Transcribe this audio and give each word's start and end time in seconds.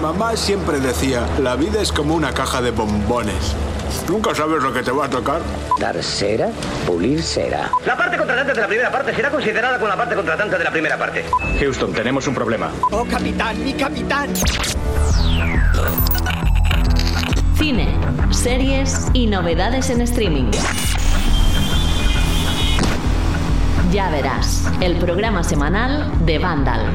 Mamá 0.00 0.36
siempre 0.36 0.78
decía, 0.78 1.26
la 1.40 1.56
vida 1.56 1.80
es 1.80 1.90
como 1.90 2.14
una 2.14 2.32
caja 2.32 2.60
de 2.60 2.70
bombones. 2.70 3.54
Nunca 4.08 4.34
sabes 4.34 4.62
lo 4.62 4.72
que 4.72 4.82
te 4.82 4.90
va 4.90 5.06
a 5.06 5.10
tocar. 5.10 5.40
Dar 5.80 6.02
cera, 6.02 6.50
pulir 6.86 7.22
cera. 7.22 7.70
La 7.86 7.96
parte 7.96 8.16
contratante 8.18 8.52
de 8.52 8.60
la 8.60 8.66
primera 8.66 8.92
parte 8.92 9.14
será 9.14 9.30
considerada 9.30 9.78
como 9.78 9.88
la 9.88 9.96
parte 9.96 10.14
contratante 10.14 10.58
de 10.58 10.64
la 10.64 10.70
primera 10.70 10.98
parte. 10.98 11.24
Houston, 11.58 11.92
tenemos 11.92 12.26
un 12.26 12.34
problema. 12.34 12.70
¡Oh, 12.90 13.04
capitán, 13.04 13.64
mi 13.64 13.72
capitán! 13.72 14.30
Cine, 17.56 17.88
series 18.30 19.06
y 19.14 19.26
novedades 19.26 19.88
en 19.90 20.02
streaming. 20.02 20.50
Ya 23.90 24.10
verás, 24.10 24.64
el 24.80 24.96
programa 24.96 25.42
semanal 25.42 26.12
de 26.26 26.38
Vandal. 26.38 26.86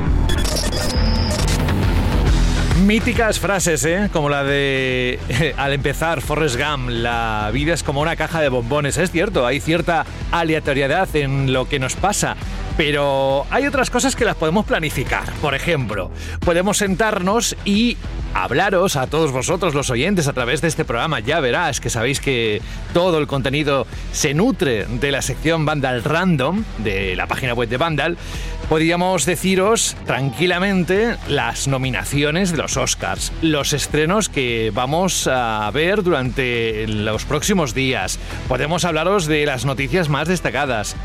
Míticas 2.85 3.39
frases, 3.39 3.85
¿eh? 3.85 4.09
Como 4.11 4.27
la 4.27 4.43
de 4.43 5.19
al 5.57 5.71
empezar 5.71 6.19
Forrest 6.21 6.57
Gump, 6.57 6.89
la 6.89 7.51
vida 7.53 7.73
es 7.73 7.83
como 7.83 8.01
una 8.01 8.15
caja 8.15 8.41
de 8.41 8.49
bombones. 8.49 8.97
Es 8.97 9.11
cierto, 9.11 9.45
hay 9.45 9.59
cierta 9.59 10.05
aleatoriedad 10.31 11.07
en 11.15 11.53
lo 11.53 11.69
que 11.69 11.77
nos 11.77 11.95
pasa, 11.95 12.35
pero 12.77 13.45
hay 13.51 13.67
otras 13.67 13.91
cosas 13.91 14.15
que 14.15 14.25
las 14.25 14.35
podemos 14.35 14.65
planificar. 14.65 15.31
Por 15.41 15.53
ejemplo, 15.53 16.09
podemos 16.43 16.77
sentarnos 16.77 17.55
y 17.65 17.97
hablaros 18.33 18.95
a 18.95 19.05
todos 19.07 19.31
vosotros, 19.31 19.75
los 19.75 19.91
oyentes, 19.91 20.27
a 20.27 20.33
través 20.33 20.61
de 20.61 20.67
este 20.67 20.83
programa. 20.83 21.19
Ya 21.19 21.39
verás 21.39 21.81
que 21.81 21.91
sabéis 21.91 22.19
que 22.19 22.61
todo 22.93 23.19
el 23.19 23.27
contenido 23.27 23.85
se 24.11 24.33
nutre 24.33 24.85
de 24.85 25.11
la 25.11 25.21
sección 25.21 25.65
Vandal 25.65 26.03
Random, 26.03 26.63
de 26.79 27.15
la 27.15 27.27
página 27.27 27.53
web 27.53 27.69
de 27.69 27.77
Vandal. 27.77 28.17
Podríamos 28.71 29.25
deciros 29.25 29.97
tranquilamente 30.05 31.17
las 31.27 31.67
nominaciones 31.67 32.53
de 32.53 32.57
los 32.57 32.77
Oscars, 32.77 33.33
los 33.41 33.73
estrenos 33.73 34.29
que 34.29 34.71
vamos 34.73 35.27
a 35.27 35.69
ver 35.73 36.03
durante 36.03 36.87
los 36.87 37.25
próximos 37.25 37.73
días. 37.73 38.17
Podemos 38.47 38.85
hablaros 38.85 39.25
de 39.25 39.45
las 39.45 39.65
noticias 39.65 40.07
más 40.07 40.29
destacadas. 40.29 40.95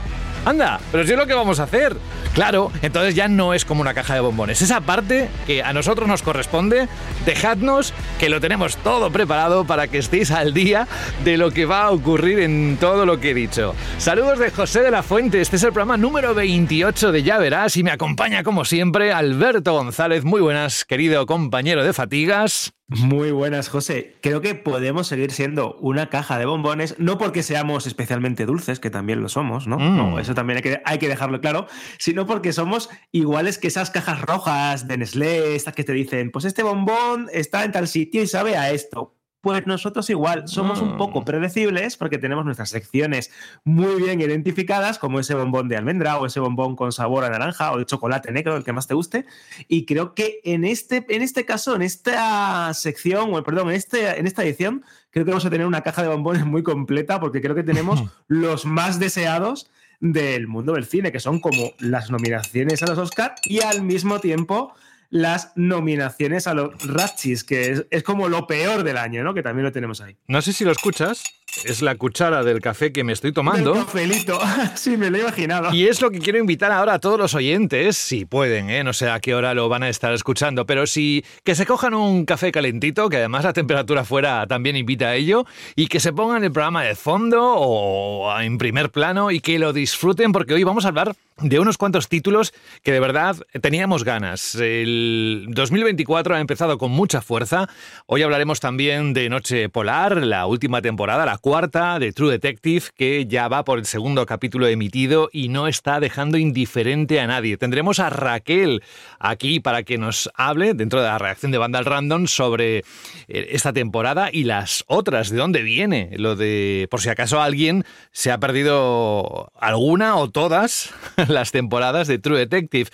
Anda, 0.47 0.79
pero 0.93 1.05
si 1.05 1.11
es 1.11 1.19
lo 1.19 1.27
que 1.27 1.35
vamos 1.35 1.59
a 1.59 1.65
hacer. 1.65 1.97
Claro, 2.33 2.71
entonces 2.81 3.17
ya 3.17 3.27
no 3.27 3.53
es 3.53 3.65
como 3.65 3.81
una 3.81 3.95
caja 3.95 4.15
de 4.15 4.21
bombones. 4.21 4.63
Esa 4.63 4.81
parte 4.81 5.29
que 5.45 5.65
a 5.65 5.73
nosotros 5.73 6.07
nos 6.07 6.23
corresponde, 6.23 6.87
dejadnos 7.25 7.93
que 8.21 8.29
lo 8.29 8.41
tenemos 8.41 8.77
todo 8.77 9.11
preparado 9.11 9.65
para 9.65 9.89
que 9.89 9.99
estéis 9.99 10.31
al 10.31 10.55
día 10.55 10.87
de 11.25 11.37
lo 11.37 11.51
que 11.51 11.67
va 11.67 11.87
a 11.87 11.91
ocurrir 11.91 12.39
en 12.39 12.77
todo 12.79 13.07
lo 13.07 13.19
que 13.19 13.33
he 13.33 13.35
dicho. 13.35 13.75
Saludos 13.99 14.39
de 14.39 14.53
José 14.53 14.83
de 14.83 14.93
la 14.93 15.03
Fuente. 15.03 15.41
Este 15.41 15.57
es 15.57 15.65
el 15.65 15.73
programa 15.73 15.97
número 15.97 16.33
28 16.33 17.11
de 17.11 17.25
Ya 17.25 17.39
Verás 17.39 17.77
y 17.77 17.83
me 17.83 17.91
acompaña 17.91 18.45
como 18.45 18.65
siempre 18.65 19.13
Alberto 19.13 19.73
González. 19.73 20.23
Muy 20.23 20.41
buenas, 20.41 20.85
querido 20.85 21.27
compañero 21.27 21.83
de 21.83 21.93
fatigas. 21.93 22.76
Muy 22.89 23.33
buenas, 23.33 23.69
José. 23.69 24.15
Creo 24.23 24.41
que 24.41 24.55
podemos 24.55 25.09
seguir 25.09 25.33
siendo 25.33 25.75
una 25.81 26.09
caja 26.09 26.39
de 26.39 26.47
bombones, 26.47 26.95
no 26.99 27.19
porque 27.19 27.43
seamos 27.43 27.85
especialmente 27.87 28.47
dulces, 28.47 28.79
que 28.79 28.91
también 28.91 29.21
lo 29.21 29.29
somos, 29.29 29.67
¿no? 29.67 29.77
Mm. 29.77 29.97
No, 29.97 30.19
eso 30.21 30.35
también 30.35 30.59
hay 30.59 30.63
que, 30.63 30.83
hay 30.85 30.99
que 30.99 31.09
dejarlo 31.09 31.41
claro, 31.41 31.67
sino 31.99 32.27
porque 32.27 32.53
somos 32.53 32.89
iguales 33.11 33.59
que 33.59 33.67
esas 33.67 33.91
cajas 33.91 34.21
rojas 34.23 34.87
de 34.87 34.99
Nestlé, 34.99 35.57
estas 35.57 35.75
que 35.75 35.83
te 35.83 35.93
dicen, 35.93 36.31
pues 36.31 36.45
este 36.45 36.63
bombón 36.63 37.29
está 37.33 37.65
en 37.65 37.73
tal 37.73 37.89
sitio 37.89 38.23
y 38.23 38.29
sabe 38.29 38.57
a 38.57 38.71
esto. 38.71 39.17
Pues 39.41 39.67
nosotros 39.67 40.11
igual 40.11 40.49
somos 40.49 40.81
un 40.81 40.97
poco 40.97 41.25
predecibles 41.25 41.97
porque 41.97 42.19
tenemos 42.19 42.45
nuestras 42.45 42.71
secciones 42.71 43.31
muy 43.63 44.03
bien 44.03 44.21
identificadas, 44.21 44.99
como 44.99 45.21
ese 45.21 45.35
bombón 45.35 45.69
de 45.69 45.77
almendra 45.77 46.19
o 46.19 46.27
ese 46.27 46.41
bombón 46.41 46.75
con 46.75 46.91
sabor 46.91 47.23
a 47.23 47.31
naranja 47.31 47.71
o 47.71 47.79
de 47.79 47.87
chocolate 47.87 48.33
negro, 48.33 48.57
el 48.57 48.65
que 48.65 48.73
más 48.73 48.89
te 48.89 48.95
guste. 48.95 49.25
Y 49.69 49.87
creo 49.87 50.15
que 50.15 50.41
en 50.43 50.65
este, 50.65 51.07
en 51.09 51.23
este 51.23 51.45
caso, 51.45 51.77
en 51.77 51.83
esta 51.83 52.75
sección, 52.75 53.33
o 53.35 53.43
perdón, 53.45 53.69
en, 53.69 53.77
este, 53.77 54.19
en 54.19 54.27
esta 54.27 54.43
edición, 54.43 54.85
creo 55.11 55.25
que 55.25 55.31
vamos 55.31 55.47
a 55.47 55.51
tener 55.51 55.67
una 55.67 55.83
caja 55.83 56.03
de 56.03 56.09
bombones 56.09 56.45
muy 56.45 56.65
completa 56.65 57.21
porque 57.21 57.41
creo 57.41 57.55
que 57.55 57.63
tenemos 57.63 58.03
los 58.27 58.67
más 58.67 58.99
deseados 58.99 59.71
del 60.01 60.47
mundo 60.49 60.73
del 60.73 60.87
cine, 60.87 61.13
que 61.13 61.21
son 61.21 61.41
como 61.41 61.73
las 61.79 62.11
nominaciones 62.11 62.83
a 62.83 62.87
los 62.87 62.99
Oscar 62.99 63.35
y 63.45 63.61
al 63.61 63.83
mismo 63.83 64.21
tiempo 64.21 64.75
las 65.11 65.53
nominaciones 65.57 66.47
a 66.47 66.55
los 66.55 66.73
Ratchis, 66.87 67.45
que 67.45 67.73
es, 67.73 67.87
es, 67.91 68.03
como 68.03 68.29
lo 68.29 68.47
peor 68.47 68.83
del 68.83 68.97
año, 68.97 69.23
¿no? 69.23 69.35
Que 69.35 69.43
también 69.43 69.65
lo 69.65 69.73
tenemos 69.73 70.01
ahí. 70.01 70.17
No 70.27 70.43
sé 70.43 70.53
si 70.53 70.65
lo 70.65 70.73
escuchas. 70.73 71.23
Es 71.65 71.81
la 71.81 71.95
cuchara 71.95 72.45
del 72.45 72.61
café 72.61 72.93
que 72.93 73.03
me 73.03 73.13
estoy 73.13 73.33
tomando. 73.33 73.75
El 73.75 73.85
cafelito, 73.85 74.39
sí, 74.75 74.97
me 74.97 75.11
lo 75.11 75.17
he 75.17 75.21
imaginado. 75.23 75.73
Y 75.73 75.87
es 75.87 76.03
lo 76.03 76.11
que 76.11 76.19
quiero 76.19 76.39
invitar 76.39 76.71
ahora 76.71 76.95
a 76.95 76.99
todos 76.99 77.19
los 77.19 77.35
oyentes, 77.35 77.97
si 77.97 78.25
pueden, 78.25 78.69
¿eh? 78.69 78.85
no 78.85 78.93
sé 78.93 79.09
a 79.09 79.21
qué 79.21 79.35
hora 79.35 79.55
lo 79.55 79.69
van 79.69 79.83
a 79.83 79.89
estar 79.89 80.13
escuchando, 80.13 80.67
pero 80.67 80.87
si 80.87 81.25
que 81.45 81.55
se 81.55 81.65
cojan 81.65 81.95
un 81.95 82.27
café 82.27 82.53
calentito, 82.53 83.09
que 83.09 83.17
además 83.17 83.45
la 83.45 83.53
temperatura 83.53 84.05
fuera 84.05 84.47
también 84.47 84.77
invita 84.77 85.07
a 85.07 85.15
ello, 85.15 85.47
y 85.75 85.87
que 85.87 86.01
se 86.01 86.13
pongan 86.13 86.45
el 86.45 86.53
programa 86.53 86.83
de 86.83 86.95
fondo 86.95 87.43
o 87.43 88.39
en 88.39 88.59
primer 88.59 88.91
plano 88.91 89.31
y 89.31 89.41
que 89.41 89.59
lo 89.59 89.73
disfruten, 89.73 90.33
porque 90.33 90.55
hoy 90.55 90.65
vamos 90.65 90.85
a 90.85 90.89
hablar 90.89 91.15
de 91.39 91.61
unos 91.61 91.77
cuantos 91.77 92.09
títulos 92.09 92.55
que 92.83 92.93
de 92.93 93.01
verdad 93.01 93.37
teníamos 93.61 94.05
ganas. 94.05 94.55
El 94.55 95.47
2024 95.51 96.35
ha 96.35 96.41
empezado 96.41 96.79
con 96.79 96.91
mucha 96.91 97.21
fuerza. 97.21 97.69
Hoy 98.07 98.23
hablaremos 98.23 98.61
también 98.61 99.13
de 99.13 99.29
Noche 99.29 99.69
Polar, 99.69 100.17
la 100.17 100.47
última 100.47 100.81
temporada, 100.81 101.27
la 101.27 101.36
cuarta 101.39 101.99
de 101.99 102.13
True 102.13 102.33
Detective, 102.33 102.87
que 102.97 103.27
ya 103.27 103.49
va 103.49 103.65
por 103.65 103.79
el 103.79 103.87
segundo 103.87 104.25
capítulo 104.27 104.67
emitido 104.67 105.29
y 105.33 105.49
no 105.49 105.69
está 105.69 106.01
dejando 106.01 106.39
indiferente 106.39 107.21
a 107.21 107.27
nadie. 107.27 107.57
Tendremos 107.57 107.99
a 107.99 108.11
Raquel 108.11 108.83
aquí 109.19 109.61
para 109.61 109.83
que 109.83 109.99
nos 109.99 110.31
hable, 110.35 110.75
dentro 110.75 111.01
de 111.01 111.09
la 111.09 111.19
reacción 111.19 111.53
de 111.53 111.59
Vandal 111.59 111.85
Random, 111.85 112.27
sobre 112.27 112.79
eh, 112.79 112.85
esta 113.29 113.73
temporada 113.73 114.31
y 114.33 114.45
las 114.45 114.85
otras, 114.87 115.31
de 115.31 115.39
dónde 115.39 115.63
viene. 115.63 116.11
Lo 116.17 116.37
de, 116.37 116.89
por 116.91 117.01
si 117.01 117.09
acaso 117.09 117.41
alguien 117.41 117.85
se 118.13 118.31
ha 118.31 118.39
perdido 118.39 119.53
alguna 119.59 120.17
o 120.17 120.31
todas 120.31 120.95
las 121.29 121.53
temporadas 121.53 122.09
de 122.09 122.19
True 122.19 122.39
Detective. 122.39 122.91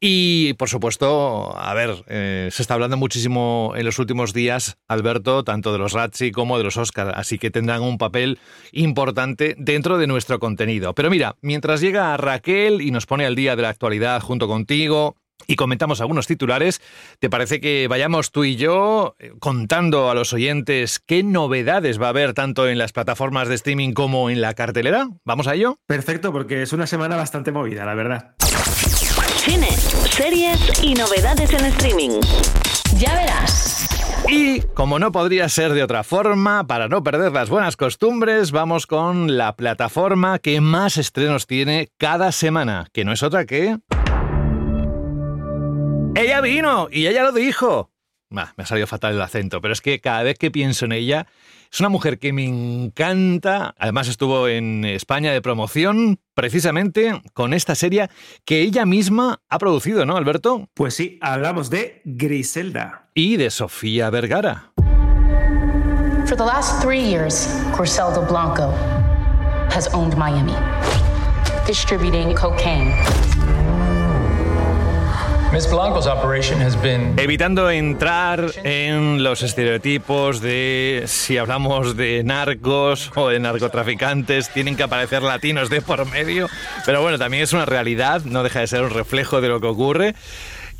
Y, 0.00 0.52
por 0.54 0.68
supuesto, 0.68 1.58
a 1.58 1.74
ver, 1.74 2.04
eh, 2.06 2.48
se 2.52 2.62
está 2.62 2.74
hablando 2.74 2.96
muchísimo 2.96 3.72
en 3.76 3.84
los 3.84 3.98
últimos 3.98 4.32
días, 4.32 4.78
Alberto, 4.86 5.42
tanto 5.42 5.72
de 5.72 5.78
los 5.78 5.92
Razzie 5.92 6.30
como 6.30 6.56
de 6.56 6.64
los 6.64 6.76
Oscar, 6.76 7.12
así 7.16 7.38
que 7.38 7.50
tendrán 7.50 7.82
un 7.82 7.98
papel 7.98 8.38
importante 8.70 9.56
dentro 9.58 9.98
de 9.98 10.06
nuestro 10.06 10.38
contenido. 10.38 10.94
Pero 10.94 11.10
mira, 11.10 11.34
mientras 11.40 11.80
llega 11.80 12.16
Raquel 12.16 12.80
y 12.80 12.92
nos 12.92 13.06
pone 13.06 13.26
al 13.26 13.34
día 13.34 13.56
de 13.56 13.62
la 13.62 13.70
actualidad 13.70 14.20
junto 14.20 14.46
contigo, 14.46 15.16
y 15.46 15.56
comentamos 15.56 16.00
algunos 16.00 16.26
titulares, 16.26 16.80
¿te 17.20 17.30
parece 17.30 17.60
que 17.60 17.86
vayamos 17.88 18.32
tú 18.32 18.44
y 18.44 18.56
yo 18.56 19.14
eh, 19.18 19.32
contando 19.38 20.10
a 20.10 20.14
los 20.14 20.32
oyentes 20.32 20.98
qué 20.98 21.22
novedades 21.22 22.00
va 22.00 22.06
a 22.06 22.10
haber 22.10 22.34
tanto 22.34 22.68
en 22.68 22.76
las 22.76 22.92
plataformas 22.92 23.48
de 23.48 23.54
streaming 23.54 23.92
como 23.92 24.30
en 24.30 24.40
la 24.40 24.54
cartelera? 24.54 25.08
¿Vamos 25.24 25.46
a 25.46 25.54
ello? 25.54 25.78
Perfecto, 25.86 26.32
porque 26.32 26.62
es 26.62 26.72
una 26.72 26.86
semana 26.86 27.16
bastante 27.16 27.52
movida, 27.52 27.84
la 27.84 27.94
verdad. 27.94 28.34
Cine, 29.48 29.70
series 30.10 30.82
y 30.82 30.92
novedades 30.92 31.50
en 31.54 31.64
streaming. 31.64 32.20
Ya 32.98 33.14
verás. 33.14 33.88
Y 34.28 34.60
como 34.74 34.98
no 34.98 35.10
podría 35.10 35.48
ser 35.48 35.72
de 35.72 35.82
otra 35.82 36.04
forma, 36.04 36.66
para 36.66 36.88
no 36.88 37.02
perder 37.02 37.32
las 37.32 37.48
buenas 37.48 37.74
costumbres, 37.74 38.50
vamos 38.50 38.86
con 38.86 39.38
la 39.38 39.56
plataforma 39.56 40.38
que 40.38 40.60
más 40.60 40.98
estrenos 40.98 41.46
tiene 41.46 41.88
cada 41.96 42.30
semana, 42.30 42.88
que 42.92 43.06
no 43.06 43.12
es 43.12 43.22
otra 43.22 43.46
que... 43.46 43.78
Ella 46.14 46.42
vino 46.42 46.88
y 46.92 47.06
ella 47.06 47.22
lo 47.22 47.32
dijo. 47.32 47.90
Me 48.28 48.42
ha 48.42 48.66
salido 48.66 48.86
fatal 48.86 49.14
el 49.14 49.22
acento, 49.22 49.62
pero 49.62 49.72
es 49.72 49.80
que 49.80 49.98
cada 49.98 50.24
vez 50.24 50.36
que 50.36 50.50
pienso 50.50 50.84
en 50.84 50.92
ella, 50.92 51.26
es 51.72 51.80
una 51.80 51.88
mujer 51.88 52.18
que 52.18 52.32
me 52.32 52.44
encanta. 52.44 53.74
Además 53.78 54.08
estuvo 54.08 54.48
en 54.48 54.84
España 54.84 55.32
de 55.32 55.42
promoción 55.42 56.18
precisamente 56.34 57.20
con 57.34 57.52
esta 57.52 57.74
serie 57.74 58.08
que 58.44 58.62
ella 58.62 58.86
misma 58.86 59.40
ha 59.48 59.58
producido, 59.58 60.06
¿no, 60.06 60.16
Alberto? 60.16 60.68
Pues 60.74 60.94
sí, 60.94 61.18
hablamos 61.20 61.70
de 61.70 62.00
Griselda. 62.04 63.10
Y 63.14 63.36
de 63.36 63.50
Sofía 63.50 64.10
Vergara. 64.10 64.72
For 66.26 66.36
the 66.36 66.44
last 66.44 66.82
three 66.82 67.00
years, 67.00 67.48
Griselda 67.74 68.20
Blanco 68.20 68.70
has 69.70 69.88
owned 69.94 70.16
Miami, 70.16 70.54
distributing 71.66 72.34
cocaine. 72.34 72.92
Evitando 77.16 77.70
entrar 77.70 78.44
en 78.64 79.22
los 79.22 79.42
estereotipos 79.42 80.42
de 80.42 81.04
si 81.06 81.38
hablamos 81.38 81.96
de 81.96 82.22
narcos 82.22 83.10
o 83.14 83.28
de 83.28 83.40
narcotraficantes, 83.40 84.50
tienen 84.50 84.76
que 84.76 84.82
aparecer 84.82 85.22
latinos 85.22 85.70
de 85.70 85.80
por 85.80 86.04
medio. 86.10 86.48
Pero 86.84 87.00
bueno, 87.00 87.18
también 87.18 87.44
es 87.44 87.54
una 87.54 87.64
realidad, 87.64 88.22
no 88.26 88.42
deja 88.42 88.60
de 88.60 88.66
ser 88.66 88.82
un 88.82 88.90
reflejo 88.90 89.40
de 89.40 89.48
lo 89.48 89.58
que 89.58 89.68
ocurre. 89.68 90.14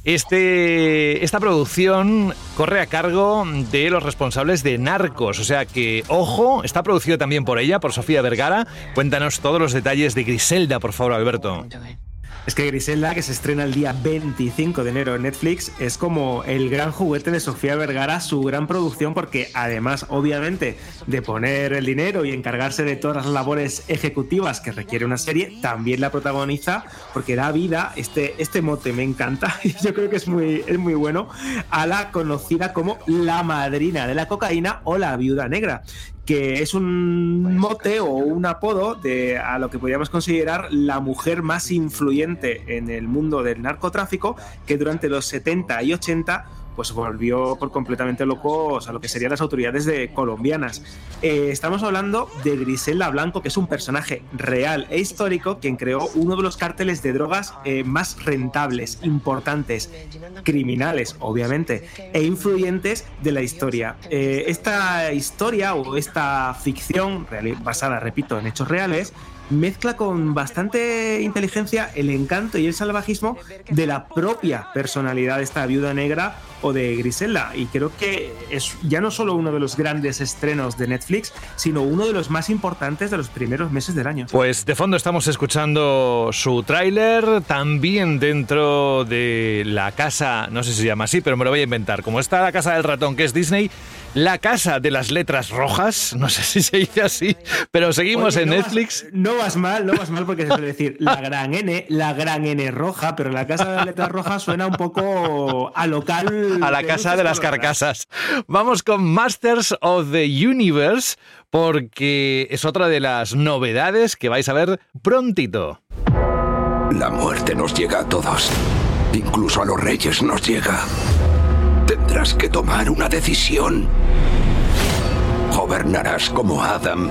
Este, 0.04 1.24
esta 1.24 1.40
producción 1.40 2.34
corre 2.54 2.80
a 2.80 2.86
cargo 2.86 3.44
de 3.70 3.88
los 3.88 4.02
responsables 4.02 4.62
de 4.62 4.76
Narcos, 4.76 5.38
o 5.38 5.44
sea 5.44 5.64
que, 5.64 6.04
ojo, 6.08 6.62
está 6.62 6.82
producido 6.82 7.16
también 7.16 7.44
por 7.44 7.58
ella, 7.58 7.80
por 7.80 7.94
Sofía 7.94 8.20
Vergara. 8.20 8.66
Cuéntanos 8.94 9.40
todos 9.40 9.60
los 9.60 9.72
detalles 9.72 10.14
de 10.14 10.24
Griselda, 10.24 10.78
por 10.78 10.92
favor, 10.92 11.14
Alberto. 11.14 11.66
Es 12.46 12.54
que 12.54 12.66
Griselda, 12.66 13.14
que 13.14 13.22
se 13.22 13.32
estrena 13.32 13.64
el 13.64 13.74
día 13.74 13.92
25 13.92 14.82
de 14.82 14.90
enero 14.90 15.14
en 15.14 15.22
Netflix, 15.22 15.70
es 15.78 15.98
como 15.98 16.44
el 16.44 16.70
gran 16.70 16.92
juguete 16.92 17.30
de 17.30 17.40
Sofía 17.40 17.76
Vergara, 17.76 18.20
su 18.20 18.40
gran 18.40 18.66
producción, 18.66 19.12
porque 19.12 19.50
además, 19.52 20.06
obviamente, 20.08 20.78
de 21.06 21.20
poner 21.20 21.74
el 21.74 21.84
dinero 21.84 22.24
y 22.24 22.32
encargarse 22.32 22.84
de 22.84 22.96
todas 22.96 23.18
las 23.18 23.26
labores 23.26 23.84
ejecutivas 23.88 24.62
que 24.62 24.72
requiere 24.72 25.04
una 25.04 25.18
serie, 25.18 25.58
también 25.60 26.00
la 26.00 26.10
protagoniza, 26.10 26.84
porque 27.12 27.36
da 27.36 27.52
vida, 27.52 27.92
este, 27.96 28.34
este 28.38 28.62
mote 28.62 28.94
me 28.94 29.02
encanta, 29.02 29.60
y 29.64 29.74
yo 29.82 29.92
creo 29.92 30.08
que 30.08 30.16
es 30.16 30.26
muy, 30.26 30.64
es 30.66 30.78
muy 30.78 30.94
bueno, 30.94 31.28
a 31.68 31.86
la 31.86 32.10
conocida 32.10 32.72
como 32.72 32.98
la 33.06 33.42
madrina 33.42 34.06
de 34.06 34.14
la 34.14 34.26
cocaína 34.26 34.80
o 34.84 34.96
la 34.96 35.16
viuda 35.18 35.48
negra, 35.48 35.82
que 36.28 36.62
es 36.62 36.74
un 36.74 37.56
mote 37.56 38.00
o 38.00 38.10
un 38.10 38.44
apodo 38.44 38.94
de 38.94 39.38
a 39.38 39.58
lo 39.58 39.70
que 39.70 39.78
podríamos 39.78 40.10
considerar 40.10 40.70
la 40.70 41.00
mujer 41.00 41.40
más 41.40 41.70
influyente 41.70 42.76
en 42.76 42.90
el 42.90 43.08
mundo 43.08 43.42
del 43.42 43.62
narcotráfico, 43.62 44.36
que 44.66 44.76
durante 44.76 45.08
los 45.08 45.24
70 45.24 45.82
y 45.84 45.94
80 45.94 46.44
pues 46.78 46.92
volvió 46.92 47.56
por 47.56 47.72
completamente 47.72 48.24
locos 48.24 48.88
a 48.88 48.92
lo 48.92 49.00
que 49.00 49.08
serían 49.08 49.32
las 49.32 49.40
autoridades 49.40 49.84
de 49.84 50.12
colombianas. 50.12 50.84
Eh, 51.22 51.48
estamos 51.50 51.82
hablando 51.82 52.30
de 52.44 52.56
Griselda 52.56 53.10
Blanco, 53.10 53.42
que 53.42 53.48
es 53.48 53.56
un 53.56 53.66
personaje 53.66 54.22
real 54.32 54.86
e 54.88 55.00
histórico 55.00 55.58
quien 55.58 55.74
creó 55.74 56.08
uno 56.14 56.36
de 56.36 56.42
los 56.44 56.56
cárteles 56.56 57.02
de 57.02 57.12
drogas 57.12 57.52
eh, 57.64 57.82
más 57.82 58.24
rentables, 58.24 59.00
importantes, 59.02 59.90
criminales, 60.44 61.16
obviamente, 61.18 61.88
e 62.12 62.22
influyentes 62.22 63.04
de 63.24 63.32
la 63.32 63.42
historia. 63.42 63.96
Eh, 64.08 64.44
esta 64.46 65.12
historia 65.12 65.74
o 65.74 65.96
esta 65.96 66.54
ficción 66.54 67.26
basada, 67.64 67.98
repito, 67.98 68.38
en 68.38 68.46
hechos 68.46 68.68
reales, 68.68 69.12
mezcla 69.50 69.96
con 69.96 70.34
bastante 70.34 71.22
inteligencia 71.22 71.90
el 71.94 72.10
encanto 72.10 72.58
y 72.58 72.66
el 72.66 72.74
salvajismo 72.74 73.36
de 73.68 73.86
la 73.86 74.06
propia 74.06 74.68
personalidad 74.74 75.38
de 75.38 75.44
esta 75.44 75.66
viuda 75.66 75.94
negra 75.94 76.36
o 76.62 76.72
de 76.72 76.96
Griselda. 76.96 77.52
Y 77.54 77.66
creo 77.66 77.90
que 77.96 78.34
es 78.50 78.76
ya 78.82 79.00
no 79.00 79.10
solo 79.10 79.34
uno 79.34 79.52
de 79.52 79.60
los 79.60 79.76
grandes 79.76 80.20
estrenos 80.20 80.76
de 80.76 80.88
Netflix, 80.88 81.32
sino 81.56 81.82
uno 81.82 82.06
de 82.06 82.12
los 82.12 82.30
más 82.30 82.50
importantes 82.50 83.10
de 83.10 83.16
los 83.16 83.28
primeros 83.28 83.70
meses 83.72 83.94
del 83.94 84.06
año. 84.06 84.26
Pues 84.30 84.64
de 84.64 84.74
fondo 84.74 84.96
estamos 84.96 85.26
escuchando 85.26 86.30
su 86.32 86.62
tráiler, 86.62 87.42
también 87.42 88.18
dentro 88.18 89.04
de 89.04 89.62
la 89.66 89.92
casa, 89.92 90.48
no 90.50 90.62
sé 90.62 90.72
si 90.72 90.80
se 90.80 90.86
llama 90.86 91.04
así, 91.04 91.20
pero 91.20 91.36
me 91.36 91.44
lo 91.44 91.50
voy 91.50 91.60
a 91.60 91.64
inventar. 91.64 92.02
Como 92.02 92.20
está 92.20 92.42
la 92.42 92.52
casa 92.52 92.74
del 92.74 92.84
ratón, 92.84 93.16
que 93.16 93.24
es 93.24 93.34
Disney, 93.34 93.70
la 94.14 94.38
casa 94.38 94.80
de 94.80 94.90
las 94.90 95.10
letras 95.10 95.50
rojas, 95.50 96.14
no 96.18 96.28
sé 96.28 96.42
si 96.42 96.62
se 96.62 96.78
dice 96.78 97.02
así, 97.02 97.36
pero 97.70 97.92
seguimos 97.92 98.36
en 98.36 98.50
Netflix. 98.50 99.06
no 99.12 99.36
vas 99.36 99.56
mal, 99.56 99.86
no 99.86 99.94
vas 99.94 100.10
mal 100.10 100.24
porque 100.24 100.42
se 100.42 100.48
suele 100.48 100.68
decir 100.68 100.96
la 100.98 101.16
gran 101.16 101.54
N, 101.54 101.86
la 101.88 102.14
gran 102.14 102.46
N 102.46 102.70
roja, 102.70 103.14
pero 103.16 103.30
la 103.30 103.46
casa 103.46 103.66
de 103.66 103.76
las 103.76 103.86
letras 103.86 104.08
rojas 104.08 104.42
suena 104.42 104.66
un 104.66 104.74
poco 104.74 105.72
a 105.74 105.86
local. 105.86 106.47
A 106.62 106.70
la 106.70 106.82
casa 106.82 107.16
de 107.16 107.24
las 107.24 107.40
carcasas. 107.40 108.08
Vamos 108.46 108.82
con 108.82 109.04
Masters 109.04 109.74
of 109.80 110.10
the 110.12 110.24
Universe 110.24 111.16
porque 111.50 112.46
es 112.50 112.64
otra 112.64 112.88
de 112.88 113.00
las 113.00 113.34
novedades 113.34 114.16
que 114.16 114.28
vais 114.28 114.48
a 114.48 114.52
ver 114.52 114.80
prontito. 115.02 115.82
La 116.92 117.10
muerte 117.10 117.54
nos 117.54 117.74
llega 117.74 118.00
a 118.00 118.08
todos. 118.08 118.50
Incluso 119.12 119.62
a 119.62 119.64
los 119.64 119.80
reyes 119.80 120.22
nos 120.22 120.46
llega. 120.46 120.80
Tendrás 121.86 122.34
que 122.34 122.48
tomar 122.48 122.90
una 122.90 123.08
decisión. 123.08 123.88
Gobernarás 125.52 126.30
como 126.30 126.62
Adam 126.62 127.08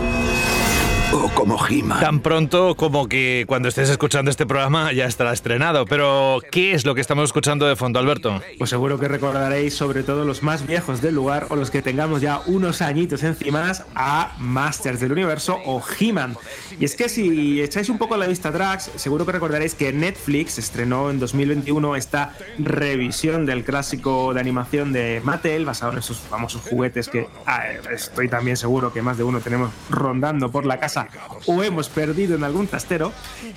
o 1.14 1.30
como 1.30 1.58
He-Man. 1.66 2.00
Tan 2.00 2.20
pronto 2.20 2.76
como 2.76 3.08
que 3.08 3.46
cuando 3.48 3.70
estés 3.70 3.90
escuchando 3.90 4.32
este 4.32 4.46
programa 4.46 4.92
ya 4.92 5.06
estará 5.06 5.32
estrenado. 5.34 5.86
Pero, 5.86 6.40
¿qué 6.52 6.74
es 6.74 6.86
lo 6.86 6.96
que 6.96 7.02
estamos 7.02 7.26
escuchando 7.26 7.68
de 7.68 7.76
fondo, 7.76 8.00
Alberto? 8.00 8.42
Pues 8.58 8.70
seguro 8.70 9.00
que 9.00 9.08
recordaréis, 9.08 9.74
sobre 9.74 10.04
todo 10.04 10.26
los 10.26 10.44
más 10.44 10.66
viejos 10.66 11.02
del 11.02 11.16
lugar 11.16 11.48
o 11.50 11.56
los 11.56 11.72
que 11.72 11.82
tengamos 11.82 12.22
ya 12.22 12.42
unos 12.46 12.82
añitos 12.82 13.24
encima, 13.24 13.72
a 13.96 14.36
Masters 14.40 15.00
del 15.00 15.12
Universo 15.12 15.60
o 15.66 15.82
He-Man. 16.00 16.36
Y 16.80 16.86
es 16.86 16.96
que 16.96 17.10
si 17.10 17.62
echáis 17.62 17.90
un 17.90 17.98
poco 17.98 18.18
la 18.18 18.28
vista 18.28 18.50
atrás, 18.50 18.92
seguro 18.96 19.26
que 19.26 19.32
recordaréis 19.32 19.76
que 19.76 19.92
Netflix 19.94 20.58
estrenó 20.58 21.10
en 21.10 21.20
2021 21.20 21.96
esta 21.96 22.34
revisión 22.60 23.46
del 23.46 23.64
clásico 23.64 24.34
de 24.34 24.40
animación 24.40 24.94
de 24.94 25.22
Mattel, 25.24 25.66
basado 25.66 25.94
en 25.94 26.00
esos 26.00 26.20
famosos 26.20 26.62
juguetes 26.62 27.08
que 27.08 27.28
ah, 27.46 27.64
estoy 27.92 28.30
también 28.30 28.58
seguro 28.58 28.94
que 28.94 29.02
más 29.02 29.18
de 29.18 29.24
uno 29.24 29.40
tenemos 29.40 29.72
rondando 29.90 30.52
por 30.52 30.66
la 30.66 30.80
casa 30.80 30.97
o 31.46 31.64
hemos 31.64 31.90
perdido 31.90 32.36
en 32.36 32.44
algún 32.44 32.68
trastero. 32.68 33.12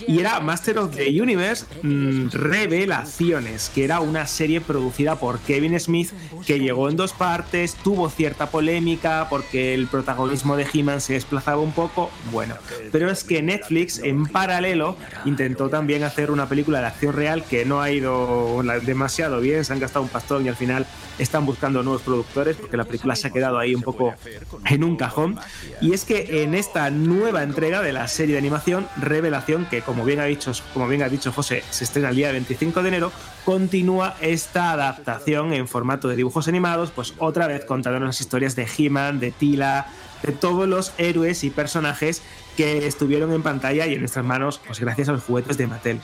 Y 0.06 0.20
era 0.20 0.40
Master 0.40 0.78
of 0.78 0.94
the 0.94 1.20
Universe 1.20 1.64
mm, 1.82 2.30
Revelaciones, 2.30 3.70
que 3.74 3.84
era 3.84 4.00
una 4.00 4.26
serie 4.26 4.60
producida 4.60 5.16
por 5.16 5.38
Kevin 5.40 5.78
Smith 5.78 6.10
que 6.46 6.58
llegó 6.58 6.88
en 6.88 6.96
dos 6.96 7.12
partes, 7.12 7.74
tuvo 7.74 8.08
cierta 8.10 8.50
polémica 8.50 9.26
porque 9.30 9.74
el 9.74 9.86
protagonismo 9.86 10.56
de 10.56 10.66
He-Man 10.72 11.00
se 11.00 11.14
desplazaba 11.14 11.60
un 11.60 11.72
poco. 11.72 12.10
Bueno, 12.30 12.54
pero 12.92 13.10
es 13.10 13.24
que 13.24 13.42
Netflix 13.42 13.98
en 13.98 14.26
paralelo 14.26 14.96
intentó 15.24 15.68
también 15.68 16.02
hacer 16.02 16.30
una 16.30 16.48
película 16.48 16.80
de 16.80 16.86
acción 16.86 17.14
real 17.14 17.44
que 17.44 17.64
no 17.64 17.80
ha 17.80 17.90
ido 17.90 18.62
demasiado 18.82 19.40
bien, 19.40 19.64
se 19.64 19.72
han 19.72 19.80
gastado 19.80 20.02
un 20.02 20.08
pastón 20.08 20.44
y 20.44 20.48
al 20.48 20.56
final 20.56 20.86
están 21.18 21.44
buscando 21.46 21.82
nuevos 21.82 22.02
productores 22.02 22.56
porque 22.56 22.76
la 22.76 22.84
película 22.84 23.14
se 23.14 23.28
ha 23.28 23.30
quedado 23.30 23.58
ahí 23.58 23.74
un 23.74 23.82
poco 23.82 24.14
en 24.66 24.84
un 24.84 24.96
cajón. 24.96 25.38
Y 25.80 25.92
es 25.92 26.04
que 26.04 26.42
en 26.42 26.54
esta 26.54 26.90
nueva 26.90 27.29
entrega 27.38 27.82
de 27.82 27.92
la 27.92 28.08
serie 28.08 28.34
de 28.34 28.38
animación 28.38 28.88
Revelación, 28.96 29.66
que 29.66 29.82
como 29.82 30.04
bien 30.04 30.20
ha 30.20 30.24
dicho, 30.24 30.52
como 30.72 30.88
bien 30.88 31.02
ha 31.02 31.08
dicho 31.08 31.32
José, 31.32 31.62
se 31.70 31.84
estrena 31.84 32.10
el 32.10 32.16
día 32.16 32.32
25 32.32 32.82
de 32.82 32.88
enero, 32.88 33.12
continúa 33.44 34.16
esta 34.20 34.72
adaptación 34.72 35.52
en 35.52 35.68
formato 35.68 36.08
de 36.08 36.16
dibujos 36.16 36.48
animados, 36.48 36.90
pues 36.90 37.14
otra 37.18 37.46
vez 37.46 37.64
contando 37.64 38.00
las 38.00 38.20
historias 38.20 38.56
de 38.56 38.66
He-Man, 38.76 39.20
de 39.20 39.30
Tila, 39.30 39.86
de 40.22 40.32
todos 40.32 40.68
los 40.68 40.92
héroes 40.98 41.44
y 41.44 41.50
personajes 41.50 42.22
que 42.56 42.86
estuvieron 42.86 43.32
en 43.32 43.42
pantalla 43.42 43.86
y 43.86 43.94
en 43.94 44.00
nuestras 44.00 44.24
manos, 44.24 44.60
pues 44.66 44.80
gracias 44.80 45.08
a 45.08 45.12
los 45.12 45.22
juguetes 45.22 45.56
de 45.56 45.66
Mattel. 45.66 46.00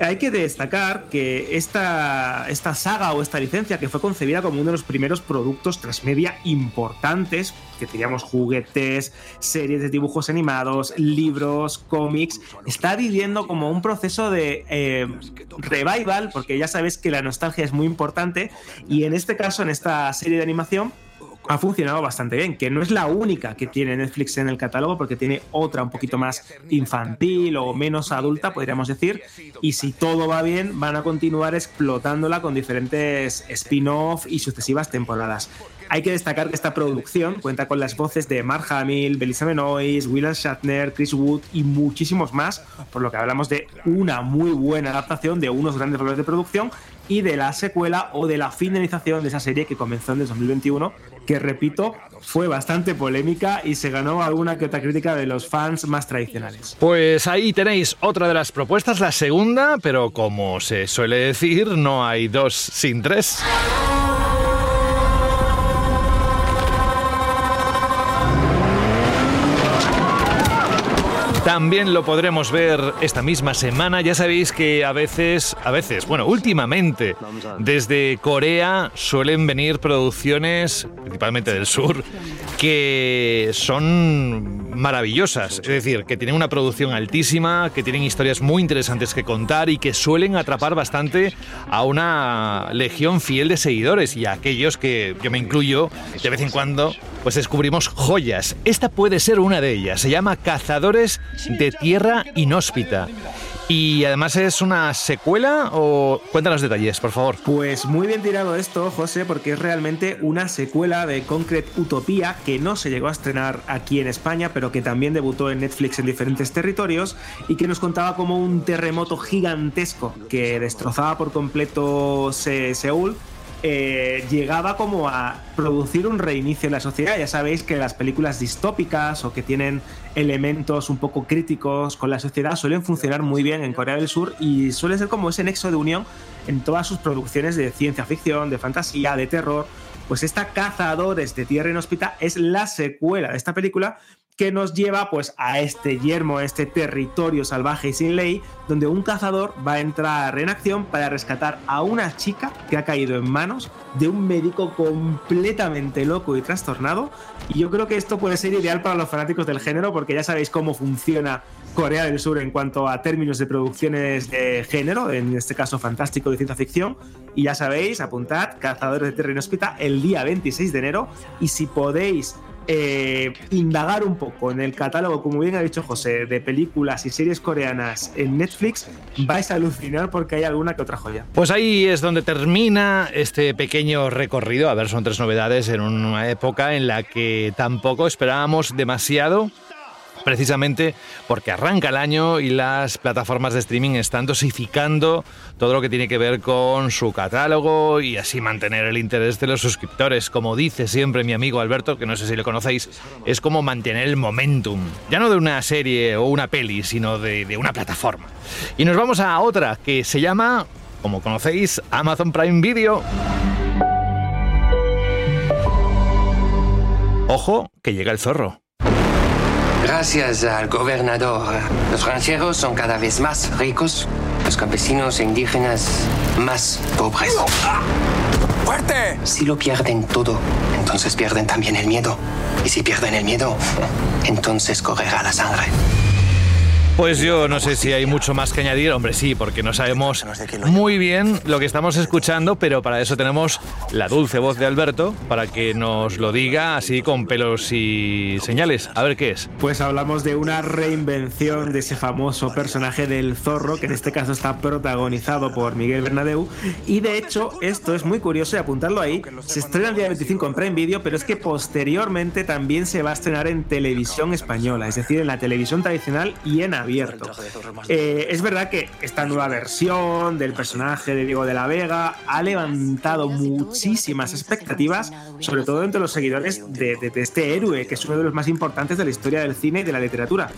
Hay 0.00 0.18
que 0.18 0.30
destacar 0.30 1.06
que 1.10 1.56
esta, 1.56 2.46
esta 2.48 2.74
saga 2.74 3.12
o 3.12 3.22
esta 3.22 3.40
licencia, 3.40 3.78
que 3.78 3.88
fue 3.88 4.00
concebida 4.00 4.42
como 4.42 4.60
uno 4.60 4.66
de 4.66 4.72
los 4.72 4.82
primeros 4.82 5.20
productos 5.20 5.80
transmedia 5.80 6.38
importantes, 6.44 7.54
que 7.78 7.86
teníamos 7.86 8.22
juguetes, 8.22 9.12
series 9.40 9.80
de 9.80 9.88
dibujos 9.88 10.30
animados, 10.30 10.94
libros, 10.96 11.78
cómics, 11.78 12.40
está 12.66 12.94
viviendo 12.94 13.46
como 13.46 13.70
un 13.70 13.82
proceso 13.82 14.30
de 14.30 14.64
eh, 14.68 15.08
revival, 15.58 16.30
porque 16.32 16.58
ya 16.58 16.68
sabes 16.68 16.98
que 16.98 17.10
la 17.10 17.22
nostalgia 17.22 17.64
es 17.64 17.72
muy 17.72 17.86
importante, 17.86 18.50
y 18.88 19.04
en 19.04 19.14
este 19.14 19.36
caso, 19.36 19.62
en 19.62 19.70
esta 19.70 20.12
serie 20.12 20.36
de 20.36 20.42
animación, 20.42 20.92
ha 21.48 21.58
funcionado 21.58 22.02
bastante 22.02 22.36
bien, 22.36 22.56
que 22.56 22.70
no 22.70 22.82
es 22.82 22.90
la 22.90 23.06
única 23.06 23.54
que 23.54 23.66
tiene 23.66 23.96
Netflix 23.96 24.38
en 24.38 24.48
el 24.48 24.56
catálogo, 24.56 24.98
porque 24.98 25.16
tiene 25.16 25.42
otra 25.52 25.82
un 25.82 25.90
poquito 25.90 26.18
más 26.18 26.44
infantil 26.70 27.56
o 27.56 27.74
menos 27.74 28.12
adulta, 28.12 28.52
podríamos 28.52 28.88
decir, 28.88 29.22
y 29.60 29.72
si 29.72 29.92
todo 29.92 30.28
va 30.28 30.42
bien, 30.42 30.78
van 30.78 30.96
a 30.96 31.02
continuar 31.02 31.54
explotándola 31.54 32.42
con 32.42 32.54
diferentes 32.54 33.44
spin-off 33.48 34.26
y 34.28 34.38
sucesivas 34.40 34.90
temporadas. 34.90 35.50
Hay 35.88 36.02
que 36.02 36.10
destacar 36.10 36.48
que 36.48 36.56
esta 36.56 36.74
producción 36.74 37.36
cuenta 37.40 37.68
con 37.68 37.78
las 37.78 37.96
voces 37.96 38.28
de 38.28 38.42
Mark 38.42 38.64
Hamill, 38.70 39.18
Belisa 39.18 39.44
Benoist, 39.44 40.08
William 40.08 40.32
Shatner, 40.32 40.92
Chris 40.92 41.14
Wood 41.14 41.42
y 41.52 41.62
muchísimos 41.62 42.34
más, 42.34 42.64
por 42.90 43.02
lo 43.02 43.10
que 43.10 43.18
hablamos 43.18 43.48
de 43.48 43.68
una 43.84 44.22
muy 44.22 44.50
buena 44.50 44.90
adaptación 44.90 45.38
de 45.38 45.48
unos 45.48 45.76
grandes 45.76 46.00
roles 46.00 46.16
de 46.16 46.24
producción 46.24 46.72
y 47.08 47.22
de 47.22 47.36
la 47.36 47.52
secuela 47.52 48.10
o 48.14 48.26
de 48.26 48.36
la 48.36 48.50
finalización 48.50 49.22
de 49.22 49.28
esa 49.28 49.38
serie 49.38 49.66
que 49.66 49.76
comenzó 49.76 50.12
en 50.12 50.22
el 50.22 50.26
2021 50.26 50.92
que 51.26 51.38
repito, 51.38 51.94
fue 52.20 52.48
bastante 52.48 52.94
polémica 52.94 53.60
y 53.64 53.74
se 53.74 53.90
ganó 53.90 54.22
alguna 54.22 54.56
que 54.56 54.70
crítica 54.80 55.14
de 55.14 55.26
los 55.26 55.46
fans 55.48 55.86
más 55.86 56.06
tradicionales. 56.06 56.76
Pues 56.78 57.26
ahí 57.26 57.52
tenéis 57.52 57.96
otra 58.00 58.28
de 58.28 58.34
las 58.34 58.52
propuestas, 58.52 59.00
la 59.00 59.12
segunda, 59.12 59.76
pero 59.82 60.10
como 60.10 60.60
se 60.60 60.86
suele 60.86 61.16
decir, 61.16 61.68
no 61.68 62.06
hay 62.06 62.28
dos 62.28 62.54
sin 62.54 63.02
tres. 63.02 63.42
También 71.46 71.94
lo 71.94 72.04
podremos 72.04 72.50
ver 72.50 72.92
esta 73.00 73.22
misma 73.22 73.54
semana. 73.54 74.00
Ya 74.00 74.16
sabéis 74.16 74.50
que 74.50 74.84
a 74.84 74.90
veces, 74.90 75.56
a 75.62 75.70
veces, 75.70 76.04
bueno, 76.04 76.26
últimamente, 76.26 77.14
desde 77.60 78.18
Corea 78.20 78.90
suelen 78.96 79.46
venir 79.46 79.78
producciones, 79.78 80.88
principalmente 81.02 81.54
del 81.54 81.66
sur, 81.66 82.02
que 82.58 83.50
son 83.52 84.66
maravillosas. 84.76 85.60
Es 85.60 85.68
decir, 85.68 86.04
que 86.04 86.16
tienen 86.16 86.34
una 86.34 86.48
producción 86.48 86.92
altísima, 86.92 87.70
que 87.72 87.84
tienen 87.84 88.02
historias 88.02 88.40
muy 88.40 88.60
interesantes 88.60 89.14
que 89.14 89.22
contar 89.22 89.70
y 89.70 89.78
que 89.78 89.94
suelen 89.94 90.34
atrapar 90.34 90.74
bastante 90.74 91.32
a 91.70 91.84
una 91.84 92.70
legión 92.72 93.20
fiel 93.20 93.46
de 93.46 93.56
seguidores 93.56 94.16
y 94.16 94.26
a 94.26 94.32
aquellos 94.32 94.76
que 94.76 95.14
yo 95.22 95.30
me 95.30 95.38
incluyo 95.38 95.90
de 96.20 96.28
vez 96.28 96.40
en 96.40 96.50
cuando, 96.50 96.92
pues 97.22 97.36
descubrimos 97.36 97.86
joyas. 97.86 98.56
Esta 98.64 98.88
puede 98.88 99.20
ser 99.20 99.38
una 99.38 99.60
de 99.60 99.72
ellas. 99.72 100.00
Se 100.00 100.10
llama 100.10 100.36
Cazadores 100.36 101.20
de 101.48 101.72
tierra 101.72 102.24
inhóspita. 102.34 103.08
Y 103.68 104.04
además 104.04 104.36
es 104.36 104.62
una 104.62 104.94
secuela 104.94 105.70
o 105.72 106.20
cuéntanos 106.30 106.62
detalles, 106.62 107.00
por 107.00 107.10
favor. 107.10 107.36
Pues 107.44 107.84
muy 107.84 108.06
bien 108.06 108.22
tirado 108.22 108.54
esto, 108.54 108.92
José, 108.92 109.24
porque 109.24 109.52
es 109.52 109.58
realmente 109.58 110.18
una 110.20 110.46
secuela 110.46 111.04
de 111.04 111.24
Concrete 111.24 111.68
Utopía 111.76 112.36
que 112.46 112.60
no 112.60 112.76
se 112.76 112.90
llegó 112.90 113.08
a 113.08 113.12
estrenar 113.12 113.60
aquí 113.66 113.98
en 113.98 114.06
España, 114.06 114.50
pero 114.54 114.70
que 114.70 114.82
también 114.82 115.14
debutó 115.14 115.50
en 115.50 115.60
Netflix 115.60 115.98
en 115.98 116.06
diferentes 116.06 116.52
territorios 116.52 117.16
y 117.48 117.56
que 117.56 117.66
nos 117.66 117.80
contaba 117.80 118.14
como 118.14 118.38
un 118.38 118.64
terremoto 118.64 119.16
gigantesco 119.16 120.14
que 120.28 120.60
destrozaba 120.60 121.18
por 121.18 121.32
completo 121.32 122.32
Seúl 122.32 123.16
eh, 123.62 124.24
llegaba 124.30 124.76
como 124.76 125.08
a 125.08 125.42
producir 125.56 126.06
un 126.06 126.18
reinicio 126.18 126.66
en 126.66 126.72
la 126.72 126.80
sociedad. 126.80 127.18
Ya 127.18 127.26
sabéis 127.26 127.62
que 127.62 127.76
las 127.76 127.94
películas 127.94 128.38
distópicas 128.38 129.24
o 129.24 129.32
que 129.32 129.42
tienen 129.42 129.80
elementos 130.14 130.90
un 130.90 130.98
poco 130.98 131.24
críticos 131.24 131.96
con 131.96 132.10
la 132.10 132.18
sociedad 132.18 132.56
suelen 132.56 132.82
funcionar 132.82 133.22
muy 133.22 133.42
bien 133.42 133.62
en 133.64 133.72
Corea 133.72 133.96
del 133.96 134.08
Sur 134.08 134.34
y 134.38 134.72
suele 134.72 134.98
ser 134.98 135.08
como 135.08 135.30
ese 135.30 135.44
nexo 135.44 135.70
de 135.70 135.76
unión 135.76 136.04
en 136.46 136.60
todas 136.60 136.86
sus 136.86 136.98
producciones 136.98 137.56
de 137.56 137.70
ciencia 137.70 138.04
ficción, 138.04 138.50
de 138.50 138.58
fantasía, 138.58 139.16
de 139.16 139.26
terror. 139.26 139.66
Pues 140.06 140.22
esta 140.22 140.48
Cazadores 140.48 141.34
de 141.34 141.46
Tierra 141.46 141.70
Inhóspita 141.70 142.16
es 142.20 142.36
la 142.36 142.66
secuela 142.66 143.32
de 143.32 143.36
esta 143.36 143.54
película, 143.54 143.98
que 144.36 144.52
nos 144.52 144.74
lleva 144.74 145.08
pues 145.08 145.34
a 145.38 145.60
este 145.60 145.98
yermo, 145.98 146.38
a 146.38 146.44
este 146.44 146.66
territorio 146.66 147.44
salvaje 147.44 147.88
y 147.88 147.92
sin 147.94 148.16
ley, 148.16 148.42
donde 148.68 148.86
un 148.86 149.02
cazador 149.02 149.54
va 149.66 149.74
a 149.74 149.80
entrar 149.80 150.38
en 150.38 150.50
acción 150.50 150.84
para 150.84 151.08
rescatar 151.08 151.58
a 151.66 151.82
una 151.82 152.16
chica 152.16 152.52
que 152.68 152.76
ha 152.76 152.84
caído 152.84 153.16
en 153.16 153.30
manos 153.30 153.70
de 153.98 154.08
un 154.08 154.28
médico 154.28 154.74
completamente 154.74 156.04
loco 156.04 156.36
y 156.36 156.42
trastornado. 156.42 157.10
Y 157.48 157.60
yo 157.60 157.70
creo 157.70 157.86
que 157.86 157.96
esto 157.96 158.18
puede 158.18 158.36
ser 158.36 158.52
ideal 158.52 158.82
para 158.82 158.94
los 158.94 159.08
fanáticos 159.08 159.46
del 159.46 159.58
género, 159.58 159.90
porque 159.92 160.12
ya 160.12 160.22
sabéis 160.22 160.50
cómo 160.50 160.74
funciona 160.74 161.42
Corea 161.74 162.04
del 162.04 162.18
Sur 162.18 162.38
en 162.38 162.50
cuanto 162.50 162.88
a 162.88 163.00
términos 163.00 163.38
de 163.38 163.46
producciones 163.46 164.30
de 164.30 164.64
género, 164.68 165.10
en 165.12 165.34
este 165.34 165.54
caso 165.54 165.78
fantástico 165.78 166.30
de 166.30 166.36
ciencia 166.36 166.56
ficción. 166.56 166.98
Y 167.34 167.44
ya 167.44 167.54
sabéis, 167.54 168.02
apuntad, 168.02 168.58
Cazadores 168.58 169.08
de 169.08 169.12
Tierra 169.12 169.32
Inhóspita 169.32 169.76
el 169.78 170.02
día 170.02 170.24
26 170.24 170.72
de 170.72 170.78
enero. 170.78 171.08
Y 171.40 171.48
si 171.48 171.66
podéis 171.66 172.36
eh, 172.68 173.32
indagar 173.50 174.04
un 174.04 174.16
poco 174.16 174.50
en 174.50 174.60
el 174.60 174.74
catálogo, 174.74 175.22
como 175.22 175.40
bien 175.40 175.54
ha 175.54 175.62
dicho 175.62 175.82
José, 175.82 176.26
de 176.26 176.40
películas 176.40 177.06
y 177.06 177.10
series 177.10 177.40
coreanas 177.40 178.12
en 178.16 178.38
Netflix, 178.38 178.88
vais 179.18 179.50
a 179.50 179.54
alucinar 179.54 180.10
porque 180.10 180.36
hay 180.36 180.44
alguna 180.44 180.74
que 180.74 180.82
otra 180.82 180.96
joya. 180.96 181.24
Pues 181.32 181.50
ahí 181.50 181.84
es 181.86 182.00
donde 182.00 182.22
termina 182.22 183.08
este 183.12 183.54
pequeño 183.54 184.10
recorrido. 184.10 184.68
A 184.68 184.74
ver, 184.74 184.88
son 184.88 185.04
tres 185.04 185.20
novedades 185.20 185.68
en 185.68 185.80
una 185.80 186.30
época 186.30 186.74
en 186.74 186.86
la 186.86 187.02
que 187.02 187.52
tampoco 187.56 188.06
esperábamos 188.06 188.76
demasiado 188.76 189.50
precisamente 190.26 190.96
porque 191.28 191.52
arranca 191.52 191.90
el 191.90 191.96
año 191.96 192.40
y 192.40 192.50
las 192.50 192.98
plataformas 192.98 193.52
de 193.52 193.60
streaming 193.60 193.90
están 193.90 194.26
dosificando 194.26 195.24
todo 195.56 195.72
lo 195.72 195.80
que 195.80 195.88
tiene 195.88 196.08
que 196.08 196.18
ver 196.18 196.40
con 196.40 196.90
su 196.90 197.12
catálogo 197.12 198.00
y 198.00 198.16
así 198.16 198.40
mantener 198.40 198.86
el 198.86 198.98
interés 198.98 199.38
de 199.38 199.46
los 199.46 199.60
suscriptores. 199.60 200.28
Como 200.28 200.56
dice 200.56 200.88
siempre 200.88 201.22
mi 201.22 201.32
amigo 201.32 201.60
Alberto, 201.60 201.96
que 201.96 202.06
no 202.06 202.16
sé 202.16 202.26
si 202.26 202.34
lo 202.34 202.42
conocéis, 202.42 202.90
es 203.24 203.40
como 203.40 203.62
mantener 203.62 204.08
el 204.08 204.16
momentum, 204.16 204.80
ya 205.12 205.20
no 205.20 205.30
de 205.30 205.36
una 205.36 205.62
serie 205.62 206.16
o 206.16 206.24
una 206.24 206.48
peli, 206.48 206.82
sino 206.82 207.20
de, 207.20 207.44
de 207.44 207.56
una 207.56 207.72
plataforma. 207.72 208.26
Y 208.76 208.84
nos 208.84 208.96
vamos 208.96 209.20
a 209.20 209.38
otra 209.38 209.78
que 209.84 210.02
se 210.02 210.20
llama, 210.20 210.66
como 211.02 211.20
conocéis, 211.20 211.80
Amazon 211.92 212.32
Prime 212.32 212.60
Video. 212.60 213.00
Ojo, 217.28 217.70
que 217.80 217.94
llega 217.94 218.10
el 218.10 218.18
zorro. 218.18 218.65
Gracias 219.86 220.42
al 220.42 220.66
gobernador, 220.66 221.46
los 221.92 222.04
rancheros 222.04 222.56
son 222.56 222.74
cada 222.74 222.98
vez 222.98 223.20
más 223.20 223.56
ricos, 223.56 224.08
los 224.44 224.56
campesinos 224.56 225.20
e 225.20 225.22
indígenas 225.22 226.08
más 226.40 226.80
pobres. 226.98 227.32
¡Fuerte! 228.64 229.16
Si 229.22 229.44
lo 229.44 229.56
pierden 229.56 230.02
todo, 230.02 230.40
entonces 230.76 231.14
pierden 231.14 231.46
también 231.46 231.76
el 231.76 231.86
miedo. 231.86 232.18
Y 232.64 232.68
si 232.68 232.82
pierden 232.82 233.14
el 233.14 233.24
miedo, 233.24 233.56
entonces 234.24 234.82
correrá 234.82 235.22
la 235.22 235.32
sangre. 235.32 235.66
Pues 236.96 237.18
yo 237.18 237.46
no 237.46 237.60
sé 237.60 237.76
si 237.76 237.92
hay 237.92 238.06
mucho 238.06 238.32
más 238.32 238.54
que 238.54 238.62
añadir. 238.62 238.90
Hombre, 238.92 239.12
sí, 239.12 239.34
porque 239.34 239.62
no 239.62 239.74
sabemos 239.74 240.24
muy 240.66 240.96
bien 240.96 241.38
lo 241.44 241.58
que 241.58 241.66
estamos 241.66 241.98
escuchando, 241.98 242.56
pero 242.56 242.80
para 242.80 243.02
eso 243.02 243.18
tenemos 243.18 243.60
la 243.92 244.08
dulce 244.08 244.38
voz 244.38 244.58
de 244.58 244.64
Alberto 244.64 245.14
para 245.28 245.46
que 245.46 245.74
nos 245.74 246.16
lo 246.16 246.32
diga 246.32 246.78
así 246.78 247.02
con 247.02 247.26
pelos 247.26 247.70
y 247.70 248.38
señales. 248.40 248.88
A 248.94 249.02
ver 249.02 249.18
qué 249.18 249.32
es. 249.32 249.50
Pues 249.58 249.82
hablamos 249.82 250.24
de 250.24 250.36
una 250.36 250.62
reinvención 250.62 251.70
de 251.74 251.80
ese 251.80 251.96
famoso 251.96 252.54
personaje 252.54 253.06
del 253.06 253.36
zorro, 253.36 253.76
que 253.76 253.84
en 253.84 253.92
este 253.92 254.10
caso 254.10 254.32
está 254.32 254.56
protagonizado 254.58 255.52
por 255.52 255.76
Miguel 255.76 256.00
Bernadeu. 256.00 256.48
Y 256.86 257.00
de 257.00 257.18
hecho, 257.18 257.50
esto 257.60 257.94
es 257.94 258.06
muy 258.06 258.20
curioso 258.20 258.56
y 258.56 258.58
apuntarlo 258.58 259.02
ahí. 259.02 259.20
Se 259.44 259.58
estrena 259.58 259.90
el 259.90 259.96
día 259.96 260.08
25 260.08 260.46
en 260.46 260.54
Prime 260.54 260.74
Video, 260.74 261.02
pero 261.02 261.16
es 261.16 261.24
que 261.24 261.36
posteriormente 261.36 262.42
también 262.42 262.86
se 262.86 263.02
va 263.02 263.10
a 263.10 263.12
estrenar 263.12 263.48
en 263.48 263.64
televisión 263.64 264.32
española, 264.32 264.88
es 264.88 264.94
decir, 264.94 265.20
en 265.20 265.26
la 265.26 265.38
televisión 265.38 265.82
tradicional 265.82 266.34
y 266.42 266.62
en 266.62 266.72
abierto. 266.86 267.30
Eh, 267.88 268.28
es 268.30 268.40
verdad 268.42 268.70
que 268.70 268.88
esta 269.02 269.26
nueva 269.26 269.48
versión 269.48 270.38
del 270.38 270.52
personaje 270.52 271.14
de 271.14 271.24
Diego 271.24 271.44
de 271.44 271.54
la 271.54 271.66
Vega 271.66 272.16
ha 272.26 272.42
levantado 272.42 273.28
muchísimas 273.28 274.32
expectativas, 274.32 275.12
sobre 275.40 275.64
todo 275.64 275.82
entre 275.82 276.00
los 276.00 276.12
seguidores 276.12 276.72
de, 276.72 276.96
de 276.96 277.20
este 277.20 277.54
héroe, 277.54 277.86
que 277.86 277.94
es 277.94 278.04
uno 278.06 278.18
de 278.18 278.24
los 278.24 278.34
más 278.34 278.48
importantes 278.48 278.96
de 278.96 279.04
la 279.04 279.10
historia 279.10 279.40
del 279.40 279.54
cine 279.54 279.80
y 279.80 279.82
de 279.82 279.92
la 279.92 280.00
literatura. 280.00 280.50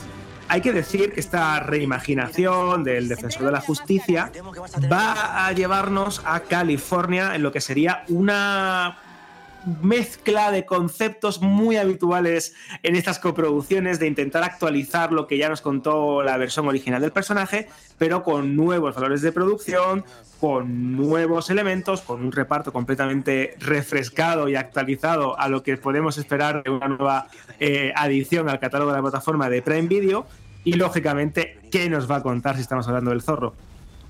Hay 0.50 0.62
que 0.62 0.72
decir 0.72 1.12
que 1.12 1.20
esta 1.20 1.60
reimaginación 1.60 2.82
del 2.82 3.08
defensor 3.08 3.44
de 3.44 3.52
la 3.52 3.60
justicia 3.60 4.32
va 4.90 5.46
a 5.46 5.52
llevarnos 5.52 6.22
a 6.24 6.40
California 6.40 7.34
en 7.34 7.42
lo 7.42 7.52
que 7.52 7.60
sería 7.60 8.04
una 8.08 8.96
mezcla 9.82 10.50
de 10.50 10.64
conceptos 10.64 11.40
muy 11.40 11.76
habituales 11.76 12.54
en 12.82 12.96
estas 12.96 13.18
coproducciones 13.18 13.98
de 13.98 14.06
intentar 14.06 14.42
actualizar 14.42 15.12
lo 15.12 15.26
que 15.26 15.38
ya 15.38 15.48
nos 15.48 15.60
contó 15.60 16.22
la 16.22 16.36
versión 16.36 16.68
original 16.68 17.00
del 17.00 17.12
personaje, 17.12 17.68
pero 17.98 18.22
con 18.22 18.56
nuevos 18.56 18.94
valores 18.94 19.22
de 19.22 19.32
producción, 19.32 20.04
con 20.40 20.96
nuevos 20.96 21.50
elementos, 21.50 22.00
con 22.02 22.22
un 22.24 22.32
reparto 22.32 22.72
completamente 22.72 23.54
refrescado 23.58 24.48
y 24.48 24.56
actualizado 24.56 25.38
a 25.38 25.48
lo 25.48 25.62
que 25.62 25.76
podemos 25.76 26.18
esperar 26.18 26.62
de 26.62 26.70
una 26.70 26.88
nueva 26.88 27.28
eh, 27.58 27.92
adición 27.96 28.48
al 28.48 28.60
catálogo 28.60 28.90
de 28.92 28.98
la 28.98 29.02
plataforma 29.02 29.50
de 29.50 29.62
Prime 29.62 29.88
Video. 29.88 30.26
Y 30.64 30.74
lógicamente, 30.74 31.58
¿qué 31.70 31.88
nos 31.88 32.10
va 32.10 32.16
a 32.16 32.22
contar 32.22 32.56
si 32.56 32.62
estamos 32.62 32.86
hablando 32.88 33.10
del 33.10 33.22
zorro? 33.22 33.54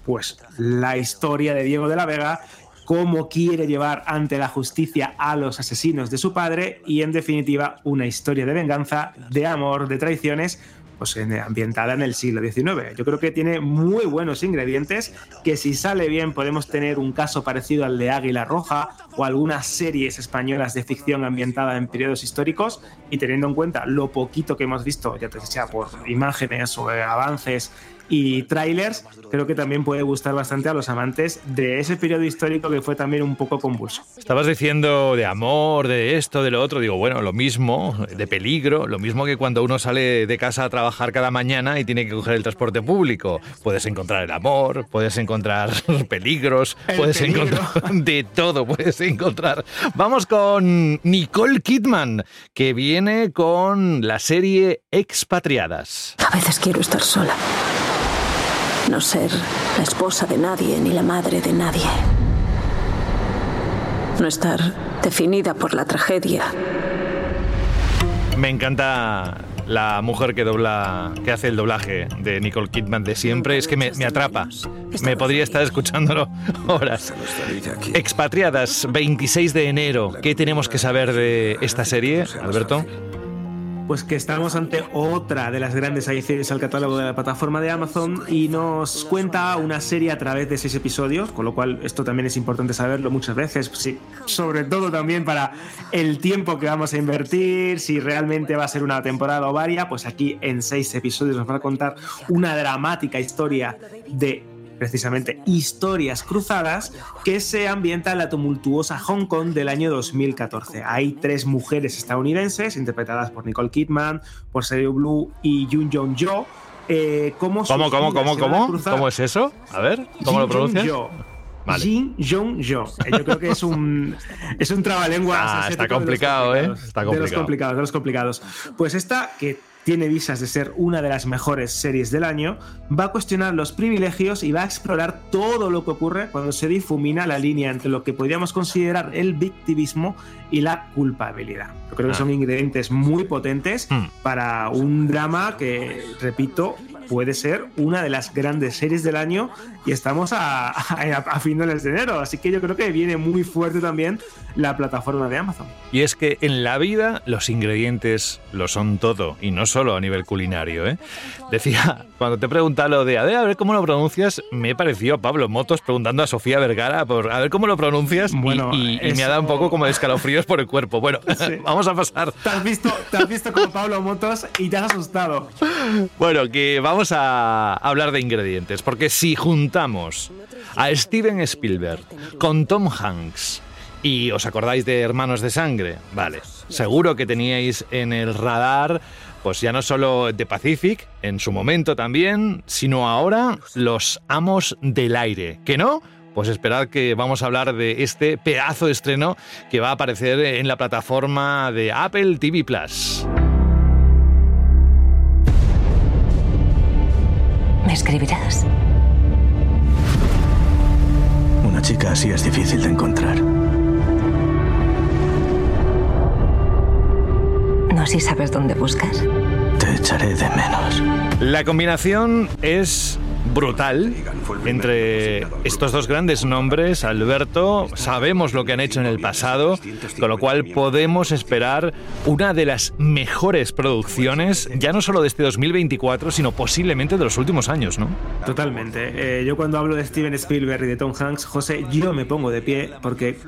Pues 0.04 0.38
la 0.56 0.96
historia 0.96 1.54
de 1.54 1.62
Diego 1.64 1.88
de 1.88 1.96
la 1.96 2.06
Vega 2.06 2.40
cómo 2.88 3.28
quiere 3.28 3.66
llevar 3.66 4.02
ante 4.06 4.38
la 4.38 4.48
justicia 4.48 5.14
a 5.18 5.36
los 5.36 5.60
asesinos 5.60 6.10
de 6.10 6.16
su 6.16 6.32
padre 6.32 6.80
y 6.86 7.02
en 7.02 7.12
definitiva 7.12 7.82
una 7.84 8.06
historia 8.06 8.46
de 8.46 8.54
venganza, 8.54 9.12
de 9.28 9.46
amor, 9.46 9.88
de 9.88 9.98
traiciones, 9.98 10.58
pues 10.96 11.14
ambientada 11.18 11.92
en 11.92 12.00
el 12.00 12.14
siglo 12.14 12.40
XIX. 12.40 12.96
Yo 12.96 13.04
creo 13.04 13.18
que 13.18 13.30
tiene 13.30 13.60
muy 13.60 14.06
buenos 14.06 14.42
ingredientes, 14.42 15.12
que 15.44 15.58
si 15.58 15.74
sale 15.74 16.08
bien 16.08 16.32
podemos 16.32 16.68
tener 16.68 16.98
un 16.98 17.12
caso 17.12 17.44
parecido 17.44 17.84
al 17.84 17.98
de 17.98 18.10
Águila 18.10 18.46
Roja 18.46 18.88
o 19.18 19.24
algunas 19.26 19.66
series 19.66 20.18
españolas 20.18 20.72
de 20.72 20.82
ficción 20.82 21.26
ambientada 21.26 21.76
en 21.76 21.88
periodos 21.88 22.24
históricos 22.24 22.80
y 23.10 23.18
teniendo 23.18 23.48
en 23.48 23.54
cuenta 23.54 23.84
lo 23.84 24.12
poquito 24.12 24.56
que 24.56 24.64
hemos 24.64 24.82
visto, 24.82 25.18
ya 25.18 25.28
sea 25.42 25.66
por 25.66 25.88
imágenes 26.06 26.78
o 26.78 26.88
avances 26.88 27.70
y 28.08 28.42
trailers, 28.44 29.04
creo 29.30 29.46
que 29.46 29.54
también 29.54 29.84
puede 29.84 30.02
gustar 30.02 30.34
bastante 30.34 30.68
a 30.68 30.74
los 30.74 30.88
amantes 30.88 31.40
de 31.46 31.80
ese 31.80 31.96
periodo 31.96 32.24
histórico 32.24 32.70
que 32.70 32.82
fue 32.82 32.96
también 32.96 33.22
un 33.22 33.36
poco 33.36 33.58
convulso. 33.58 34.02
Estabas 34.16 34.46
diciendo 34.46 35.16
de 35.16 35.26
amor, 35.26 35.88
de 35.88 36.16
esto, 36.16 36.42
de 36.42 36.50
lo 36.50 36.62
otro. 36.62 36.80
Digo, 36.80 36.96
bueno, 36.96 37.22
lo 37.22 37.32
mismo, 37.32 37.96
de 38.16 38.26
peligro, 38.26 38.86
lo 38.86 38.98
mismo 38.98 39.24
que 39.24 39.36
cuando 39.36 39.62
uno 39.62 39.78
sale 39.78 40.26
de 40.26 40.38
casa 40.38 40.64
a 40.64 40.70
trabajar 40.70 41.12
cada 41.12 41.30
mañana 41.30 41.78
y 41.80 41.84
tiene 41.84 42.04
que 42.06 42.12
coger 42.12 42.34
el 42.34 42.42
transporte 42.42 42.82
público. 42.82 43.40
Puedes 43.62 43.86
encontrar 43.86 44.24
el 44.24 44.30
amor, 44.30 44.86
puedes 44.90 45.16
encontrar 45.18 45.70
peligros, 46.08 46.76
puedes 46.96 47.20
encontrar 47.20 47.68
de 47.92 48.24
todo, 48.24 48.66
puedes 48.66 49.00
encontrar. 49.00 49.64
Vamos 49.94 50.26
con 50.26 51.00
Nicole 51.02 51.60
Kidman, 51.60 52.24
que 52.54 52.72
viene 52.72 53.32
con 53.32 54.06
la 54.06 54.18
serie 54.18 54.82
Expatriadas. 54.90 56.16
A 56.30 56.34
veces 56.36 56.58
quiero 56.58 56.80
estar 56.80 57.00
sola. 57.00 57.34
No 58.88 59.02
ser 59.02 59.30
la 59.76 59.82
esposa 59.82 60.26
de 60.26 60.38
nadie 60.38 60.80
ni 60.80 60.92
la 60.92 61.02
madre 61.02 61.42
de 61.42 61.52
nadie. 61.52 61.84
No 64.18 64.26
estar 64.26 64.58
definida 65.02 65.52
por 65.52 65.74
la 65.74 65.84
tragedia. 65.84 66.44
Me 68.38 68.48
encanta 68.48 69.36
la 69.66 70.00
mujer 70.02 70.34
que 70.34 70.42
dobla, 70.44 71.12
que 71.22 71.32
hace 71.32 71.48
el 71.48 71.56
doblaje 71.56 72.08
de 72.20 72.40
Nicole 72.40 72.68
Kidman 72.68 73.04
de 73.04 73.14
siempre, 73.14 73.58
es 73.58 73.68
que 73.68 73.76
me, 73.76 73.92
me, 73.92 74.06
atrapa. 74.06 74.48
Me 75.02 75.16
podría 75.18 75.44
estar 75.44 75.62
escuchándolo 75.62 76.30
horas. 76.66 77.12
Expatriadas, 77.92 78.88
26 78.90 79.52
de 79.52 79.68
enero. 79.68 80.14
¿Qué 80.22 80.34
tenemos 80.34 80.68
que 80.70 80.78
saber 80.78 81.12
de 81.12 81.58
esta 81.60 81.84
serie, 81.84 82.24
Alberto? 82.40 82.86
Pues 83.88 84.04
que 84.04 84.16
estamos 84.16 84.54
ante 84.54 84.84
otra 84.92 85.50
de 85.50 85.60
las 85.60 85.74
grandes 85.74 86.08
adiciones 86.08 86.52
al 86.52 86.60
catálogo 86.60 86.98
de 86.98 87.06
la 87.06 87.14
plataforma 87.14 87.62
de 87.62 87.70
Amazon 87.70 88.22
y 88.28 88.48
nos 88.48 89.06
cuenta 89.06 89.56
una 89.56 89.80
serie 89.80 90.12
a 90.12 90.18
través 90.18 90.46
de 90.50 90.58
seis 90.58 90.74
episodios, 90.74 91.32
con 91.32 91.46
lo 91.46 91.54
cual 91.54 91.80
esto 91.82 92.04
también 92.04 92.26
es 92.26 92.36
importante 92.36 92.74
saberlo 92.74 93.10
muchas 93.10 93.34
veces, 93.34 93.70
sí, 93.72 93.98
sobre 94.26 94.64
todo 94.64 94.92
también 94.92 95.24
para 95.24 95.52
el 95.90 96.18
tiempo 96.18 96.58
que 96.58 96.66
vamos 96.66 96.92
a 96.92 96.98
invertir, 96.98 97.80
si 97.80 97.98
realmente 97.98 98.56
va 98.56 98.64
a 98.64 98.68
ser 98.68 98.82
una 98.82 99.00
temporada 99.00 99.48
o 99.48 99.54
varia, 99.54 99.88
pues 99.88 100.04
aquí 100.04 100.36
en 100.42 100.60
seis 100.60 100.94
episodios 100.94 101.38
nos 101.38 101.48
va 101.48 101.56
a 101.56 101.60
contar 101.60 101.94
una 102.28 102.54
dramática 102.58 103.18
historia 103.18 103.78
de 104.06 104.57
precisamente 104.78 105.40
historias 105.46 106.22
cruzadas 106.22 106.92
que 107.24 107.40
se 107.40 107.68
ambienta 107.68 108.12
en 108.12 108.18
la 108.18 108.28
tumultuosa 108.28 108.98
Hong 108.98 109.26
Kong 109.26 109.50
del 109.50 109.68
año 109.68 109.90
2014. 109.90 110.82
Hay 110.84 111.12
tres 111.12 111.44
mujeres 111.46 111.98
estadounidenses 111.98 112.76
interpretadas 112.76 113.30
por 113.30 113.44
Nicole 113.46 113.70
Kidman, 113.70 114.22
por 114.52 114.64
Sergio 114.64 114.92
Blue 114.92 115.32
y 115.42 115.66
Jun 115.70 115.90
Jong 115.92 116.16
Jo. 116.18 116.46
Eh, 116.88 117.34
¿Cómo, 117.38 117.64
¿Cómo, 117.64 117.90
cómo, 117.90 118.14
cómo, 118.14 118.38
cómo? 118.38 118.78
¿Cómo 118.82 119.08
es 119.08 119.18
eso? 119.20 119.52
A 119.72 119.80
ver, 119.80 120.06
¿cómo 120.24 120.40
lo 120.40 120.48
pronuncias? 120.48 120.86
Vale. 121.68 121.84
Jin 121.84 122.16
Jong 122.18 122.64
Jo. 122.66 122.90
Eh, 123.04 123.10
yo 123.10 123.24
creo 123.24 123.38
que 123.38 123.50
es 123.50 123.62
un, 123.62 124.16
es 124.58 124.70
un 124.70 124.82
trabalenguas. 124.82 125.38
Ah, 125.42 125.66
está 125.68 125.86
complicado, 125.86 126.56
¿eh? 126.56 126.72
Está 126.72 127.04
complicado. 127.04 127.12
De 127.12 127.18
los 127.20 127.32
complicados, 127.32 127.74
de 127.74 127.80
los 127.82 127.92
complicados. 127.92 128.42
Pues 128.78 128.94
esta, 128.94 129.32
que 129.38 129.60
tiene 129.88 130.08
visas 130.08 130.38
de 130.38 130.46
ser 130.46 130.74
una 130.76 131.00
de 131.00 131.08
las 131.08 131.24
mejores 131.24 131.72
series 131.72 132.10
del 132.10 132.22
año, 132.22 132.58
va 132.92 133.04
a 133.04 133.08
cuestionar 133.08 133.54
los 133.54 133.72
privilegios 133.72 134.42
y 134.42 134.52
va 134.52 134.60
a 134.60 134.64
explorar 134.66 135.22
todo 135.30 135.70
lo 135.70 135.82
que 135.82 135.92
ocurre 135.92 136.28
cuando 136.30 136.52
se 136.52 136.68
difumina 136.68 137.26
la 137.26 137.38
línea 137.38 137.70
entre 137.70 137.88
lo 137.88 138.04
que 138.04 138.12
podríamos 138.12 138.52
considerar 138.52 139.12
el 139.14 139.32
victimismo 139.32 140.14
y 140.50 140.60
la 140.60 140.90
culpabilidad. 140.94 141.68
Yo 141.88 141.96
creo 141.96 142.10
que 142.10 142.16
ah. 142.16 142.18
son 142.18 142.30
ingredientes 142.30 142.90
muy 142.90 143.24
potentes 143.24 143.88
hmm. 143.90 144.08
para 144.22 144.68
un 144.68 145.08
drama 145.08 145.56
que, 145.56 146.04
repito, 146.20 146.76
puede 147.08 147.34
ser 147.34 147.64
una 147.76 148.02
de 148.02 148.10
las 148.10 148.34
grandes 148.34 148.76
series 148.76 149.02
del 149.02 149.16
año 149.16 149.50
y 149.86 149.92
estamos 149.92 150.32
a, 150.32 150.68
a, 150.70 151.40
finales 151.40 151.82
de 151.82 151.90
enero, 151.90 152.20
así 152.20 152.38
que 152.38 152.50
yo 152.50 152.60
creo 152.60 152.76
que 152.76 152.90
viene 152.92 153.16
muy 153.16 153.44
fuerte 153.44 153.80
también 153.80 154.18
la 154.54 154.76
plataforma 154.76 155.28
de 155.28 155.38
Amazon. 155.38 155.66
Y 155.92 156.00
es 156.00 156.16
que 156.16 156.36
en 156.40 156.64
la 156.64 156.78
vida 156.78 157.22
los 157.26 157.48
ingredientes 157.48 158.40
lo 158.52 158.68
son 158.68 158.98
todo, 158.98 159.36
y 159.40 159.50
no 159.50 159.66
solo 159.66 159.96
a 159.96 160.00
nivel 160.00 160.24
culinario. 160.24 160.86
¿eh? 160.86 160.98
Decía, 161.50 162.06
cuando 162.18 162.38
te 162.38 162.48
preguntaba 162.48 162.88
lo 162.88 163.04
de, 163.04 163.18
a 163.18 163.22
ver, 163.22 163.36
a 163.36 163.42
ver 163.42 163.56
cómo 163.56 163.72
lo 163.72 163.82
pronuncias, 163.82 164.42
me 164.50 164.74
pareció 164.74 165.18
Pablo 165.18 165.48
Motos 165.48 165.80
preguntando 165.80 166.22
a 166.22 166.26
Sofía 166.26 166.58
Vergara 166.58 167.06
por, 167.06 167.30
a 167.30 167.38
ver 167.38 167.50
cómo 167.50 167.66
lo 167.66 167.76
pronuncias, 167.76 168.32
bueno, 168.34 168.74
y, 168.74 168.98
me 169.16 169.24
ha 169.24 169.28
dado 169.28 169.40
un 169.40 169.46
poco 169.46 169.70
como 169.70 169.84
de 169.84 169.92
escalofríos 169.92 170.44
por 170.44 170.60
el 170.60 170.66
cuerpo. 170.66 171.00
Bueno, 171.00 171.20
vamos 171.62 171.86
a 171.86 171.94
pasar. 171.94 172.32
Te 172.32 172.48
has, 172.48 172.64
visto, 172.64 172.92
te 173.10 173.16
has 173.16 173.28
visto 173.28 173.52
como 173.52 173.70
Pablo 173.70 174.00
Motos 174.02 174.46
y 174.58 174.68
te 174.68 174.76
has 174.76 174.90
asustado. 174.90 175.48
Bueno, 176.18 176.50
que 176.50 176.80
vamos 176.80 176.97
a 177.12 177.74
hablar 177.74 178.12
de 178.12 178.20
ingredientes, 178.20 178.82
porque 178.82 179.10
si 179.10 179.36
juntamos 179.36 180.30
a 180.76 180.94
Steven 180.94 181.40
Spielberg 181.40 182.02
con 182.38 182.66
Tom 182.66 182.88
Hanks, 182.88 183.62
¿Y 184.02 184.30
os 184.30 184.46
acordáis 184.46 184.84
de 184.84 185.00
Hermanos 185.00 185.40
de 185.40 185.50
Sangre? 185.50 185.96
Vale, 186.12 186.40
seguro 186.68 187.16
que 187.16 187.26
teníais 187.26 187.84
en 187.90 188.12
el 188.12 188.32
radar, 188.32 189.00
pues 189.42 189.60
ya 189.60 189.72
no 189.72 189.82
solo 189.82 190.32
The 190.34 190.46
Pacific, 190.46 191.08
en 191.22 191.40
su 191.40 191.50
momento 191.50 191.96
también, 191.96 192.62
sino 192.66 193.08
ahora 193.08 193.58
Los 193.74 194.20
Amos 194.28 194.76
del 194.82 195.16
Aire. 195.16 195.58
¿Que 195.64 195.76
no? 195.76 196.00
Pues 196.32 196.48
esperad 196.48 196.86
que 196.88 197.14
vamos 197.14 197.42
a 197.42 197.46
hablar 197.46 197.74
de 197.74 198.04
este 198.04 198.38
pedazo 198.38 198.86
de 198.86 198.92
estreno 198.92 199.36
que 199.68 199.80
va 199.80 199.88
a 199.88 199.92
aparecer 199.92 200.38
en 200.38 200.68
la 200.68 200.76
plataforma 200.76 201.72
de 201.72 201.90
Apple 201.90 202.38
TV 202.38 202.62
Plus. 202.62 203.26
Una 211.62 211.82
chica 211.82 212.12
así 212.12 212.30
es 212.30 212.42
difícil 212.42 212.80
de 212.80 212.88
encontrar. 212.88 213.36
No 217.94 218.06
si 218.06 218.18
sabes 218.18 218.50
dónde 218.50 218.72
buscar. 218.74 219.10
Te 219.78 219.94
echaré 219.94 220.34
de 220.34 220.48
menos. 220.50 221.02
La 221.40 221.64
combinación 221.64 222.48
es 222.62 223.18
brutal 223.54 224.14
entre 224.66 225.46
estos 225.64 225.92
dos 225.92 226.08
grandes 226.08 226.44
nombres, 226.44 227.04
Alberto. 227.04 227.88
Sabemos 227.94 228.52
lo 228.52 228.64
que 228.64 228.72
han 228.72 228.80
hecho 228.80 229.00
en 229.00 229.06
el 229.06 229.18
pasado, 229.18 229.78
con 230.18 230.28
lo 230.28 230.38
cual 230.38 230.64
podemos 230.66 231.32
esperar 231.32 231.92
una 232.26 232.54
de 232.54 232.66
las 232.66 232.94
mejores 232.98 233.72
producciones, 233.72 234.68
ya 234.76 234.92
no 234.92 235.02
solo 235.02 235.22
de 235.22 235.28
este 235.28 235.42
2024, 235.42 236.30
sino 236.30 236.52
posiblemente 236.52 237.16
de 237.16 237.24
los 237.24 237.38
últimos 237.38 237.68
años, 237.68 237.98
¿no? 237.98 238.08
Totalmente. 238.44 239.40
Eh, 239.40 239.44
yo 239.44 239.56
cuando 239.56 239.78
hablo 239.78 239.96
de 239.96 240.04
Steven 240.04 240.34
Spielberg 240.34 240.84
y 240.84 240.86
de 240.86 240.96
Tom 240.96 241.12
Hanks, 241.18 241.44
José, 241.44 241.86
yo 241.90 242.12
me 242.12 242.24
pongo 242.24 242.50
de 242.50 242.62
pie 242.62 242.90
porque 243.02 243.38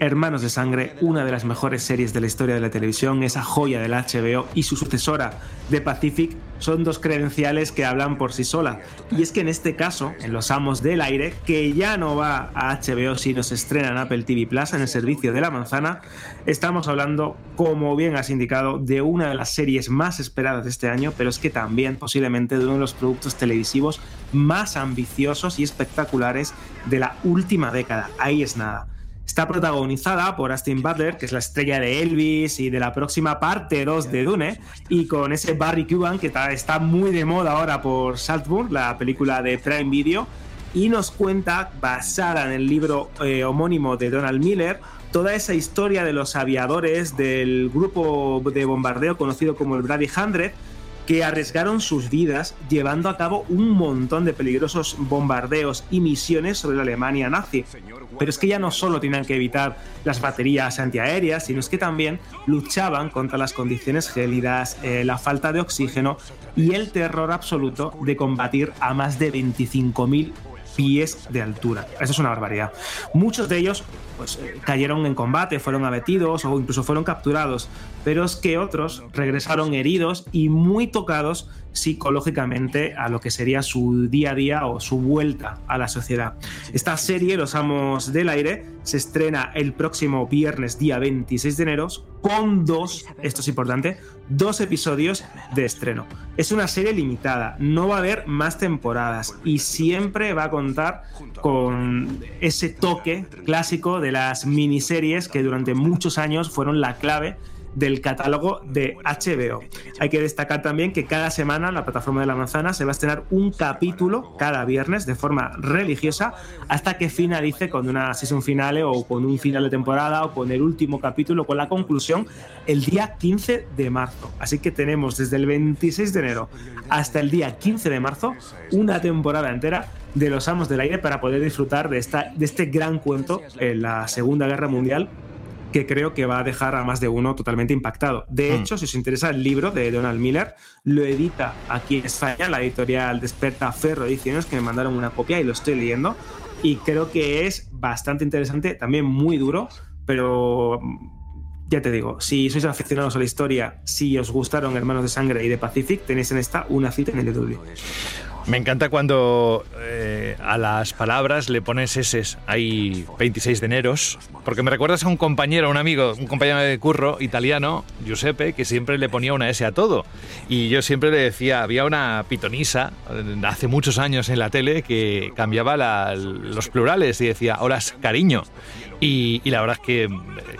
Hermanos 0.00 0.42
de 0.42 0.50
Sangre, 0.50 0.94
una 1.00 1.24
de 1.24 1.32
las 1.32 1.44
mejores 1.44 1.82
series 1.82 2.12
de 2.12 2.20
la 2.20 2.26
historia 2.26 2.54
de 2.54 2.60
la 2.60 2.70
televisión, 2.70 3.22
esa 3.22 3.42
joya 3.42 3.80
del 3.80 3.92
HBO 3.92 4.46
y 4.54 4.62
su 4.64 4.76
sucesora 4.76 5.38
de 5.68 5.80
Pacific, 5.80 6.36
son 6.58 6.84
dos 6.84 6.98
credenciales 6.98 7.72
que 7.72 7.84
hablan 7.84 8.18
por 8.18 8.32
sí 8.32 8.44
sola. 8.44 8.80
Y 9.10 9.22
es 9.22 9.32
que 9.32 9.40
en 9.40 9.48
este 9.48 9.76
caso, 9.76 10.12
en 10.20 10.32
Los 10.32 10.50
Amos 10.50 10.82
del 10.82 11.00
Aire, 11.00 11.34
que 11.44 11.72
ya 11.72 11.96
no 11.96 12.16
va 12.16 12.50
a 12.54 12.78
HBO 12.80 13.16
si 13.16 13.34
nos 13.34 13.52
estrena 13.52 13.88
en 13.88 13.98
Apple 13.98 14.22
TV 14.22 14.46
Plus 14.46 14.72
en 14.72 14.82
el 14.82 14.88
servicio 14.88 15.32
de 15.32 15.40
la 15.40 15.50
manzana, 15.50 16.00
estamos 16.46 16.88
hablando, 16.88 17.36
como 17.56 17.94
bien 17.96 18.16
has 18.16 18.30
indicado, 18.30 18.78
de 18.78 19.02
una 19.02 19.28
de 19.28 19.34
las 19.34 19.54
series 19.54 19.90
más 19.90 20.20
esperadas 20.20 20.64
de 20.64 20.70
este 20.70 20.88
año, 20.88 21.12
pero 21.16 21.30
es 21.30 21.38
que 21.38 21.50
también 21.50 21.96
posiblemente 21.96 22.58
de 22.58 22.64
uno 22.64 22.74
de 22.74 22.80
los 22.80 22.94
productos 22.94 23.36
televisivos 23.36 24.00
más 24.32 24.76
ambiciosos 24.76 25.58
y 25.58 25.62
espectaculares 25.62 26.54
de 26.86 26.98
la 26.98 27.16
última 27.24 27.70
década. 27.70 28.10
Ahí 28.18 28.42
es 28.42 28.56
nada. 28.56 28.86
Está 29.26 29.48
protagonizada 29.48 30.36
por 30.36 30.52
Austin 30.52 30.80
Butler, 30.80 31.18
que 31.18 31.26
es 31.26 31.32
la 31.32 31.40
estrella 31.40 31.80
de 31.80 32.00
Elvis 32.00 32.60
y 32.60 32.70
de 32.70 32.78
la 32.78 32.94
próxima 32.94 33.38
parte 33.40 33.84
2 33.84 34.10
de 34.10 34.24
Dune, 34.24 34.60
y 34.88 35.06
con 35.06 35.32
ese 35.32 35.54
Barry 35.54 35.86
Cuban 35.86 36.18
que 36.18 36.32
está 36.50 36.78
muy 36.78 37.10
de 37.10 37.24
moda 37.24 37.52
ahora 37.52 37.82
por 37.82 38.18
Saltburn, 38.18 38.72
la 38.72 38.96
película 38.96 39.42
de 39.42 39.58
Prime 39.58 39.90
Video, 39.90 40.26
y 40.74 40.88
nos 40.88 41.10
cuenta, 41.10 41.70
basada 41.80 42.46
en 42.46 42.52
el 42.52 42.66
libro 42.66 43.10
eh, 43.22 43.44
homónimo 43.44 43.96
de 43.96 44.10
Donald 44.10 44.42
Miller, 44.42 44.80
toda 45.10 45.34
esa 45.34 45.54
historia 45.54 46.04
de 46.04 46.12
los 46.12 46.36
aviadores 46.36 47.16
del 47.16 47.70
grupo 47.72 48.42
de 48.52 48.64
bombardeo 48.64 49.16
conocido 49.16 49.56
como 49.56 49.76
el 49.76 49.82
Brady 49.82 50.08
Hundred, 50.16 50.52
que 51.06 51.24
arriesgaron 51.24 51.80
sus 51.80 52.10
vidas 52.10 52.54
llevando 52.68 53.08
a 53.08 53.16
cabo 53.16 53.46
un 53.48 53.70
montón 53.70 54.24
de 54.24 54.32
peligrosos 54.32 54.96
bombardeos 54.98 55.84
y 55.90 56.00
misiones 56.00 56.58
sobre 56.58 56.76
la 56.76 56.82
Alemania 56.82 57.30
nazi. 57.30 57.64
Pero 58.18 58.30
es 58.30 58.38
que 58.38 58.46
ya 58.46 58.58
no 58.58 58.70
solo 58.70 59.00
tenían 59.00 59.24
que 59.24 59.36
evitar 59.36 59.76
las 60.04 60.20
baterías 60.20 60.78
antiaéreas, 60.78 61.46
sino 61.46 61.60
es 61.60 61.68
que 61.68 61.78
también 61.78 62.18
luchaban 62.46 63.10
contra 63.10 63.38
las 63.38 63.52
condiciones 63.52 64.08
gélidas, 64.08 64.78
eh, 64.82 65.04
la 65.04 65.18
falta 65.18 65.52
de 65.52 65.60
oxígeno 65.60 66.18
y 66.54 66.74
el 66.74 66.90
terror 66.90 67.32
absoluto 67.32 67.92
de 68.00 68.16
combatir 68.16 68.72
a 68.80 68.94
más 68.94 69.18
de 69.18 69.32
25.000 69.32 70.32
pies 70.76 71.26
de 71.30 71.42
altura. 71.42 71.86
Eso 72.00 72.12
es 72.12 72.18
una 72.18 72.28
barbaridad. 72.28 72.72
Muchos 73.14 73.48
de 73.48 73.58
ellos 73.58 73.84
pues, 74.16 74.38
eh, 74.42 74.58
cayeron 74.64 75.06
en 75.06 75.14
combate, 75.14 75.60
fueron 75.60 75.84
abatidos 75.84 76.44
o 76.44 76.58
incluso 76.58 76.82
fueron 76.82 77.04
capturados, 77.04 77.68
pero 78.04 78.24
es 78.24 78.36
que 78.36 78.58
otros 78.58 79.04
regresaron 79.12 79.74
heridos 79.74 80.26
y 80.32 80.48
muy 80.48 80.86
tocados 80.86 81.48
psicológicamente 81.76 82.94
a 82.94 83.08
lo 83.08 83.20
que 83.20 83.30
sería 83.30 83.62
su 83.62 84.08
día 84.08 84.30
a 84.30 84.34
día 84.34 84.66
o 84.66 84.80
su 84.80 84.98
vuelta 84.98 85.58
a 85.68 85.78
la 85.78 85.88
sociedad. 85.88 86.34
Esta 86.72 86.96
serie, 86.96 87.36
Los 87.36 87.54
Amos 87.54 88.12
del 88.12 88.28
Aire, 88.30 88.64
se 88.82 88.96
estrena 88.96 89.50
el 89.54 89.72
próximo 89.72 90.26
viernes 90.26 90.78
día 90.78 90.98
26 90.98 91.56
de 91.56 91.62
enero 91.62 91.88
con 92.22 92.64
dos, 92.64 93.06
esto 93.22 93.40
es 93.40 93.48
importante, 93.48 93.98
dos 94.28 94.60
episodios 94.60 95.24
de 95.54 95.64
estreno. 95.64 96.06
Es 96.36 96.50
una 96.50 96.66
serie 96.66 96.92
limitada, 96.92 97.56
no 97.60 97.88
va 97.88 97.96
a 97.96 97.98
haber 97.98 98.26
más 98.26 98.58
temporadas 98.58 99.34
y 99.44 99.58
siempre 99.58 100.32
va 100.32 100.44
a 100.44 100.50
contar 100.50 101.02
con 101.40 102.20
ese 102.40 102.70
toque 102.70 103.26
clásico 103.44 104.00
de 104.00 104.05
las 104.12 104.46
miniseries 104.46 105.28
que 105.28 105.42
durante 105.42 105.74
muchos 105.74 106.18
años 106.18 106.50
fueron 106.50 106.80
la 106.80 106.96
clave 106.96 107.36
del 107.76 108.00
catálogo 108.00 108.60
de 108.64 108.96
HBO. 109.04 109.60
Hay 110.00 110.08
que 110.08 110.20
destacar 110.20 110.62
también 110.62 110.92
que 110.92 111.04
cada 111.04 111.30
semana 111.30 111.70
la 111.70 111.84
plataforma 111.84 112.22
de 112.22 112.26
la 112.26 112.34
manzana 112.34 112.72
se 112.72 112.84
va 112.84 112.90
a 112.90 112.92
estrenar 112.92 113.24
un 113.30 113.52
capítulo 113.52 114.34
cada 114.38 114.64
viernes 114.64 115.04
de 115.04 115.14
forma 115.14 115.52
religiosa 115.58 116.32
hasta 116.68 116.96
que 116.96 117.10
finalice 117.10 117.68
con 117.68 117.88
una 117.88 118.14
season 118.14 118.42
finale 118.42 118.82
o 118.82 119.04
con 119.04 119.26
un 119.26 119.38
final 119.38 119.62
de 119.62 119.70
temporada 119.70 120.24
o 120.24 120.32
con 120.32 120.50
el 120.50 120.62
último 120.62 121.00
capítulo, 121.00 121.44
con 121.44 121.58
la 121.58 121.68
conclusión 121.68 122.26
el 122.66 122.82
día 122.82 123.16
15 123.18 123.68
de 123.76 123.90
marzo. 123.90 124.32
Así 124.38 124.58
que 124.58 124.70
tenemos 124.70 125.18
desde 125.18 125.36
el 125.36 125.44
26 125.44 126.14
de 126.14 126.20
enero 126.20 126.48
hasta 126.88 127.20
el 127.20 127.30
día 127.30 127.58
15 127.58 127.90
de 127.90 128.00
marzo 128.00 128.34
una 128.72 129.02
temporada 129.02 129.50
entera 129.50 129.88
de 130.14 130.30
los 130.30 130.48
Amos 130.48 130.70
del 130.70 130.80
Aire 130.80 130.98
para 130.98 131.20
poder 131.20 131.42
disfrutar 131.42 131.90
de, 131.90 131.98
esta, 131.98 132.32
de 132.34 132.44
este 132.46 132.66
gran 132.66 132.98
cuento 133.00 133.42
en 133.58 133.82
la 133.82 134.08
Segunda 134.08 134.46
Guerra 134.46 134.66
Mundial 134.66 135.10
que 135.76 135.86
creo 135.86 136.14
que 136.14 136.24
va 136.24 136.38
a 136.38 136.42
dejar 136.42 136.74
a 136.74 136.84
más 136.84 137.00
de 137.00 137.08
uno 137.08 137.34
totalmente 137.34 137.74
impactado. 137.74 138.24
De 138.30 138.50
Mm. 138.50 138.54
hecho, 138.62 138.78
si 138.78 138.86
os 138.86 138.94
interesa 138.94 139.28
el 139.28 139.42
libro 139.42 139.70
de 139.72 139.90
Donald 139.90 140.18
Miller, 140.18 140.54
lo 140.84 141.04
edita 141.04 141.52
aquí 141.68 141.98
en 141.98 142.06
España 142.06 142.48
la 142.48 142.62
editorial 142.62 143.20
Desperta 143.20 143.70
Ferro 143.72 144.06
Ediciones, 144.06 144.46
que 144.46 144.56
me 144.56 144.62
mandaron 144.62 144.94
una 144.96 145.10
copia 145.10 145.38
y 145.38 145.44
lo 145.44 145.52
estoy 145.52 145.74
leyendo. 145.74 146.16
Y 146.62 146.76
creo 146.76 147.10
que 147.12 147.46
es 147.46 147.68
bastante 147.72 148.24
interesante, 148.24 148.72
también 148.74 149.04
muy 149.04 149.36
duro, 149.36 149.68
pero 150.06 150.80
mm, 150.80 151.68
ya 151.68 151.82
te 151.82 151.90
digo, 151.90 152.20
si 152.22 152.48
sois 152.48 152.64
aficionados 152.64 153.14
a 153.14 153.18
la 153.18 153.24
historia, 153.26 153.82
si 153.84 154.16
os 154.16 154.30
gustaron 154.30 154.76
Hermanos 154.78 155.02
de 155.02 155.08
Sangre 155.10 155.44
y 155.44 155.48
de 155.48 155.58
Pacific, 155.58 156.06
tenéis 156.06 156.30
en 156.32 156.38
esta 156.38 156.64
una 156.70 156.90
cita 156.90 157.10
en 157.12 157.18
el 157.18 157.34
DW. 157.34 157.58
Me 158.46 158.58
encanta 158.58 158.90
cuando 158.90 159.64
eh, 159.80 160.36
a 160.40 160.56
las 160.56 160.92
palabras 160.92 161.48
le 161.48 161.62
pones 161.62 161.96
S. 161.96 162.38
Hay 162.46 163.04
26 163.18 163.58
de 163.60 163.66
eneros. 163.66 164.20
Porque 164.44 164.62
me 164.62 164.70
recuerdas 164.70 165.02
a 165.02 165.08
un 165.08 165.16
compañero, 165.16 165.68
un 165.68 165.76
amigo, 165.76 166.14
un 166.16 166.28
compañero 166.28 166.60
de 166.60 166.78
curro 166.78 167.16
italiano, 167.18 167.84
Giuseppe, 168.04 168.52
que 168.52 168.64
siempre 168.64 168.98
le 168.98 169.08
ponía 169.08 169.32
una 169.32 169.50
S 169.50 169.64
a 169.64 169.72
todo. 169.72 170.04
Y 170.48 170.68
yo 170.68 170.80
siempre 170.82 171.10
le 171.10 171.18
decía, 171.18 171.64
había 171.64 171.84
una 171.84 172.24
pitonisa 172.28 172.92
eh, 173.10 173.34
hace 173.44 173.66
muchos 173.66 173.98
años 173.98 174.28
en 174.28 174.38
la 174.38 174.48
tele 174.48 174.82
que 174.82 175.32
cambiaba 175.34 176.14
los 176.14 176.68
plurales 176.68 177.20
y 177.20 177.26
decía, 177.26 177.56
hola, 177.58 177.80
cariño. 178.00 178.44
Y, 178.98 179.42
y 179.44 179.50
la 179.50 179.60
verdad 179.60 179.76
es 179.80 179.86
que 179.86 180.08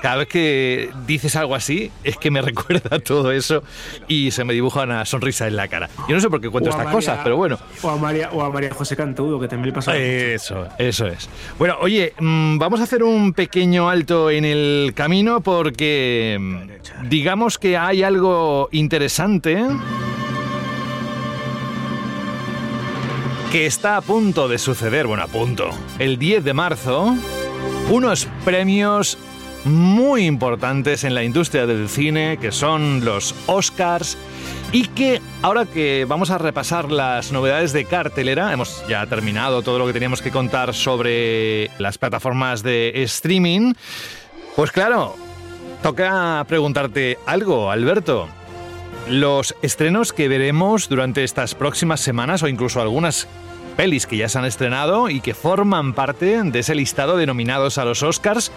cada 0.03 0.17
vez 0.17 0.29
que 0.29 0.91
dices 1.07 1.37
algo 1.37 1.55
así, 1.55 1.91
es 2.05 2.19
que 2.19 2.31
me 2.31 2.43
recuerda 2.43 2.99
todo 2.99 3.33
eso 3.33 3.63
y 4.09 4.31
se 4.31 4.45
me 4.45 4.53
dibuja 4.53 4.83
una 4.83 5.05
sonrisa 5.07 5.47
en 5.47 5.57
la 5.57 5.69
cara. 5.69 5.89
Yo 6.09 6.15
no 6.15 6.21
sé 6.21 6.29
por 6.29 6.41
qué 6.41 6.51
cuento 6.51 6.69
estas 6.71 6.85
María- 6.85 6.97
cosas, 6.97 7.21
pero 7.25 7.37
bueno. 7.37 7.59
O 7.83 7.89
a 7.91 7.97
María, 7.97 8.31
o 8.33 8.43
a 8.43 8.51
María 8.51 8.75
José 8.75 8.95
Cantudo, 8.97 9.41
que 9.41 9.49
también 9.49 9.69
le 9.69 9.73
pasó. 9.73 9.93
Eso, 9.93 10.67
eso 10.79 11.07
es. 11.07 11.29
Bueno, 11.59 11.77
oye, 11.81 12.13
mm, 12.19 12.59
vamos 12.59 12.81
a 12.81 12.83
hacer 12.83 13.03
un 13.03 13.33
pequeño 13.33 13.89
alto 13.89 14.31
en 14.31 14.45
el 14.45 14.93
camino 14.95 15.41
porque 15.41 16.37
mm, 16.39 17.09
digamos 17.09 17.59
que 17.59 17.77
hay 17.79 18.03
algo 18.03 18.69
interesante 18.73 19.65
que 23.51 23.65
está 23.67 23.97
a 23.97 24.01
punto 24.03 24.49
de 24.49 24.59
suceder, 24.59 25.07
bueno, 25.07 25.23
a 25.23 25.29
punto. 25.29 25.71
El 25.99 26.19
10 26.19 26.45
de 26.45 26.53
marzo, 26.53 27.17
unos 27.91 28.27
premios 28.45 29.17
muy 29.65 30.27
importantes 30.27 31.05
en 31.05 31.15
la 31.15 31.25
industria 31.25 31.67
del 31.67 31.89
cine, 31.89 32.39
que 32.41 32.53
son 32.53 33.05
los 33.05 33.35
Oscars, 33.47 34.17
y 34.73 34.87
que 34.89 35.21
ahora 35.43 35.67
que 35.67 36.05
vamos 36.09 36.31
a 36.31 36.39
repasar 36.39 36.91
las 36.91 37.33
novedades 37.33 37.73
de 37.73 37.85
cartelera, 37.85 38.53
hemos 38.53 38.85
ya 38.89 39.07
terminado 39.07 39.63
todo 39.63 39.79
lo 39.79 39.87
que 39.87 39.93
teníamos 39.93 40.23
que 40.23 40.31
contar 40.31 40.75
sobre 40.75 41.71
las 41.79 41.99
plataformas 41.99 42.63
de 42.63 43.03
streaming, 43.05 43.75
pues 44.55 44.73
claro, 44.73 45.17
toca 45.83 46.45
preguntarte 46.49 47.19
algo, 47.27 47.71
Alberto. 47.71 48.29
Los 49.09 49.55
estrenos 49.63 50.13
que 50.13 50.29
veremos 50.29 50.89
durante 50.89 51.23
estas 51.23 51.55
próximas 51.55 52.01
semanas 52.01 52.43
o 52.43 52.49
incluso 52.49 52.81
algunas 52.81 53.29
pelis 53.77 54.07
que 54.07 54.17
ya 54.17 54.29
se 54.29 54.39
han 54.39 54.45
estrenado 54.45 55.11
y 55.11 55.21
que 55.21 55.35
forman 55.35 55.93
parte 55.93 56.43
de 56.43 56.59
ese 56.59 56.75
listado 56.75 57.17
de 57.17 57.27
nominados 57.27 57.79
a 57.79 57.85
los 57.85 58.03
Oscars, 58.03 58.51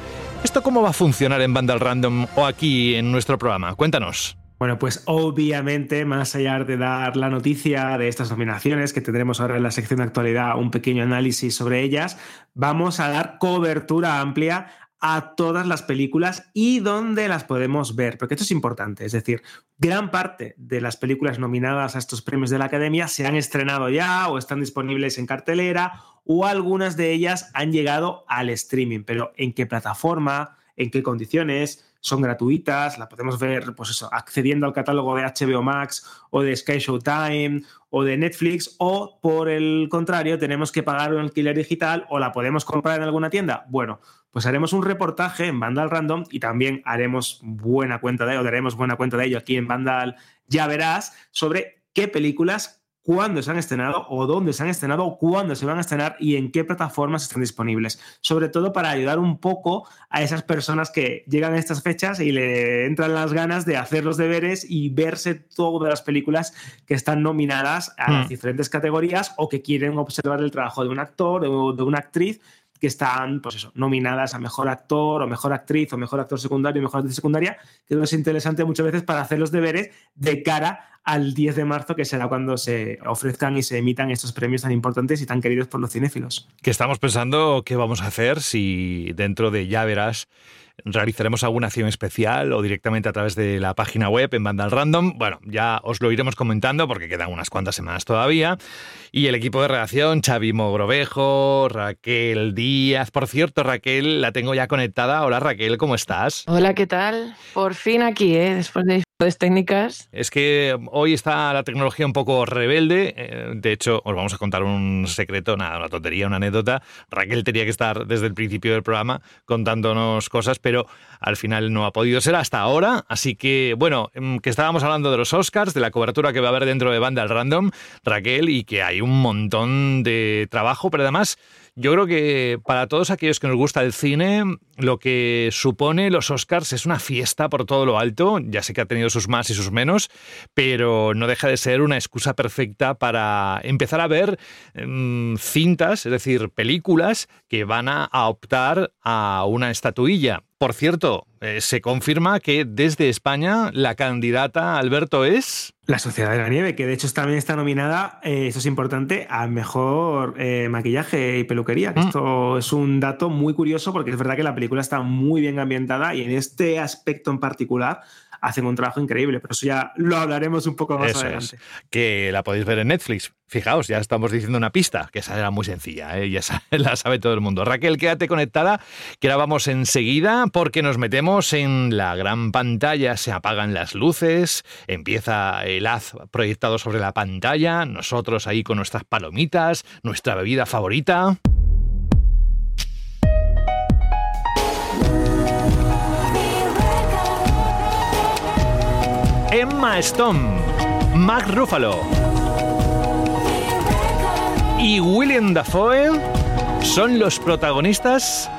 ¿esto 0.43 0.63
cómo 0.63 0.81
va 0.81 0.89
a 0.89 0.93
funcionar 0.93 1.41
en 1.41 1.53
Vandal 1.53 1.79
Random 1.79 2.27
o 2.35 2.45
aquí 2.45 2.95
en 2.95 3.11
nuestro 3.11 3.37
programa? 3.37 3.75
Cuéntanos. 3.75 4.37
Bueno, 4.59 4.77
pues 4.77 5.03
obviamente, 5.05 6.03
más 6.03 6.35
allá 6.35 6.59
de 6.63 6.75
dar 6.75 7.15
la 7.15 7.29
noticia 7.29 7.97
de 7.97 8.09
estas 8.09 8.29
nominaciones, 8.29 8.91
que 8.91 8.99
tendremos 8.99 9.39
ahora 9.39 9.55
en 9.55 9.63
la 9.63 9.71
sección 9.71 9.99
de 9.99 10.03
actualidad 10.03 10.57
un 10.57 10.69
pequeño 10.69 11.03
análisis 11.03 11.55
sobre 11.55 11.81
ellas, 11.81 12.17
vamos 12.53 12.99
a 12.99 13.09
dar 13.09 13.37
cobertura 13.39 14.19
amplia 14.19 14.67
a 14.99 15.35
todas 15.35 15.65
las 15.65 15.81
películas 15.81 16.49
y 16.53 16.79
dónde 16.79 17.27
las 17.27 17.43
podemos 17.43 17.95
ver, 17.95 18.17
porque 18.17 18.35
esto 18.35 18.43
es 18.43 18.51
importante, 18.51 19.05
es 19.05 19.11
decir, 19.11 19.41
gran 19.77 20.11
parte 20.11 20.55
de 20.57 20.81
las 20.81 20.97
películas 20.97 21.39
nominadas 21.39 21.95
a 21.95 21.99
estos 21.99 22.21
premios 22.21 22.49
de 22.49 22.59
la 22.59 22.65
Academia 22.65 23.07
se 23.07 23.25
han 23.25 23.35
estrenado 23.35 23.89
ya 23.89 24.27
o 24.27 24.37
están 24.37 24.59
disponibles 24.59 25.17
en 25.17 25.25
cartelera 25.25 26.01
o 26.25 26.45
algunas 26.45 26.97
de 26.97 27.11
ellas 27.11 27.49
han 27.53 27.71
llegado 27.71 28.25
al 28.27 28.49
streaming, 28.49 29.03
pero 29.03 29.31
¿en 29.37 29.53
qué 29.53 29.65
plataforma? 29.65 30.57
¿En 30.75 30.91
qué 30.91 31.01
condiciones? 31.01 31.89
son 32.01 32.21
gratuitas, 32.21 32.97
la 32.97 33.09
podemos 33.09 33.39
ver, 33.39 33.75
pues 33.75 33.89
eso, 33.89 34.09
accediendo 34.11 34.65
al 34.65 34.73
catálogo 34.73 35.15
de 35.15 35.23
HBO 35.23 35.61
Max 35.61 36.05
o 36.29 36.41
de 36.41 36.55
Sky 36.55 36.79
Showtime 36.79 37.63
o 37.89 38.03
de 38.03 38.17
Netflix, 38.17 38.75
o 38.77 39.19
por 39.21 39.49
el 39.49 39.87
contrario, 39.89 40.37
tenemos 40.37 40.71
que 40.71 40.83
pagar 40.83 41.13
un 41.13 41.21
alquiler 41.21 41.57
digital 41.57 42.05
o 42.09 42.19
la 42.19 42.31
podemos 42.31 42.63
comprar 42.63 42.97
en 42.97 43.03
alguna 43.03 43.29
tienda. 43.29 43.65
Bueno, 43.69 43.99
pues 44.31 44.45
haremos 44.45 44.73
un 44.73 44.83
reportaje 44.83 45.47
en 45.47 45.59
Vandal 45.59 45.89
Random 45.89 46.23
y 46.29 46.39
también 46.39 46.81
haremos 46.85 47.39
buena 47.43 47.99
cuenta 47.99 48.25
de 48.25 48.33
ello, 48.33 48.43
daremos 48.43 48.75
buena 48.75 48.95
cuenta 48.95 49.17
de 49.17 49.25
ello 49.25 49.37
aquí 49.37 49.57
en 49.57 49.67
Vandal, 49.67 50.15
ya 50.47 50.67
verás, 50.67 51.13
sobre 51.31 51.83
qué 51.93 52.07
películas 52.07 52.79
cuándo 53.01 53.41
se 53.41 53.49
han 53.49 53.57
estrenado 53.57 54.05
o 54.09 54.27
dónde 54.27 54.53
se 54.53 54.61
han 54.61 54.69
estrenado 54.69 55.03
o 55.03 55.17
cuándo 55.17 55.55
se 55.55 55.65
van 55.65 55.79
a 55.79 55.81
estrenar 55.81 56.15
y 56.19 56.35
en 56.35 56.51
qué 56.51 56.63
plataformas 56.63 57.23
están 57.23 57.41
disponibles. 57.41 57.99
Sobre 58.21 58.49
todo 58.49 58.71
para 58.71 58.91
ayudar 58.91 59.17
un 59.17 59.39
poco 59.39 59.87
a 60.09 60.21
esas 60.21 60.43
personas 60.43 60.91
que 60.91 61.23
llegan 61.27 61.53
a 61.53 61.57
estas 61.57 61.81
fechas 61.81 62.19
y 62.19 62.31
le 62.31 62.85
entran 62.85 63.15
las 63.15 63.33
ganas 63.33 63.65
de 63.65 63.77
hacer 63.77 64.05
los 64.05 64.17
deberes 64.17 64.63
y 64.69 64.89
verse 64.89 65.33
todas 65.33 65.89
las 65.89 66.03
películas 66.03 66.53
que 66.85 66.93
están 66.93 67.23
nominadas 67.23 67.95
a 67.97 68.11
las 68.11 68.25
Mm. 68.25 68.29
diferentes 68.29 68.69
categorías 68.69 69.33
o 69.37 69.49
que 69.49 69.63
quieren 69.63 69.97
observar 69.97 70.41
el 70.41 70.51
trabajo 70.51 70.83
de 70.83 70.89
un 70.89 70.99
actor 70.99 71.45
o 71.45 71.73
de 71.73 71.81
una 71.81 71.97
actriz 71.97 72.41
que 72.79 72.87
están, 72.87 73.41
pues 73.41 73.55
eso, 73.55 73.71
nominadas 73.75 74.33
a 74.33 74.39
mejor 74.39 74.69
actor 74.69 75.21
o 75.21 75.27
mejor 75.27 75.53
actriz 75.53 75.91
o 75.93 75.97
mejor 75.97 76.19
actor 76.19 76.39
secundario 76.39 76.79
y 76.79 76.83
mejor 76.83 76.99
actriz 76.99 77.15
secundaria, 77.15 77.57
que 77.87 78.01
es 78.01 78.13
interesante 78.13 78.63
muchas 78.63 78.85
veces 78.85 79.03
para 79.03 79.21
hacer 79.21 79.39
los 79.39 79.51
deberes 79.51 79.91
de 80.15 80.43
cara 80.43 80.85
al 81.03 81.33
10 81.33 81.55
de 81.55 81.65
marzo, 81.65 81.95
que 81.95 82.05
será 82.05 82.27
cuando 82.27 82.57
se 82.57 82.99
ofrezcan 83.05 83.57
y 83.57 83.63
se 83.63 83.77
emitan 83.77 84.11
estos 84.11 84.31
premios 84.31 84.61
tan 84.61 84.71
importantes 84.71 85.21
y 85.21 85.25
tan 85.25 85.41
queridos 85.41 85.67
por 85.67 85.79
los 85.81 85.91
cinéfilos. 85.91 86.47
Que 86.61 86.69
estamos 86.69 86.99
pensando 86.99 87.63
qué 87.65 87.75
vamos 87.75 88.01
a 88.01 88.07
hacer 88.07 88.41
si 88.41 89.11
dentro 89.15 89.49
de 89.49 89.67
ya 89.67 89.85
verás 89.85 90.27
realizaremos 90.85 91.43
alguna 91.43 91.67
acción 91.67 91.87
especial 91.87 92.53
o 92.53 92.61
directamente 92.61 93.09
a 93.09 93.13
través 93.13 93.35
de 93.35 93.59
la 93.59 93.73
página 93.75 94.09
web 94.09 94.33
en 94.33 94.43
Vandal 94.43 94.71
Random. 94.71 95.17
Bueno, 95.17 95.39
ya 95.45 95.79
os 95.83 96.01
lo 96.01 96.11
iremos 96.11 96.35
comentando 96.35 96.87
porque 96.87 97.09
quedan 97.09 97.31
unas 97.31 97.49
cuantas 97.49 97.75
semanas 97.75 98.05
todavía. 98.05 98.57
Y 99.11 99.27
el 99.27 99.35
equipo 99.35 99.61
de 99.61 99.69
redacción, 99.69 100.21
Xavi 100.21 100.53
Mogrovejo, 100.53 101.67
Raquel 101.69 102.53
Díaz. 102.53 103.11
Por 103.11 103.27
cierto, 103.27 103.63
Raquel, 103.63 104.21
la 104.21 104.31
tengo 104.31 104.53
ya 104.53 104.67
conectada. 104.67 105.23
Hola 105.25 105.39
Raquel, 105.39 105.77
¿cómo 105.77 105.95
estás? 105.95 106.43
Hola, 106.47 106.73
¿qué 106.73 106.87
tal? 106.87 107.35
Por 107.53 107.73
fin 107.73 108.01
aquí, 108.01 108.35
¿eh? 108.35 108.55
después 108.55 108.85
de 108.85 109.03
técnicas. 109.19 110.07
Es 110.13 110.31
que 110.31 110.77
hoy 110.91 111.13
está 111.13 111.51
la 111.51 111.63
tecnología 111.63 112.05
un 112.05 112.13
poco 112.13 112.45
rebelde. 112.45 113.13
Eh, 113.17 113.51
De 113.55 113.73
hecho, 113.73 114.01
os 114.05 114.15
vamos 114.15 114.33
a 114.33 114.37
contar 114.37 114.63
un 114.63 115.05
secreto, 115.07 115.57
nada, 115.57 115.77
una 115.77 115.89
tontería, 115.89 116.25
una 116.25 116.37
anécdota. 116.37 116.81
Raquel 117.11 117.43
tenía 117.43 117.65
que 117.65 117.69
estar 117.69 118.07
desde 118.07 118.27
el 118.27 118.33
principio 118.33 118.71
del 118.71 118.81
programa 118.81 119.21
contándonos 119.45 120.29
cosas, 120.29 120.59
pero 120.59 120.87
al 121.19 121.35
final 121.35 121.73
no 121.73 121.85
ha 121.85 121.91
podido 121.91 122.21
ser 122.21 122.35
hasta 122.35 122.59
ahora. 122.59 123.03
Así 123.09 123.35
que, 123.35 123.75
bueno, 123.77 124.09
mm, 124.15 124.37
que 124.37 124.49
estábamos 124.49 124.83
hablando 124.83 125.11
de 125.11 125.17
los 125.17 125.33
Oscars, 125.33 125.73
de 125.73 125.81
la 125.81 125.91
cobertura 125.91 126.31
que 126.31 126.39
va 126.39 126.47
a 126.47 126.51
haber 126.51 126.65
dentro 126.65 126.89
de 126.89 126.99
Banda 126.99 127.21
al 127.21 127.29
Random, 127.29 127.71
Raquel, 128.05 128.47
y 128.47 128.63
que 128.63 128.83
hay 128.83 129.01
un 129.01 129.21
montón 129.21 130.01
de 130.03 130.47
trabajo, 130.49 130.89
pero 130.89 131.03
además 131.03 131.37
yo 131.79 131.93
creo 131.93 132.07
que 132.07 132.59
para 132.65 132.87
todos 132.87 133.09
aquellos 133.09 133.39
que 133.39 133.47
nos 133.47 133.55
gusta 133.55 133.81
el 133.81 133.93
cine, 133.93 134.43
lo 134.75 134.99
que 134.99 135.47
supone 135.53 136.11
los 136.11 136.29
Oscars 136.29 136.73
es 136.73 136.85
una 136.85 136.99
fiesta 136.99 137.47
por 137.47 137.63
todo 137.63 137.85
lo 137.85 137.97
alto. 137.97 138.39
Ya 138.39 138.61
sé 138.63 138.73
que 138.73 138.81
ha 138.81 138.85
tenido 138.85 139.09
sus 139.09 139.29
más 139.29 139.49
y 139.49 139.53
sus 139.53 139.71
menos, 139.71 140.09
pero 140.53 141.13
no 141.13 141.25
deja 141.25 141.47
de 141.47 141.55
ser 141.55 141.81
una 141.81 141.95
excusa 141.95 142.35
perfecta 142.35 142.95
para 142.95 143.61
empezar 143.63 144.01
a 144.01 144.07
ver 144.07 144.37
mm, 144.75 145.37
cintas, 145.37 146.05
es 146.05 146.11
decir, 146.11 146.49
películas 146.49 147.29
que 147.47 147.63
van 147.63 147.87
a, 147.87 148.03
a 148.03 148.27
optar 148.27 148.91
a 149.01 149.45
una 149.47 149.71
estatuilla. 149.71 150.43
Por 150.59 150.73
cierto, 150.73 151.25
eh, 151.39 151.61
se 151.61 151.79
confirma 151.79 152.41
que 152.41 152.65
desde 152.65 153.07
España 153.07 153.71
la 153.71 153.95
candidata 153.95 154.77
Alberto 154.77 155.23
es... 155.23 155.73
La 155.85 155.99
Sociedad 155.99 156.31
de 156.31 156.37
la 156.37 156.49
Nieve, 156.49 156.75
que 156.75 156.85
de 156.85 156.91
hecho 156.91 157.09
también 157.13 157.37
está 157.37 157.55
nominada, 157.55 158.19
eh, 158.23 158.47
esto 158.47 158.59
es 158.59 158.65
importante, 158.65 159.25
a 159.29 159.47
mejor 159.47 160.33
eh, 160.37 160.67
maquillaje 160.69 161.39
y 161.39 161.45
peluquería. 161.45 161.93
que 161.93 162.01
Esto 162.01 162.57
es 162.57 162.73
un 162.73 162.99
dato 162.99 163.29
muy 163.29 163.53
curioso 163.53 163.93
porque 163.93 164.11
es 164.11 164.17
verdad 164.17 164.35
que 164.35 164.43
la 164.43 164.53
película 164.53 164.81
está 164.81 164.99
muy 165.01 165.39
bien 165.39 165.59
ambientada 165.59 166.13
y 166.13 166.23
en 166.23 166.31
este 166.31 166.77
aspecto 166.77 167.31
en 167.31 167.39
particular 167.39 168.01
hacen 168.41 168.65
un 168.65 168.75
trabajo 168.75 168.99
increíble, 168.99 169.39
pero 169.39 169.51
eso 169.51 169.65
ya 169.65 169.91
lo 169.95 170.17
hablaremos 170.17 170.65
un 170.67 170.75
poco 170.75 170.97
más 170.97 171.11
Eso 171.11 171.21
adelante. 171.21 171.55
es, 171.55 171.61
que 171.89 172.31
la 172.31 172.43
podéis 172.43 172.65
ver 172.65 172.79
en 172.79 172.89
Netflix. 172.89 173.33
Fijaos, 173.47 173.87
ya 173.87 173.97
estamos 173.97 174.31
diciendo 174.31 174.59
una 174.59 174.71
pista, 174.71 175.09
que 175.11 175.19
esa 175.19 175.35
era 175.35 175.49
muy 175.49 175.65
sencilla, 175.65 176.19
¿eh? 176.19 176.29
ya 176.29 176.41
la 176.71 176.95
sabe 176.95 177.17
todo 177.17 177.33
el 177.33 177.41
mundo. 177.41 177.65
Raquel, 177.65 177.97
quédate 177.97 178.27
conectada, 178.27 178.79
que 179.19 179.27
ahora 179.27 179.37
vamos 179.37 179.67
enseguida 179.67 180.45
porque 180.53 180.83
nos 180.83 180.99
metemos 180.99 181.53
en 181.53 181.97
la 181.97 182.15
gran 182.15 182.51
pantalla, 182.51 183.17
se 183.17 183.31
apagan 183.31 183.73
las 183.73 183.95
luces, 183.95 184.63
empieza 184.87 185.65
el 185.65 185.87
haz 185.87 186.13
proyectado 186.29 186.77
sobre 186.77 186.99
la 186.99 187.13
pantalla, 187.13 187.85
nosotros 187.85 188.45
ahí 188.45 188.63
con 188.63 188.77
nuestras 188.77 189.03
palomitas, 189.03 189.83
nuestra 190.03 190.35
bebida 190.35 190.67
favorita. 190.67 191.39
Emma 199.71 199.99
Stone, 199.99 200.61
Mark 201.15 201.47
Ruffalo 201.53 201.99
y 204.79 204.99
William 204.99 205.53
Dafoe 205.53 206.09
son 206.81 207.19
los 207.19 207.39
protagonistas 207.39 208.49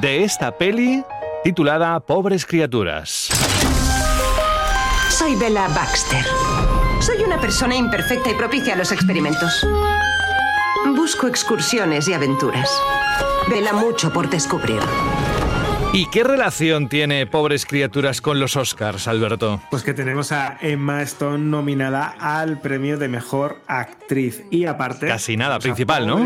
de 0.00 0.22
esta 0.24 0.56
peli 0.56 1.04
titulada 1.42 1.98
Pobres 2.00 2.46
Criaturas. 2.46 3.28
Soy 5.08 5.34
Bella 5.36 5.68
Baxter. 5.68 6.24
Soy 7.00 7.22
una 7.24 7.40
persona 7.40 7.74
imperfecta 7.74 8.30
y 8.30 8.34
propicia 8.34 8.74
a 8.74 8.76
los 8.76 8.92
experimentos. 8.92 9.66
Busco 10.94 11.26
excursiones 11.26 12.06
y 12.08 12.12
aventuras. 12.12 12.70
Vela 13.48 13.72
mucho 13.72 14.12
por 14.12 14.28
descubrir. 14.30 14.80
¿Y 15.92 16.06
qué 16.06 16.22
relación 16.22 16.88
tiene 16.88 17.26
Pobres 17.26 17.66
Criaturas 17.66 18.20
con 18.20 18.38
los 18.38 18.54
Oscars, 18.54 19.08
Alberto? 19.08 19.60
Pues 19.72 19.82
que 19.82 19.92
tenemos 19.92 20.30
a 20.30 20.56
Emma 20.60 21.02
Stone 21.02 21.46
nominada 21.46 22.14
al 22.20 22.60
premio 22.60 22.96
de 22.96 23.08
Mejor 23.08 23.60
Actriz. 23.66 24.44
Y 24.52 24.66
aparte... 24.66 25.08
Casi 25.08 25.36
nada, 25.36 25.58
principal, 25.58 26.06
¿no? 26.06 26.24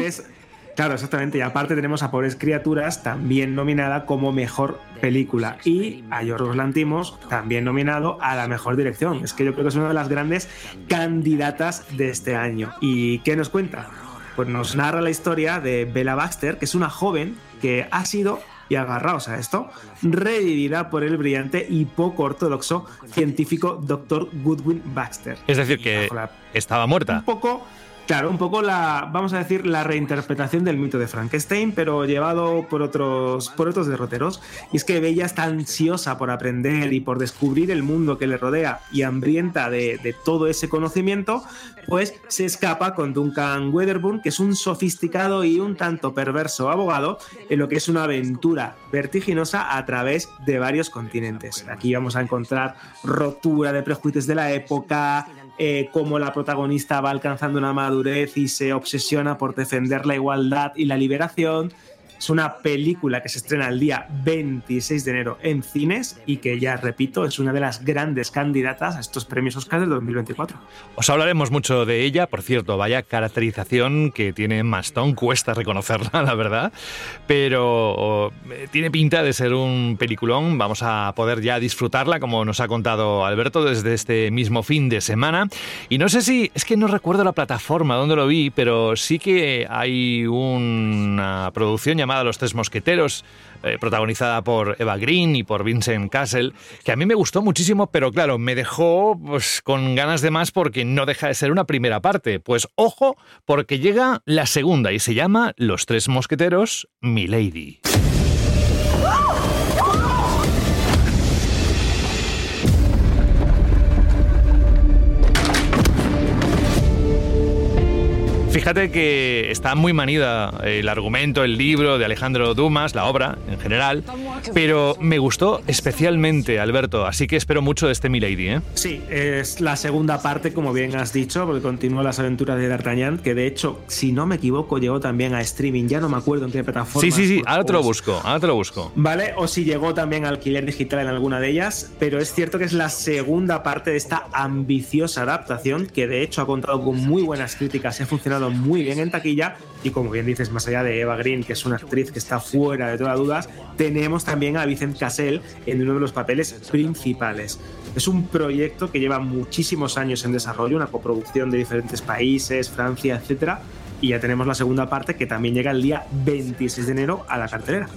Claro, 0.76 0.92
exactamente. 0.92 1.38
Y 1.38 1.40
aparte 1.40 1.74
tenemos 1.74 2.02
a 2.02 2.10
Pobres 2.10 2.36
Criaturas 2.36 3.02
también 3.02 3.54
nominada 3.54 4.04
como 4.04 4.32
Mejor 4.32 4.80
Película. 5.00 5.56
Y 5.64 6.04
a 6.10 6.22
Yorgos 6.22 6.56
Lantimos 6.56 7.18
también 7.30 7.64
nominado 7.64 8.18
a 8.20 8.36
la 8.36 8.46
Mejor 8.48 8.76
Dirección. 8.76 9.24
Es 9.24 9.32
que 9.32 9.46
yo 9.46 9.52
creo 9.52 9.64
que 9.64 9.70
es 9.70 9.76
una 9.76 9.88
de 9.88 9.94
las 9.94 10.10
grandes 10.10 10.46
candidatas 10.88 11.86
de 11.96 12.10
este 12.10 12.36
año. 12.36 12.74
¿Y 12.82 13.20
qué 13.20 13.34
nos 13.34 13.48
cuenta? 13.48 13.88
Pues 14.36 14.46
nos 14.46 14.76
narra 14.76 15.00
la 15.00 15.08
historia 15.08 15.58
de 15.58 15.86
Bella 15.86 16.16
Baxter, 16.16 16.58
que 16.58 16.66
es 16.66 16.74
una 16.74 16.90
joven 16.90 17.36
que 17.62 17.88
ha 17.90 18.04
sido 18.04 18.40
y 18.68 18.76
agarraos 18.76 19.28
a 19.28 19.38
esto, 19.38 19.70
revivida 20.02 20.90
por 20.90 21.04
el 21.04 21.16
brillante 21.16 21.66
y 21.68 21.84
poco 21.84 22.24
ortodoxo 22.24 22.86
científico 23.10 23.80
Dr. 23.82 24.28
Goodwin 24.42 24.82
Baxter. 24.86 25.38
Es 25.46 25.56
decir, 25.56 25.78
que 25.80 26.08
estaba 26.52 26.86
muerta. 26.86 27.18
Un 27.18 27.24
poco 27.24 27.66
Claro, 28.06 28.28
un 28.28 28.36
poco 28.36 28.60
la, 28.60 29.08
vamos 29.10 29.32
a 29.32 29.38
decir, 29.38 29.66
la 29.66 29.82
reinterpretación 29.82 30.62
del 30.62 30.76
mito 30.76 30.98
de 30.98 31.08
Frankenstein, 31.08 31.72
pero 31.72 32.04
llevado 32.04 32.66
por 32.68 32.82
otros, 32.82 33.48
por 33.48 33.66
otros 33.68 33.86
derroteros. 33.86 34.42
Y 34.72 34.76
es 34.76 34.84
que 34.84 35.00
Bella 35.00 35.24
está 35.24 35.44
ansiosa 35.44 36.18
por 36.18 36.30
aprender 36.30 36.92
y 36.92 37.00
por 37.00 37.18
descubrir 37.18 37.70
el 37.70 37.82
mundo 37.82 38.18
que 38.18 38.26
le 38.26 38.36
rodea 38.36 38.80
y 38.92 39.02
hambrienta 39.02 39.70
de, 39.70 39.98
de 40.02 40.12
todo 40.12 40.48
ese 40.48 40.68
conocimiento, 40.68 41.44
pues 41.88 42.14
se 42.28 42.44
escapa 42.44 42.94
con 42.94 43.14
Duncan 43.14 43.72
Weatherburn, 43.72 44.20
que 44.20 44.28
es 44.28 44.38
un 44.38 44.54
sofisticado 44.54 45.42
y 45.42 45.58
un 45.58 45.74
tanto 45.74 46.12
perverso 46.12 46.70
abogado, 46.70 47.18
en 47.48 47.58
lo 47.58 47.68
que 47.68 47.76
es 47.76 47.88
una 47.88 48.04
aventura 48.04 48.76
vertiginosa 48.92 49.76
a 49.78 49.86
través 49.86 50.28
de 50.44 50.58
varios 50.58 50.90
continentes. 50.90 51.66
Aquí 51.70 51.94
vamos 51.94 52.16
a 52.16 52.20
encontrar 52.20 52.76
rotura 53.02 53.72
de 53.72 53.82
prejuicios 53.82 54.26
de 54.26 54.34
la 54.34 54.52
época, 54.52 55.26
eh, 55.58 55.88
cómo 55.92 56.18
la 56.18 56.32
protagonista 56.32 57.00
va 57.00 57.10
alcanzando 57.10 57.58
una 57.58 57.72
madurez 57.72 58.36
y 58.36 58.48
se 58.48 58.72
obsesiona 58.72 59.38
por 59.38 59.54
defender 59.54 60.06
la 60.06 60.14
igualdad 60.14 60.72
y 60.74 60.86
la 60.86 60.96
liberación. 60.96 61.72
Es 62.24 62.30
una 62.30 62.56
película 62.56 63.22
que 63.22 63.28
se 63.28 63.36
estrena 63.36 63.68
el 63.68 63.78
día 63.78 64.06
26 64.24 65.04
de 65.04 65.10
enero 65.10 65.38
en 65.42 65.62
cines 65.62 66.18
y 66.24 66.38
que 66.38 66.58
ya 66.58 66.78
repito 66.78 67.26
es 67.26 67.38
una 67.38 67.52
de 67.52 67.60
las 67.60 67.84
grandes 67.84 68.30
candidatas 68.30 68.96
a 68.96 69.00
estos 69.00 69.26
premios 69.26 69.56
Oscar 69.56 69.80
del 69.80 69.90
2024. 69.90 70.56
Os 70.94 71.10
hablaremos 71.10 71.50
mucho 71.50 71.84
de 71.84 72.02
ella, 72.02 72.26
por 72.26 72.40
cierto, 72.40 72.78
vaya 72.78 73.02
caracterización 73.02 74.10
que 74.10 74.32
tiene 74.32 74.62
Maston, 74.62 75.14
cuesta 75.14 75.52
reconocerla, 75.52 76.22
la 76.22 76.34
verdad, 76.34 76.72
pero 77.26 78.32
eh, 78.50 78.68
tiene 78.70 78.90
pinta 78.90 79.22
de 79.22 79.34
ser 79.34 79.52
un 79.52 79.96
peliculón, 79.98 80.56
vamos 80.56 80.78
a 80.82 81.12
poder 81.14 81.42
ya 81.42 81.60
disfrutarla 81.60 82.20
como 82.20 82.46
nos 82.46 82.58
ha 82.60 82.68
contado 82.68 83.26
Alberto 83.26 83.66
desde 83.66 83.92
este 83.92 84.30
mismo 84.30 84.62
fin 84.62 84.88
de 84.88 85.02
semana. 85.02 85.48
Y 85.90 85.98
no 85.98 86.08
sé 86.08 86.22
si, 86.22 86.50
es 86.54 86.64
que 86.64 86.78
no 86.78 86.86
recuerdo 86.86 87.22
la 87.22 87.32
plataforma 87.32 87.96
donde 87.96 88.16
lo 88.16 88.26
vi, 88.26 88.48
pero 88.48 88.96
sí 88.96 89.18
que 89.18 89.66
hay 89.68 90.24
una 90.26 91.50
producción 91.52 91.98
llamada 91.98 92.13
Los 92.22 92.38
Tres 92.38 92.54
Mosqueteros, 92.54 93.24
eh, 93.62 93.78
protagonizada 93.80 94.42
por 94.44 94.76
Eva 94.78 94.96
Green 94.96 95.34
y 95.34 95.42
por 95.42 95.64
Vincent 95.64 96.12
Castle, 96.12 96.52
que 96.84 96.92
a 96.92 96.96
mí 96.96 97.06
me 97.06 97.14
gustó 97.14 97.42
muchísimo, 97.42 97.88
pero 97.88 98.12
claro, 98.12 98.38
me 98.38 98.54
dejó 98.54 99.18
pues, 99.18 99.62
con 99.62 99.94
ganas 99.94 100.20
de 100.20 100.30
más 100.30 100.52
porque 100.52 100.84
no 100.84 101.06
deja 101.06 101.28
de 101.28 101.34
ser 101.34 101.50
una 101.50 101.64
primera 101.64 102.00
parte. 102.00 102.40
Pues 102.40 102.68
ojo, 102.76 103.16
porque 103.44 103.78
llega 103.78 104.22
la 104.26 104.46
segunda 104.46 104.92
y 104.92 104.98
se 104.98 105.14
llama 105.14 105.54
Los 105.56 105.86
Tres 105.86 106.08
Mosqueteros, 106.08 106.88
Milady. 107.00 107.80
Fíjate 118.54 118.92
que 118.92 119.50
está 119.50 119.74
muy 119.74 119.92
manida 119.92 120.60
el 120.62 120.88
argumento, 120.88 121.42
el 121.42 121.58
libro 121.58 121.98
de 121.98 122.04
Alejandro 122.04 122.54
Dumas, 122.54 122.94
la 122.94 123.06
obra 123.06 123.36
en 123.50 123.58
general, 123.58 124.04
pero 124.54 124.96
me 125.00 125.18
gustó 125.18 125.60
especialmente, 125.66 126.60
Alberto, 126.60 127.04
así 127.04 127.26
que 127.26 127.34
espero 127.34 127.62
mucho 127.62 127.86
de 127.86 127.92
este 127.92 128.08
Milady. 128.08 128.48
¿eh? 128.50 128.60
Sí, 128.74 129.02
es 129.10 129.60
la 129.60 129.74
segunda 129.74 130.22
parte, 130.22 130.52
como 130.52 130.72
bien 130.72 130.94
has 130.94 131.12
dicho, 131.12 131.44
porque 131.46 131.62
continúa 131.62 132.04
las 132.04 132.20
aventuras 132.20 132.56
de 132.56 132.68
D'Artagnan, 132.68 133.18
que 133.18 133.34
de 133.34 133.48
hecho, 133.48 133.80
si 133.88 134.12
no 134.12 134.24
me 134.24 134.36
equivoco, 134.36 134.78
llegó 134.78 135.00
también 135.00 135.34
a 135.34 135.40
streaming, 135.40 135.88
ya 135.88 135.98
no 135.98 136.08
me 136.08 136.16
acuerdo 136.16 136.44
en 136.44 136.52
qué 136.52 136.62
plataforma. 136.62 137.00
Sí, 137.00 137.10
sí, 137.10 137.26
sí, 137.26 137.42
ahora 137.46 137.64
te 137.64 137.72
lo 137.72 137.82
busco, 137.82 138.20
ahora 138.22 138.38
te 138.38 138.46
lo 138.46 138.54
busco. 138.54 138.92
Vale, 138.94 139.34
o 139.36 139.48
si 139.48 139.64
llegó 139.64 139.94
también 139.94 140.26
a 140.26 140.28
alquiler 140.28 140.64
digital 140.64 141.00
en 141.00 141.08
alguna 141.08 141.40
de 141.40 141.50
ellas, 141.50 141.90
pero 141.98 142.20
es 142.20 142.32
cierto 142.32 142.60
que 142.60 142.66
es 142.66 142.72
la 142.72 142.88
segunda 142.88 143.64
parte 143.64 143.90
de 143.90 143.96
esta 143.96 144.28
ambiciosa 144.32 145.22
adaptación, 145.22 145.86
que 145.86 146.06
de 146.06 146.22
hecho 146.22 146.40
ha 146.40 146.46
contado 146.46 146.80
con 146.84 146.98
muy 147.04 147.22
buenas 147.22 147.56
críticas, 147.56 148.00
ha 148.00 148.06
funcionado 148.06 148.43
muy 148.50 148.82
bien 148.82 148.98
en 148.98 149.10
taquilla 149.10 149.56
y 149.82 149.90
como 149.90 150.10
bien 150.10 150.24
dices, 150.24 150.50
más 150.50 150.66
allá 150.66 150.82
de 150.82 151.00
Eva 151.00 151.16
Green, 151.16 151.44
que 151.44 151.52
es 151.52 151.66
una 151.66 151.76
actriz 151.76 152.10
que 152.10 152.18
está 152.18 152.40
fuera 152.40 152.90
de 152.90 152.98
todas 152.98 153.18
dudas, 153.18 153.48
tenemos 153.76 154.24
también 154.24 154.56
a 154.56 154.64
Vicent 154.64 154.98
Cassel 154.98 155.42
en 155.66 155.82
uno 155.82 155.94
de 155.94 156.00
los 156.00 156.12
papeles 156.12 156.54
principales. 156.70 157.60
Es 157.94 158.08
un 158.08 158.26
proyecto 158.26 158.90
que 158.90 158.98
lleva 158.98 159.18
muchísimos 159.18 159.98
años 159.98 160.24
en 160.24 160.32
desarrollo, 160.32 160.76
una 160.76 160.86
coproducción 160.86 161.50
de 161.50 161.58
diferentes 161.58 162.00
países, 162.00 162.70
Francia, 162.70 163.16
etcétera, 163.16 163.60
y 164.00 164.08
ya 164.08 164.20
tenemos 164.20 164.46
la 164.46 164.54
segunda 164.54 164.88
parte 164.88 165.16
que 165.16 165.26
también 165.26 165.54
llega 165.54 165.70
el 165.70 165.82
día 165.82 166.06
26 166.24 166.86
de 166.86 166.92
enero 166.92 167.26
a 167.28 167.36
la 167.36 167.48
cartelera. 167.48 167.88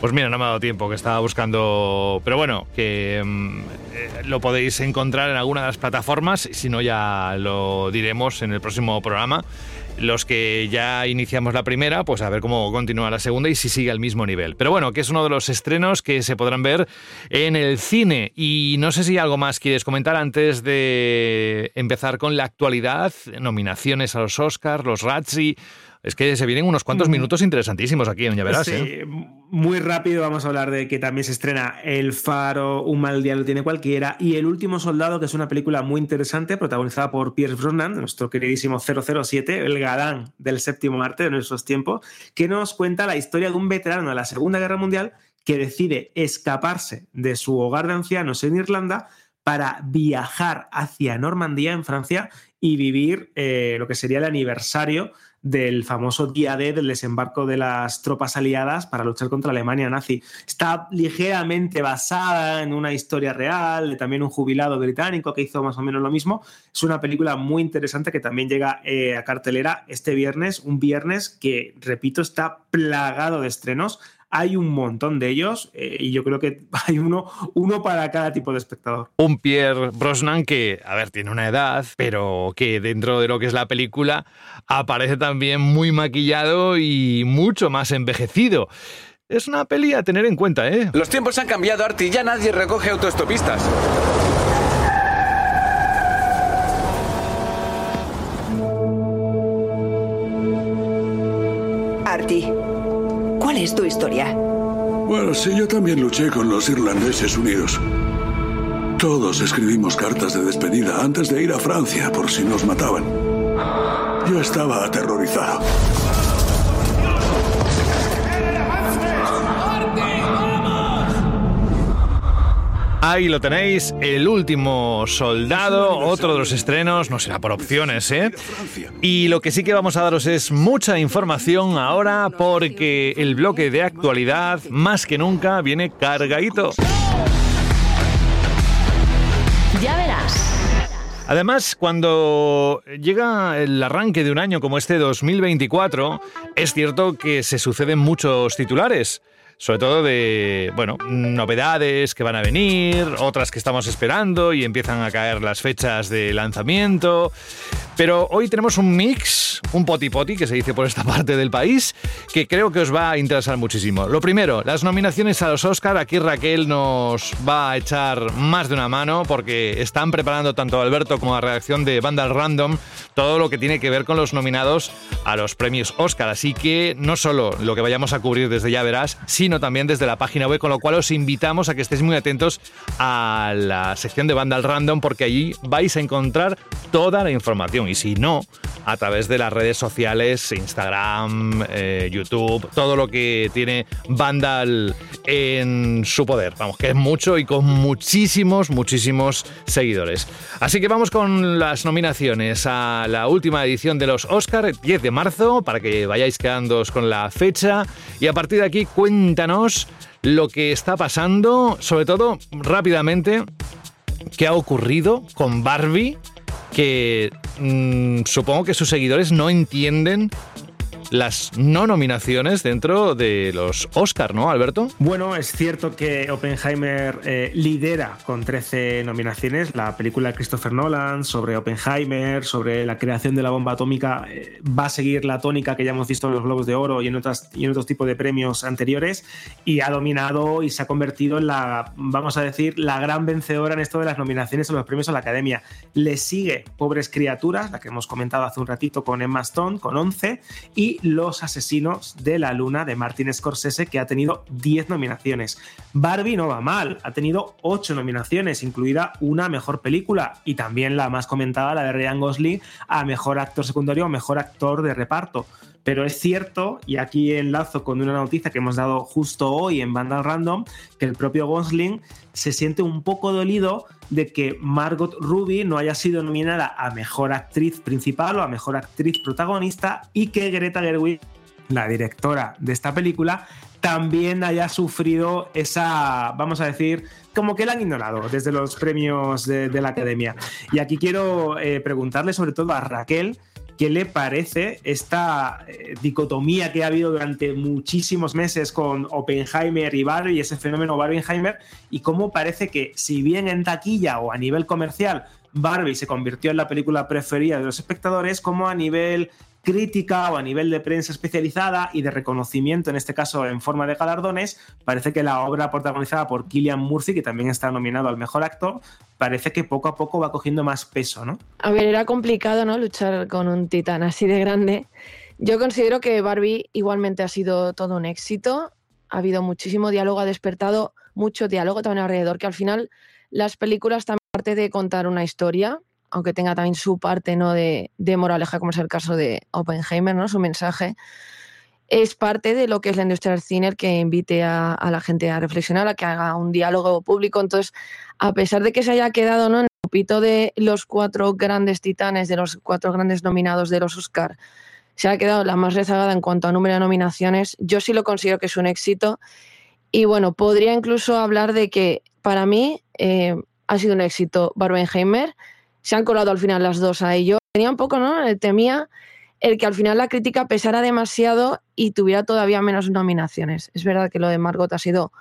Pues 0.00 0.14
mira, 0.14 0.30
no 0.30 0.38
me 0.38 0.44
ha 0.44 0.48
dado 0.48 0.60
tiempo, 0.60 0.88
que 0.88 0.94
estaba 0.94 1.20
buscando. 1.20 2.22
Pero 2.24 2.38
bueno, 2.38 2.66
que 2.74 3.22
mm, 3.22 3.60
eh, 3.92 4.22
lo 4.24 4.40
podéis 4.40 4.80
encontrar 4.80 5.28
en 5.28 5.36
alguna 5.36 5.60
de 5.60 5.66
las 5.66 5.76
plataformas, 5.76 6.48
si 6.52 6.70
no, 6.70 6.80
ya 6.80 7.36
lo 7.38 7.90
diremos 7.90 8.40
en 8.40 8.54
el 8.54 8.62
próximo 8.62 9.02
programa 9.02 9.44
los 9.98 10.24
que 10.24 10.68
ya 10.70 11.06
iniciamos 11.06 11.54
la 11.54 11.62
primera, 11.62 12.04
pues 12.04 12.22
a 12.22 12.30
ver 12.30 12.40
cómo 12.40 12.72
continúa 12.72 13.10
la 13.10 13.18
segunda 13.18 13.48
y 13.48 13.54
si 13.54 13.68
sigue 13.68 13.90
al 13.90 14.00
mismo 14.00 14.26
nivel. 14.26 14.56
Pero 14.56 14.70
bueno, 14.70 14.92
que 14.92 15.00
es 15.00 15.10
uno 15.10 15.22
de 15.22 15.30
los 15.30 15.48
estrenos 15.48 16.02
que 16.02 16.22
se 16.22 16.36
podrán 16.36 16.62
ver 16.62 16.88
en 17.28 17.56
el 17.56 17.78
cine. 17.78 18.32
Y 18.34 18.76
no 18.78 18.92
sé 18.92 19.04
si 19.04 19.18
algo 19.18 19.36
más 19.36 19.60
quieres 19.60 19.84
comentar 19.84 20.16
antes 20.16 20.62
de 20.62 21.72
empezar 21.74 22.18
con 22.18 22.36
la 22.36 22.44
actualidad, 22.44 23.12
nominaciones 23.40 24.14
a 24.14 24.20
los 24.20 24.38
Oscars, 24.38 24.84
los 24.84 25.02
Razzie 25.02 25.56
es 26.02 26.14
que 26.14 26.34
se 26.36 26.46
vienen 26.46 26.64
unos 26.64 26.82
cuantos 26.82 27.08
minutos 27.08 27.42
interesantísimos 27.42 28.08
aquí, 28.08 28.24
ya 28.24 28.44
verás. 28.44 28.66
Sí, 28.66 28.72
¿eh? 28.74 29.06
muy 29.06 29.80
rápido 29.80 30.22
vamos 30.22 30.44
a 30.44 30.48
hablar 30.48 30.70
de 30.70 30.88
que 30.88 30.98
también 30.98 31.24
se 31.24 31.32
estrena 31.32 31.80
El 31.84 32.12
Faro, 32.12 32.84
Un 32.84 33.00
mal 33.00 33.22
día 33.22 33.36
lo 33.36 33.44
tiene 33.44 33.62
cualquiera, 33.62 34.16
y 34.18 34.36
El 34.36 34.46
último 34.46 34.80
soldado, 34.80 35.20
que 35.20 35.26
es 35.26 35.34
una 35.34 35.48
película 35.48 35.82
muy 35.82 36.00
interesante, 36.00 36.56
protagonizada 36.56 37.10
por 37.10 37.34
Pierce 37.34 37.56
Brosnan, 37.56 37.96
nuestro 37.96 38.30
queridísimo 38.30 38.78
007, 38.78 39.64
el 39.64 39.78
galán 39.78 40.32
del 40.38 40.60
séptimo 40.60 41.02
arte 41.02 41.24
de 41.24 41.30
nuestros 41.30 41.64
tiempos, 41.64 42.00
que 42.34 42.48
nos 42.48 42.72
cuenta 42.72 43.06
la 43.06 43.16
historia 43.16 43.50
de 43.50 43.56
un 43.56 43.68
veterano 43.68 44.08
de 44.08 44.14
la 44.14 44.24
Segunda 44.24 44.58
Guerra 44.58 44.78
Mundial 44.78 45.12
que 45.44 45.58
decide 45.58 46.12
escaparse 46.14 47.06
de 47.12 47.36
su 47.36 47.58
hogar 47.58 47.86
de 47.86 47.94
ancianos 47.94 48.44
en 48.44 48.56
Irlanda 48.56 49.08
para 49.42 49.80
viajar 49.84 50.68
hacia 50.70 51.18
Normandía, 51.18 51.72
en 51.72 51.84
Francia, 51.84 52.30
y 52.60 52.76
vivir 52.76 53.32
eh, 53.34 53.76
lo 53.78 53.86
que 53.86 53.94
sería 53.94 54.18
el 54.18 54.24
aniversario 54.24 55.12
del 55.42 55.84
famoso 55.84 56.26
día 56.26 56.56
D 56.56 56.72
del 56.72 56.88
desembarco 56.88 57.46
de 57.46 57.56
las 57.56 58.02
tropas 58.02 58.36
aliadas 58.36 58.86
para 58.86 59.04
luchar 59.04 59.28
contra 59.28 59.50
Alemania 59.50 59.88
nazi. 59.88 60.22
Está 60.46 60.88
ligeramente 60.90 61.82
basada 61.82 62.62
en 62.62 62.72
una 62.72 62.92
historia 62.92 63.32
real, 63.32 63.90
de 63.90 63.96
también 63.96 64.22
un 64.22 64.30
jubilado 64.30 64.78
británico 64.78 65.32
que 65.32 65.42
hizo 65.42 65.62
más 65.62 65.78
o 65.78 65.82
menos 65.82 66.02
lo 66.02 66.10
mismo. 66.10 66.42
Es 66.74 66.82
una 66.82 67.00
película 67.00 67.36
muy 67.36 67.62
interesante 67.62 68.12
que 68.12 68.20
también 68.20 68.48
llega 68.48 68.80
eh, 68.84 69.16
a 69.16 69.24
cartelera 69.24 69.84
este 69.88 70.14
viernes, 70.14 70.60
un 70.60 70.78
viernes 70.78 71.28
que, 71.28 71.74
repito, 71.80 72.20
está 72.22 72.58
plagado 72.70 73.40
de 73.40 73.48
estrenos 73.48 74.00
hay 74.32 74.54
un 74.54 74.68
montón 74.68 75.18
de 75.18 75.28
ellos 75.28 75.70
eh, 75.74 75.96
y 75.98 76.12
yo 76.12 76.22
creo 76.22 76.38
que 76.38 76.62
hay 76.86 76.98
uno, 76.98 77.30
uno 77.54 77.82
para 77.82 78.10
cada 78.10 78.32
tipo 78.32 78.52
de 78.52 78.58
espectador. 78.58 79.10
Un 79.16 79.38
Pierre 79.38 79.90
Brosnan 79.90 80.44
que, 80.44 80.80
a 80.84 80.94
ver, 80.94 81.10
tiene 81.10 81.30
una 81.30 81.48
edad, 81.48 81.84
pero 81.96 82.52
que 82.54 82.80
dentro 82.80 83.20
de 83.20 83.28
lo 83.28 83.38
que 83.40 83.46
es 83.46 83.52
la 83.52 83.66
película 83.66 84.26
aparece 84.66 85.16
también 85.16 85.60
muy 85.60 85.90
maquillado 85.90 86.78
y 86.78 87.24
mucho 87.26 87.70
más 87.70 87.90
envejecido. 87.90 88.68
Es 89.28 89.48
una 89.48 89.64
peli 89.64 89.94
a 89.94 90.02
tener 90.02 90.26
en 90.26 90.36
cuenta, 90.36 90.68
¿eh? 90.68 90.90
Los 90.92 91.08
tiempos 91.08 91.38
han 91.38 91.46
cambiado, 91.46 91.84
Arti, 91.84 92.10
ya 92.10 92.22
nadie 92.22 92.52
recoge 92.52 92.90
autoestopistas. 92.90 93.64
Arti. 102.04 102.59
¿Cuál 103.50 103.62
es 103.64 103.74
tu 103.74 103.84
historia? 103.84 104.32
Bueno, 104.32 105.34
sí, 105.34 105.50
yo 105.58 105.66
también 105.66 106.00
luché 106.00 106.30
con 106.30 106.48
los 106.48 106.68
irlandeses 106.68 107.36
unidos. 107.36 107.80
Todos 108.96 109.40
escribimos 109.40 109.96
cartas 109.96 110.34
de 110.34 110.44
despedida 110.44 111.02
antes 111.02 111.30
de 111.30 111.42
ir 111.42 111.52
a 111.52 111.58
Francia 111.58 112.12
por 112.12 112.30
si 112.30 112.44
nos 112.44 112.64
mataban. 112.64 113.02
Yo 114.30 114.40
estaba 114.40 114.84
aterrorizado. 114.84 115.62
Ahí 123.02 123.28
lo 123.28 123.40
tenéis, 123.40 123.94
el 124.02 124.28
último 124.28 125.04
soldado, 125.06 125.96
otro 125.96 126.34
de 126.34 126.38
los 126.38 126.52
estrenos, 126.52 127.08
no 127.08 127.18
será 127.18 127.38
por 127.38 127.50
opciones, 127.50 128.10
¿eh? 128.10 128.30
Y 129.00 129.28
lo 129.28 129.40
que 129.40 129.50
sí 129.50 129.64
que 129.64 129.72
vamos 129.72 129.96
a 129.96 130.02
daros 130.02 130.26
es 130.26 130.52
mucha 130.52 130.98
información 130.98 131.78
ahora 131.78 132.28
porque 132.36 133.14
el 133.16 133.36
bloque 133.36 133.70
de 133.70 133.82
actualidad, 133.82 134.60
más 134.68 135.06
que 135.06 135.16
nunca, 135.16 135.62
viene 135.62 135.90
cargadito. 135.90 136.72
Ya 139.80 139.96
verás. 139.96 140.50
Además, 141.26 141.76
cuando 141.78 142.82
llega 143.00 143.62
el 143.62 143.82
arranque 143.82 144.24
de 144.24 144.30
un 144.32 144.38
año 144.38 144.60
como 144.60 144.76
este 144.76 144.98
2024, 144.98 146.20
es 146.54 146.74
cierto 146.74 147.14
que 147.14 147.42
se 147.44 147.58
suceden 147.58 147.98
muchos 147.98 148.56
titulares 148.56 149.22
sobre 149.60 149.78
todo 149.78 150.02
de, 150.02 150.72
bueno, 150.74 150.96
novedades 151.06 152.14
que 152.14 152.22
van 152.22 152.34
a 152.34 152.40
venir, 152.40 153.06
otras 153.18 153.50
que 153.50 153.58
estamos 153.58 153.86
esperando 153.86 154.54
y 154.54 154.64
empiezan 154.64 155.02
a 155.02 155.10
caer 155.10 155.42
las 155.42 155.60
fechas 155.60 156.08
de 156.08 156.32
lanzamiento. 156.32 157.30
Pero 157.94 158.26
hoy 158.30 158.48
tenemos 158.48 158.78
un 158.78 158.96
mix, 158.96 159.60
un 159.72 159.84
poti 159.84 160.08
poti 160.08 160.34
que 160.34 160.46
se 160.46 160.54
dice 160.54 160.72
por 160.72 160.86
esta 160.86 161.04
parte 161.04 161.36
del 161.36 161.50
país, 161.50 161.94
que 162.32 162.46
creo 162.46 162.72
que 162.72 162.80
os 162.80 162.94
va 162.94 163.10
a 163.10 163.18
interesar 163.18 163.58
muchísimo. 163.58 164.08
Lo 164.08 164.22
primero, 164.22 164.62
las 164.64 164.82
nominaciones 164.82 165.42
a 165.42 165.50
los 165.50 165.66
Oscar. 165.66 165.98
Aquí 165.98 166.18
Raquel 166.18 166.66
nos 166.66 167.34
va 167.46 167.72
a 167.72 167.76
echar 167.76 168.32
más 168.32 168.70
de 168.70 168.74
una 168.76 168.88
mano 168.88 169.24
porque 169.28 169.82
están 169.82 170.10
preparando 170.10 170.54
tanto 170.54 170.80
Alberto 170.80 171.20
como 171.20 171.34
la 171.34 171.42
redacción 171.42 171.84
de 171.84 172.00
Vandal 172.00 172.34
Random 172.34 172.78
todo 173.12 173.38
lo 173.38 173.50
que 173.50 173.58
tiene 173.58 173.78
que 173.78 173.90
ver 173.90 174.06
con 174.06 174.16
los 174.16 174.32
nominados 174.32 174.90
a 175.26 175.36
los 175.36 175.54
premios 175.54 175.92
Oscar. 175.98 176.30
Así 176.30 176.54
que 176.54 176.96
no 176.98 177.16
solo 177.16 177.50
lo 177.60 177.74
que 177.74 177.82
vayamos 177.82 178.14
a 178.14 178.20
cubrir 178.20 178.48
desde 178.48 178.70
ya 178.70 178.82
verás, 178.82 179.18
sino 179.26 179.49
también 179.58 179.86
desde 179.86 180.06
la 180.06 180.16
página 180.16 180.46
web, 180.46 180.60
con 180.60 180.70
lo 180.70 180.78
cual 180.78 180.94
os 180.94 181.10
invitamos 181.10 181.68
a 181.68 181.74
que 181.74 181.82
estéis 181.82 182.02
muy 182.02 182.14
atentos 182.14 182.60
a 182.98 183.54
la 183.56 183.96
sección 183.96 184.26
de 184.26 184.34
Vandal 184.34 184.62
Random 184.62 185.00
porque 185.00 185.24
allí 185.24 185.54
vais 185.62 185.96
a 185.96 186.00
encontrar 186.00 186.58
toda 186.92 187.24
la 187.24 187.30
información 187.30 187.88
y 187.88 187.94
si 187.94 188.14
no, 188.14 188.42
a 188.84 188.96
través 188.96 189.28
de 189.28 189.38
las 189.38 189.52
redes 189.52 189.76
sociales, 189.76 190.52
Instagram, 190.52 191.64
eh, 191.70 192.08
YouTube, 192.12 192.68
todo 192.74 192.96
lo 192.96 193.08
que 193.08 193.50
tiene 193.52 193.86
Vandal 194.08 194.94
en 195.26 196.02
su 196.04 196.26
poder. 196.26 196.54
Vamos, 196.58 196.76
que 196.76 196.88
es 196.88 196.94
mucho 196.94 197.38
y 197.38 197.44
con 197.44 197.64
muchísimos, 197.64 198.70
muchísimos 198.70 199.46
seguidores. 199.66 200.26
Así 200.60 200.80
que 200.80 200.88
vamos 200.88 201.10
con 201.10 201.58
las 201.58 201.84
nominaciones 201.84 202.66
a 202.66 203.06
la 203.08 203.28
última 203.28 203.64
edición 203.64 203.98
de 203.98 204.06
los 204.06 204.24
Oscar, 204.24 204.72
10 204.80 205.02
de 205.02 205.10
marzo, 205.10 205.62
para 205.62 205.80
que 205.80 206.06
vayáis 206.06 206.38
quedándoos 206.38 206.90
con 206.90 207.08
la 207.08 207.30
fecha 207.30 207.84
y 208.18 208.26
a 208.26 208.32
partir 208.32 208.60
de 208.60 208.66
aquí 208.66 208.86
lo 210.22 210.48
que 210.48 210.72
está 210.72 210.96
pasando, 210.96 211.78
sobre 211.80 212.04
todo 212.04 212.38
rápidamente, 212.52 213.44
qué 214.36 214.46
ha 214.46 214.52
ocurrido 214.52 215.24
con 215.34 215.62
Barbie 215.64 216.18
que 216.72 217.30
mm, 217.58 218.22
supongo 218.26 218.64
que 218.64 218.74
sus 218.74 218.88
seguidores 218.88 219.32
no 219.32 219.50
entienden 219.50 220.30
las 221.10 221.56
no 221.58 221.86
nominaciones 221.86 222.62
dentro 222.62 223.14
de 223.14 223.50
los 223.52 223.88
Oscar, 223.94 224.34
¿no, 224.34 224.50
Alberto? 224.50 224.88
Bueno, 224.98 225.34
es 225.36 225.50
cierto 225.52 225.96
que 225.96 226.30
Oppenheimer 226.30 227.20
eh, 227.24 227.50
lidera 227.54 228.18
con 228.24 228.44
13 228.44 229.02
nominaciones. 229.04 229.74
La 229.74 229.96
película 229.96 230.28
de 230.28 230.34
Christopher 230.34 230.72
Nolan 230.72 231.24
sobre 231.24 231.56
Oppenheimer, 231.56 232.44
sobre 232.44 232.86
la 232.86 232.98
creación 232.98 233.34
de 233.34 233.42
la 233.42 233.50
bomba 233.50 233.72
atómica, 233.72 234.24
eh, 234.28 234.60
va 234.66 234.86
a 234.86 234.88
seguir 234.88 235.24
la 235.24 235.40
tónica 235.40 235.76
que 235.76 235.84
ya 235.84 235.90
hemos 235.90 236.06
visto 236.06 236.28
en 236.28 236.34
los 236.34 236.42
Globos 236.44 236.66
de 236.66 236.74
Oro 236.76 237.02
y 237.02 237.08
en, 237.08 237.16
otras, 237.16 237.50
y 237.54 237.64
en 237.64 237.70
otros 237.70 237.86
tipos 237.86 238.06
de 238.06 238.14
premios 238.14 238.62
anteriores. 238.62 239.24
Y 239.64 239.80
ha 239.80 239.90
dominado 239.90 240.62
y 240.62 240.70
se 240.70 240.82
ha 240.82 240.86
convertido 240.86 241.38
en 241.38 241.48
la, 241.48 241.92
vamos 241.96 242.36
a 242.36 242.42
decir, 242.42 242.78
la 242.78 243.00
gran 243.00 243.26
vencedora 243.26 243.74
en 243.74 243.80
esto 243.80 243.98
de 243.98 244.04
las 244.04 244.18
nominaciones 244.18 244.70
a 244.70 244.74
los 244.74 244.86
premios 244.86 245.08
a 245.08 245.12
la 245.12 245.18
Academia. 245.18 245.62
Le 245.94 246.16
sigue 246.16 246.64
Pobres 246.76 247.08
Criaturas, 247.08 247.72
la 247.72 247.80
que 247.80 247.88
hemos 247.88 248.06
comentado 248.06 248.44
hace 248.44 248.60
un 248.60 248.66
ratito 248.66 249.02
con 249.02 249.22
Emma 249.22 249.40
Stone, 249.40 249.80
con 249.80 249.96
11, 249.96 250.40
y 250.74 250.99
los 251.02 251.42
Asesinos 251.42 252.16
de 252.22 252.38
la 252.38 252.52
Luna 252.52 252.84
de 252.84 252.96
Martin 252.96 253.32
Scorsese, 253.32 253.86
que 253.86 253.98
ha 253.98 254.06
tenido 254.06 254.44
10 254.50 254.88
nominaciones. 254.88 255.58
Barbie 255.92 256.36
no 256.36 256.48
va 256.48 256.60
mal, 256.60 256.98
ha 257.02 257.12
tenido 257.12 257.56
8 257.62 257.94
nominaciones, 257.94 258.62
incluida 258.62 259.12
una 259.20 259.48
mejor 259.48 259.80
película 259.80 260.40
y 260.44 260.54
también 260.54 260.96
la 260.96 261.10
más 261.10 261.26
comentada, 261.26 261.74
la 261.74 261.82
de 261.84 261.92
Ryan 261.92 262.20
Gosling, 262.20 262.62
a 262.88 263.04
mejor 263.04 263.38
actor 263.38 263.64
secundario 263.64 264.06
o 264.06 264.08
mejor 264.08 264.38
actor 264.38 264.82
de 264.82 264.94
reparto. 264.94 265.46
Pero 265.84 266.04
es 266.04 266.18
cierto, 266.18 266.78
y 266.86 266.98
aquí 266.98 267.32
enlazo 267.32 267.84
con 267.84 268.02
una 268.02 268.12
noticia 268.12 268.50
que 268.50 268.58
hemos 268.58 268.76
dado 268.76 269.00
justo 269.00 269.50
hoy 269.50 269.80
en 269.80 269.92
Banda 269.92 270.22
Random, 270.22 270.64
que 270.98 271.06
el 271.06 271.14
propio 271.14 271.46
Gosling 271.46 272.02
se 272.32 272.52
siente 272.52 272.82
un 272.82 273.02
poco 273.02 273.32
dolido 273.32 273.86
de 274.10 274.26
que 274.26 274.58
Margot 274.60 275.14
Ruby 275.20 275.64
no 275.64 275.78
haya 275.78 275.94
sido 275.94 276.22
nominada 276.22 276.74
a 276.76 276.90
mejor 276.90 277.32
actriz 277.32 277.80
principal 277.80 278.36
o 278.36 278.42
a 278.42 278.48
mejor 278.48 278.76
actriz 278.76 279.18
protagonista 279.24 280.02
y 280.12 280.28
que 280.28 280.50
Greta 280.50 280.80
Gerwig, 280.80 281.20
la 281.68 281.88
directora 281.88 282.56
de 282.58 282.72
esta 282.72 282.92
película, 282.92 283.46
también 283.80 284.44
haya 284.44 284.68
sufrido 284.68 285.48
esa, 285.54 286.34
vamos 286.36 286.60
a 286.60 286.66
decir, 286.66 287.04
como 287.34 287.54
que 287.54 287.64
la 287.64 287.72
han 287.72 287.80
ignorado 287.80 288.28
desde 288.28 288.52
los 288.52 288.76
premios 288.76 289.46
de, 289.46 289.68
la 289.80 289.90
academia. 289.90 290.36
Y 290.72 290.78
aquí 290.80 290.98
quiero 290.98 291.58
eh, 291.58 291.80
preguntarle 291.80 292.32
sobre 292.32 292.52
todo 292.52 292.72
a 292.72 292.80
Raquel 292.80 293.38
¿Qué 293.80 293.88
le 293.88 294.04
parece 294.04 294.78
esta 294.84 295.64
eh, 295.66 295.94
dicotomía 296.02 296.70
que 296.70 296.84
ha 296.84 296.88
habido 296.88 297.12
durante 297.12 297.54
muchísimos 297.54 298.34
meses 298.34 298.72
con 298.72 299.06
Oppenheimer 299.10 299.94
y 299.94 300.04
Barbie, 300.04 300.38
ese 300.38 300.58
fenómeno 300.58 300.98
Barbenheimer, 300.98 301.56
y 301.88 302.00
cómo 302.00 302.30
parece 302.30 302.68
que, 302.68 302.92
si 302.94 303.22
bien 303.22 303.48
en 303.48 303.64
taquilla 303.64 304.18
o 304.18 304.32
a 304.32 304.36
nivel 304.36 304.66
comercial, 304.66 305.24
Barbie 305.54 305.94
se 305.94 306.06
convirtió 306.06 306.50
en 306.50 306.58
la 306.58 306.68
película 306.68 307.08
preferida 307.08 307.58
de 307.58 307.64
los 307.64 307.78
espectadores, 307.78 308.42
como 308.42 308.68
a 308.68 308.74
nivel 308.74 309.30
crítica 309.62 310.30
o 310.32 310.36
a 310.36 310.42
nivel 310.42 310.70
de 310.70 310.80
prensa 310.80 311.12
especializada 311.12 311.90
y 311.92 312.02
de 312.02 312.10
reconocimiento, 312.10 312.90
en 312.90 312.96
este 312.96 313.14
caso 313.14 313.46
en 313.46 313.60
forma 313.60 313.86
de 313.86 313.94
galardones, 313.94 314.58
parece 314.84 315.12
que 315.12 315.22
la 315.22 315.40
obra 315.40 315.70
protagonizada 315.70 316.26
por 316.26 316.48
Killian 316.48 316.78
Murphy, 316.78 317.14
que 317.14 317.22
también 317.22 317.50
está 317.50 317.70
nominado 317.70 318.08
al 318.08 318.16
mejor 318.16 318.42
actor, 318.42 318.80
parece 319.18 319.52
que 319.52 319.64
poco 319.64 319.88
a 319.88 319.96
poco 319.96 320.18
va 320.18 320.32
cogiendo 320.32 320.64
más 320.64 320.84
peso, 320.84 321.24
¿no? 321.24 321.38
A 321.58 321.70
ver, 321.70 321.84
era 321.84 322.04
complicado, 322.04 322.64
¿no? 322.64 322.78
Luchar 322.78 323.28
con 323.28 323.48
un 323.48 323.68
titán 323.68 324.02
así 324.02 324.26
de 324.26 324.40
grande. 324.40 324.86
Yo 325.38 325.58
considero 325.58 326.00
que 326.00 326.20
Barbie 326.20 326.70
igualmente 326.72 327.22
ha 327.22 327.28
sido 327.28 327.72
todo 327.72 327.96
un 327.96 328.04
éxito. 328.04 328.72
Ha 329.08 329.18
habido 329.18 329.42
muchísimo 329.42 329.90
diálogo, 329.90 330.20
ha 330.20 330.24
despertado 330.24 330.94
mucho 331.14 331.48
diálogo 331.48 331.82
también 331.82 332.04
alrededor, 332.04 332.38
que 332.38 332.46
al 332.46 332.54
final 332.54 332.90
las 333.30 333.56
películas 333.56 334.04
también 334.04 334.20
parte 334.32 334.54
de 334.54 334.70
contar 334.70 335.06
una 335.06 335.24
historia, 335.24 335.80
aunque 336.10 336.32
tenga 336.32 336.54
también 336.54 336.74
su 336.74 336.98
parte 336.98 337.36
¿no? 337.36 337.52
de, 337.52 337.90
moraleja, 338.16 338.58
como 338.58 338.70
es 338.70 338.78
el 338.78 338.88
caso 338.88 339.16
de 339.16 339.42
Oppenheimer, 339.52 340.14
¿no? 340.14 340.28
su 340.28 340.38
mensaje, 340.38 340.96
es 341.88 342.14
parte 342.14 342.54
de 342.54 342.68
lo 342.68 342.80
que 342.80 342.90
es 342.90 342.96
la 342.96 343.02
industria 343.02 343.32
del 343.32 343.42
cine, 343.42 343.74
que 343.74 343.98
invite 343.98 344.42
a, 344.44 344.78
la 344.90 345.00
gente 345.00 345.30
a 345.30 345.40
reflexionar, 345.40 345.88
a 345.88 345.94
que 345.94 346.04
haga 346.04 346.36
un 346.36 346.52
diálogo 346.52 347.02
público. 347.02 347.40
Entonces, 347.40 347.72
a 348.18 348.32
pesar 348.32 348.62
de 348.62 348.72
que 348.72 348.82
se 348.82 348.92
haya 348.92 349.10
quedado 349.10 349.48
¿no? 349.48 349.58
en 349.60 349.64
el 349.64 349.68
grupito 349.82 350.20
de 350.20 350.52
los 350.56 350.86
cuatro 350.86 351.34
grandes 351.34 351.80
titanes, 351.80 352.28
de 352.28 352.36
los 352.36 352.58
cuatro 352.62 352.92
grandes 352.92 353.24
nominados 353.24 353.70
de 353.70 353.80
los 353.80 353.96
Oscar, 353.96 354.38
se 354.94 355.08
ha 355.08 355.18
quedado 355.18 355.44
la 355.44 355.56
más 355.56 355.74
rezagada 355.74 356.12
en 356.12 356.20
cuanto 356.20 356.46
a 356.46 356.52
número 356.52 356.74
de 356.74 356.80
nominaciones. 356.80 357.56
Yo 357.58 357.80
sí 357.80 357.92
lo 357.92 358.04
considero 358.04 358.38
que 358.38 358.46
es 358.46 358.56
un 358.56 358.66
éxito. 358.66 359.18
Y 359.90 360.04
bueno, 360.04 360.32
podría 360.32 360.74
incluso 360.74 361.18
hablar 361.18 361.52
de 361.52 361.70
que 361.70 362.02
para 362.22 362.46
mí 362.46 362.82
eh, 362.98 363.34
ha 363.66 363.78
sido 363.78 363.94
un 363.94 364.00
éxito 364.00 364.52
Barbenheimer 364.54 365.34
se 365.82 365.96
han 365.96 366.04
colado 366.04 366.30
al 366.30 366.38
final 366.38 366.62
las 366.62 366.78
dos 366.78 367.02
a 367.02 367.14
ello. 367.14 367.38
Tenía 367.52 367.70
un 367.70 367.76
poco, 367.76 367.98
¿no? 367.98 368.26
Eh, 368.26 368.36
temía 368.36 368.88
el 369.40 369.56
que 369.56 369.66
al 369.66 369.74
final 369.74 369.98
la 369.98 370.08
crítica 370.08 370.46
pesara 370.46 370.82
demasiado 370.82 371.60
y 371.74 371.92
tuviera 371.92 372.24
todavía 372.24 372.60
menos 372.62 372.90
nominaciones. 372.90 373.70
Es 373.74 373.84
verdad 373.84 374.10
que 374.10 374.18
lo 374.18 374.28
de 374.28 374.38
Margot 374.38 374.72
ha 374.72 374.78
sido 374.78 375.12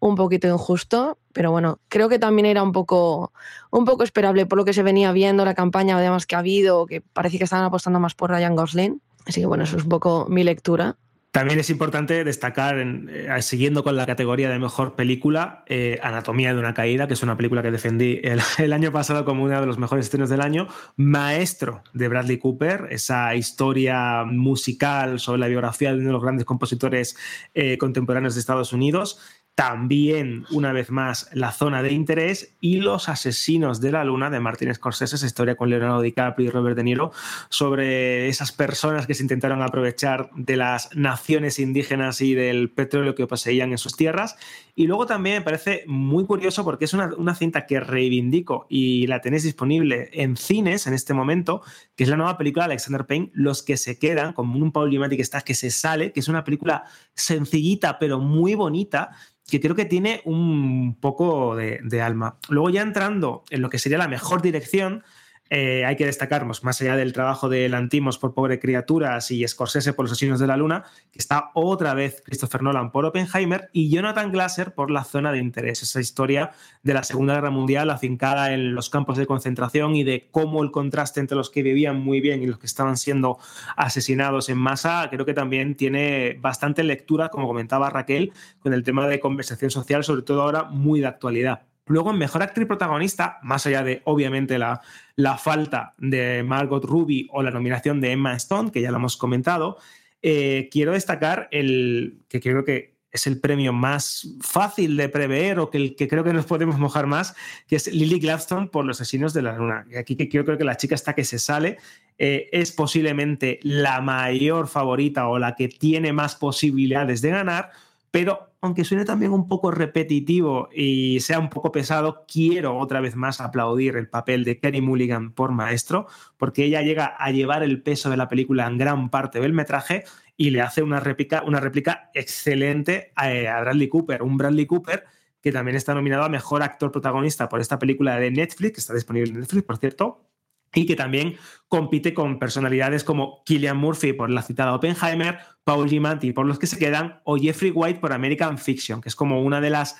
un 0.00 0.14
poquito 0.14 0.48
injusto, 0.48 1.18
pero 1.32 1.50
bueno, 1.50 1.80
creo 1.88 2.08
que 2.08 2.18
también 2.18 2.46
era 2.46 2.62
un 2.62 2.72
poco, 2.72 3.32
un 3.70 3.84
poco 3.84 4.04
esperable 4.04 4.46
por 4.46 4.58
lo 4.58 4.64
que 4.64 4.72
se 4.72 4.82
venía 4.82 5.12
viendo, 5.12 5.44
la 5.44 5.54
campaña 5.54 5.96
además 5.96 6.26
que 6.26 6.36
ha 6.36 6.40
habido, 6.40 6.86
que 6.86 7.00
parece 7.00 7.38
que 7.38 7.44
estaban 7.44 7.64
apostando 7.64 8.00
más 8.00 8.14
por 8.14 8.30
Ryan 8.30 8.56
Gosling. 8.56 9.00
Así 9.26 9.40
que 9.40 9.46
bueno, 9.46 9.64
eso 9.64 9.76
es 9.76 9.82
un 9.82 9.88
poco 9.88 10.26
mi 10.28 10.44
lectura. 10.44 10.96
También 11.30 11.60
es 11.60 11.68
importante 11.68 12.24
destacar, 12.24 12.78
eh, 12.78 13.42
siguiendo 13.42 13.84
con 13.84 13.96
la 13.96 14.06
categoría 14.06 14.48
de 14.48 14.58
mejor 14.58 14.96
película, 14.96 15.62
eh, 15.66 16.00
Anatomía 16.02 16.54
de 16.54 16.58
una 16.58 16.72
caída, 16.72 17.06
que 17.06 17.12
es 17.12 17.22
una 17.22 17.36
película 17.36 17.62
que 17.62 17.70
defendí 17.70 18.20
el, 18.24 18.40
año 18.72 18.92
pasado 18.92 19.26
como 19.26 19.44
uno 19.44 19.60
de 19.60 19.66
los 19.66 19.78
mejores 19.78 20.06
estrenos 20.06 20.30
del 20.30 20.40
año. 20.40 20.68
Maestro 20.96 21.82
de 21.92 22.08
Bradley 22.08 22.38
Cooper, 22.38 22.88
esa 22.90 23.34
historia 23.34 24.24
musical 24.24 25.20
sobre 25.20 25.40
la 25.40 25.48
biografía 25.48 25.90
de 25.90 25.98
uno 25.98 26.06
de 26.06 26.12
los 26.12 26.22
grandes 26.22 26.46
compositores 26.46 27.14
eh, 27.52 27.76
contemporáneos 27.76 28.34
de 28.34 28.40
Estados 28.40 28.72
Unidos 28.72 29.20
también, 29.58 30.46
una 30.52 30.72
vez 30.72 30.92
más, 30.92 31.28
La 31.32 31.50
zona 31.50 31.82
de 31.82 31.92
interés 31.92 32.54
y 32.60 32.76
Los 32.76 33.08
asesinos 33.08 33.80
de 33.80 33.90
la 33.90 34.04
luna 34.04 34.30
de 34.30 34.38
Martin 34.38 34.72
Scorsese, 34.72 35.16
esa 35.16 35.26
historia 35.26 35.56
con 35.56 35.68
Leonardo 35.68 36.00
DiCaprio 36.00 36.46
y 36.46 36.50
Robert 36.52 36.76
De 36.76 36.84
Niro, 36.84 37.10
sobre 37.48 38.28
esas 38.28 38.52
personas 38.52 39.08
que 39.08 39.14
se 39.14 39.24
intentaron 39.24 39.60
aprovechar 39.60 40.30
de 40.36 40.56
las 40.56 40.94
naciones 40.94 41.58
indígenas 41.58 42.20
y 42.20 42.34
del 42.34 42.70
petróleo 42.70 43.16
que 43.16 43.26
poseían 43.26 43.72
en 43.72 43.78
sus 43.78 43.96
tierras. 43.96 44.36
Y 44.76 44.86
luego 44.86 45.06
también 45.06 45.38
me 45.38 45.42
parece 45.42 45.82
muy 45.88 46.24
curioso 46.24 46.62
porque 46.62 46.84
es 46.84 46.94
una, 46.94 47.10
una 47.16 47.34
cinta 47.34 47.66
que 47.66 47.80
reivindico 47.80 48.68
y 48.68 49.08
la 49.08 49.20
tenéis 49.20 49.42
disponible 49.42 50.08
en 50.12 50.36
cines 50.36 50.86
en 50.86 50.94
este 50.94 51.14
momento, 51.14 51.62
que 51.96 52.04
es 52.04 52.10
la 52.10 52.16
nueva 52.16 52.38
película 52.38 52.66
de 52.66 52.74
Alexander 52.74 53.06
Payne, 53.06 53.32
Los 53.32 53.64
que 53.64 53.76
se 53.76 53.98
quedan, 53.98 54.34
con 54.34 54.50
un 54.50 54.70
Paul 54.70 54.88
Giamatti 54.88 55.16
que 55.16 55.22
está 55.22 55.40
que 55.40 55.54
se 55.54 55.72
sale, 55.72 56.12
que 56.12 56.20
es 56.20 56.28
una 56.28 56.44
película 56.44 56.84
sencillita 57.16 57.98
pero 57.98 58.20
muy 58.20 58.54
bonita 58.54 59.10
que 59.48 59.60
creo 59.60 59.74
que 59.74 59.86
tiene 59.86 60.20
un 60.24 60.94
poco 61.00 61.56
de, 61.56 62.02
alma. 62.02 62.36
Luego 62.48 62.70
ya 62.70 62.82
entrando 62.82 63.44
en 63.50 63.62
lo 63.62 63.70
que 63.70 63.78
sería 63.78 63.98
la 63.98 64.08
mejor 64.08 64.42
dirección, 64.42 65.02
eh, 65.50 65.84
hay 65.84 65.96
que 65.96 66.04
destacarnos, 66.04 66.62
más 66.62 66.80
allá 66.82 66.96
del 66.96 67.12
trabajo 67.12 67.48
de 67.48 67.68
Lantimos 67.68 68.18
por 68.18 68.34
Pobre 68.34 68.60
Criaturas 68.60 69.30
y 69.30 69.46
Scorsese 69.48 69.94
por 69.94 70.04
Los 70.04 70.12
Asesinos 70.12 70.40
de 70.40 70.46
la 70.46 70.56
Luna, 70.56 70.84
que 71.10 71.18
está 71.18 71.50
otra 71.54 71.94
vez 71.94 72.22
Christopher 72.24 72.62
Nolan 72.62 72.92
por 72.92 73.06
Oppenheimer 73.06 73.70
y 73.72 73.88
Jonathan 73.88 74.30
Glasser 74.30 74.74
por 74.74 74.90
La 74.90 75.04
Zona 75.04 75.32
de 75.32 75.38
Interés, 75.38 75.82
esa 75.82 76.00
historia 76.00 76.50
de 76.82 76.94
la 76.94 77.02
Segunda 77.02 77.34
Guerra 77.34 77.50
Mundial 77.50 77.90
afincada 77.90 78.52
en 78.52 78.74
los 78.74 78.90
campos 78.90 79.16
de 79.16 79.26
concentración 79.26 79.96
y 79.96 80.04
de 80.04 80.28
cómo 80.30 80.62
el 80.62 80.70
contraste 80.70 81.20
entre 81.20 81.36
los 81.36 81.50
que 81.50 81.62
vivían 81.62 81.98
muy 81.98 82.20
bien 82.20 82.42
y 82.42 82.46
los 82.46 82.58
que 82.58 82.66
estaban 82.66 82.96
siendo 82.96 83.38
asesinados 83.76 84.48
en 84.50 84.58
masa, 84.58 85.08
creo 85.10 85.24
que 85.24 85.34
también 85.34 85.76
tiene 85.76 86.38
bastante 86.40 86.82
lectura, 86.84 87.30
como 87.30 87.46
comentaba 87.46 87.88
Raquel, 87.88 88.32
con 88.60 88.74
el 88.74 88.82
tema 88.82 89.08
de 89.08 89.20
conversación 89.20 89.70
social, 89.70 90.04
sobre 90.04 90.22
todo 90.22 90.42
ahora 90.42 90.64
muy 90.64 91.00
de 91.00 91.06
actualidad. 91.06 91.67
Luego, 91.88 92.10
en 92.10 92.18
Mejor 92.18 92.42
Actriz 92.42 92.66
Protagonista, 92.66 93.38
más 93.42 93.66
allá 93.66 93.82
de, 93.82 94.02
obviamente, 94.04 94.58
la, 94.58 94.80
la 95.16 95.36
falta 95.36 95.94
de 95.98 96.42
Margot 96.42 96.84
Ruby 96.84 97.28
o 97.32 97.42
la 97.42 97.50
nominación 97.50 98.00
de 98.00 98.12
Emma 98.12 98.34
Stone, 98.34 98.70
que 98.70 98.80
ya 98.80 98.90
lo 98.90 98.98
hemos 98.98 99.16
comentado, 99.16 99.78
eh, 100.22 100.68
quiero 100.70 100.92
destacar 100.92 101.48
el 101.50 102.20
que 102.28 102.40
creo 102.40 102.64
que 102.64 102.98
es 103.10 103.26
el 103.26 103.40
premio 103.40 103.72
más 103.72 104.36
fácil 104.40 104.96
de 104.96 105.08
prever 105.08 105.58
o 105.60 105.70
que 105.70 105.78
el 105.78 105.96
que 105.96 106.08
creo 106.08 106.24
que 106.24 106.32
nos 106.32 106.44
podemos 106.44 106.78
mojar 106.78 107.06
más, 107.06 107.34
que 107.66 107.76
es 107.76 107.92
Lily 107.92 108.18
Gladstone 108.18 108.66
por 108.66 108.84
Los 108.84 109.00
Asesinos 109.00 109.32
de 109.32 109.42
la 109.42 109.56
Luna. 109.56 109.86
Aquí 109.98 110.16
que 110.16 110.28
creo 110.28 110.58
que 110.58 110.64
la 110.64 110.76
chica 110.76 110.94
está 110.94 111.14
que 111.14 111.24
se 111.24 111.38
sale, 111.38 111.78
eh, 112.18 112.48
es 112.52 112.72
posiblemente 112.72 113.60
la 113.62 114.00
mayor 114.00 114.68
favorita 114.68 115.28
o 115.28 115.38
la 115.38 115.54
que 115.54 115.68
tiene 115.68 116.12
más 116.12 116.36
posibilidades 116.36 117.22
de 117.22 117.30
ganar, 117.30 117.70
pero 118.10 118.47
aunque 118.60 118.84
suene 118.84 119.04
también 119.04 119.32
un 119.32 119.46
poco 119.46 119.70
repetitivo 119.70 120.68
y 120.74 121.20
sea 121.20 121.38
un 121.38 121.48
poco 121.48 121.70
pesado, 121.70 122.24
quiero 122.26 122.76
otra 122.76 123.00
vez 123.00 123.14
más 123.14 123.40
aplaudir 123.40 123.96
el 123.96 124.08
papel 124.08 124.44
de 124.44 124.58
Kenny 124.58 124.80
Mulligan 124.80 125.32
por 125.32 125.52
maestro, 125.52 126.06
porque 126.36 126.64
ella 126.64 126.82
llega 126.82 127.06
a 127.06 127.30
llevar 127.30 127.62
el 127.62 127.82
peso 127.82 128.10
de 128.10 128.16
la 128.16 128.28
película 128.28 128.66
en 128.66 128.78
gran 128.78 129.10
parte 129.10 129.40
del 129.40 129.52
metraje 129.52 130.04
y 130.36 130.50
le 130.50 130.60
hace 130.60 130.82
una 130.82 131.00
réplica, 131.00 131.42
una 131.46 131.60
réplica 131.60 132.10
excelente 132.14 133.12
a, 133.14 133.26
a 133.26 133.60
Bradley 133.60 133.88
Cooper, 133.88 134.22
un 134.22 134.36
Bradley 134.36 134.66
Cooper 134.66 135.04
que 135.40 135.52
también 135.52 135.76
está 135.76 135.94
nominado 135.94 136.24
a 136.24 136.28
Mejor 136.28 136.62
Actor 136.62 136.90
Protagonista 136.90 137.48
por 137.48 137.60
esta 137.60 137.78
película 137.78 138.18
de 138.18 138.30
Netflix, 138.30 138.74
que 138.74 138.80
está 138.80 138.94
disponible 138.94 139.30
en 139.30 139.40
Netflix, 139.40 139.64
por 139.64 139.76
cierto, 139.76 140.24
y 140.74 140.86
que 140.86 140.96
también 140.96 141.36
compite 141.68 142.14
con 142.14 142.38
personalidades 142.38 143.04
como 143.04 143.42
Killian 143.44 143.76
Murphy 143.76 144.12
por 144.12 144.30
la 144.30 144.42
citada 144.42 144.74
Oppenheimer, 144.74 145.38
Paul 145.64 145.88
Giamatti 145.88 146.32
por 146.32 146.46
Los 146.46 146.58
que 146.58 146.66
se 146.66 146.78
quedan 146.78 147.20
o 147.24 147.36
Jeffrey 147.36 147.70
White 147.70 148.00
por 148.00 148.12
American 148.12 148.58
Fiction, 148.58 149.00
que 149.00 149.08
es 149.08 149.16
como 149.16 149.42
una 149.42 149.60
de 149.60 149.70
las 149.70 149.96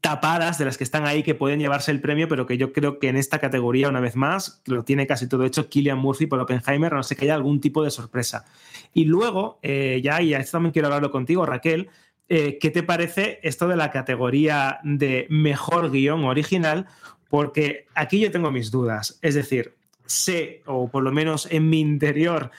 tapadas 0.00 0.58
de 0.58 0.64
las 0.64 0.76
que 0.76 0.84
están 0.84 1.06
ahí 1.06 1.22
que 1.22 1.34
pueden 1.34 1.60
llevarse 1.60 1.90
el 1.90 2.00
premio, 2.00 2.28
pero 2.28 2.46
que 2.46 2.58
yo 2.58 2.72
creo 2.72 2.98
que 2.98 3.08
en 3.08 3.16
esta 3.16 3.38
categoría, 3.38 3.88
una 3.88 4.00
vez 4.00 4.16
más, 4.16 4.60
lo 4.66 4.84
tiene 4.84 5.06
casi 5.06 5.28
todo 5.28 5.44
hecho 5.44 5.68
Killian 5.68 5.98
Murphy 5.98 6.26
por 6.26 6.40
Oppenheimer, 6.40 6.92
no 6.92 7.02
sé 7.02 7.14
que 7.14 7.24
haya 7.24 7.34
algún 7.34 7.60
tipo 7.60 7.84
de 7.84 7.90
sorpresa. 7.90 8.44
Y 8.92 9.04
luego, 9.04 9.60
eh, 9.62 10.00
ya, 10.02 10.20
y 10.20 10.34
a 10.34 10.40
esto 10.40 10.56
también 10.56 10.72
quiero 10.72 10.88
hablarlo 10.88 11.12
contigo, 11.12 11.46
Raquel, 11.46 11.88
eh, 12.28 12.58
¿qué 12.60 12.70
te 12.70 12.82
parece 12.82 13.38
esto 13.42 13.68
de 13.68 13.76
la 13.76 13.90
categoría 13.90 14.80
de 14.82 15.26
mejor 15.30 15.90
guion 15.90 16.24
original? 16.24 16.86
Porque 17.30 17.86
aquí 17.94 18.20
yo 18.20 18.30
tengo 18.30 18.50
mis 18.50 18.70
dudas. 18.70 19.18
Es 19.22 19.34
decir, 19.34 19.77
sé, 20.08 20.62
o 20.66 20.90
por 20.90 21.02
lo 21.02 21.12
menos 21.12 21.46
en 21.50 21.70
mi 21.70 21.80
interior, 21.80 22.50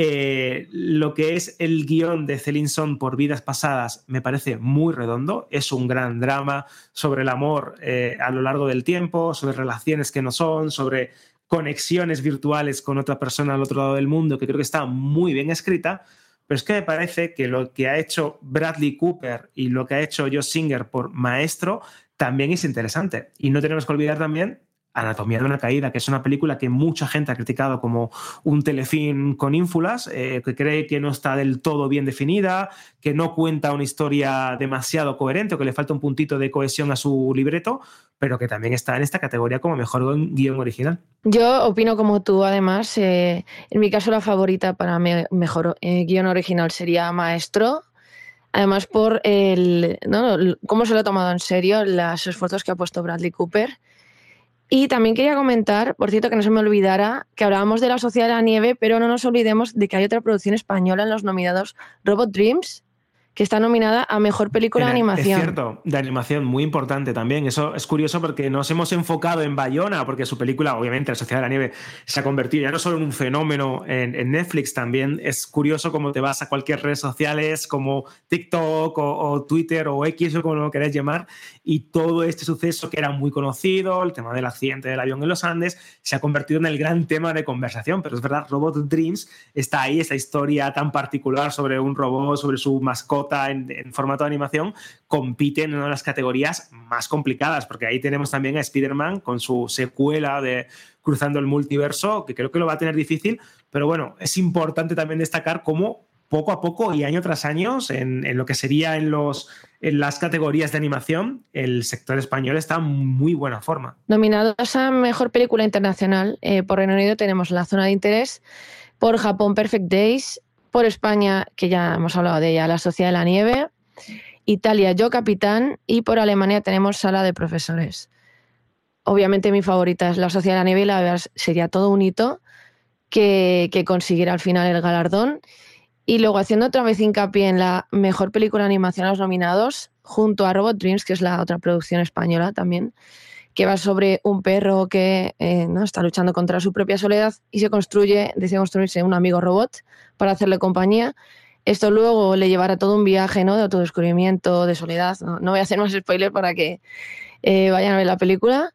eh, 0.00 0.68
lo 0.70 1.12
que 1.12 1.34
es 1.34 1.56
el 1.58 1.84
guion 1.84 2.24
de 2.24 2.38
Celine 2.38 2.68
por 3.00 3.16
Vidas 3.16 3.42
Pasadas 3.42 4.04
me 4.06 4.22
parece 4.22 4.56
muy 4.56 4.94
redondo. 4.94 5.48
Es 5.50 5.72
un 5.72 5.88
gran 5.88 6.20
drama 6.20 6.66
sobre 6.92 7.22
el 7.22 7.28
amor 7.28 7.74
eh, 7.82 8.16
a 8.20 8.30
lo 8.30 8.40
largo 8.40 8.68
del 8.68 8.84
tiempo, 8.84 9.34
sobre 9.34 9.56
relaciones 9.56 10.12
que 10.12 10.22
no 10.22 10.30
son, 10.30 10.70
sobre 10.70 11.10
conexiones 11.48 12.22
virtuales 12.22 12.80
con 12.80 12.98
otra 12.98 13.18
persona 13.18 13.54
al 13.54 13.62
otro 13.62 13.78
lado 13.78 13.94
del 13.96 14.06
mundo, 14.06 14.38
que 14.38 14.46
creo 14.46 14.58
que 14.58 14.62
está 14.62 14.84
muy 14.84 15.32
bien 15.34 15.50
escrita. 15.50 16.04
Pero 16.46 16.56
es 16.56 16.62
que 16.62 16.74
me 16.74 16.82
parece 16.82 17.34
que 17.34 17.48
lo 17.48 17.72
que 17.72 17.88
ha 17.88 17.98
hecho 17.98 18.38
Bradley 18.40 18.96
Cooper 18.96 19.50
y 19.52 19.68
lo 19.68 19.84
que 19.84 19.94
ha 19.96 20.00
hecho 20.00 20.28
Josh 20.32 20.42
Singer 20.42 20.90
por 20.90 21.10
Maestro 21.10 21.82
también 22.16 22.52
es 22.52 22.62
interesante. 22.62 23.32
Y 23.36 23.50
no 23.50 23.60
tenemos 23.60 23.84
que 23.84 23.92
olvidar 23.92 24.18
también 24.18 24.60
Anatomía 25.00 25.38
de 25.38 25.44
una 25.44 25.58
caída, 25.58 25.92
que 25.92 25.98
es 25.98 26.08
una 26.08 26.22
película 26.22 26.58
que 26.58 26.68
mucha 26.68 27.06
gente 27.06 27.32
ha 27.32 27.34
criticado 27.36 27.80
como 27.80 28.10
un 28.44 28.62
telefilm 28.62 29.36
con 29.36 29.54
ínfulas, 29.54 30.08
eh, 30.12 30.42
que 30.44 30.54
cree 30.54 30.86
que 30.86 31.00
no 31.00 31.10
está 31.10 31.36
del 31.36 31.60
todo 31.60 31.88
bien 31.88 32.04
definida, 32.04 32.70
que 33.00 33.14
no 33.14 33.34
cuenta 33.34 33.72
una 33.72 33.84
historia 33.84 34.56
demasiado 34.58 35.16
coherente 35.16 35.54
o 35.54 35.58
que 35.58 35.64
le 35.64 35.72
falta 35.72 35.92
un 35.92 36.00
puntito 36.00 36.38
de 36.38 36.50
cohesión 36.50 36.90
a 36.92 36.96
su 36.96 37.32
libreto, 37.34 37.80
pero 38.18 38.38
que 38.38 38.48
también 38.48 38.74
está 38.74 38.96
en 38.96 39.02
esta 39.02 39.18
categoría 39.18 39.60
como 39.60 39.76
mejor 39.76 40.16
guion 40.32 40.58
original. 40.58 40.98
Yo 41.24 41.64
opino 41.66 41.96
como 41.96 42.22
tú, 42.22 42.44
además, 42.44 42.96
eh, 42.98 43.44
en 43.70 43.80
mi 43.80 43.90
caso 43.90 44.10
la 44.10 44.20
favorita 44.20 44.74
para 44.74 44.98
mejor 44.98 45.76
eh, 45.80 46.04
guion 46.04 46.26
original 46.26 46.70
sería 46.70 47.10
Maestro, 47.12 47.82
además 48.52 48.86
por 48.86 49.20
el, 49.24 49.98
cómo 50.66 50.86
se 50.86 50.94
lo 50.94 51.00
ha 51.00 51.04
tomado 51.04 51.30
en 51.30 51.38
serio, 51.38 51.84
los 51.84 52.26
esfuerzos 52.26 52.64
que 52.64 52.72
ha 52.72 52.76
puesto 52.76 53.02
Bradley 53.02 53.30
Cooper 53.30 53.78
y 54.68 54.88
también 54.88 55.14
quería 55.14 55.34
comentar, 55.34 55.94
por 55.96 56.10
cierto, 56.10 56.28
que 56.28 56.36
no 56.36 56.42
se 56.42 56.50
me 56.50 56.60
olvidara, 56.60 57.26
que 57.34 57.44
hablábamos 57.44 57.80
de 57.80 57.88
la 57.88 57.98
Sociedad 57.98 58.28
de 58.28 58.34
la 58.34 58.42
Nieve, 58.42 58.74
pero 58.74 59.00
no 59.00 59.08
nos 59.08 59.24
olvidemos 59.24 59.74
de 59.74 59.88
que 59.88 59.96
hay 59.96 60.04
otra 60.04 60.20
producción 60.20 60.54
española 60.54 61.04
en 61.04 61.10
los 61.10 61.24
nominados 61.24 61.74
Robot 62.04 62.30
Dreams, 62.30 62.84
que 63.38 63.44
está 63.44 63.60
nominada 63.60 64.04
a 64.10 64.18
Mejor 64.18 64.50
Película 64.50 64.86
de 64.86 64.90
Animación. 64.90 65.38
Es 65.38 65.44
cierto, 65.44 65.80
de 65.84 65.96
animación, 65.96 66.44
muy 66.44 66.64
importante 66.64 67.14
también. 67.14 67.46
Eso 67.46 67.72
es 67.76 67.86
curioso 67.86 68.20
porque 68.20 68.50
nos 68.50 68.68
hemos 68.72 68.90
enfocado 68.90 69.42
en 69.42 69.54
Bayona, 69.54 70.04
porque 70.04 70.26
su 70.26 70.36
película, 70.36 70.76
obviamente, 70.76 71.12
La 71.12 71.14
Sociedad 71.14 71.40
de 71.40 71.42
la 71.42 71.48
Nieve, 71.48 71.72
se 72.04 72.18
ha 72.18 72.24
convertido 72.24 72.64
ya 72.64 72.72
no 72.72 72.80
solo 72.80 72.96
en 72.96 73.04
un 73.04 73.12
fenómeno 73.12 73.84
en, 73.86 74.32
Netflix, 74.32 74.74
también 74.74 75.20
es 75.22 75.46
curioso 75.46 75.92
cómo 75.92 76.10
te 76.10 76.18
vas 76.20 76.42
a 76.42 76.48
cualquier 76.48 76.82
red 76.82 76.96
sociales 76.96 77.68
como 77.68 78.06
TikTok 78.26 78.98
o, 78.98 79.46
Twitter 79.48 79.86
o 79.86 80.04
X 80.04 80.34
o 80.34 80.42
como 80.42 80.56
lo 80.56 80.72
queráis 80.72 80.92
llamar, 80.92 81.28
y 81.62 81.78
todo 81.78 82.24
este 82.24 82.44
suceso 82.44 82.90
que 82.90 82.98
era 82.98 83.12
muy 83.12 83.30
conocido, 83.30 84.02
el 84.02 84.12
tema 84.14 84.34
del 84.34 84.46
accidente 84.46 84.88
del 84.88 84.98
avión 84.98 85.22
en 85.22 85.28
los 85.28 85.44
Andes, 85.44 85.78
se 86.02 86.16
ha 86.16 86.20
convertido 86.20 86.58
en 86.58 86.66
el 86.66 86.76
gran 86.76 87.06
tema 87.06 87.32
de 87.32 87.44
conversación. 87.44 88.02
Pero 88.02 88.16
es 88.16 88.22
verdad, 88.22 88.46
Robot 88.50 88.88
Dreams 88.88 89.30
está 89.54 89.82
ahí, 89.82 90.00
esa 90.00 90.16
historia 90.16 90.72
tan 90.72 90.90
particular 90.90 91.52
sobre 91.52 91.78
un 91.78 91.94
robot, 91.94 92.36
sobre 92.36 92.56
su 92.56 92.80
mascota 92.80 93.27
en, 93.30 93.92
formato 93.92 94.24
de 94.24 94.28
animación, 94.28 94.74
compite 95.06 95.62
en 95.62 95.74
una 95.74 95.84
de 95.84 95.90
las 95.90 96.02
categorías 96.02 96.68
más 96.72 97.08
complicadas, 97.08 97.66
porque 97.66 97.86
ahí 97.86 98.00
tenemos 98.00 98.30
también 98.30 98.56
a 98.56 98.60
Spider-Man 98.60 99.20
con 99.20 99.40
su 99.40 99.68
secuela 99.68 100.40
de 100.40 100.66
Cruzando 101.02 101.38
el 101.38 101.46
Multiverso, 101.46 102.24
que 102.24 102.34
creo 102.34 102.50
que 102.50 102.58
lo 102.58 102.66
va 102.66 102.74
a 102.74 102.78
tener 102.78 102.94
difícil, 102.94 103.40
pero 103.70 103.86
bueno, 103.86 104.16
es 104.18 104.36
importante 104.36 104.94
también 104.94 105.18
destacar 105.18 105.62
cómo 105.62 106.08
poco 106.28 106.52
a 106.52 106.60
poco 106.60 106.94
y 106.94 107.04
año 107.04 107.22
tras 107.22 107.44
año, 107.44 107.78
en, 107.88 108.36
lo 108.36 108.44
que 108.44 108.54
sería 108.54 108.96
en, 108.96 109.10
los, 109.10 109.48
en 109.80 109.98
las 109.98 110.18
categorías 110.18 110.72
de 110.72 110.78
animación, 110.78 111.44
el 111.52 111.84
sector 111.84 112.18
español 112.18 112.56
está 112.56 112.76
en 112.76 112.82
muy 112.84 113.34
buena 113.34 113.62
forma. 113.62 113.96
Nominados 114.06 114.76
a 114.76 114.90
Mejor 114.90 115.30
Película 115.30 115.64
Internacional, 115.64 116.38
eh, 116.42 116.62
por 116.62 116.78
Reino 116.78 116.94
Unido 116.94 117.16
tenemos 117.16 117.50
La 117.50 117.64
Zona 117.64 117.86
de 117.86 117.92
Interés, 117.92 118.42
por 118.98 119.16
Japón 119.16 119.54
Perfect 119.54 119.86
Days, 119.86 120.40
por 120.70 120.84
España, 120.84 121.46
que 121.56 121.68
ya 121.68 121.94
hemos 121.94 122.16
hablado 122.16 122.40
de 122.40 122.50
ella, 122.50 122.68
La 122.68 122.78
Sociedad 122.78 123.08
de 123.08 123.12
la 123.12 123.24
Nieve, 123.24 123.68
Italia, 124.44 124.92
Yo 124.92 125.10
Capitán, 125.10 125.78
y 125.86 126.02
por 126.02 126.18
Alemania 126.18 126.60
tenemos 126.60 126.96
Sala 126.96 127.22
de 127.22 127.34
Profesores. 127.34 128.10
Obviamente 129.04 129.52
mi 129.52 129.62
favorita 129.62 130.10
es 130.10 130.16
La 130.18 130.30
Sociedad 130.30 130.56
de 130.56 130.60
la 130.60 130.64
Nieve 130.64 130.82
y 130.82 130.84
la 130.84 131.00
verdad 131.00 131.20
sería 131.34 131.68
todo 131.68 131.90
un 131.90 132.02
hito 132.02 132.40
que, 133.08 133.68
que 133.72 133.84
consiguiera 133.84 134.32
al 134.32 134.40
final 134.40 134.66
el 134.66 134.82
galardón. 134.82 135.40
Y 136.06 136.18
luego 136.18 136.38
haciendo 136.38 136.66
otra 136.66 136.82
vez 136.82 137.00
hincapié 137.00 137.48
en 137.48 137.58
la 137.58 137.86
mejor 137.90 138.32
película 138.32 138.62
de 138.62 138.68
animación 138.68 139.06
a 139.06 139.10
los 139.10 139.18
nominados, 139.18 139.90
junto 140.02 140.46
a 140.46 140.54
Robot 140.54 140.78
Dreams, 140.78 141.04
que 141.04 141.12
es 141.12 141.20
la 141.20 141.40
otra 141.40 141.58
producción 141.58 142.00
española 142.00 142.52
también, 142.52 142.94
que 143.58 143.66
va 143.66 143.76
sobre 143.76 144.20
un 144.22 144.40
perro 144.42 144.86
que 144.88 145.34
eh, 145.40 145.66
¿no? 145.66 145.82
está 145.82 146.00
luchando 146.00 146.32
contra 146.32 146.60
su 146.60 146.72
propia 146.72 146.96
soledad 146.96 147.34
y 147.50 147.58
se 147.58 147.70
construye, 147.70 148.32
decide 148.36 148.58
construirse 148.58 149.02
un 149.02 149.14
amigo 149.14 149.40
robot 149.40 149.78
para 150.16 150.30
hacerle 150.30 150.60
compañía. 150.60 151.16
Esto 151.64 151.90
luego 151.90 152.36
le 152.36 152.48
llevará 152.48 152.76
todo 152.76 152.94
un 152.94 153.02
viaje 153.02 153.42
¿no? 153.42 153.56
de 153.56 153.62
autodescubrimiento, 153.62 154.64
de 154.64 154.76
soledad. 154.76 155.18
No, 155.18 155.50
voy 155.50 155.58
a 155.58 155.62
hacer 155.64 155.76
más 155.76 155.90
spoiler 155.90 156.30
para 156.30 156.54
que 156.54 156.80
eh, 157.42 157.72
vayan 157.72 157.94
a 157.94 157.96
ver 157.96 158.06
la 158.06 158.16
película. 158.16 158.74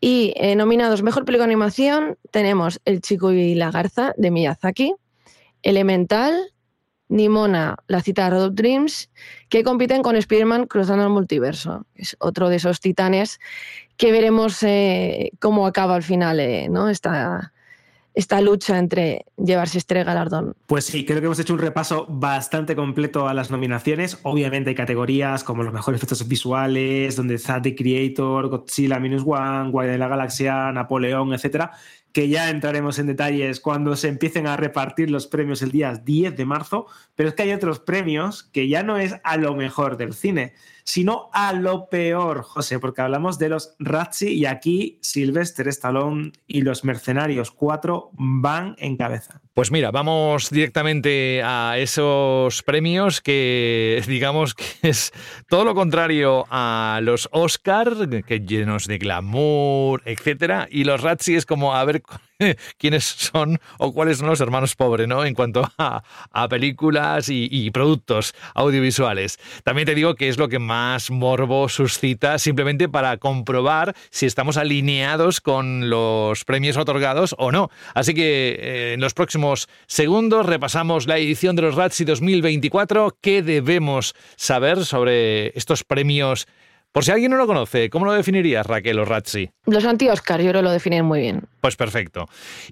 Y 0.00 0.34
eh, 0.36 0.54
nominados 0.54 1.02
Mejor 1.02 1.24
Película 1.24 1.48
de 1.48 1.54
Animación 1.54 2.16
tenemos 2.30 2.80
El 2.84 3.00
Chico 3.00 3.32
y 3.32 3.56
la 3.56 3.72
Garza 3.72 4.14
de 4.16 4.30
Miyazaki, 4.30 4.94
Elemental, 5.62 6.52
Nimona, 7.12 7.76
la 7.88 8.00
cita 8.00 8.24
de 8.24 8.30
Road 8.30 8.52
Dreams, 8.52 9.10
que 9.50 9.62
compiten 9.62 10.02
con 10.02 10.16
Spider-Man 10.16 10.66
cruzando 10.66 11.04
el 11.04 11.10
multiverso. 11.10 11.86
Es 11.94 12.16
otro 12.20 12.48
de 12.48 12.56
esos 12.56 12.80
titanes 12.80 13.38
que 14.02 14.10
veremos 14.10 14.64
eh, 14.64 15.30
cómo 15.38 15.64
acaba 15.64 15.94
al 15.94 16.02
final 16.02 16.40
eh, 16.40 16.68
esta, 16.90 17.52
esta 18.14 18.40
lucha 18.40 18.76
entre 18.76 19.26
llevarse 19.36 19.78
este 19.78 20.02
galardón. 20.02 20.56
Pues 20.66 20.86
sí, 20.86 21.06
creo 21.06 21.20
que 21.20 21.26
hemos 21.26 21.38
hecho 21.38 21.52
un 21.52 21.60
repaso 21.60 22.06
bastante 22.08 22.74
completo 22.74 23.28
a 23.28 23.32
las 23.32 23.52
nominaciones. 23.52 24.18
Obviamente 24.24 24.70
hay 24.70 24.74
categorías 24.74 25.44
como 25.44 25.62
los 25.62 25.72
mejores 25.72 26.00
efectos 26.00 26.26
visuales, 26.26 27.14
donde 27.14 27.36
está 27.36 27.62
The 27.62 27.76
Creator, 27.76 28.48
Godzilla 28.48 28.98
Minus 28.98 29.22
One, 29.24 29.70
Guardia 29.70 29.92
de 29.92 29.98
la 29.98 30.08
Galaxia, 30.08 30.72
Napoleón, 30.72 31.32
etcétera 31.32 31.70
que 32.12 32.28
ya 32.28 32.50
entraremos 32.50 32.98
en 32.98 33.06
detalles 33.06 33.60
cuando 33.60 33.96
se 33.96 34.08
empiecen 34.08 34.46
a 34.46 34.56
repartir 34.56 35.10
los 35.10 35.26
premios 35.26 35.62
el 35.62 35.72
día 35.72 35.94
10 35.94 36.36
de 36.36 36.44
marzo, 36.44 36.86
pero 37.14 37.28
es 37.28 37.34
que 37.34 37.42
hay 37.42 37.52
otros 37.52 37.80
premios 37.80 38.42
que 38.42 38.68
ya 38.68 38.82
no 38.82 38.98
es 38.98 39.16
a 39.24 39.36
lo 39.36 39.54
mejor 39.54 39.96
del 39.96 40.12
cine, 40.12 40.52
sino 40.84 41.30
a 41.32 41.52
lo 41.52 41.88
peor, 41.88 42.42
José, 42.42 42.78
porque 42.78 43.02
hablamos 43.02 43.38
de 43.38 43.48
los 43.48 43.74
Razzi 43.78 44.28
y 44.28 44.46
aquí 44.46 44.98
Sylvester 45.00 45.68
Stallone 45.68 46.32
y 46.46 46.62
los 46.62 46.84
Mercenarios 46.84 47.50
4 47.50 48.10
van 48.12 48.74
en 48.78 48.96
cabeza. 48.96 49.40
Pues 49.54 49.70
mira, 49.70 49.90
vamos 49.90 50.48
directamente 50.48 51.42
a 51.44 51.76
esos 51.76 52.62
premios 52.62 53.20
que 53.20 54.02
digamos 54.08 54.54
que 54.54 54.64
es 54.80 55.12
todo 55.46 55.66
lo 55.66 55.74
contrario 55.74 56.46
a 56.48 57.00
los 57.02 57.28
Oscar, 57.32 58.08
que 58.26 58.40
llenos 58.40 58.86
de 58.86 58.96
glamour, 58.96 60.00
etcétera, 60.06 60.68
y 60.70 60.84
los 60.84 61.02
Razzi 61.02 61.34
es 61.34 61.44
como 61.44 61.74
a 61.74 61.84
ver 61.84 62.02
quiénes 62.78 63.04
son 63.04 63.60
o 63.78 63.92
cuáles 63.92 64.18
son 64.18 64.28
los 64.28 64.40
hermanos 64.40 64.74
pobres, 64.74 65.08
¿no? 65.08 65.24
En 65.24 65.34
cuanto 65.34 65.70
a, 65.78 66.02
películas 66.48 67.28
y, 67.28 67.70
productos 67.70 68.34
audiovisuales. 68.54 69.38
También 69.64 69.86
te 69.86 69.94
digo 69.94 70.14
que 70.14 70.28
es 70.28 70.38
lo 70.38 70.48
que 70.48 70.58
más 70.58 71.10
morbo 71.10 71.68
suscita 71.68 72.38
simplemente 72.38 72.88
para 72.88 73.16
comprobar 73.16 73.94
si 74.10 74.26
estamos 74.26 74.56
alineados 74.56 75.40
con 75.40 75.88
los 75.88 76.44
premios 76.44 76.76
otorgados 76.76 77.34
o 77.38 77.52
no. 77.52 77.70
Así 77.94 78.14
que 78.14 78.58
eh, 78.58 78.92
en 78.94 79.00
los 79.00 79.14
próximos 79.14 79.68
segundos 79.86 80.44
repasamos 80.46 81.06
la 81.06 81.18
edición 81.18 81.56
de 81.56 81.62
los 81.62 81.76
Razzie 81.76 82.04
2024. 82.04 83.16
¿Qué 83.20 83.42
debemos 83.42 84.14
saber 84.36 84.84
sobre 84.84 85.56
estos 85.56 85.84
premios? 85.84 86.46
Por 86.92 87.04
si 87.04 87.10
alguien 87.10 87.30
no 87.30 87.38
lo 87.38 87.46
conoce, 87.46 87.88
¿cómo 87.88 88.04
lo 88.04 88.12
definirías, 88.12 88.66
Raquel 88.66 88.98
o 88.98 89.06
Razzi? 89.06 89.50
Los 89.64 89.86
anti-Oscar, 89.86 90.40
yo 90.42 90.50
creo 90.50 90.60
que 90.60 90.64
lo 90.64 90.70
definen 90.70 91.06
muy 91.06 91.20
bien. 91.20 91.44
Pues 91.62 91.74
perfecto. 91.74 92.28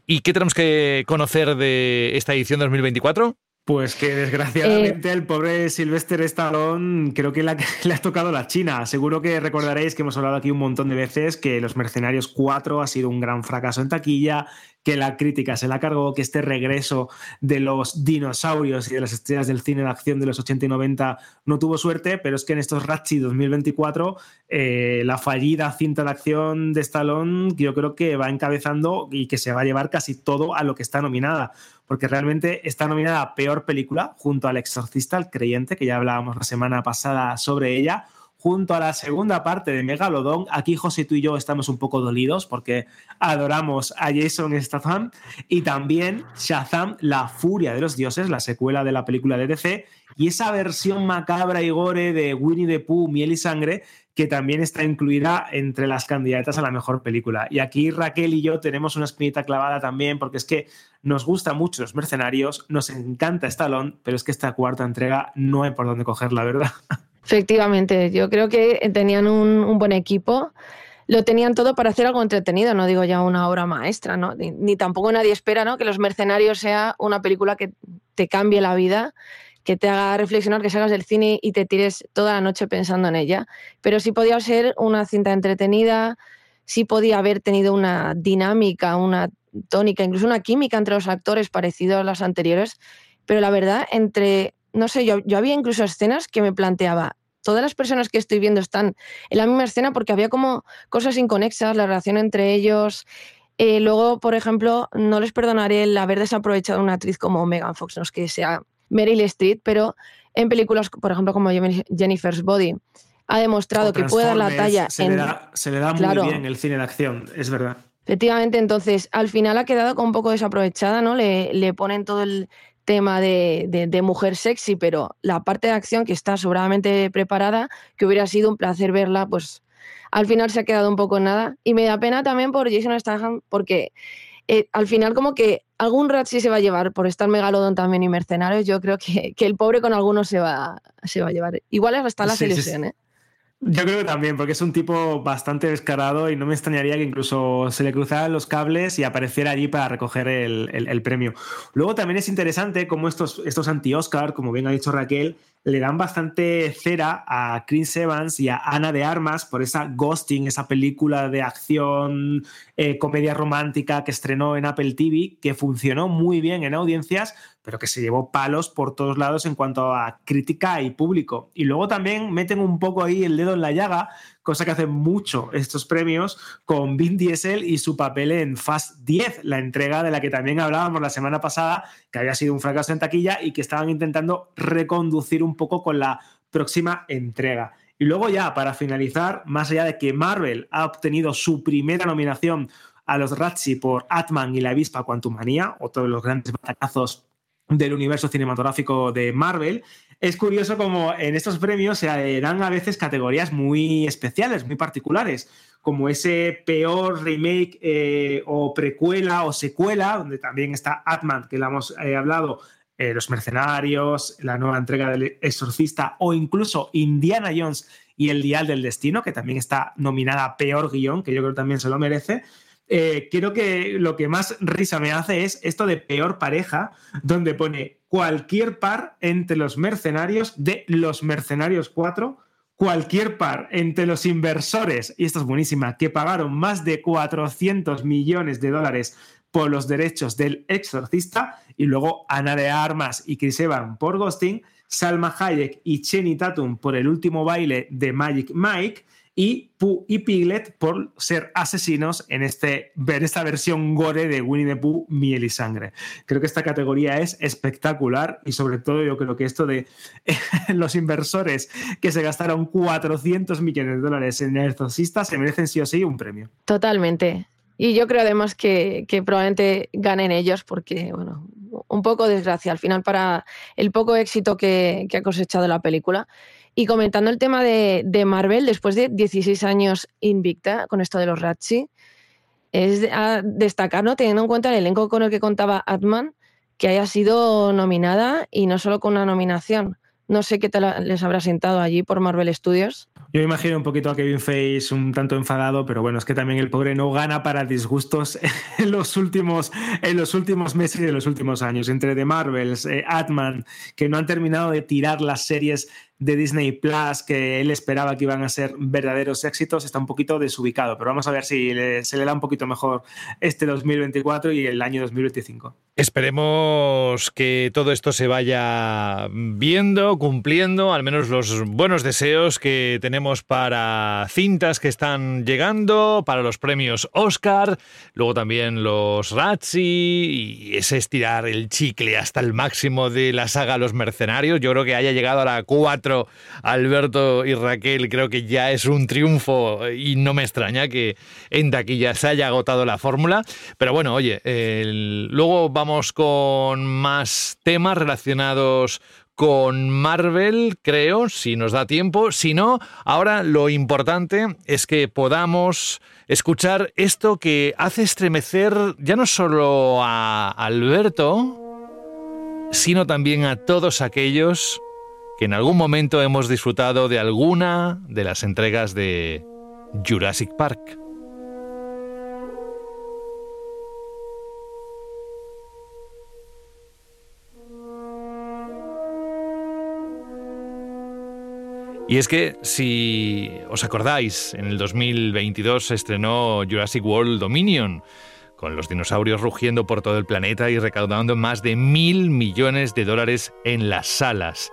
¿Y 0.06 0.20
qué 0.20 0.34
tenemos 0.34 0.52
que 0.52 1.04
conocer 1.06 1.56
de 1.56 2.12
esta 2.14 2.34
edición 2.34 2.60
2024? 2.60 3.34
Pues 3.70 3.94
que 3.94 4.16
desgraciadamente 4.16 5.10
eh, 5.10 5.12
el 5.12 5.24
pobre 5.24 5.70
Sylvester 5.70 6.20
Stallone 6.22 7.12
creo 7.14 7.32
que 7.32 7.42
le 7.84 7.94
ha, 7.94 7.98
tocado 7.98 8.32
la 8.32 8.48
China. 8.48 8.84
Seguro 8.84 9.22
que 9.22 9.38
recordaréis 9.38 9.94
que 9.94 10.02
hemos 10.02 10.16
hablado 10.16 10.34
aquí 10.34 10.50
un 10.50 10.58
montón 10.58 10.88
de 10.88 10.96
veces 10.96 11.36
que 11.36 11.60
Los 11.60 11.76
Mercenarios 11.76 12.26
4 12.26 12.82
ha 12.82 12.88
sido 12.88 13.08
un 13.08 13.20
gran 13.20 13.44
fracaso 13.44 13.80
en 13.80 13.88
taquilla, 13.88 14.48
que 14.82 14.96
la 14.96 15.16
crítica 15.16 15.56
se 15.56 15.68
la 15.68 15.78
cargó, 15.78 16.14
que 16.14 16.22
este 16.22 16.42
regreso 16.42 17.10
de 17.40 17.60
los 17.60 18.04
dinosaurios 18.04 18.90
y 18.90 18.94
de 18.94 19.02
las 19.02 19.12
estrellas 19.12 19.46
del 19.46 19.60
cine 19.60 19.82
de 19.82 19.88
acción 19.88 20.18
de 20.18 20.26
los 20.26 20.40
80 20.40 20.66
y 20.66 20.68
90 20.68 21.18
no 21.44 21.58
tuvo 21.60 21.78
suerte, 21.78 22.18
pero 22.18 22.34
es 22.34 22.44
que 22.44 22.54
en 22.54 22.58
estos 22.58 22.84
Ratchi 22.86 23.18
2024 23.18 24.16
eh, 24.48 25.02
la 25.04 25.18
fallida 25.18 25.70
cinta 25.70 26.02
de 26.02 26.10
acción 26.10 26.72
de 26.72 26.80
Stallone 26.80 27.52
yo 27.54 27.72
creo 27.74 27.94
que 27.94 28.16
va 28.16 28.30
encabezando 28.30 29.08
y 29.12 29.28
que 29.28 29.38
se 29.38 29.52
va 29.52 29.60
a 29.60 29.64
llevar 29.64 29.90
casi 29.90 30.14
todo 30.14 30.56
a 30.56 30.64
lo 30.64 30.74
que 30.74 30.82
está 30.82 31.00
nominada 31.02 31.52
porque 31.90 32.06
realmente 32.06 32.68
está 32.68 32.86
nominada 32.86 33.20
a 33.20 33.34
Peor 33.34 33.64
Película 33.64 34.14
junto 34.16 34.46
al 34.46 34.56
Exorcista, 34.56 35.16
el 35.16 35.28
Creyente, 35.28 35.76
que 35.76 35.86
ya 35.86 35.96
hablábamos 35.96 36.36
la 36.36 36.44
semana 36.44 36.84
pasada 36.84 37.36
sobre 37.36 37.76
ella, 37.76 38.04
junto 38.36 38.74
a 38.74 38.78
la 38.78 38.92
segunda 38.92 39.42
parte 39.42 39.72
de 39.72 39.82
Megalodon. 39.82 40.46
Aquí 40.52 40.76
José, 40.76 41.04
tú 41.04 41.16
y 41.16 41.20
yo 41.20 41.36
estamos 41.36 41.68
un 41.68 41.78
poco 41.78 42.00
dolidos 42.00 42.46
porque 42.46 42.86
adoramos 43.18 43.92
a 43.98 44.14
Jason 44.14 44.52
Statham 44.62 45.10
y 45.48 45.62
también 45.62 46.22
Shazam, 46.38 46.96
La 47.00 47.26
Furia 47.26 47.74
de 47.74 47.80
los 47.80 47.96
Dioses, 47.96 48.30
la 48.30 48.38
secuela 48.38 48.84
de 48.84 48.92
la 48.92 49.04
película 49.04 49.36
de 49.36 49.48
DC, 49.48 49.84
y 50.16 50.28
esa 50.28 50.52
versión 50.52 51.06
macabra 51.06 51.60
y 51.60 51.70
gore 51.70 52.12
de 52.12 52.34
Winnie 52.34 52.68
the 52.68 52.78
Pooh, 52.78 53.08
Miel 53.08 53.32
y 53.32 53.36
Sangre, 53.36 53.82
que 54.14 54.26
también 54.26 54.60
está 54.60 54.82
incluida 54.82 55.46
entre 55.50 55.86
las 55.86 56.04
candidatas 56.04 56.58
a 56.58 56.62
la 56.62 56.70
mejor 56.70 57.02
película. 57.02 57.46
Y 57.50 57.60
aquí 57.60 57.90
Raquel 57.90 58.34
y 58.34 58.42
yo 58.42 58.60
tenemos 58.60 58.96
una 58.96 59.04
espinita 59.04 59.44
clavada 59.44 59.80
también, 59.80 60.18
porque 60.18 60.36
es 60.36 60.44
que 60.44 60.66
nos 61.02 61.24
gusta 61.24 61.54
mucho 61.54 61.82
los 61.82 61.94
mercenarios, 61.94 62.66
nos 62.68 62.90
encanta 62.90 63.46
Stallone, 63.46 63.96
pero 64.02 64.16
es 64.16 64.24
que 64.24 64.32
esta 64.32 64.52
cuarta 64.52 64.84
entrega 64.84 65.32
no 65.34 65.62
hay 65.62 65.70
por 65.72 65.86
dónde 65.86 66.04
cogerla, 66.04 66.44
¿verdad? 66.44 66.70
Efectivamente, 67.24 68.10
yo 68.10 68.28
creo 68.28 68.48
que 68.48 68.90
tenían 68.92 69.26
un, 69.26 69.78
buen 69.78 69.92
equipo 69.92 70.52
lo 71.06 71.24
tenían 71.24 71.56
todo 71.56 71.74
para 71.74 71.90
hacer 71.90 72.06
algo 72.06 72.22
entretenido, 72.22 72.72
no 72.72 72.86
digo 72.86 73.02
ya 73.02 73.22
una 73.22 73.48
obra 73.48 73.66
maestra, 73.66 74.16
¿no? 74.16 74.36
Ni, 74.36 74.76
tampoco 74.76 75.10
nadie 75.10 75.32
espera 75.32 75.64
¿no? 75.64 75.76
que 75.76 75.84
Los 75.84 75.98
Mercenarios 75.98 76.60
sea 76.60 76.94
una 77.00 77.20
película 77.20 77.56
que 77.56 77.72
te 78.14 78.28
cambie 78.28 78.60
la 78.60 78.76
vida, 78.76 79.12
que 79.70 79.76
te 79.76 79.88
haga 79.88 80.16
reflexionar, 80.16 80.62
que 80.62 80.68
salgas 80.68 80.90
del 80.90 81.04
cine 81.04 81.38
y 81.40 81.52
te 81.52 81.64
tires 81.64 82.04
toda 82.12 82.32
la 82.32 82.40
noche 82.40 82.66
pensando 82.66 83.06
en 83.06 83.14
ella. 83.14 83.46
Pero 83.80 84.00
sí 84.00 84.10
podía 84.10 84.40
ser 84.40 84.74
una 84.76 85.06
cinta 85.06 85.32
entretenida, 85.32 86.18
sí 86.64 86.84
podía 86.84 87.20
haber 87.20 87.38
tenido 87.38 87.72
una 87.72 88.14
dinámica, 88.16 88.96
una 88.96 89.30
tónica, 89.68 90.02
incluso 90.02 90.26
una 90.26 90.40
química 90.40 90.76
entre 90.76 90.94
los 90.94 91.06
actores 91.06 91.50
parecido 91.50 92.00
a 92.00 92.02
las 92.02 92.20
anteriores. 92.20 92.80
Pero 93.26 93.40
la 93.40 93.50
verdad, 93.50 93.86
entre, 93.92 94.54
no 94.72 94.88
sé, 94.88 95.04
yo, 95.04 95.18
yo 95.24 95.38
había 95.38 95.54
incluso 95.54 95.84
escenas 95.84 96.26
que 96.26 96.42
me 96.42 96.52
planteaba, 96.52 97.14
todas 97.44 97.62
las 97.62 97.76
personas 97.76 98.08
que 98.08 98.18
estoy 98.18 98.40
viendo 98.40 98.60
están 98.60 98.96
en 99.28 99.38
la 99.38 99.46
misma 99.46 99.62
escena 99.62 99.92
porque 99.92 100.12
había 100.12 100.28
como 100.28 100.64
cosas 100.88 101.16
inconexas, 101.16 101.76
la 101.76 101.86
relación 101.86 102.16
entre 102.16 102.54
ellos. 102.54 103.06
Eh, 103.56 103.78
luego, 103.78 104.18
por 104.18 104.34
ejemplo, 104.34 104.88
no 104.94 105.20
les 105.20 105.30
perdonaré 105.30 105.84
el 105.84 105.96
haber 105.96 106.18
desaprovechado 106.18 106.82
una 106.82 106.94
actriz 106.94 107.18
como 107.18 107.46
Megan 107.46 107.76
Fox, 107.76 107.96
no 107.98 108.02
es 108.02 108.10
que 108.10 108.26
sea 108.26 108.64
Meryl 108.90 109.20
Streep, 109.22 109.60
pero 109.62 109.96
en 110.34 110.48
películas, 110.48 110.90
por 110.90 111.10
ejemplo, 111.10 111.32
como 111.32 111.50
Jennifer's 111.50 112.42
Body, 112.42 112.74
ha 113.26 113.38
demostrado 113.38 113.92
que 113.92 114.04
puede 114.04 114.26
dar 114.26 114.36
la 114.36 114.54
talla. 114.54 114.90
Se, 114.90 115.08
le, 115.08 115.16
da, 115.16 115.50
se 115.54 115.70
le 115.70 115.78
da 115.78 115.94
muy 115.94 116.28
bien 116.28 116.44
el 116.44 116.56
cine 116.56 116.76
de 116.76 116.82
acción, 116.82 117.30
es 117.34 117.48
verdad. 117.48 117.78
Efectivamente, 118.04 118.58
entonces 118.58 119.08
al 119.12 119.28
final 119.28 119.56
ha 119.56 119.64
quedado 119.64 119.94
como 119.94 120.08
un 120.08 120.12
poco 120.12 120.30
desaprovechada, 120.30 121.00
¿no? 121.00 121.14
Le, 121.14 121.54
le 121.54 121.72
ponen 121.74 122.04
todo 122.04 122.22
el 122.22 122.48
tema 122.84 123.20
de, 123.20 123.66
de, 123.68 124.02
mujer 124.02 124.34
sexy, 124.34 124.74
pero 124.74 125.14
la 125.22 125.44
parte 125.44 125.68
de 125.68 125.74
acción 125.74 126.04
que 126.04 126.12
está 126.12 126.36
sobradamente 126.36 127.08
preparada, 127.10 127.68
que 127.96 128.04
hubiera 128.04 128.26
sido 128.26 128.50
un 128.50 128.56
placer 128.56 128.90
verla, 128.90 129.26
pues 129.26 129.62
al 130.10 130.26
final 130.26 130.50
se 130.50 130.58
ha 130.60 130.64
quedado 130.64 130.88
un 130.88 130.96
poco 130.96 131.18
en 131.18 131.24
nada. 131.24 131.56
Y 131.62 131.74
me 131.74 131.84
da 131.84 132.00
pena 132.00 132.24
también 132.24 132.50
por 132.50 132.68
Jason 132.68 132.98
Statham, 132.98 133.42
porque 133.48 133.92
eh, 134.52 134.68
al 134.72 134.88
final 134.88 135.14
como 135.14 135.32
que 135.32 135.64
algún 135.78 136.08
rat 136.08 136.26
sí 136.26 136.40
se 136.40 136.50
va 136.50 136.56
a 136.56 136.60
llevar 136.60 136.92
por 136.92 137.06
estar 137.06 137.28
Megalodon 137.28 137.76
también 137.76 138.02
y 138.02 138.08
Mercenarios. 138.08 138.66
Yo 138.66 138.80
creo 138.80 138.98
que, 138.98 139.32
el 139.38 139.56
pobre 139.56 139.80
con 139.80 139.94
algunos 139.94 140.28
se 140.28 140.40
va, 140.40 140.82
se 141.04 141.22
va 141.22 141.28
a 141.28 141.30
llevar. 141.30 141.62
Igual 141.70 141.94
hasta 141.94 142.26
la 142.26 142.34
selección, 142.34 142.86
¿eh? 142.86 142.94
Yo 143.62 143.82
creo 143.82 143.98
que 143.98 144.04
también, 144.04 144.38
porque 144.38 144.52
es 144.52 144.62
un 144.62 144.72
tipo 144.72 145.22
bastante 145.22 145.66
descarado 145.66 146.30
y 146.30 146.36
no 146.36 146.46
me 146.46 146.54
extrañaría 146.54 146.96
que 146.96 147.02
incluso 147.02 147.70
se 147.70 147.84
le 147.84 147.92
cruzaran 147.92 148.32
los 148.32 148.46
cables 148.46 148.98
y 148.98 149.04
apareciera 149.04 149.50
allí 149.50 149.68
para 149.68 149.86
recoger 149.86 150.28
el, 150.28 151.02
premio. 151.02 151.34
Luego 151.74 151.94
también 151.94 152.16
es 152.16 152.30
interesante 152.30 152.88
cómo 152.88 153.06
estos, 153.06 153.42
estos 153.44 153.68
anti-Oscar, 153.68 154.32
como 154.32 154.50
bien 154.50 154.66
ha 154.66 154.70
dicho 154.70 154.92
Raquel, 154.92 155.36
le 155.64 155.78
dan 155.78 155.98
bastante 155.98 156.72
cera 156.72 157.22
a 157.26 157.66
Chris 157.66 157.94
Evans 157.96 158.40
y 158.40 158.48
a 158.48 158.56
Ana 158.56 158.92
de 158.92 159.04
Armas 159.04 159.44
por 159.44 159.62
esa 159.62 159.92
Ghosting, 159.94 160.46
esa 160.46 160.66
película 160.66 161.28
de 161.28 161.42
acción, 161.42 162.44
eh, 162.78 162.96
comedia 162.96 163.34
romántica 163.34 164.04
que 164.04 164.10
estrenó 164.10 164.56
en 164.56 164.64
Apple 164.64 164.94
TV, 164.94 165.36
que 165.40 165.52
funcionó 165.52 166.08
muy 166.08 166.40
bien 166.40 166.64
en 166.64 166.72
audiencias, 166.72 167.34
pero 167.70 167.78
que 167.78 167.86
se 167.86 168.00
llevó 168.00 168.32
palos 168.32 168.68
por 168.68 168.96
todos 168.96 169.16
lados 169.16 169.46
en 169.46 169.54
cuanto 169.54 169.94
a 169.94 170.18
crítica 170.24 170.82
y 170.82 170.90
público. 170.90 171.52
Y 171.54 171.62
luego 171.62 171.86
también 171.86 172.32
meten 172.32 172.58
un 172.58 172.80
poco 172.80 173.04
ahí 173.04 173.22
el 173.22 173.36
dedo 173.36 173.54
en 173.54 173.60
la 173.60 173.70
llaga 173.70 174.08
cosa 174.42 174.64
que 174.64 174.72
hace 174.72 174.86
mucho 174.86 175.50
estos 175.52 175.84
premios 175.84 176.36
con 176.64 176.96
Vin 176.96 177.16
Diesel 177.16 177.62
y 177.62 177.78
su 177.78 177.96
papel 177.96 178.32
en 178.32 178.56
Fast 178.56 179.04
10, 179.04 179.44
la 179.44 179.60
entrega 179.60 180.02
de 180.02 180.10
la 180.10 180.20
que 180.20 180.30
también 180.30 180.58
hablábamos 180.58 181.00
la 181.00 181.10
semana 181.10 181.40
pasada, 181.40 181.84
que 182.10 182.18
había 182.18 182.34
sido 182.34 182.54
un 182.54 182.60
fracaso 182.60 182.92
en 182.92 182.98
taquilla 182.98 183.38
y 183.40 183.52
que 183.52 183.60
estaban 183.60 183.88
intentando 183.88 184.52
reconducir 184.56 185.44
un 185.44 185.54
poco 185.54 185.84
con 185.84 186.00
la 186.00 186.18
próxima 186.50 187.04
entrega. 187.06 187.74
Y 188.00 188.06
luego 188.06 188.28
ya, 188.30 188.52
para 188.52 188.74
finalizar, 188.74 189.44
más 189.46 189.70
allá 189.70 189.84
de 189.84 189.96
que 189.96 190.12
Marvel 190.12 190.66
ha 190.72 190.86
obtenido 190.86 191.32
su 191.34 191.62
primera 191.62 192.06
nominación 192.06 192.68
a 193.06 193.18
los 193.18 193.38
Razzie 193.38 193.76
por 193.76 194.06
Atman 194.08 194.56
y 194.56 194.60
la 194.60 194.70
avispa 194.70 195.04
Quantumania, 195.04 195.76
otro 195.78 196.02
de 196.02 196.08
los 196.08 196.22
grandes 196.22 196.52
batacazos 196.52 197.29
del 197.70 197.94
universo 197.94 198.28
cinematográfico 198.28 199.12
de 199.12 199.32
Marvel, 199.32 199.82
es 200.20 200.36
curioso 200.36 200.76
como 200.76 201.14
en 201.18 201.34
estos 201.34 201.58
premios 201.58 201.98
se 201.98 202.40
dan 202.40 202.62
a 202.62 202.68
veces 202.68 202.98
categorías 202.98 203.52
muy 203.52 204.06
especiales, 204.06 204.66
muy 204.66 204.76
particulares, 204.76 205.48
como 205.80 206.10
ese 206.10 206.62
peor 206.66 207.22
remake 207.22 207.78
eh, 207.80 208.42
o 208.44 208.74
precuela 208.74 209.44
o 209.44 209.52
secuela, 209.54 210.18
donde 210.18 210.36
también 210.36 210.74
está 210.74 211.02
Atman, 211.06 211.48
que 211.48 211.58
le 211.58 211.64
hemos 211.64 211.94
eh, 212.04 212.16
hablado, 212.16 212.60
eh, 212.98 213.14
Los 213.14 213.30
Mercenarios, 213.30 214.36
la 214.40 214.58
nueva 214.58 214.76
entrega 214.76 215.10
del 215.10 215.38
Exorcista 215.40 216.16
o 216.18 216.34
incluso 216.34 216.90
Indiana 216.92 217.50
Jones 217.56 217.88
y 218.14 218.28
El 218.28 218.42
Dial 218.42 218.66
del 218.66 218.82
Destino, 218.82 219.22
que 219.22 219.32
también 219.32 219.56
está 219.56 219.94
nominada 219.96 220.58
peor 220.58 220.92
guion, 220.92 221.22
que 221.22 221.32
yo 221.32 221.40
creo 221.40 221.54
también 221.54 221.80
se 221.80 221.88
lo 221.88 221.98
merece. 221.98 222.44
Eh, 222.92 223.28
creo 223.30 223.52
que 223.52 223.98
lo 224.00 224.16
que 224.16 224.26
más 224.26 224.56
risa 224.58 224.98
me 224.98 225.12
hace 225.12 225.44
es 225.44 225.60
esto 225.62 225.86
de 225.86 225.96
peor 225.96 226.38
pareja, 226.38 226.90
donde 227.22 227.54
pone 227.54 228.00
cualquier 228.08 228.80
par 228.80 229.16
entre 229.20 229.56
los 229.56 229.78
mercenarios 229.78 230.54
de 230.56 230.84
los 230.88 231.22
mercenarios 231.22 231.88
4, 231.88 232.36
cualquier 232.74 233.38
par 233.38 233.68
entre 233.70 234.06
los 234.06 234.26
inversores, 234.26 235.14
y 235.16 235.24
esta 235.24 235.38
es 235.38 235.44
buenísima, 235.44 235.96
que 235.98 236.10
pagaron 236.10 236.52
más 236.52 236.84
de 236.84 237.00
400 237.00 238.04
millones 238.04 238.60
de 238.60 238.70
dólares 238.70 239.16
por 239.52 239.70
los 239.70 239.86
derechos 239.86 240.36
del 240.36 240.64
exorcista, 240.66 241.62
y 241.76 241.84
luego 241.84 242.26
Ana 242.28 242.56
de 242.56 242.70
Armas 242.70 243.22
y 243.24 243.36
Chris 243.36 243.60
Evans 243.60 243.98
por 243.98 244.18
Ghosting, 244.18 244.62
Salma 244.88 245.32
Hayek 245.38 245.80
y 245.84 246.02
Cheney 246.02 246.36
Tatum 246.36 246.76
por 246.76 246.96
el 246.96 247.06
último 247.06 247.44
baile 247.44 247.86
de 247.92 248.12
Magic 248.12 248.50
Mike, 248.52 249.04
y 249.34 249.72
Pooh 249.78 250.04
y 250.08 250.20
Piglet 250.20 250.76
por 250.76 251.12
ser 251.16 251.50
asesinos 251.54 252.26
en, 252.28 252.42
este, 252.42 252.92
en 252.94 253.24
esta 253.24 253.42
versión 253.44 253.94
gore 253.94 254.28
de 254.28 254.42
Winnie 254.42 254.74
the 254.74 254.76
Pooh, 254.76 255.06
Miel 255.08 255.44
y 255.44 255.50
Sangre. 255.50 255.92
Creo 256.26 256.40
que 256.40 256.46
esta 256.46 256.62
categoría 256.62 257.20
es 257.20 257.36
espectacular 257.40 258.40
y 258.44 258.52
sobre 258.52 258.78
todo 258.78 259.02
yo 259.04 259.16
creo 259.16 259.36
que 259.36 259.44
esto 259.44 259.66
de 259.66 259.86
los 260.68 260.94
inversores 260.94 261.70
que 262.00 262.12
se 262.12 262.22
gastaron 262.22 262.66
400 262.66 263.60
millones 263.62 263.96
de 263.96 264.00
dólares 264.00 264.40
en 264.42 264.56
el 264.56 264.70
exorcista 264.70 265.24
se 265.24 265.38
merecen 265.38 265.68
sí 265.68 265.80
o 265.80 265.86
sí 265.86 266.04
un 266.04 266.16
premio. 266.16 266.50
Totalmente. 266.64 267.48
Y 267.78 267.94
yo 267.94 268.06
creo 268.06 268.20
además 268.20 268.54
que, 268.54 269.06
probablemente 269.24 269.88
ganen 269.94 270.32
ellos 270.32 270.64
porque, 270.64 271.12
bueno, 271.14 271.48
un 271.88 272.02
poco 272.02 272.28
desgracia 272.28 272.72
al 272.72 272.78
final 272.78 273.02
para 273.02 273.46
el 273.76 273.90
poco 273.90 274.16
éxito 274.16 274.58
que, 274.58 275.06
que 275.08 275.16
ha 275.16 275.22
cosechado 275.22 275.66
la 275.66 275.80
película. 275.80 276.28
Y 276.74 276.86
comentando 276.86 277.30
el 277.30 277.38
tema 277.38 277.62
de, 277.62 278.24
Marvel, 278.26 278.66
después 278.66 278.94
de 278.94 279.08
16 279.08 279.62
años 279.64 280.08
invicta 280.20 280.86
con 280.86 281.00
esto 281.00 281.18
de 281.18 281.26
los 281.26 281.40
Ratchi, 281.40 281.88
es 282.72 283.06
destacar, 283.44 284.04
¿no? 284.04 284.16
teniendo 284.16 284.42
en 284.42 284.48
cuenta 284.48 284.70
el 284.70 284.78
elenco 284.78 285.08
con 285.08 285.22
el 285.22 285.30
que 285.30 285.40
contaba 285.40 285.82
Atman, 285.86 286.34
que 286.78 286.88
haya 286.88 287.06
sido 287.06 287.72
nominada 287.72 288.46
y 288.50 288.66
no 288.66 288.78
solo 288.78 289.00
con 289.00 289.12
una 289.12 289.26
nominación. 289.26 289.98
No 290.28 290.44
sé 290.44 290.60
qué 290.60 290.68
tal 290.68 291.08
les 291.08 291.24
habrá 291.24 291.40
sentado 291.40 291.80
allí 291.80 292.04
por 292.04 292.20
Marvel 292.20 292.54
Studios. 292.54 293.10
Yo 293.32 293.42
imagino 293.42 293.76
un 293.76 293.82
poquito 293.82 294.10
a 294.10 294.16
Kevin 294.16 294.38
Feige 294.38 294.94
un 294.94 295.12
tanto 295.12 295.34
enfadado, 295.34 295.84
pero 295.84 296.02
bueno, 296.02 296.18
es 296.18 296.24
que 296.24 296.34
también 296.34 296.60
el 296.60 296.70
pobre 296.70 296.94
no 296.94 297.10
gana 297.10 297.42
para 297.42 297.64
disgustos 297.64 298.38
en 298.78 298.92
los 298.92 299.16
últimos, 299.16 299.72
en 300.02 300.16
los 300.16 300.34
últimos 300.34 300.76
meses 300.76 301.00
y 301.00 301.04
en 301.04 301.14
los 301.14 301.26
últimos 301.26 301.62
años. 301.62 301.88
Entre 301.88 302.14
The 302.14 302.24
Marvels, 302.24 302.86
eh, 302.86 303.04
Atman, 303.08 303.64
que 303.96 304.08
no 304.08 304.18
han 304.18 304.26
terminado 304.26 304.70
de 304.70 304.82
tirar 304.82 305.20
las 305.20 305.46
series 305.46 305.88
de 306.20 306.36
Disney 306.36 306.72
Plus 306.72 307.22
que 307.26 307.60
él 307.60 307.70
esperaba 307.70 308.16
que 308.16 308.24
iban 308.24 308.44
a 308.44 308.48
ser 308.48 308.74
verdaderos 308.78 309.44
éxitos 309.44 309.84
está 309.84 309.98
un 309.98 310.06
poquito 310.06 310.38
desubicado, 310.38 310.96
pero 310.98 311.10
vamos 311.10 311.26
a 311.26 311.30
ver 311.30 311.44
si 311.44 311.72
se 312.02 312.16
le 312.16 312.24
da 312.24 312.32
un 312.32 312.40
poquito 312.40 312.66
mejor 312.66 313.02
este 313.40 313.66
2024 313.66 314.52
y 314.52 314.66
el 314.66 314.80
año 314.82 315.00
2025. 315.02 315.74
Esperemos 315.96 317.30
que 317.30 317.70
todo 317.74 317.92
esto 317.92 318.12
se 318.12 318.26
vaya 318.26 319.28
viendo, 319.30 320.18
cumpliendo, 320.18 320.94
al 320.94 321.02
menos 321.02 321.28
los 321.28 321.62
buenos 321.66 322.02
deseos 322.02 322.58
que 322.58 322.98
tenemos 323.00 323.42
para 323.42 324.26
cintas 324.30 324.78
que 324.78 324.88
están 324.88 325.44
llegando, 325.44 326.22
para 326.24 326.42
los 326.42 326.58
premios 326.58 327.08
Oscar, 327.12 327.78
luego 328.14 328.34
también 328.34 328.82
los 328.82 329.32
Razzie 329.32 329.82
y 329.82 330.76
ese 330.76 330.96
estirar 330.96 331.46
el 331.46 331.68
chicle 331.68 332.16
hasta 332.16 332.40
el 332.40 332.52
máximo 332.52 333.10
de 333.10 333.32
la 333.32 333.48
saga 333.48 333.78
Los 333.78 333.94
Mercenarios. 333.94 334.60
Yo 334.60 334.70
creo 334.72 334.84
que 334.84 334.94
haya 334.94 335.12
llegado 335.12 335.40
a 335.40 335.44
la 335.44 335.62
4 335.62 336.09
Alberto 336.62 337.44
y 337.44 337.54
Raquel, 337.54 338.08
creo 338.08 338.28
que 338.28 338.44
ya 338.44 338.70
es 338.70 338.84
un 338.84 339.06
triunfo 339.06 339.88
y 339.88 340.16
no 340.16 340.34
me 340.34 340.42
extraña 340.42 340.88
que 340.88 341.16
en 341.50 341.70
taquilla 341.70 342.14
se 342.14 342.28
haya 342.28 342.46
agotado 342.48 342.84
la 342.84 342.98
fórmula. 342.98 343.42
Pero 343.78 343.92
bueno, 343.92 344.14
oye, 344.14 344.40
luego 345.30 345.70
vamos 345.70 346.12
con 346.12 346.86
más 346.86 347.58
temas 347.62 347.96
relacionados 347.96 349.00
con 349.34 349.88
Marvel, 349.88 350.76
creo, 350.82 351.30
si 351.30 351.56
nos 351.56 351.72
da 351.72 351.86
tiempo. 351.86 352.30
Si 352.30 352.52
no, 352.52 352.78
ahora 353.06 353.42
lo 353.42 353.70
importante 353.70 354.54
es 354.66 354.86
que 354.86 355.08
podamos 355.08 356.02
escuchar 356.28 356.92
esto 356.94 357.38
que 357.38 357.74
hace 357.78 358.02
estremecer 358.02 358.74
ya 358.98 359.16
no 359.16 359.24
solo 359.24 360.00
a 360.02 360.50
Alberto, 360.50 361.56
sino 362.70 363.06
también 363.06 363.44
a 363.46 363.56
todos 363.56 364.02
aquellos 364.02 364.78
que 365.40 365.46
en 365.46 365.54
algún 365.54 365.78
momento 365.78 366.20
hemos 366.20 366.50
disfrutado 366.50 367.08
de 367.08 367.18
alguna 367.18 368.02
de 368.08 368.24
las 368.24 368.42
entregas 368.42 368.92
de 368.92 369.42
Jurassic 370.06 370.54
Park. 370.54 370.98
Y 382.06 382.18
es 382.18 382.28
que, 382.28 382.58
si 382.60 383.50
os 383.70 383.82
acordáis, 383.82 384.52
en 384.52 384.66
el 384.66 384.76
2022 384.76 385.86
se 385.86 385.94
estrenó 385.94 386.64
Jurassic 386.68 387.02
World 387.02 387.40
Dominion, 387.40 388.02
con 388.58 388.76
los 388.76 388.90
dinosaurios 388.90 389.40
rugiendo 389.40 389.86
por 389.86 390.02
todo 390.02 390.18
el 390.18 390.26
planeta 390.26 390.68
y 390.68 390.78
recaudando 390.78 391.34
más 391.34 391.62
de 391.62 391.76
mil 391.76 392.28
millones 392.28 392.94
de 392.94 393.06
dólares 393.06 393.54
en 393.64 393.88
las 393.88 394.06
salas 394.06 394.70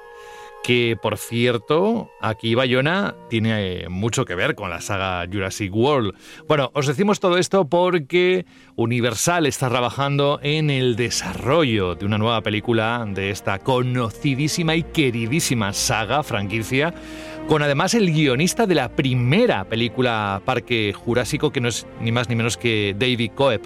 que 0.68 0.97
por 1.01 1.18
cierto, 1.18 2.11
aquí 2.20 2.53
Bayona 2.53 3.15
tiene 3.30 3.84
eh, 3.84 3.89
mucho 3.89 4.26
que 4.26 4.36
ver 4.36 4.53
con 4.53 4.70
la 4.70 4.82
saga 4.82 5.26
Jurassic 5.26 5.74
World. 5.74 6.13
Bueno, 6.45 6.72
os 6.74 6.88
decimos 6.88 7.22
todo 7.22 7.38
esto 7.38 7.70
porque 7.70 8.45
Universal 8.76 9.45
está 9.45 9.70
trabajando 9.70 10.41
en 10.43 10.70
el 10.70 10.97
desarrollo 10.97 11.95
de 11.95 12.05
una 12.05 12.18
nueva 12.18 12.41
película 12.41 13.05
de 13.07 13.30
esta 13.30 13.59
conocidísima 13.59 14.76
y 14.76 14.84
queridísima 14.84 15.72
saga, 15.72 16.22
franquicia, 16.22 16.93
con 17.47 17.63
además 17.63 17.93
el 17.93 18.11
guionista 18.11 18.68
de 18.68 18.76
la 18.76 18.89
primera 18.89 19.63
película 19.63 20.41
Parque 20.43 20.91
Jurásico, 20.91 21.49
que 21.49 21.61
no 21.61 21.70
es 21.70 21.88
ni 22.01 22.11
más 22.11 22.28
ni 22.28 22.36
menos 22.36 22.57
que 22.57 22.93
David 22.99 23.32
Coeb. 23.36 23.61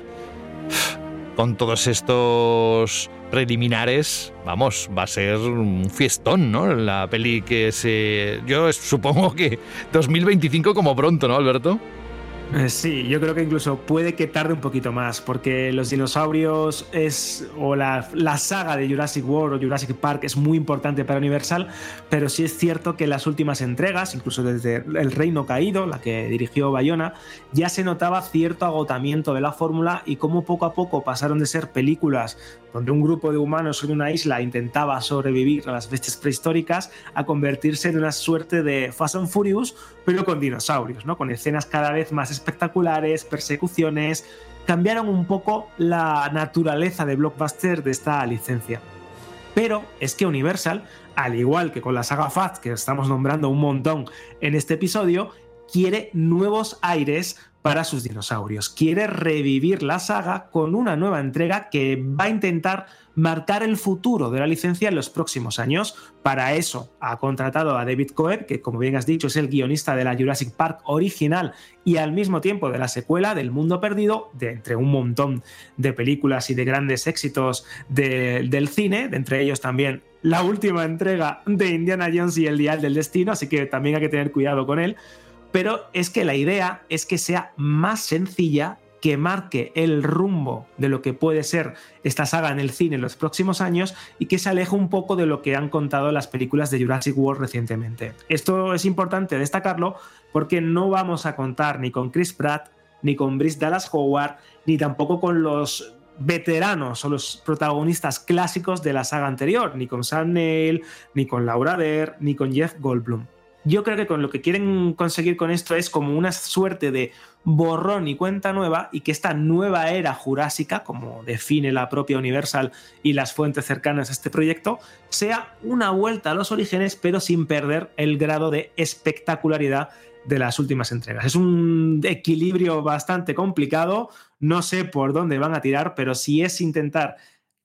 Con 1.36 1.58
todos 1.58 1.88
estos 1.88 3.10
preliminares, 3.32 4.34
vamos, 4.46 4.90
va 4.96 5.04
a 5.04 5.08
ser 5.08 5.38
un 5.38 5.90
fiestón, 5.90 6.52
¿no? 6.52 6.76
La 6.76 7.08
peli 7.10 7.42
que 7.42 7.72
se... 7.72 8.42
Yo 8.46 8.72
supongo 8.74 9.34
que 9.34 9.58
2025 9.92 10.74
como 10.76 10.96
pronto, 10.96 11.28
¿no, 11.28 11.38
Alberto? 11.38 11.80
Eh, 12.54 12.68
sí, 12.68 13.08
yo 13.08 13.22
creo 13.22 13.34
que 13.34 13.44
incluso 13.44 13.78
puede 13.78 14.14
que 14.14 14.28
tarde 14.28 14.54
un 14.54 14.60
poquito 14.60 14.92
más, 14.92 15.22
porque 15.22 15.72
los 15.72 15.90
dinosaurios 15.90 16.86
es, 16.92 17.50
o 17.58 17.78
la, 17.78 18.04
saga 18.38 18.76
de 18.76 18.90
Jurassic 18.90 19.26
World 19.26 19.56
o 19.56 19.66
Jurassic 19.66 19.96
Park 19.96 20.26
es 20.26 20.36
muy 20.36 20.58
importante 20.58 21.06
para 21.06 21.20
Universal, 21.20 21.70
pero 22.10 22.28
sí 22.28 22.44
es 22.44 22.58
cierto 22.58 22.98
que 22.98 23.08
las 23.08 23.26
últimas 23.26 23.62
entregas, 23.62 24.16
incluso 24.16 24.44
desde 24.44 24.78
El 24.78 25.14
Reino 25.14 25.46
Caído, 25.46 25.86
la 25.86 26.02
que 26.02 26.28
dirigió 26.28 26.74
Bayona, 26.74 27.14
ya 27.54 27.70
se 27.70 27.86
notaba 27.86 28.22
cierto 28.22 28.66
agotamiento 28.66 29.34
de 29.34 29.40
la 29.40 29.54
fórmula 29.54 30.04
y 30.06 30.18
cómo 30.18 30.44
poco 30.44 30.66
a 30.66 30.74
poco 30.74 31.06
pasaron 31.06 31.40
de 31.40 31.46
ser 31.46 31.72
películas 31.72 32.38
donde 32.74 32.92
un 32.92 33.02
grupo 33.02 33.32
de 33.32 33.38
humanos 33.38 33.84
en 33.84 33.92
una 33.92 34.12
isla 34.12 34.42
intentaba 34.42 35.00
sobrevivir 35.02 35.68
a 35.68 35.72
las 35.72 35.90
bestias 35.90 36.18
prehistóricas, 36.18 36.92
a 37.14 37.26
convertirse 37.26 37.90
en 37.90 37.98
una 37.98 38.12
suerte 38.12 38.64
de 38.64 38.92
Fast 38.92 39.16
and 39.16 39.28
Furious, 39.28 39.76
pero 40.06 40.26
con 40.26 40.40
dinosaurios, 40.40 41.06
¿no? 41.06 41.18
con 41.18 41.32
escenas 41.32 41.66
cada 41.66 41.92
vez 41.92 42.12
más 42.12 42.32
espectaculares, 42.42 43.24
persecuciones. 43.24 44.26
Cambiaron 44.66 45.08
un 45.08 45.26
poco 45.26 45.70
la 45.78 46.30
naturaleza 46.34 47.06
de 47.06 47.16
blockbuster 47.16 47.84
de 47.84 47.92
esta 47.92 48.26
licencia. 48.26 48.82
Pero 49.54 49.84
es 50.00 50.16
que 50.16 50.26
Universal, 50.26 50.84
al 51.16 51.36
igual 51.36 51.72
que 51.72 51.82
con 51.82 51.94
la 51.94 52.04
saga 52.04 52.30
Fast, 52.30 52.58
que 52.58 52.72
estamos 52.72 53.08
nombrando 53.10 53.50
un 53.50 53.60
montón 53.60 54.06
en 54.40 54.56
este 54.56 54.76
episodio, 54.76 55.32
quiere 55.72 56.10
nuevos 56.14 56.80
aires 56.82 57.38
para 57.62 57.84
sus 57.84 58.04
dinosaurios. 58.04 58.70
Quiere 58.70 59.08
revivir 59.08 59.84
la 59.84 60.00
saga 60.00 60.50
con 60.52 60.74
una 60.74 60.96
nueva 60.96 61.20
entrega 61.20 61.70
que 61.70 62.02
va 62.02 62.26
a 62.26 62.30
intentar 62.30 62.88
marcar 63.16 63.64
el 63.64 63.78
futuro 63.78 64.30
de 64.32 64.40
la 64.40 64.48
licencia 64.48 64.90
en 64.90 64.96
los 64.96 65.10
próximos 65.10 65.60
años. 65.60 65.96
Para 66.24 66.54
eso 66.54 66.92
ha 67.00 67.18
contratado 67.18 67.78
a 67.78 67.86
David 67.86 68.12
Coeb, 68.12 68.46
que 68.46 68.62
como 68.62 68.80
bien 68.80 68.96
has 68.96 69.06
dicho 69.06 69.28
es 69.28 69.36
el 69.36 69.48
guionista 69.48 69.96
de 69.96 70.04
la 70.04 70.16
Jurassic 70.16 70.54
Park 70.54 70.82
original 70.86 71.54
y 71.84 71.98
al 71.98 72.12
mismo 72.12 72.42
tiempo 72.42 72.70
de 72.70 72.80
la 72.80 72.88
secuela 72.88 73.36
del 73.36 73.52
Mundo 73.52 73.82
Perdido, 73.82 74.30
de 74.34 74.52
entre 74.52 74.76
un 74.76 74.92
montón 74.92 75.44
de 75.78 75.94
películas 75.94 76.50
y 76.50 76.54
de 76.54 76.66
grandes 76.66 77.08
éxitos 77.08 77.66
del 77.90 78.68
cine, 78.70 79.08
de 79.08 79.18
entre 79.18 79.42
ellos 79.42 79.62
también 79.62 80.04
la 80.22 80.44
última 80.44 80.86
entrega 80.86 81.42
de 81.46 81.70
Indiana 81.70 82.10
Jones 82.14 82.38
y 82.38 82.46
el 82.46 82.58
Dial 82.58 82.82
del 82.82 82.94
Destino, 82.94 83.32
así 83.32 83.48
que 83.48 83.66
también 83.66 83.96
hay 83.96 84.02
que 84.02 84.10
tener 84.10 84.32
cuidado 84.32 84.66
con 84.66 84.80
él. 84.80 84.96
Pero 85.52 85.82
es 85.94 86.10
que 86.10 86.24
la 86.24 86.36
idea 86.36 86.84
es 86.90 87.06
que 87.06 87.18
sea 87.18 87.52
más 87.58 88.02
sencilla 88.02 88.78
que 89.02 89.18
marque 89.18 89.72
el 89.76 90.04
rumbo 90.04 90.68
de 90.78 90.88
lo 90.88 91.02
que 91.02 91.14
puede 91.14 91.44
ser 91.44 91.74
esta 92.04 92.26
saga 92.26 92.52
en 92.52 92.60
el 92.60 92.70
cine 92.70 92.96
en 92.96 93.02
los 93.02 93.16
próximos 93.16 93.60
años 93.60 93.96
y 94.20 94.28
que 94.28 94.38
se 94.38 94.50
aleje 94.50 94.76
un 94.76 94.90
poco 94.90 95.16
de 95.16 95.26
lo 95.26 95.42
que 95.42 95.56
han 95.56 95.70
contado 95.70 96.12
las 96.12 96.28
películas 96.28 96.70
de 96.72 96.80
Jurassic 96.80 97.18
World 97.18 97.42
recientemente. 97.42 98.14
Esto 98.30 98.74
es 98.74 98.86
importante 98.86 99.38
destacarlo 99.38 99.96
porque 100.32 100.62
no 100.62 100.90
vamos 100.90 101.26
a 101.26 101.36
contar 101.36 101.80
ni 101.80 101.92
con 101.92 102.12
Chris 102.12 102.32
Pratt, 102.32 102.70
ni 103.02 103.16
con 103.16 103.38
Brice 103.38 103.60
Dallas 103.60 103.90
Howard, 103.92 104.38
ni 104.66 104.78
tampoco 104.78 105.20
con 105.20 105.42
los 105.42 105.96
veteranos 106.20 107.04
o 107.04 107.10
los 107.10 107.42
protagonistas 107.44 108.20
clásicos 108.20 108.84
de 108.84 108.94
la 108.94 109.04
saga 109.04 109.26
anterior, 109.26 109.76
ni 109.76 109.88
con 109.88 110.04
Sam 110.04 110.34
Neill, 110.34 110.84
ni 111.16 111.26
con 111.26 111.48
Laura 111.48 111.76
Dern, 111.76 112.16
ni 112.20 112.36
con 112.36 112.54
Jeff 112.54 112.76
Goldblum. 112.80 113.26
Yo 113.64 113.84
creo 113.84 113.96
que 113.96 114.08
con 114.08 114.22
lo 114.22 114.30
que 114.30 114.42
quieren 114.42 114.94
conseguir 114.94 115.38
con 115.38 115.52
esto 115.52 115.76
es 115.76 115.90
como 115.90 116.18
una 116.18 116.32
suerte 116.32 116.92
de 116.92 117.12
borrón 117.44 118.08
y 118.08 118.16
cuenta 118.16 118.54
nueva 118.54 118.90
y 118.92 119.02
que 119.02 119.12
esta 119.12 119.34
nueva 119.34 119.92
era 119.92 120.14
jurásica, 120.14 120.84
como 120.84 121.24
define 121.24 121.72
la 121.72 121.90
propia 121.90 122.18
Universal 122.18 122.72
y 123.04 123.14
las 123.14 123.34
fuentes 123.34 123.66
cercanas 123.66 124.10
a 124.10 124.14
este 124.14 124.30
proyecto, 124.30 124.80
sea 125.10 125.56
una 125.64 125.92
vuelta 125.92 126.32
a 126.32 126.34
los 126.34 126.52
orígenes 126.52 126.96
pero 126.96 127.20
sin 127.20 127.46
perder 127.46 127.92
el 127.98 128.18
grado 128.18 128.50
de 128.50 128.72
espectacularidad 128.78 129.90
de 130.26 130.40
las 130.40 130.60
últimas 130.60 130.92
entregas. 130.92 131.26
Es 131.26 131.36
un 131.36 132.02
equilibrio 132.04 132.84
bastante 132.84 133.36
complicado, 133.36 134.10
no 134.40 134.62
sé 134.62 134.86
por 134.86 135.14
dónde 135.14 135.40
van 135.40 135.56
a 135.56 135.62
tirar, 135.62 135.96
pero 135.96 136.16
si 136.16 136.44
es 136.44 136.62
intentar 136.62 137.18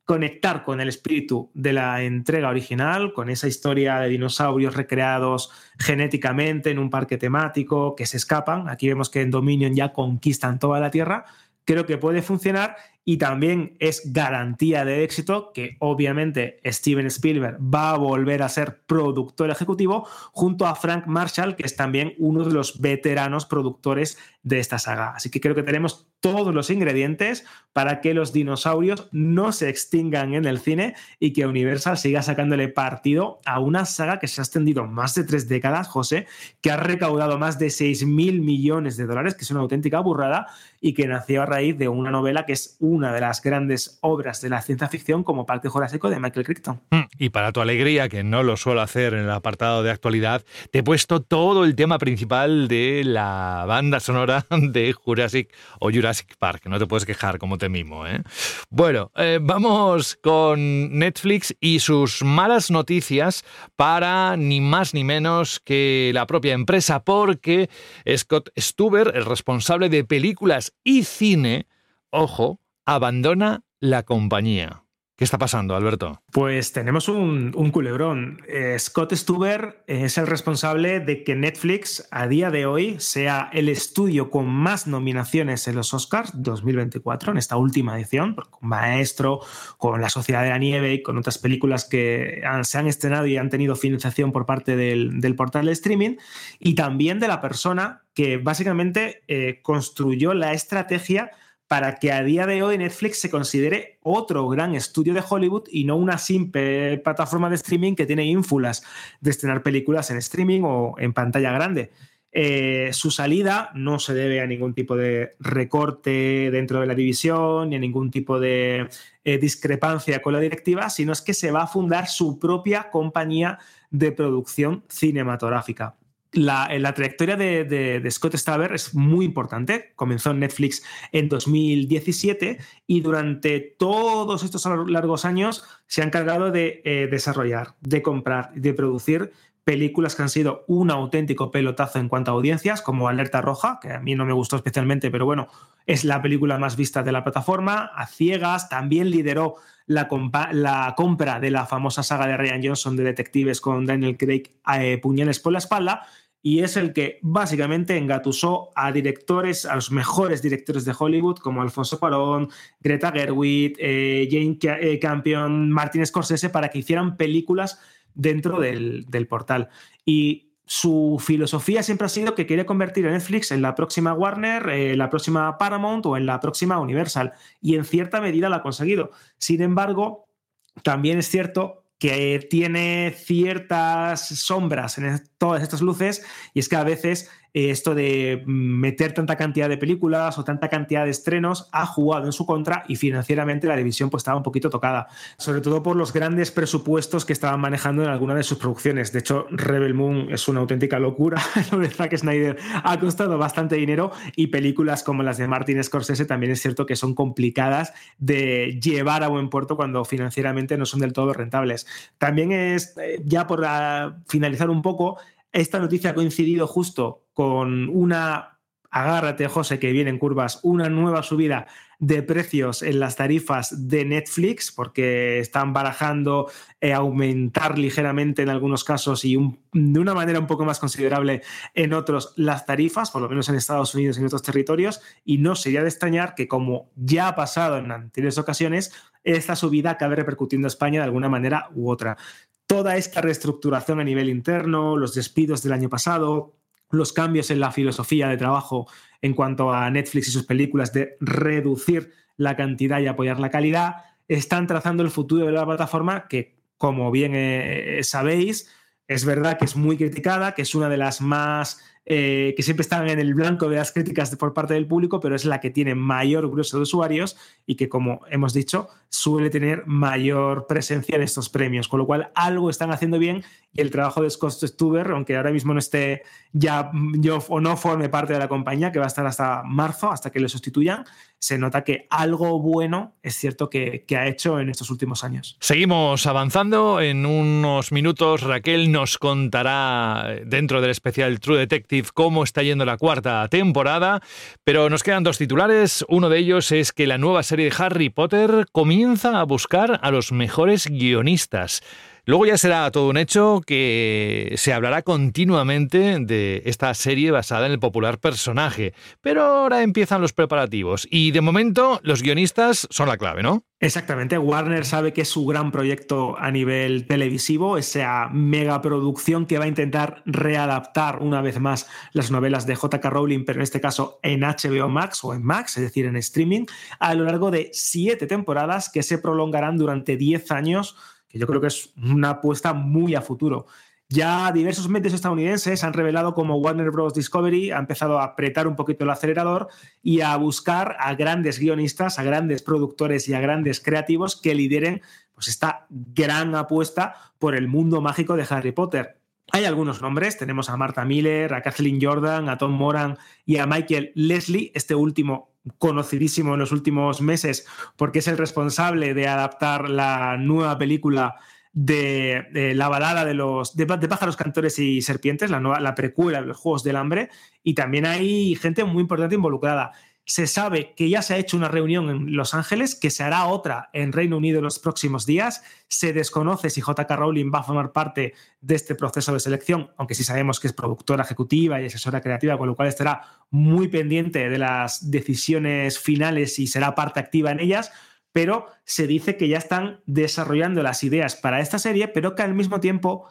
conectar 0.07 0.63
con 0.63 0.81
el 0.81 0.89
espíritu 0.89 1.51
de 1.53 1.73
la 1.73 2.03
entrega 2.03 2.49
original, 2.49 3.13
con 3.13 3.29
esa 3.29 3.49
historia 3.49 3.99
de 3.99 4.09
dinosaurios 4.09 4.77
recreados 4.77 5.51
genéticamente 5.79 6.71
en 6.71 6.79
un 6.79 6.91
parque 6.91 7.19
temático 7.19 7.97
que 7.97 8.07
se 8.07 8.17
escapan. 8.17 8.69
Aquí 8.69 8.89
vemos 8.89 9.11
que 9.11 9.21
en 9.21 9.33
Dominion 9.33 9.75
ya 9.75 9.93
conquistan 9.93 10.61
toda 10.61 10.79
la 10.79 10.93
Tierra. 10.93 11.25
Creo 11.65 11.87
que 11.87 11.99
puede 11.99 12.23
funcionar 12.23 12.77
y 13.05 13.19
también 13.19 13.77
es 13.81 14.13
garantía 14.13 14.85
de 14.85 15.03
éxito 15.03 15.53
que 15.53 15.77
obviamente 15.81 16.61
Steven 16.65 17.07
Spielberg 17.07 17.59
va 17.61 17.91
a 17.91 17.97
volver 17.97 18.43
a 18.43 18.49
ser 18.49 18.83
productor 18.85 19.51
ejecutivo 19.51 20.07
junto 20.33 20.67
a 20.67 20.75
Frank 20.75 21.07
Marshall, 21.07 21.55
que 21.55 21.65
es 21.65 21.77
también 21.77 22.15
uno 22.19 22.45
de 22.45 22.53
los 22.53 22.81
veteranos 22.81 23.47
productores 23.47 24.19
de 24.43 24.59
esta 24.59 24.79
saga. 24.79 25.11
Así 25.11 25.31
que 25.31 25.41
creo 25.41 25.55
que 25.55 25.63
tenemos 25.63 26.09
todos 26.21 26.55
los 26.55 26.71
ingredientes 26.71 27.45
para 27.73 28.01
que 28.01 28.15
los 28.15 28.33
dinosaurios 28.33 29.07
no 29.13 29.53
se 29.53 29.69
extingan 29.69 30.33
en 30.33 30.47
el 30.47 30.61
cine 30.61 30.95
y 31.21 31.35
que 31.35 31.47
Universal 31.47 31.99
siga 31.99 32.23
sacándole 32.23 32.69
partido 32.69 33.39
a 33.45 33.61
una 33.61 33.85
saga 33.85 34.19
que 34.19 34.29
se 34.29 34.41
ha 34.41 34.45
extendido 34.45 34.87
más 34.87 35.15
de 35.15 35.25
tres 35.25 35.47
décadas, 35.47 35.87
José, 35.87 36.27
que 36.63 36.71
ha 36.71 36.79
recaudado 36.79 37.39
más 37.39 37.59
de 37.59 37.69
6 37.69 38.07
mil 38.07 38.41
millones 38.41 38.97
de 38.97 39.05
dólares, 39.05 39.35
que 39.35 39.45
es 39.45 39.51
una 39.51 39.61
auténtica 39.61 40.01
burrada 40.01 40.47
y 40.81 40.95
que 40.95 41.07
nació 41.07 41.43
a 41.43 41.47
raíz 41.47 41.77
de 41.77 41.89
una 41.89 42.11
novela 42.11 42.47
que 42.47 42.55
es 42.55 42.79
una 42.81 43.13
de 43.13 43.21
las 43.21 43.43
grandes 43.43 43.99
obras 44.01 44.41
de 44.41 44.49
la 44.49 44.63
ciencia 44.63 44.89
ficción 44.89 45.23
como 45.23 45.45
Parque 45.45 45.69
Jurásico 45.69 46.09
de 46.09 46.19
Michael 46.19 46.47
Crichton. 46.47 46.81
Mm, 46.91 47.03
y 47.19 47.29
para 47.29 47.53
tu 47.53 47.61
alegría, 47.61 48.09
que 48.09 48.25
no 48.25 48.43
lo 48.43 48.57
suelo 48.57 48.81
hacer 48.81 49.13
en 49.13 49.21
el 49.21 49.31
apartado 49.31 49.83
de 49.83 49.91
actualidad, 49.91 50.45
te 50.71 50.79
he 50.79 50.83
puesto 50.83 51.21
todo 51.21 51.65
el 51.65 51.75
tema 51.75 51.99
principal 51.99 52.69
de 52.69 53.03
la 53.05 53.65
banda 53.67 54.01
sonora 54.01 54.47
de 54.51 54.95
Jurassic 54.95 55.53
o 55.79 55.91
Jurassic 55.91 56.06
Park. 56.39 56.67
No 56.67 56.79
te 56.79 56.87
puedes 56.87 57.05
quejar 57.05 57.39
como 57.39 57.59
te 57.59 57.69
mimo. 57.69 58.07
¿eh? 58.07 58.23
Bueno, 58.71 59.11
eh, 59.17 59.39
vamos 59.41 60.17
con 60.23 60.99
Netflix 60.99 61.55
y 61.61 61.81
sus 61.81 62.23
malas 62.23 62.71
noticias 62.71 63.45
para 63.77 64.37
ni 64.37 64.61
más 64.61 64.95
ni 64.95 65.05
menos 65.05 65.61
que 65.61 66.11
la 66.15 66.27
propia 66.27 66.55
empresa, 66.55 67.05
porque 67.05 67.69
Scott 68.17 68.51
Stuber, 68.59 69.13
el 69.15 69.25
responsable 69.25 69.89
de 69.89 70.05
películas 70.05 70.73
y 70.85 71.05
cine, 71.05 71.67
ojo, 72.11 72.61
abandona 72.85 73.65
la 73.81 74.05
compañía. 74.05 74.86
¿Qué 75.17 75.25
está 75.25 75.39
pasando, 75.39 75.75
Alberto? 75.75 76.21
Pues 76.31 76.73
tenemos 76.73 77.09
un, 77.09 77.51
culebrón. 77.73 78.43
Eh, 78.49 78.77
Scott 78.79 79.15
Stuber 79.15 79.83
es 79.87 80.19
el 80.19 80.27
responsable 80.27 81.01
de 81.01 81.25
que 81.25 81.35
Netflix 81.35 82.07
a 82.11 82.27
día 82.27 82.51
de 82.51 82.67
hoy 82.67 82.97
sea 82.99 83.49
el 83.55 83.71
estudio 83.71 84.29
con 84.29 84.47
más 84.47 84.87
nominaciones 84.87 85.69
en 85.69 85.77
los 85.77 85.95
Oscars 85.95 86.33
2024, 86.35 87.33
en 87.33 87.39
esta 87.39 87.57
última 87.57 87.97
edición, 87.97 88.35
con 88.35 88.69
Maestro, 88.69 89.41
con 89.79 90.03
La 90.03 90.11
Sociedad 90.11 90.43
de 90.43 90.51
la 90.51 90.59
Nieve 90.59 90.93
y 90.93 91.03
con 91.03 91.17
otras 91.17 91.39
películas 91.39 91.87
que 91.87 92.43
se 92.65 92.77
han 92.77 92.87
estrenado 92.87 93.27
y 93.27 93.39
han 93.39 93.49
tenido 93.49 93.75
financiación 93.75 94.33
por 94.33 94.45
parte 94.45 94.77
del, 94.77 95.35
portal 95.35 95.65
de 95.65 95.73
streaming, 95.73 96.17
y 96.59 96.75
también 96.75 97.21
de 97.21 97.29
la 97.29 97.41
persona 97.41 98.03
que 98.13 98.37
básicamente 98.37 99.23
eh, 99.29 99.61
construyó 99.63 100.35
la 100.35 100.53
estrategia 100.53 101.31
para 101.69 101.97
que 101.97 102.13
a 102.13 102.23
día 102.23 102.47
de 102.47 102.63
hoy 102.63 102.79
Netflix 102.79 103.21
se 103.21 103.31
considere 103.31 103.99
otro 104.03 104.49
gran 104.49 104.75
estudio 104.75 105.15
de 105.15 105.23
Hollywood 105.29 105.65
y 105.71 105.85
no 105.85 105.97
una 105.97 106.19
simple 106.19 106.99
plataforma 106.99 107.49
de 107.49 107.57
streaming 107.57 107.95
que 107.95 108.07
tiene 108.07 108.25
ínfulas 108.25 108.85
de 109.21 109.31
estrenar 109.31 109.63
películas 109.63 110.11
en 110.11 110.19
streaming 110.19 110.63
o 110.65 110.95
en 110.99 111.13
pantalla 111.13 111.51
grande. 111.53 111.91
Eh, 112.39 112.91
su 112.93 113.11
salida 113.11 113.71
no 113.75 113.99
se 113.99 114.13
debe 114.13 114.41
a 114.41 114.47
ningún 114.47 114.75
tipo 114.75 114.95
de 114.95 115.37
recorte 115.41 116.51
dentro 116.51 116.81
de 116.81 116.87
la 116.87 116.95
división 116.95 117.71
ni 117.71 117.77
a 117.77 117.79
ningún 117.79 118.11
tipo 118.11 118.39
de 118.39 118.89
eh, 119.25 119.39
discrepancia 119.39 120.21
con 120.21 120.35
la 120.35 120.41
directiva, 120.41 120.91
sino 120.91 121.13
es 121.13 121.23
que 121.23 121.35
se 121.35 121.51
va 121.51 121.63
a 121.63 121.67
fundar 121.67 122.09
su 122.09 122.39
propia 122.39 122.91
compañía 122.91 123.59
de 123.91 124.13
producción 124.13 124.85
cinematográfica 124.89 125.97
la, 126.33 126.69
la 126.79 126.95
trayectoria 126.95 127.37
de, 127.37 128.09
Scott 128.11 128.37
Staber 128.37 128.73
es 128.73 128.95
muy 128.95 129.25
importante. 129.25 129.93
Comenzó 129.97 130.31
en 130.31 130.41
Netflix 130.41 130.83
en 131.13 131.29
2017 131.29 132.59
y 132.87 133.01
durante 133.01 133.61
todos 133.61 134.45
estos 134.45 134.67
largos 134.89 135.25
años 135.25 135.65
se 135.87 136.03
ha 136.03 136.05
encargado 136.05 136.51
de 136.51 136.83
eh, 136.85 137.09
desarrollar, 137.11 137.75
de 137.81 138.03
comprar, 138.03 138.53
de 138.55 138.75
producir 138.75 139.33
películas 139.67 140.15
que 140.15 140.23
han 140.23 140.29
sido 140.29 140.65
un 140.69 140.93
auténtico 140.93 141.51
pelotazo 141.51 141.99
en 141.99 142.09
cuanto 142.09 142.31
a 142.31 142.35
audiencias, 142.35 142.83
como 142.83 143.09
Alerta 143.09 143.41
Roja, 143.41 143.81
que 143.83 143.93
a 143.93 143.99
mí 143.99 144.15
no 144.15 144.25
me 144.25 144.33
gustó 144.33 144.55
especialmente, 144.55 145.11
pero 145.11 145.27
bueno, 145.27 145.49
es 145.87 146.05
la 146.05 146.23
película 146.23 146.57
más 146.57 146.77
vista 146.77 147.03
de 147.03 147.11
la 147.11 147.25
plataforma. 147.25 147.91
A 147.97 148.07
Ciegas 148.07 148.69
también 148.69 149.11
lideró 149.11 149.57
la, 149.87 150.09
la 150.53 150.95
compra 150.97 151.41
de 151.41 151.51
la 151.51 151.67
famosa 151.67 152.05
saga 152.05 152.29
de 152.29 152.37
Ryan 152.37 152.63
Johnson 152.63 152.95
de 152.95 153.03
detectives 153.03 153.61
con 153.61 153.87
Daniel 153.87 154.17
Craig 154.17 154.45
eh, 154.73 154.99
puñales 154.99 155.41
por 155.41 155.51
la 155.51 155.59
espalda 155.59 156.07
y 156.43 156.61
es 156.61 156.77
el 156.77 156.93
que 156.93 157.19
básicamente 157.23 157.97
engatusó 157.97 158.71
a 158.77 158.93
directores, 158.93 159.67
a 159.67 159.75
los 159.75 159.91
mejores 159.91 160.43
directores 160.43 160.85
de 160.85 160.95
Hollywood, 160.97 161.39
como 161.39 161.61
Alfonso 161.61 161.99
Cuarón, 161.99 162.51
Greta 162.79 163.11
Gerwig, 163.11 163.75
eh, 163.81 164.29
Jane 164.31 164.57
eh, 164.81 165.01
Campion, 165.01 165.73
Martin 165.73 166.07
Scorsese, 166.07 166.51
para 166.51 166.69
que 166.69 166.79
hicieran 166.79 167.17
películas 167.17 167.81
dentro 168.17 168.59
del, 168.59 169.27
portal. 169.29 169.69
Y 170.05 170.51
su 170.65 171.23
filosofía 171.25 171.85
siempre 171.85 172.07
ha 172.07 172.09
sido 172.09 172.35
que 172.35 172.47
quiere 172.47 172.67
convertir 172.67 173.07
a 173.07 173.13
Netflix 173.13 173.53
en 173.53 173.63
la 173.63 173.77
próxima 173.77 174.13
Warner, 174.13 174.69
eh, 174.71 174.97
la 174.97 175.09
próxima 175.09 175.57
Paramount 175.59 176.05
o 176.07 176.17
en 176.17 176.27
la 176.27 176.41
próxima 176.41 176.81
Universal. 176.81 177.35
Y 177.61 177.77
en 177.77 177.85
cierta 177.85 178.21
medida 178.21 178.49
lo 178.49 178.57
ha 178.57 178.63
conseguido. 178.63 179.11
Sin 179.39 179.63
embargo, 179.63 180.27
también 180.83 181.19
es 181.19 181.29
cierto 181.29 181.85
que 181.99 182.47
tiene 182.51 183.15
ciertas 183.17 184.29
sombras 184.29 184.99
en 184.99 185.07
todas 185.39 185.63
estas 185.63 185.83
luces 185.83 186.25
y 186.55 186.61
es 186.61 186.69
que 186.69 186.77
a 186.77 186.85
veces 186.85 187.31
eh, 187.57 187.71
esto 187.71 187.95
de 187.95 188.43
meter 188.47 189.15
tanta 189.15 189.37
cantidad 189.37 189.69
de 189.69 189.79
películas 189.79 190.39
o 190.39 190.45
tanta 190.45 190.69
cantidad 190.69 191.05
de 191.05 191.11
estrenos 191.11 191.71
ha 191.73 191.87
jugado 191.87 192.27
en 192.27 192.33
su 192.33 192.45
contra 192.45 192.85
y 192.87 192.97
financieramente 192.97 193.67
la 193.67 193.77
división 193.77 194.11
pues 194.11 194.21
estaba 194.21 194.37
un 194.37 194.43
poquito 194.43 194.69
tocada, 194.69 195.09
sobre 195.39 195.63
todo 195.63 195.83
por 195.83 195.97
los 195.97 196.13
grandes 196.13 196.51
presupuestos 196.51 197.25
que 197.25 197.33
estaban 197.33 197.61
manejando 197.61 198.03
en 198.03 198.11
alguna 198.11 198.35
de 198.35 198.43
sus 198.43 198.59
producciones. 198.59 199.11
De 199.13 199.21
hecho, 199.21 199.47
Rebel 199.51 199.95
Moon 199.95 200.29
es 200.31 200.49
una 200.49 200.61
auténtica 200.61 200.99
locura. 200.99 201.41
Lo 201.73 201.79
de 201.79 201.89
Zack 201.89 202.17
Snyder 202.17 202.59
ha 202.85 203.01
costado 203.01 203.39
bastante 203.39 203.77
dinero 203.77 204.13
y 204.37 204.49
películas 204.49 205.03
como 205.03 205.23
las 205.23 205.39
de 205.39 205.49
Martin 205.49 205.83
Scorsese 205.83 206.27
también 206.27 206.53
es 206.53 206.61
cierto 206.61 206.85
que 206.85 206.97
son 206.97 207.15
complicadas 207.15 207.95
de 208.19 208.79
llevar 208.83 209.23
a 209.23 209.29
buen 209.29 209.49
puerto 209.49 209.77
cuando 209.77 210.05
financieramente 210.05 210.77
no 210.77 210.85
son 210.85 211.01
del 211.01 211.15
todo 211.15 211.33
rentables. 211.33 211.87
También 212.19 212.53
es, 212.53 212.97
eh, 212.99 213.23
ya 213.25 213.47
por 213.47 213.67
finalizar 214.27 214.69
un 214.69 214.83
poco, 214.83 215.19
esta 215.57 215.79
noticia 215.79 216.11
ha 216.11 216.15
coincidido 216.15 216.67
justo 216.67 217.25
con 217.33 217.89
una 217.89 218.59
agárrate, 218.91 219.49
José, 219.49 219.79
que 219.79 219.93
vienen 219.93 220.19
curvas, 220.19 220.61
una 220.63 220.89
nueva 220.89 221.23
subida 221.23 221.67
de 221.99 222.23
precios 222.23 222.83
en 222.83 223.01
las 223.01 223.17
tarifas 223.17 223.89
de 223.89 224.05
Netflix, 224.05 224.71
porque 224.71 225.39
están 225.39 225.73
barajando 225.73 226.51
eh, 226.81 226.93
aumentar 226.93 227.79
ligeramente 227.79 228.43
en 228.43 228.51
algunos 228.51 228.85
casos 228.85 229.25
y 229.25 229.37
de 229.73 230.01
una 230.01 230.15
manera 230.15 230.39
un 230.39 230.47
poco 230.47 230.65
más 230.65 230.79
considerable 230.79 231.43
en 231.75 231.95
otros 231.95 232.33
las 232.37 232.67
tarifas, 232.67 233.11
por 233.11 233.23
lo 233.23 233.29
menos 233.29 233.49
en 233.49 233.57
Estados 233.57 233.95
Unidos 233.95 234.17
y 234.17 234.21
en 234.21 234.27
otros 234.27 234.43
territorios, 234.43 235.01
y 235.25 235.39
no 235.39 235.57
sería 235.57 235.83
de 235.83 235.89
extrañar 235.89 236.35
que, 236.35 236.49
como 236.49 236.91
ya 236.97 237.29
ha 237.29 237.35
pasado 237.35 237.79
en 237.79 237.91
anteriores 237.91 238.39
ocasiones, 238.39 238.93
esta 239.25 239.57
subida 239.57 239.91
acabe 239.91 240.17
repercutiendo 240.17 240.67
a 240.67 240.69
España 240.69 241.01
de 241.01 241.07
alguna 241.07 241.29
manera 241.29 241.69
u 241.75 241.91
otra. 241.91 242.17
Toda 242.67 242.97
esta 242.97 243.21
reestructuración 243.21 244.01
a 244.01 244.05
nivel 244.05 244.29
interno, 244.29 244.97
los 244.97 245.15
despidos 245.15 245.63
del 245.63 245.73
año 245.73 245.89
pasado, 245.89 246.55
los 246.91 247.13
cambios 247.13 247.51
en 247.51 247.61
la 247.61 247.73
filosofía 247.73 248.29
de 248.29 248.37
trabajo 248.37 248.89
en 249.23 249.35
cuanto 249.35 249.73
a 249.73 249.89
Netflix 249.91 250.29
y 250.29 250.31
sus 250.31 250.45
películas 250.45 250.93
de 250.93 251.17
reducir 251.21 252.13
la 252.37 252.57
cantidad 252.57 253.01
y 253.01 253.07
apoyar 253.07 253.41
la 253.41 253.51
calidad, 253.51 253.97
están 254.29 254.67
trazando 254.67 255.03
el 255.03 255.11
futuro 255.11 255.47
de 255.47 255.53
la 255.53 255.65
plataforma 255.65 256.29
que, 256.29 256.57
como 256.77 257.11
bien 257.11 257.33
eh, 257.35 258.01
sabéis, 258.03 258.69
es 259.09 259.25
verdad 259.25 259.59
que 259.59 259.65
es 259.65 259.77
muy 259.77 259.97
criticada, 259.97 260.55
que 260.55 260.63
es 260.63 260.75
una 260.75 260.89
de 260.89 260.97
las 260.97 261.21
más 261.21 261.81
eh, 262.09 262.55
que 262.57 262.63
siempre 262.63 262.83
están 262.83 263.09
en 263.09 263.19
el 263.19 263.35
blanco 263.35 263.69
de 263.69 263.77
las 263.77 263.91
críticas 263.91 264.35
por 264.37 264.55
parte 264.55 264.75
del 264.75 264.87
público, 264.87 265.19
pero 265.19 265.35
es 265.35 265.45
la 265.45 265.59
que 265.59 265.71
tiene 265.71 265.97
mayor 265.97 266.49
grueso 266.49 266.77
de 266.77 266.85
usuarios 266.85 267.37
y 267.67 267.75
que, 267.75 267.89
como 267.89 268.21
hemos 268.31 268.55
dicho, 268.55 268.89
suele 269.09 269.51
tener 269.51 269.85
mayor 269.87 270.69
presencia 270.69 271.17
en 271.17 271.23
estos 271.23 271.49
premios, 271.49 271.89
con 271.89 271.99
lo 271.99 272.07
cual 272.07 272.31
algo 272.37 272.71
están 272.71 272.93
haciendo 272.93 273.19
bien 273.19 273.43
y 273.73 273.81
el 273.81 273.91
trabajo 273.91 274.23
de 274.23 274.31
Scott 274.31 274.53
Stuber, 274.53 275.11
aunque 275.11 275.37
ahora 275.37 275.51
mismo 275.51 275.73
no 275.73 275.81
esté 275.81 276.23
ya 276.53 276.93
yo 276.93 277.39
o 277.49 277.61
no 277.61 277.77
forme 277.77 278.09
parte 278.09 278.35
de 278.35 278.39
la 278.39 278.47
compañía, 278.47 278.93
que 278.93 279.01
va 279.01 279.07
a 279.07 279.09
estar 279.09 279.27
hasta 279.27 279.65
marzo, 279.65 280.13
hasta 280.13 280.31
que 280.31 280.39
le 280.39 280.49
sustituyan, 280.49 281.05
se 281.39 281.59
nota 281.59 281.85
que 281.85 282.07
algo 282.11 282.59
bueno 282.59 283.15
es 283.23 283.37
cierto 283.37 283.69
que, 283.69 284.05
que, 284.07 284.17
ha 284.17 284.27
hecho 284.27 284.59
en 284.59 284.71
estos 284.71 284.91
últimos 284.91 285.23
años. 285.25 285.57
Seguimos 285.61 286.27
avanzando. 286.27 287.01
En 287.01 287.27
unos 287.27 287.93
minutos 287.93 288.43
Raquel 288.43 288.91
nos 288.91 289.19
contará 289.19 290.37
dentro 290.45 290.81
del 290.81 290.91
especial 290.91 291.39
True 291.41 291.59
Detective 291.59 292.09
cómo 292.15 292.43
está 292.43 292.63
yendo 292.63 292.85
la 292.85 292.97
cuarta 292.97 293.47
temporada, 293.49 294.23
pero 294.65 294.89
nos 294.89 295.03
quedan 295.03 295.25
dos 295.25 295.39
titulares. 295.39 296.05
Uno 296.09 296.29
de 296.29 296.39
ellos 296.39 296.73
es 296.73 296.93
que 296.93 297.07
la 297.07 297.19
nueva 297.19 297.43
serie 297.43 297.71
de 297.71 297.77
Harry 297.79 298.11
Potter 298.11 298.67
comienza 298.73 299.41
a 299.41 299.45
buscar 299.45 300.01
a 300.03 300.11
los 300.11 300.33
mejores 300.33 300.87
guionistas. 300.87 301.83
Luego 302.29 302.45
ya 302.45 302.59
será 302.59 302.91
todo 302.91 303.09
un 303.09 303.19
hecho 303.19 303.63
que 303.65 304.55
se 304.57 304.73
hablará 304.73 305.03
continuamente 305.03 306.19
de 306.19 306.61
esta 306.65 306.93
serie 306.95 307.31
basada 307.31 307.67
en 307.67 307.73
el 307.73 307.79
popular 307.79 308.19
personaje, 308.19 308.95
pero 309.21 309.45
ahora 309.45 309.85
empiezan 309.85 310.23
los 310.23 310.33
preparativos. 310.33 311.07
Y 311.09 311.31
de 311.31 311.41
momento 311.41 312.01
los 312.03 312.23
guionistas 312.23 312.89
son 312.91 313.07
la 313.07 313.17
clave, 313.17 313.45
¿no? 313.45 313.63
Exactamente, 313.79 314.39
Warner 314.39 314.85
sabe 314.85 315.13
que 315.13 315.21
es 315.21 315.29
su 315.29 315.47
gran 315.47 315.71
proyecto 315.71 316.37
a 316.37 316.51
nivel 316.51 317.07
televisivo, 317.07 317.79
esa 317.79 318.29
megaproducción 318.33 319.47
que 319.47 319.59
va 319.59 319.67
a 319.67 319.69
intentar 319.69 320.23
readaptar 320.27 321.23
una 321.23 321.43
vez 321.43 321.61
más 321.61 321.87
las 322.13 322.33
novelas 322.33 322.67
de 322.67 322.75
JK 322.75 323.05
Rowling, 323.05 323.45
pero 323.45 323.61
en 323.61 323.63
este 323.63 323.81
caso 323.81 324.19
en 324.25 324.41
HBO 324.41 324.89
Max 324.89 325.23
o 325.23 325.33
en 325.33 325.45
Max, 325.45 325.77
es 325.77 325.85
decir, 325.85 326.07
en 326.07 326.17
streaming, 326.17 326.65
a 326.99 327.15
lo 327.15 327.23
largo 327.23 327.53
de 327.53 327.71
siete 327.73 328.27
temporadas 328.27 328.91
que 328.91 329.05
se 329.05 329.19
prolongarán 329.19 329.77
durante 329.77 330.17
diez 330.17 330.51
años 330.51 330.97
yo 331.39 331.47
creo 331.47 331.61
que 331.61 331.69
es 331.69 331.93
una 331.97 332.31
apuesta 332.31 332.73
muy 332.73 333.15
a 333.15 333.23
futuro. 333.23 333.67
Ya 334.09 334.53
diversos 334.53 334.89
medios 334.89 335.15
estadounidenses 335.15 335.83
han 335.83 335.93
revelado 335.93 336.33
cómo 336.33 336.59
Warner 336.59 336.93
Bros. 336.93 337.13
Discovery 337.13 337.73
ha 337.73 337.79
empezado 337.79 338.21
a 338.21 338.25
apretar 338.25 338.69
un 338.69 338.77
poquito 338.77 339.03
el 339.03 339.11
acelerador 339.11 339.67
y 340.01 340.21
a 340.21 340.37
buscar 340.37 340.97
a 341.01 341.15
grandes 341.15 341.59
guionistas, 341.59 342.21
a 342.21 342.23
grandes 342.23 342.63
productores 342.63 343.29
y 343.29 343.35
a 343.35 343.41
grandes 343.41 343.81
creativos 343.81 344.41
que 344.41 344.55
lideren 344.55 345.03
pues, 345.35 345.49
esta 345.49 345.87
gran 345.91 346.55
apuesta 346.55 347.17
por 347.41 347.57
el 347.57 347.67
mundo 347.67 348.01
mágico 348.01 348.37
de 348.37 348.47
Harry 348.49 348.71
Potter. 348.71 349.19
Hay 349.51 349.65
algunos 349.65 350.01
nombres, 350.01 350.39
tenemos 350.39 350.71
a 350.71 350.77
Martha 350.77 351.05
Miller, 351.05 351.53
a 351.55 351.63
Kathleen 351.63 352.01
Jordan, 352.01 352.49
a 352.49 352.59
Tom 352.59 352.73
Moran 352.73 353.19
y 353.45 353.59
a 353.59 353.67
Michael 353.67 354.13
Leslie, 354.15 354.71
este 354.75 354.95
último 354.95 355.56
conocidísimo 355.79 356.55
en 356.55 356.61
los 356.61 356.73
últimos 356.73 357.21
meses 357.21 357.67
porque 357.97 358.21
es 358.21 358.29
el 358.29 358.39
responsable 358.39 359.15
de 359.15 359.29
adaptar 359.29 359.89
la 359.89 360.37
nueva 360.37 360.79
película 360.79 361.37
de, 361.73 362.73
la 362.75 362.89
balada 362.89 363.27
de 363.27 363.35
los 363.35 363.77
de, 363.77 363.87
pájaros 363.87 364.37
cantores 364.37 364.79
y 364.79 365.03
serpientes, 365.03 365.51
la, 365.51 365.61
nueva, 365.61 365.79
la 365.79 365.95
precuela 365.95 366.41
de 366.41 366.47
los 366.47 366.57
Juegos 366.57 366.83
del 366.83 366.97
Hambre, 366.97 367.29
y 367.63 367.75
también 367.75 368.07
hay 368.07 368.55
gente 368.55 368.83
muy 368.85 369.03
importante 369.03 369.35
involucrada 369.35 369.93
se 370.29 370.49
sabe 370.49 370.93
que 370.97 371.09
ya 371.09 371.23
se 371.23 371.35
ha 371.35 371.39
hecho 371.39 371.57
una 371.57 371.69
reunión 371.69 372.11
en 372.11 372.35
Los 372.35 372.53
Ángeles, 372.53 372.97
que 372.97 373.11
se 373.11 373.23
hará 373.23 373.47
otra 373.47 373.91
en 373.93 374.13
Reino 374.13 374.37
Unido 374.37 374.59
en 374.59 374.65
los 374.65 374.81
próximos 374.81 375.25
días. 375.25 375.63
Se 375.87 376.13
desconoce 376.13 376.69
si 376.69 376.81
JK 376.81 377.09
Rowling 377.09 377.53
va 377.55 377.61
a 377.61 377.63
formar 377.63 377.93
parte 377.93 378.35
de 378.61 378.75
este 378.75 378.97
proceso 378.97 379.33
de 379.33 379.39
selección, 379.39 379.93
aunque 379.97 380.17
sí 380.17 380.25
sabemos 380.25 380.59
que 380.59 380.67
es 380.67 380.73
productora 380.73 381.23
ejecutiva 381.23 381.81
y 381.81 381.87
asesora 381.87 382.21
creativa, 382.21 382.59
con 382.59 382.67
lo 382.67 382.75
cual 382.75 382.89
estará 382.89 383.23
muy 383.51 383.87
pendiente 383.87 384.51
de 384.51 384.59
las 384.59 385.13
decisiones 385.13 386.01
finales 386.01 386.59
y 386.59 386.67
será 386.67 386.97
parte 386.97 387.21
activa 387.21 387.53
en 387.53 387.61
ellas. 387.61 387.93
Pero 388.33 388.67
se 388.85 389.07
dice 389.07 389.37
que 389.37 389.47
ya 389.47 389.59
están 389.59 390.01
desarrollando 390.07 390.83
las 390.83 391.05
ideas 391.05 391.37
para 391.37 391.61
esta 391.61 391.79
serie, 391.79 392.09
pero 392.09 392.35
que 392.35 392.43
al 392.43 392.53
mismo 392.53 392.81
tiempo 392.81 393.29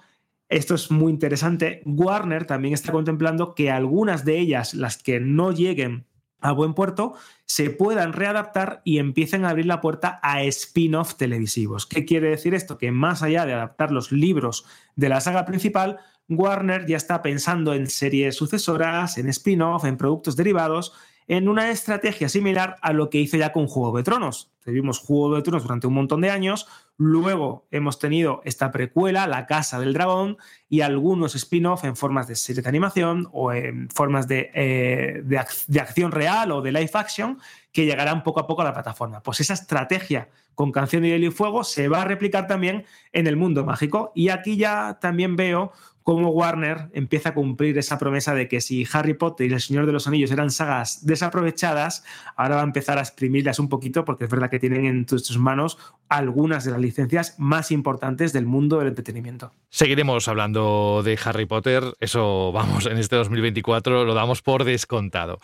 esto 0.47 0.75
es 0.75 0.89
muy 0.91 1.11
interesante. 1.11 1.81
Warner 1.85 2.45
también 2.45 2.73
está 2.73 2.93
contemplando 2.93 3.53
que 3.53 3.69
algunas 3.69 4.23
de 4.23 4.39
ellas, 4.39 4.73
las 4.73 4.97
que 4.97 5.19
no 5.19 5.51
lleguen 5.51 6.05
a 6.41 6.51
buen 6.51 6.73
puerto, 6.73 7.13
se 7.45 7.69
puedan 7.69 8.13
readaptar 8.13 8.81
y 8.83 8.99
empiecen 8.99 9.45
a 9.45 9.49
abrir 9.49 9.65
la 9.65 9.81
puerta 9.81 10.19
a 10.21 10.43
spin-off 10.43 11.15
televisivos. 11.15 11.85
¿Qué 11.85 12.05
quiere 12.05 12.29
decir 12.29 12.53
esto? 12.53 12.77
Que 12.77 12.91
más 12.91 13.23
allá 13.23 13.45
de 13.45 13.53
adaptar 13.53 13.91
los 13.91 14.11
libros 14.11 14.65
de 14.95 15.09
la 15.09 15.21
saga 15.21 15.45
principal, 15.45 15.99
Warner 16.29 16.85
ya 16.87 16.97
está 16.97 17.21
pensando 17.21 17.73
en 17.73 17.87
series 17.87 18.35
sucesoras, 18.35 19.17
en 19.17 19.29
spin-off, 19.29 19.85
en 19.85 19.97
productos 19.97 20.35
derivados, 20.35 20.93
en 21.27 21.49
una 21.49 21.71
estrategia 21.71 22.29
similar 22.29 22.77
a 22.81 22.93
lo 22.93 23.09
que 23.09 23.19
hizo 23.19 23.37
ya 23.37 23.51
con 23.51 23.67
Juego 23.67 23.97
de 23.97 24.03
Tronos. 24.03 24.51
Tuvimos 24.63 24.99
Juego 24.99 25.35
de 25.35 25.41
Tronos 25.41 25.63
durante 25.63 25.87
un 25.87 25.93
montón 25.93 26.21
de 26.21 26.29
años, 26.29 26.67
luego 26.97 27.67
hemos 27.71 27.99
tenido 27.99 28.41
esta 28.45 28.71
precuela, 28.71 29.27
La 29.27 29.45
Casa 29.45 29.79
del 29.79 29.93
Dragón, 29.93 30.37
y 30.69 30.81
algunos 30.81 31.35
spin-off 31.35 31.83
en 31.83 31.95
formas 31.95 32.27
de 32.27 32.35
serie 32.35 32.61
de 32.61 32.69
animación 32.69 33.27
o 33.31 33.53
en 33.53 33.89
formas 33.89 34.27
de, 34.27 34.51
eh, 34.53 35.21
de, 35.23 35.79
acción 35.79 36.11
real 36.11 36.51
o 36.51 36.61
de 36.61 36.71
live 36.71 36.91
action 36.93 37.39
que 37.71 37.85
llegarán 37.85 38.23
poco 38.23 38.39
a 38.39 38.47
poco 38.47 38.61
a 38.61 38.65
la 38.65 38.73
plataforma. 38.73 39.21
Pues 39.21 39.41
esa 39.41 39.53
estrategia 39.53 40.29
con 40.55 40.71
Canción 40.71 41.03
de 41.03 41.09
Hielo 41.09 41.27
y 41.27 41.31
Fuego 41.31 41.63
se 41.63 41.89
va 41.89 42.01
a 42.01 42.05
replicar 42.05 42.47
también 42.47 42.85
en 43.11 43.27
el 43.27 43.35
mundo 43.35 43.65
mágico. 43.65 44.11
Y 44.15 44.29
aquí 44.29 44.57
ya 44.57 44.97
también 44.99 45.35
veo 45.35 45.73
cómo 46.05 46.29
Warner 46.29 46.89
empieza 46.93 47.29
a 47.29 47.33
cumplir 47.33 47.79
esa 47.79 47.97
promesa 47.97 48.35
de 48.35 48.47
que 48.47 48.61
si 48.61 48.87
Harry 48.93 49.15
Potter 49.15 49.49
y 49.49 49.53
El 49.53 49.59
Señor 49.59 49.87
de 49.87 49.91
los 49.91 50.07
Anillos 50.07 50.29
eran 50.29 50.51
sagas 50.51 51.03
desaprovechadas, 51.03 52.05
ahora 52.35 52.57
va 52.57 52.61
a 52.61 52.63
empezar 52.63 52.99
a 52.99 53.01
exprimirlas 53.01 53.57
un 53.57 53.69
poquito 53.69 54.05
porque 54.05 54.25
es 54.25 54.29
verdad 54.29 54.51
que 54.51 54.59
tienen 54.59 54.85
en 54.85 55.09
sus 55.09 55.39
manos 55.39 55.79
algunas 56.07 56.63
de 56.63 56.69
las 56.69 56.79
licencias 56.79 57.33
más 57.39 57.71
importantes 57.71 58.33
del 58.33 58.45
mundo 58.45 58.77
del 58.77 58.89
entretenimiento. 58.89 59.51
Seguiremos 59.71 60.27
hablando 60.27 61.01
de 61.03 61.17
Harry 61.25 61.47
Potter, 61.47 61.83
eso 61.99 62.51
vamos, 62.51 62.85
en 62.85 62.99
este 62.99 63.15
2024 63.15 64.05
lo 64.05 64.13
damos 64.13 64.43
por 64.43 64.63
descontado. 64.63 65.39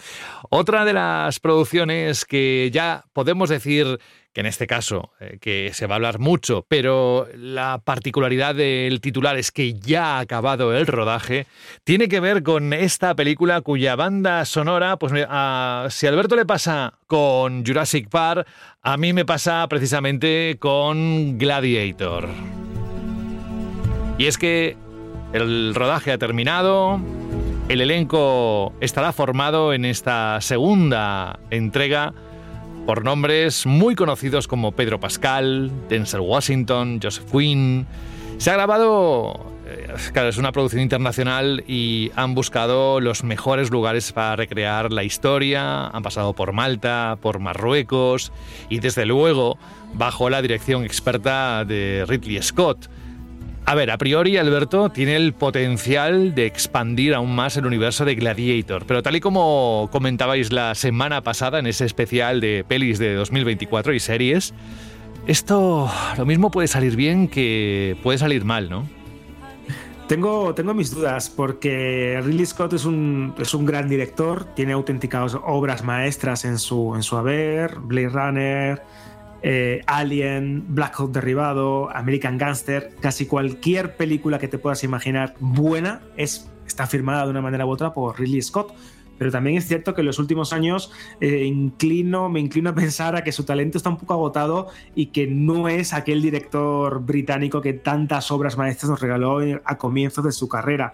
Otra 0.52 0.86
de 0.86 0.94
las 0.94 1.40
producciones 1.40 2.24
que 2.24 2.70
ya 2.72 3.06
podemos 3.14 3.50
decir 3.50 4.00
que 4.34 4.42
en 4.42 4.48
este 4.48 4.68
caso, 4.68 5.12
eh, 5.20 5.38
que 5.42 5.72
se 5.74 5.88
va 5.88 5.96
a 5.96 5.98
hablar 5.98 6.20
mucho, 6.20 6.66
pero 6.68 7.28
la 7.36 7.82
particularidad 7.84 8.56
del 8.56 9.02
titular 9.02 9.38
es 9.38 9.52
que 9.52 9.74
ya 9.74 10.18
ha 10.18 10.20
acabado 10.20 10.76
el 10.76 10.88
rodaje, 10.88 11.48
tiene 11.84 12.08
que 12.08 12.20
ver 12.20 12.42
con 12.44 12.72
esta 12.72 13.14
película 13.16 13.62
cuya 13.62 13.96
banda 13.96 14.46
sonora, 14.46 14.98
pues 14.98 15.12
a, 15.28 15.88
si 15.90 16.06
a 16.06 16.10
Alberto 16.10 16.36
le 16.36 16.46
pasa 16.46 16.94
con 17.08 17.66
Jurassic 17.66 18.10
Park, 18.10 18.48
a 18.82 18.98
mí 18.98 19.12
me 19.12 19.26
pasa 19.26 19.68
precisamente 19.68 20.56
con 20.60 21.38
Gladiator. 21.38 22.30
Y 24.18 24.28
es 24.28 24.38
que 24.38 24.78
el 25.34 25.76
rodaje 25.76 26.12
ha 26.12 26.18
terminado, 26.18 27.02
el 27.68 27.82
elenco 27.82 28.74
estará 28.80 29.12
formado 29.12 29.74
en 29.74 29.84
esta 29.84 30.40
segunda 30.42 31.40
entrega 31.50 32.14
por 32.92 33.06
nombres 33.06 33.66
muy 33.66 33.96
conocidos 33.96 34.50
como 34.50 34.74
Pedro 34.74 35.00
Pascal, 35.00 35.72
Denzel 35.88 36.20
Washington, 36.20 37.00
Joseph 37.02 37.24
Quinn. 37.32 37.88
Se 38.38 38.50
ha 38.50 38.56
grabado, 38.56 39.46
eh, 39.66 39.88
claro, 40.12 40.28
es 40.28 40.38
una 40.38 40.52
producción 40.52 40.82
internacional 40.82 41.64
y 41.70 42.12
han 42.18 42.36
buscado 42.36 43.00
los 43.00 43.24
mejores 43.24 43.72
lugares 43.72 44.12
para 44.12 44.36
recrear 44.36 44.92
la 44.92 45.06
historia, 45.06 45.88
han 45.88 46.04
pasado 46.04 46.34
por 46.34 46.52
Malta, 46.52 47.18
por 47.22 47.40
Marruecos 47.40 48.34
y 48.68 48.80
desde 48.80 49.06
luego 49.06 49.58
bajo 49.94 50.30
la 50.30 50.42
dirección 50.42 50.84
experta 50.84 51.64
de 51.64 52.04
Ridley 52.06 52.44
Scott. 52.44 52.90
A 53.66 53.76
ver, 53.76 53.92
a 53.92 53.98
priori 53.98 54.38
Alberto 54.38 54.90
tiene 54.90 55.16
el 55.16 55.34
potencial 55.34 56.36
de 56.36 56.46
expandir 56.46 57.14
aún 57.14 57.34
más 57.34 57.56
el 57.58 57.66
universo 57.66 58.04
de 58.06 58.16
Gladiator, 58.16 58.86
pero 58.86 59.04
tal 59.04 59.16
y 59.16 59.22
como 59.22 59.88
comentabais 59.92 60.52
la 60.52 60.76
semana 60.76 61.22
pasada 61.22 61.60
en 61.60 61.68
ese 61.68 61.86
especial 61.86 62.42
de 62.42 62.66
pelis 62.68 63.00
de 63.00 63.14
2024 63.14 63.94
y 63.94 64.00
series, 64.00 64.54
esto 65.28 65.90
lo 66.18 66.26
mismo 66.26 66.52
puede 66.52 66.68
salir 66.68 66.96
bien 66.96 67.28
que 67.28 67.96
puede 68.04 68.18
salir 68.18 68.44
mal, 68.44 68.70
¿no? 68.70 68.90
Tengo, 70.08 70.54
tengo 70.54 70.74
mis 70.74 70.94
dudas 70.94 71.30
porque 71.30 72.20
Ridley 72.22 72.46
Scott 72.46 72.74
es 72.74 72.84
un, 72.84 73.34
es 73.40 73.54
un 73.54 73.66
gran 73.66 73.88
director, 73.88 74.44
tiene 74.56 74.74
auténticas 74.74 75.38
obras 75.42 75.86
maestras 75.86 76.44
en 76.44 76.58
su, 76.58 76.96
en 76.96 77.04
su 77.04 77.16
haber, 77.16 77.76
Blade 77.80 78.10
Runner, 78.10 78.82
eh, 79.44 79.82
Alien, 79.88 80.66
Black 80.70 81.00
Hawk 81.00 81.12
Derribado, 81.12 81.90
American 81.96 82.38
Gangster, 82.38 82.96
casi 83.00 83.26
cualquier 83.26 83.96
película 83.96 84.40
que 84.40 84.48
te 84.48 84.58
puedas 84.58 84.84
imaginar 84.84 85.36
buena 85.40 86.02
es, 86.18 86.50
está 86.68 86.88
firmada 86.88 87.26
de 87.26 87.32
una 87.32 87.42
manera 87.42 87.66
u 87.66 87.70
otra 87.70 87.94
por 87.94 88.20
Ridley 88.20 88.42
Scott. 88.42 88.74
Pero 89.22 89.30
también 89.30 89.56
es 89.58 89.68
cierto 89.68 89.94
que 89.94 90.02
en 90.02 90.08
los 90.08 90.18
últimos 90.18 90.52
años 90.52 90.92
eh, 91.20 91.46
inclino, 91.46 92.28
me 92.28 92.40
inclino 92.40 92.72
a 92.72 92.74
pensar 92.74 93.16
a 93.16 93.24
que 93.24 93.32
su 93.32 93.44
talento 93.44 93.78
está 93.78 93.92
un 93.92 93.98
poco 93.98 94.16
agotado 94.16 94.70
y 94.96 95.12
que 95.12 95.28
no 95.28 95.68
es 95.68 95.94
aquel 95.94 96.24
director 96.24 97.06
británico 97.06 97.62
que 97.62 97.74
tantas 97.74 98.32
obras 98.32 98.58
maestras 98.58 98.90
nos 98.90 99.00
regaló 99.00 99.38
a 99.64 99.78
comienzos 99.78 100.26
de 100.26 100.32
su 100.32 100.48
carrera. 100.48 100.94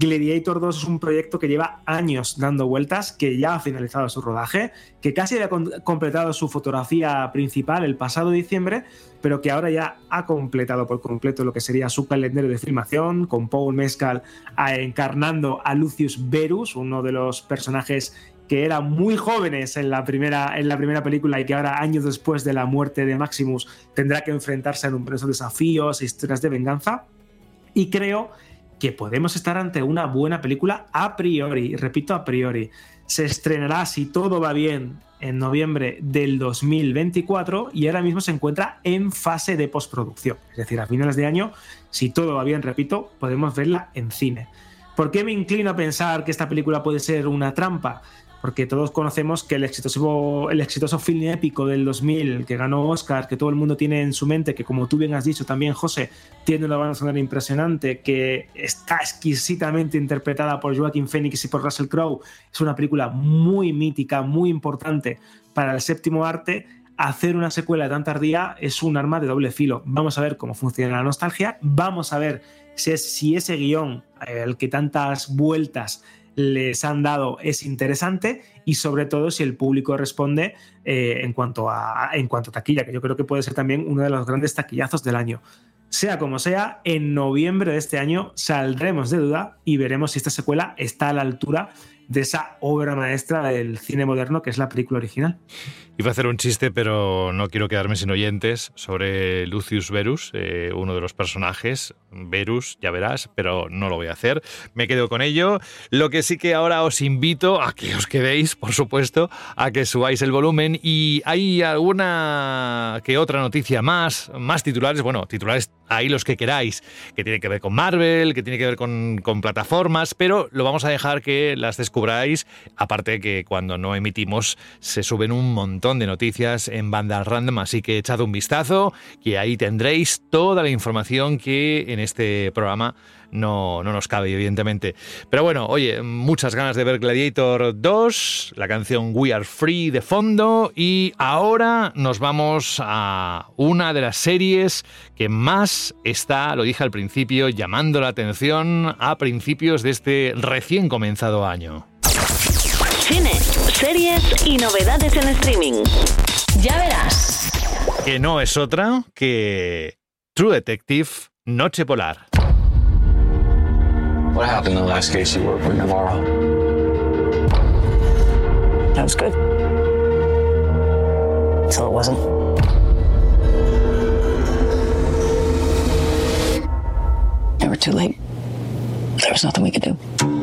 Gladiator 0.00 0.58
2 0.58 0.76
es 0.76 0.84
un 0.88 0.98
proyecto 0.98 1.38
que 1.38 1.46
lleva 1.46 1.82
años 1.86 2.38
dando 2.38 2.66
vueltas, 2.66 3.12
que 3.12 3.38
ya 3.38 3.54
ha 3.54 3.60
finalizado 3.60 4.08
su 4.08 4.22
rodaje, 4.22 4.72
que 5.00 5.14
casi 5.14 5.36
había 5.36 5.48
completado 5.84 6.32
su 6.32 6.48
fotografía 6.48 7.30
principal 7.32 7.84
el 7.84 7.94
pasado 7.96 8.32
diciembre, 8.32 8.86
pero 9.20 9.40
que 9.40 9.50
ahora 9.50 9.70
ya 9.70 9.98
ha 10.10 10.26
completado 10.26 10.86
por 10.86 11.00
completo 11.00 11.44
lo 11.44 11.52
que 11.52 11.60
sería 11.60 11.88
su 11.88 12.06
calendario 12.06 12.50
de 12.50 12.58
filmación, 12.58 13.26
con 13.26 13.48
Paul 13.48 13.74
Mescal 13.74 14.22
encarnando 14.56 15.60
a 15.64 15.74
Lucius 15.74 16.30
Verus, 16.30 16.76
uno 16.76 17.02
de 17.02 17.12
los 17.12 17.42
personajes 17.42 18.14
que 18.48 18.64
eran 18.64 18.90
muy 18.90 19.16
jóvenes 19.16 19.76
en 19.76 19.90
la, 19.90 20.04
primera, 20.04 20.58
en 20.58 20.68
la 20.68 20.76
primera 20.76 21.02
película 21.02 21.38
y 21.38 21.44
que 21.44 21.54
ahora, 21.54 21.80
años 21.80 22.04
después 22.04 22.44
de 22.44 22.54
la 22.54 22.64
muerte 22.64 23.04
de 23.04 23.16
Maximus, 23.16 23.68
tendrá 23.94 24.22
que 24.22 24.30
enfrentarse 24.30 24.86
a 24.86 24.90
numerosos 24.90 25.28
desafíos 25.28 26.00
e 26.00 26.06
historias 26.06 26.40
de 26.40 26.48
venganza. 26.48 27.04
Y 27.74 27.90
creo 27.90 28.30
que 28.80 28.92
podemos 28.92 29.36
estar 29.36 29.58
ante 29.58 29.82
una 29.82 30.06
buena 30.06 30.40
película 30.40 30.86
a 30.92 31.14
priori, 31.14 31.76
repito 31.76 32.14
a 32.14 32.24
priori. 32.24 32.70
Se 33.06 33.26
estrenará, 33.26 33.84
si 33.84 34.06
todo 34.06 34.40
va 34.40 34.52
bien, 34.54 34.98
en 35.20 35.38
noviembre 35.38 35.98
del 36.00 36.38
2024 36.38 37.70
y 37.72 37.86
ahora 37.86 38.02
mismo 38.02 38.20
se 38.20 38.30
encuentra 38.30 38.80
en 38.84 39.12
fase 39.12 39.56
de 39.56 39.68
postproducción. 39.68 40.36
Es 40.52 40.58
decir, 40.58 40.80
a 40.80 40.86
finales 40.86 41.16
de 41.16 41.26
año, 41.26 41.52
si 41.90 42.10
todo 42.10 42.34
va 42.34 42.44
bien, 42.44 42.62
repito, 42.62 43.12
podemos 43.18 43.54
verla 43.54 43.90
en 43.94 44.10
cine. 44.10 44.48
¿Por 44.96 45.10
qué 45.10 45.22
me 45.22 45.32
inclino 45.32 45.70
a 45.70 45.76
pensar 45.76 46.24
que 46.24 46.30
esta 46.30 46.48
película 46.48 46.82
puede 46.82 46.98
ser 46.98 47.28
una 47.28 47.54
trampa? 47.54 48.02
Porque 48.40 48.66
todos 48.66 48.90
conocemos 48.90 49.42
que 49.42 49.56
el 49.56 49.64
exitoso, 49.64 50.50
el 50.50 50.60
exitoso 50.60 50.98
film 50.98 51.22
épico 51.24 51.66
del 51.66 51.84
2000 51.84 52.46
que 52.46 52.56
ganó 52.56 52.88
Oscar, 52.88 53.26
que 53.26 53.36
todo 53.36 53.50
el 53.50 53.56
mundo 53.56 53.76
tiene 53.76 54.02
en 54.02 54.12
su 54.12 54.26
mente, 54.26 54.54
que 54.54 54.64
como 54.64 54.86
tú 54.86 54.96
bien 54.96 55.14
has 55.14 55.24
dicho 55.24 55.44
también, 55.44 55.72
José, 55.72 56.10
tiene 56.44 56.66
una 56.66 56.76
banda 56.76 56.94
sonora 56.94 57.18
impresionante, 57.18 58.00
que 58.00 58.48
está 58.54 58.96
exquisitamente 58.96 59.98
interpretada 59.98 60.60
por 60.60 60.76
Joaquin 60.76 61.08
Phoenix 61.08 61.44
y 61.44 61.48
por 61.48 61.62
Russell 61.62 61.88
Crowe, 61.88 62.20
es 62.52 62.60
una 62.60 62.74
película 62.74 63.08
muy 63.08 63.72
mítica, 63.72 64.22
muy 64.22 64.50
importante 64.50 65.18
para 65.52 65.74
el 65.74 65.80
séptimo 65.80 66.24
arte. 66.24 66.66
Hacer 66.96 67.36
una 67.36 67.50
secuela 67.50 67.88
tan 67.88 68.02
tardía 68.02 68.56
es 68.60 68.82
un 68.82 68.96
arma 68.96 69.20
de 69.20 69.28
doble 69.28 69.52
filo. 69.52 69.82
Vamos 69.84 70.18
a 70.18 70.20
ver 70.20 70.36
cómo 70.36 70.54
funciona 70.54 70.96
la 70.96 71.02
nostalgia, 71.04 71.58
vamos 71.60 72.12
a 72.12 72.18
ver 72.18 72.42
si, 72.74 72.96
si 72.98 73.36
ese 73.36 73.56
guion, 73.56 74.04
el 74.26 74.56
que 74.56 74.68
tantas 74.68 75.34
vueltas 75.34 76.02
les 76.38 76.84
han 76.84 77.02
dado 77.02 77.38
es 77.42 77.64
interesante 77.64 78.42
y 78.64 78.74
sobre 78.74 79.06
todo 79.06 79.30
si 79.30 79.42
el 79.42 79.56
público 79.56 79.96
responde 79.96 80.54
eh, 80.84 81.20
en, 81.22 81.32
cuanto 81.32 81.68
a, 81.68 82.10
en 82.12 82.28
cuanto 82.28 82.50
a 82.50 82.52
taquilla, 82.52 82.84
que 82.84 82.92
yo 82.92 83.00
creo 83.00 83.16
que 83.16 83.24
puede 83.24 83.42
ser 83.42 83.54
también 83.54 83.84
uno 83.86 84.02
de 84.02 84.10
los 84.10 84.24
grandes 84.24 84.54
taquillazos 84.54 85.02
del 85.02 85.16
año. 85.16 85.42
Sea 85.88 86.18
como 86.18 86.38
sea, 86.38 86.80
en 86.84 87.14
noviembre 87.14 87.72
de 87.72 87.78
este 87.78 87.98
año 87.98 88.32
saldremos 88.34 89.10
de 89.10 89.18
duda 89.18 89.58
y 89.64 89.78
veremos 89.78 90.12
si 90.12 90.18
esta 90.18 90.30
secuela 90.30 90.74
está 90.76 91.08
a 91.08 91.12
la 91.12 91.22
altura 91.22 91.70
de 92.08 92.20
esa 92.20 92.56
obra 92.60 92.94
maestra 92.94 93.42
del 93.48 93.78
cine 93.78 94.06
moderno 94.06 94.42
que 94.42 94.50
es 94.50 94.58
la 94.58 94.68
película 94.68 94.98
original. 94.98 95.38
Iba 96.00 96.10
a 96.10 96.12
hacer 96.12 96.28
un 96.28 96.36
chiste, 96.36 96.70
pero 96.70 97.32
no 97.32 97.48
quiero 97.48 97.66
quedarme 97.66 97.96
sin 97.96 98.08
oyentes, 98.12 98.70
sobre 98.76 99.48
Lucius 99.48 99.90
Verus, 99.90 100.30
eh, 100.32 100.70
uno 100.72 100.94
de 100.94 101.00
los 101.00 101.12
personajes. 101.12 101.92
Verus, 102.10 102.78
ya 102.80 102.92
verás, 102.92 103.28
pero 103.34 103.66
no 103.68 103.88
lo 103.88 103.96
voy 103.96 104.06
a 104.06 104.12
hacer. 104.12 104.40
Me 104.74 104.86
quedo 104.86 105.08
con 105.08 105.22
ello. 105.22 105.58
Lo 105.90 106.08
que 106.08 106.22
sí 106.22 106.38
que 106.38 106.54
ahora 106.54 106.84
os 106.84 107.02
invito 107.02 107.60
a 107.60 107.72
que 107.72 107.96
os 107.96 108.06
quedéis, 108.06 108.54
por 108.54 108.72
supuesto, 108.72 109.28
a 109.56 109.72
que 109.72 109.84
subáis 109.84 110.22
el 110.22 110.30
volumen. 110.30 110.78
Y 110.80 111.20
hay 111.24 111.62
alguna 111.62 113.00
que 113.02 113.18
otra 113.18 113.40
noticia 113.40 113.82
más, 113.82 114.30
más 114.38 114.62
titulares, 114.62 115.02
bueno, 115.02 115.26
titulares 115.26 115.70
ahí 115.88 116.08
los 116.08 116.24
que 116.24 116.36
queráis, 116.36 116.82
que 117.16 117.24
tiene 117.24 117.40
que 117.40 117.48
ver 117.48 117.60
con 117.60 117.74
Marvel, 117.74 118.34
que 118.34 118.42
tiene 118.42 118.58
que 118.58 118.66
ver 118.66 118.76
con, 118.76 119.20
con 119.22 119.40
plataformas, 119.40 120.14
pero 120.14 120.48
lo 120.52 120.64
vamos 120.64 120.84
a 120.84 120.90
dejar 120.90 121.22
que 121.22 121.56
las 121.56 121.76
descubráis. 121.76 122.46
Aparte 122.76 123.20
que 123.20 123.44
cuando 123.46 123.78
no 123.78 123.96
emitimos 123.96 124.58
se 124.80 125.02
suben 125.02 125.32
un 125.32 125.52
montón 125.52 125.87
de 125.96 126.06
noticias 126.06 126.68
en 126.68 126.90
Banda 126.90 127.24
Random, 127.24 127.60
así 127.60 127.80
que 127.80 127.96
echad 127.96 128.20
un 128.20 128.32
vistazo, 128.32 128.92
que 129.22 129.38
ahí 129.38 129.56
tendréis 129.56 130.22
toda 130.28 130.62
la 130.62 130.68
información 130.68 131.38
que 131.38 131.86
en 131.88 132.00
este 132.00 132.52
programa 132.52 132.94
no, 133.30 133.82
no, 133.82 133.92
nos 133.92 134.08
cabe, 134.08 134.32
evidentemente. 134.32 134.94
Pero 135.30 135.42
bueno, 135.42 135.66
oye, 135.66 136.02
muchas 136.02 136.54
ganas 136.54 136.76
de 136.76 136.84
ver 136.84 136.98
Gladiator 136.98 137.80
2, 137.80 138.54
la 138.56 138.68
canción 138.68 139.12
We 139.14 139.32
Are 139.32 139.44
Free 139.44 139.90
de 139.90 140.02
fondo, 140.02 140.72
y 140.74 141.12
ahora 141.18 141.92
nos 141.94 142.18
vamos 142.18 142.80
a 142.84 143.48
una 143.56 143.92
de 143.92 144.00
las 144.00 144.16
series 144.16 144.84
que 145.16 145.28
más 145.28 145.94
está, 146.04 146.54
lo 146.56 146.62
dije 146.64 146.84
al 146.84 146.90
principio, 146.90 147.48
llamando 147.48 148.00
la 148.00 148.08
atención 148.08 148.94
a 148.98 149.16
principios 149.16 149.82
de 149.82 149.90
este 149.90 150.32
recién 150.36 150.88
comenzado 150.88 151.46
año. 151.46 151.86
Cine, 153.00 153.32
series 153.78 154.44
y 154.44 154.56
novedades 154.56 155.14
en 155.14 155.28
streaming. 155.28 155.84
Ya 156.60 156.76
verás. 156.78 157.48
Que 158.04 158.18
no 158.18 158.40
es 158.40 158.56
otra 158.56 159.04
que 159.14 159.96
True 160.34 160.52
Detective 160.54 161.08
Noche 161.44 161.86
Polar. 161.86 162.26
What 164.34 164.48
happened 164.48 164.76
in 164.76 164.82
the 164.82 164.88
last 164.88 165.12
case 165.12 165.36
you 165.36 165.44
worked 165.44 165.64
with 165.64 165.76
Navarro? 165.76 166.20
That 168.94 169.04
was 169.04 169.14
good. 169.14 169.32
Until 171.64 171.86
it 171.86 171.92
wasn't. 171.92 172.18
They 177.60 177.68
were 177.68 177.76
too 177.76 177.92
late. 177.92 178.18
There 179.18 179.30
was 179.30 179.44
nothing 179.44 179.62
we 179.62 179.70
could 179.70 179.82
do. 179.82 180.37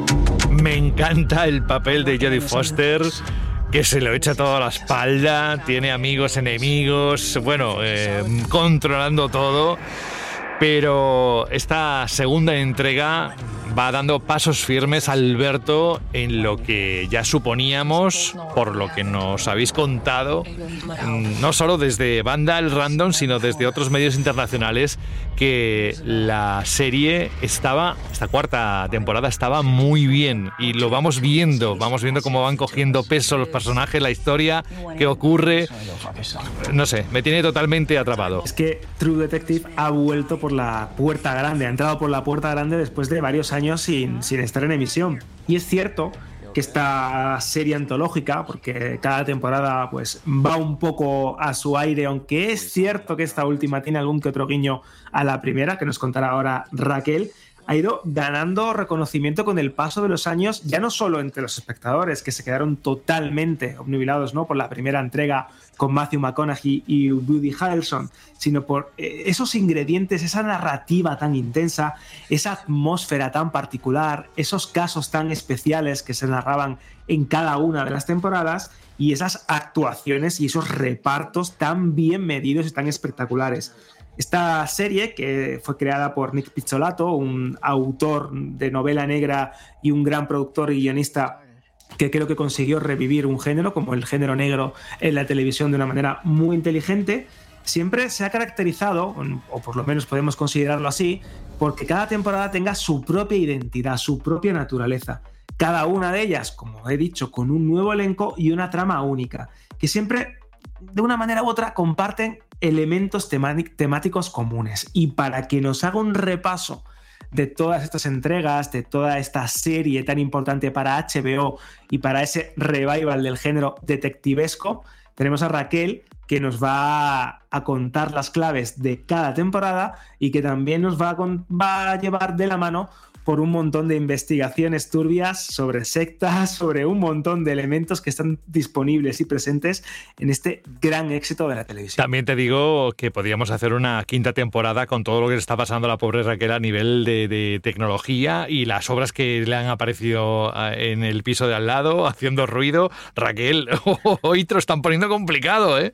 Me 0.62 0.76
encanta 0.76 1.45
el 1.45 1.64
papel 1.64 2.06
de 2.06 2.18
Jodie 2.18 2.41
Foster 2.41 3.01
que 3.72 3.84
se 3.84 3.99
lo 3.99 4.14
echa 4.14 4.36
todo 4.36 4.56
a 4.56 4.60
la 4.62 4.70
espalda, 4.70 5.62
tiene 5.66 5.91
amigos, 5.91 6.38
enemigos, 6.38 7.38
bueno, 7.43 7.78
eh, 7.82 8.24
controlando 8.47 9.28
todo. 9.28 9.78
Pero 10.60 11.47
esta 11.49 12.08
segunda 12.08 12.56
entrega 12.56 13.36
va 13.78 13.91
dando 13.91 14.20
pasos 14.20 14.64
firmes 14.64 15.10
Alberto 15.10 15.99
en 16.14 16.43
lo 16.43 16.58
que 16.58 17.08
ya 17.10 17.26
suponíamos, 17.26 18.36
por 18.53 18.76
lo 18.76 18.88
que 18.93 19.03
nos 19.03 19.47
habéis 19.47 19.74
contado, 19.74 20.43
mm, 20.45 21.41
no 21.41 21.51
solo 21.51 21.78
desde 21.78 22.22
Banda 22.22 22.58
el 22.60 22.72
Random, 22.72 23.12
sino 23.12 23.39
desde 23.39 23.68
otros 23.68 23.89
medios 23.89 24.16
internacionales, 24.16 24.97
que 25.36 25.95
la 26.06 26.62
serie 26.66 27.30
estaba, 27.41 27.97
esta 28.12 28.28
cuarta 28.28 28.88
temporada 28.89 29.28
estaba 29.28 29.62
muy 29.62 30.08
bien 30.08 30.51
y 30.58 30.74
lo 30.74 30.89
vamos 30.89 31.20
viendo, 31.20 31.76
vamos 31.76 32.03
viendo 32.03 32.22
cómo 32.22 32.43
van 32.43 32.56
cogiendo 32.56 33.03
peso 33.03 33.38
los 33.38 33.49
personajes, 33.49 34.01
la 34.01 34.12
historia, 34.12 34.64
qué 34.97 35.08
ocurre. 35.08 35.68
No 36.72 36.86
sé, 36.86 37.06
me 37.12 37.22
tiene 37.22 37.41
totalmente 37.41 37.97
atrapado. 37.97 38.43
Es 38.45 38.53
que 38.53 38.82
True 38.97 39.18
Detective 39.18 39.70
ha 39.76 39.89
vuelto 39.89 40.39
por 40.39 40.45
la 40.52 40.89
puerta 40.98 41.34
grande, 41.34 41.66
ha 41.66 41.70
entrado 41.70 42.00
por 42.00 42.10
la 42.10 42.24
puerta 42.24 42.52
grande 42.52 42.78
después 42.78 43.10
de 43.10 43.22
varios 43.22 43.52
años 43.54 43.82
sin, 43.82 44.24
sin 44.24 44.39
estar 44.39 44.64
en 44.64 44.72
emisión. 44.72 45.20
Y 45.48 45.56
es 45.56 45.66
cierto 45.66 46.12
que 46.56 46.62
esta 46.62 47.38
serie 47.41 47.76
antológica, 47.76 48.46
porque 48.46 48.98
cada 49.02 49.26
temporada 49.26 49.89
pues 49.89 50.22
va 50.26 50.56
un 50.56 50.80
poco 50.80 51.38
a 51.38 51.54
su 51.54 51.78
aire, 51.78 52.06
aunque 52.06 52.54
es 52.54 52.72
cierto 52.72 53.18
que 53.18 53.24
esta 53.24 53.46
última 53.46 53.82
tiene 53.82 54.00
algún 54.00 54.22
que 54.22 54.30
otro 54.30 54.48
guiño 54.48 54.82
a 55.12 55.26
la 55.26 55.41
primera, 55.41 55.78
que 55.78 55.86
nos 55.86 56.00
contará 56.00 56.30
ahora 56.30 56.64
Raquel, 56.72 57.32
ha 57.68 57.76
ido 57.76 58.02
ganando 58.06 58.74
reconocimiento 58.74 59.43
con 59.43 59.60
el 59.60 59.72
paso 59.74 60.02
de 60.02 60.10
los 60.10 60.28
años, 60.28 60.64
ya 60.64 60.80
no 60.80 60.89
solo 60.89 61.20
entre 61.20 61.41
los 61.41 61.58
espectadores, 61.58 62.24
que 62.24 62.32
se 62.32 62.43
quedaron 62.43 62.78
totalmente 62.78 63.78
obnubilados 63.78 64.34
¿no? 64.34 64.46
por 64.46 64.56
la 64.56 64.70
primera 64.70 65.00
entrega 65.00 65.50
con 65.78 65.94
Matthew 65.94 66.20
McConaughey 66.20 66.84
y 66.88 67.12
Woody 67.12 67.56
Harrelson, 67.60 68.10
sino 68.38 68.66
por 68.66 68.94
eh, 68.98 69.24
esos 69.26 69.56
ingredientes, 69.56 70.24
esa 70.24 70.44
narrativa 70.44 71.18
tan 71.18 71.36
intensa, 71.36 71.96
esa 72.30 72.54
atmósfera 72.54 73.32
tan 73.32 73.52
particular, 73.52 74.30
esos 74.36 74.68
casos 74.68 75.12
tan 75.12 75.32
especiales 75.32 76.04
que 76.04 76.14
se 76.14 76.28
narraban 76.28 76.78
en 77.08 77.26
cada 77.26 77.58
una 77.58 77.86
de 77.86 77.92
las 77.92 78.06
temporadas 78.06 78.72
y 78.98 79.14
esas 79.14 79.46
actuaciones 79.48 80.40
y 80.40 80.46
esos 80.46 80.70
repartos 80.70 81.58
tan 81.58 81.96
bien 81.96 82.26
medidos 82.26 82.68
y 82.68 82.72
tan 82.72 82.88
espectaculares. 82.88 83.76
Esta 84.18 84.66
serie, 84.68 85.14
que 85.14 85.60
fue 85.62 85.76
creada 85.76 86.16
por 86.16 86.34
Nick 86.34 86.52
Pizzolato, 86.52 87.12
un 87.12 87.58
autor 87.62 88.32
de 88.32 88.72
novela 88.72 89.06
negra 89.06 89.52
y 89.84 89.92
un 89.92 90.04
gran 90.04 90.28
productor 90.28 90.72
y 90.72 90.80
guionista 90.80 91.42
que 91.98 92.12
creo 92.12 92.28
que 92.28 92.36
consiguió 92.36 92.80
revivir 92.80 93.26
un 93.26 93.40
género 93.40 93.74
como 93.74 93.94
el 93.94 94.06
género 94.06 94.36
negro 94.36 94.74
en 95.00 95.16
la 95.16 95.26
televisión 95.26 95.72
de 95.72 95.78
una 95.78 95.86
manera 95.86 96.20
muy 96.24 96.56
inteligente, 96.56 97.28
siempre 97.64 98.10
se 98.10 98.26
ha 98.26 98.30
caracterizado, 98.30 99.16
o 99.50 99.62
por 99.62 99.76
lo 99.76 99.84
menos 99.84 100.06
podemos 100.06 100.36
considerarlo 100.36 100.88
así, 100.88 101.22
porque 101.58 101.86
cada 101.86 102.08
temporada 102.08 102.52
tenga 102.52 102.76
su 102.76 103.02
propia 103.02 103.38
identidad, 103.38 103.98
su 103.98 104.20
propia 104.20 104.54
naturaleza. 104.54 105.22
Cada 105.58 105.86
una 105.86 106.12
de 106.12 106.22
ellas, 106.22 106.52
como 106.52 106.90
he 106.90 106.98
dicho, 106.98 107.32
con 107.32 107.50
un 107.50 107.68
nuevo 107.68 107.94
elenco 107.94 108.34
y 108.38 108.52
una 108.52 108.70
trama 108.70 109.02
única, 109.02 109.50
que 109.80 109.88
siempre, 109.88 110.36
de 110.82 111.02
una 111.02 111.18
manera 111.18 111.44
u 111.44 111.48
otra, 111.48 111.74
comparten 111.74 112.40
elementos 112.60 113.30
temáticos 113.30 114.30
comunes. 114.30 114.90
Y 114.94 115.08
para 115.08 115.48
que 115.48 115.62
nos 115.62 115.84
haga 115.84 116.00
un 116.00 116.14
repaso 116.14 116.84
de 117.36 117.48
todas 117.48 117.84
estas 117.84 118.06
entregas, 118.06 118.72
de 118.72 118.84
toda 118.84 119.20
esta 119.20 119.48
serie 119.48 120.04
tan 120.04 120.20
importante 120.20 120.72
para 120.72 120.98
HBO 120.98 121.60
y 121.90 121.98
para 121.98 122.24
ese 122.24 122.54
revival 122.56 123.22
del 123.24 123.38
género 123.38 123.76
detectivesco, 123.82 124.84
tenemos 125.16 125.42
a 125.42 125.50
Raquel 125.50 126.04
que 126.28 126.40
nos 126.40 126.64
va 126.64 127.42
a 127.52 127.64
contar 127.64 128.12
las 128.12 128.30
claves 128.32 128.82
de 128.82 129.06
cada 129.06 129.34
temporada 129.34 129.96
y 130.18 130.32
que 130.32 130.42
también 130.42 130.82
nos 130.82 131.00
va 131.00 131.12
a, 131.12 131.16
va 131.16 131.92
a 131.92 132.00
llevar 132.00 132.36
de 132.36 132.48
la 132.48 132.58
mano 132.58 132.90
por 133.26 133.42
un 133.42 133.50
montón 133.50 133.88
de 133.88 133.96
investigaciones 133.96 134.90
turbias 134.90 135.46
sobre 135.48 135.84
sectas, 135.84 136.56
sobre 136.56 136.86
un 136.86 137.00
montón 137.00 137.44
de 137.44 137.52
elementos 137.52 138.00
que 138.00 138.10
están 138.10 138.40
disponibles 138.46 139.20
y 139.20 139.26
presentes 139.26 139.84
en 140.20 140.30
este 140.30 140.62
gran 140.80 141.12
éxito 141.12 141.50
de 141.50 141.56
la 141.56 141.66
televisión. 141.66 142.04
También 142.04 142.24
te 142.24 142.36
digo 142.36 142.94
que 142.94 143.12
podríamos 143.12 143.50
hacer 143.50 143.74
una 143.74 144.04
quinta 144.06 144.32
temporada 144.34 144.86
con 144.86 145.04
todo 145.04 145.22
lo 145.22 145.28
que 145.28 145.34
le 145.34 145.40
está 145.40 145.58
pasando 145.58 145.88
a 145.88 145.90
la 145.90 145.98
pobre 145.98 146.24
Raquel 146.24 146.52
a 146.52 146.60
nivel 146.60 147.04
de, 147.04 147.60
tecnología 147.64 148.46
y 148.48 148.66
las 148.66 148.90
obras 148.90 149.12
que 149.12 149.44
le 149.46 149.56
han 149.56 149.68
aparecido 149.68 150.54
eh, 150.56 150.92
en 150.92 151.04
el 151.04 151.24
piso 151.24 151.48
de 151.48 151.56
al 151.56 151.66
lado 151.66 152.06
haciendo 152.08 152.46
ruido. 152.46 152.92
Raquel, 153.16 153.68
hoy 154.22 154.46
te 154.46 154.54
lo 154.54 154.60
están 154.60 154.84
poniendo 154.84 155.10
complicado, 155.10 155.80
¿eh? 155.80 155.92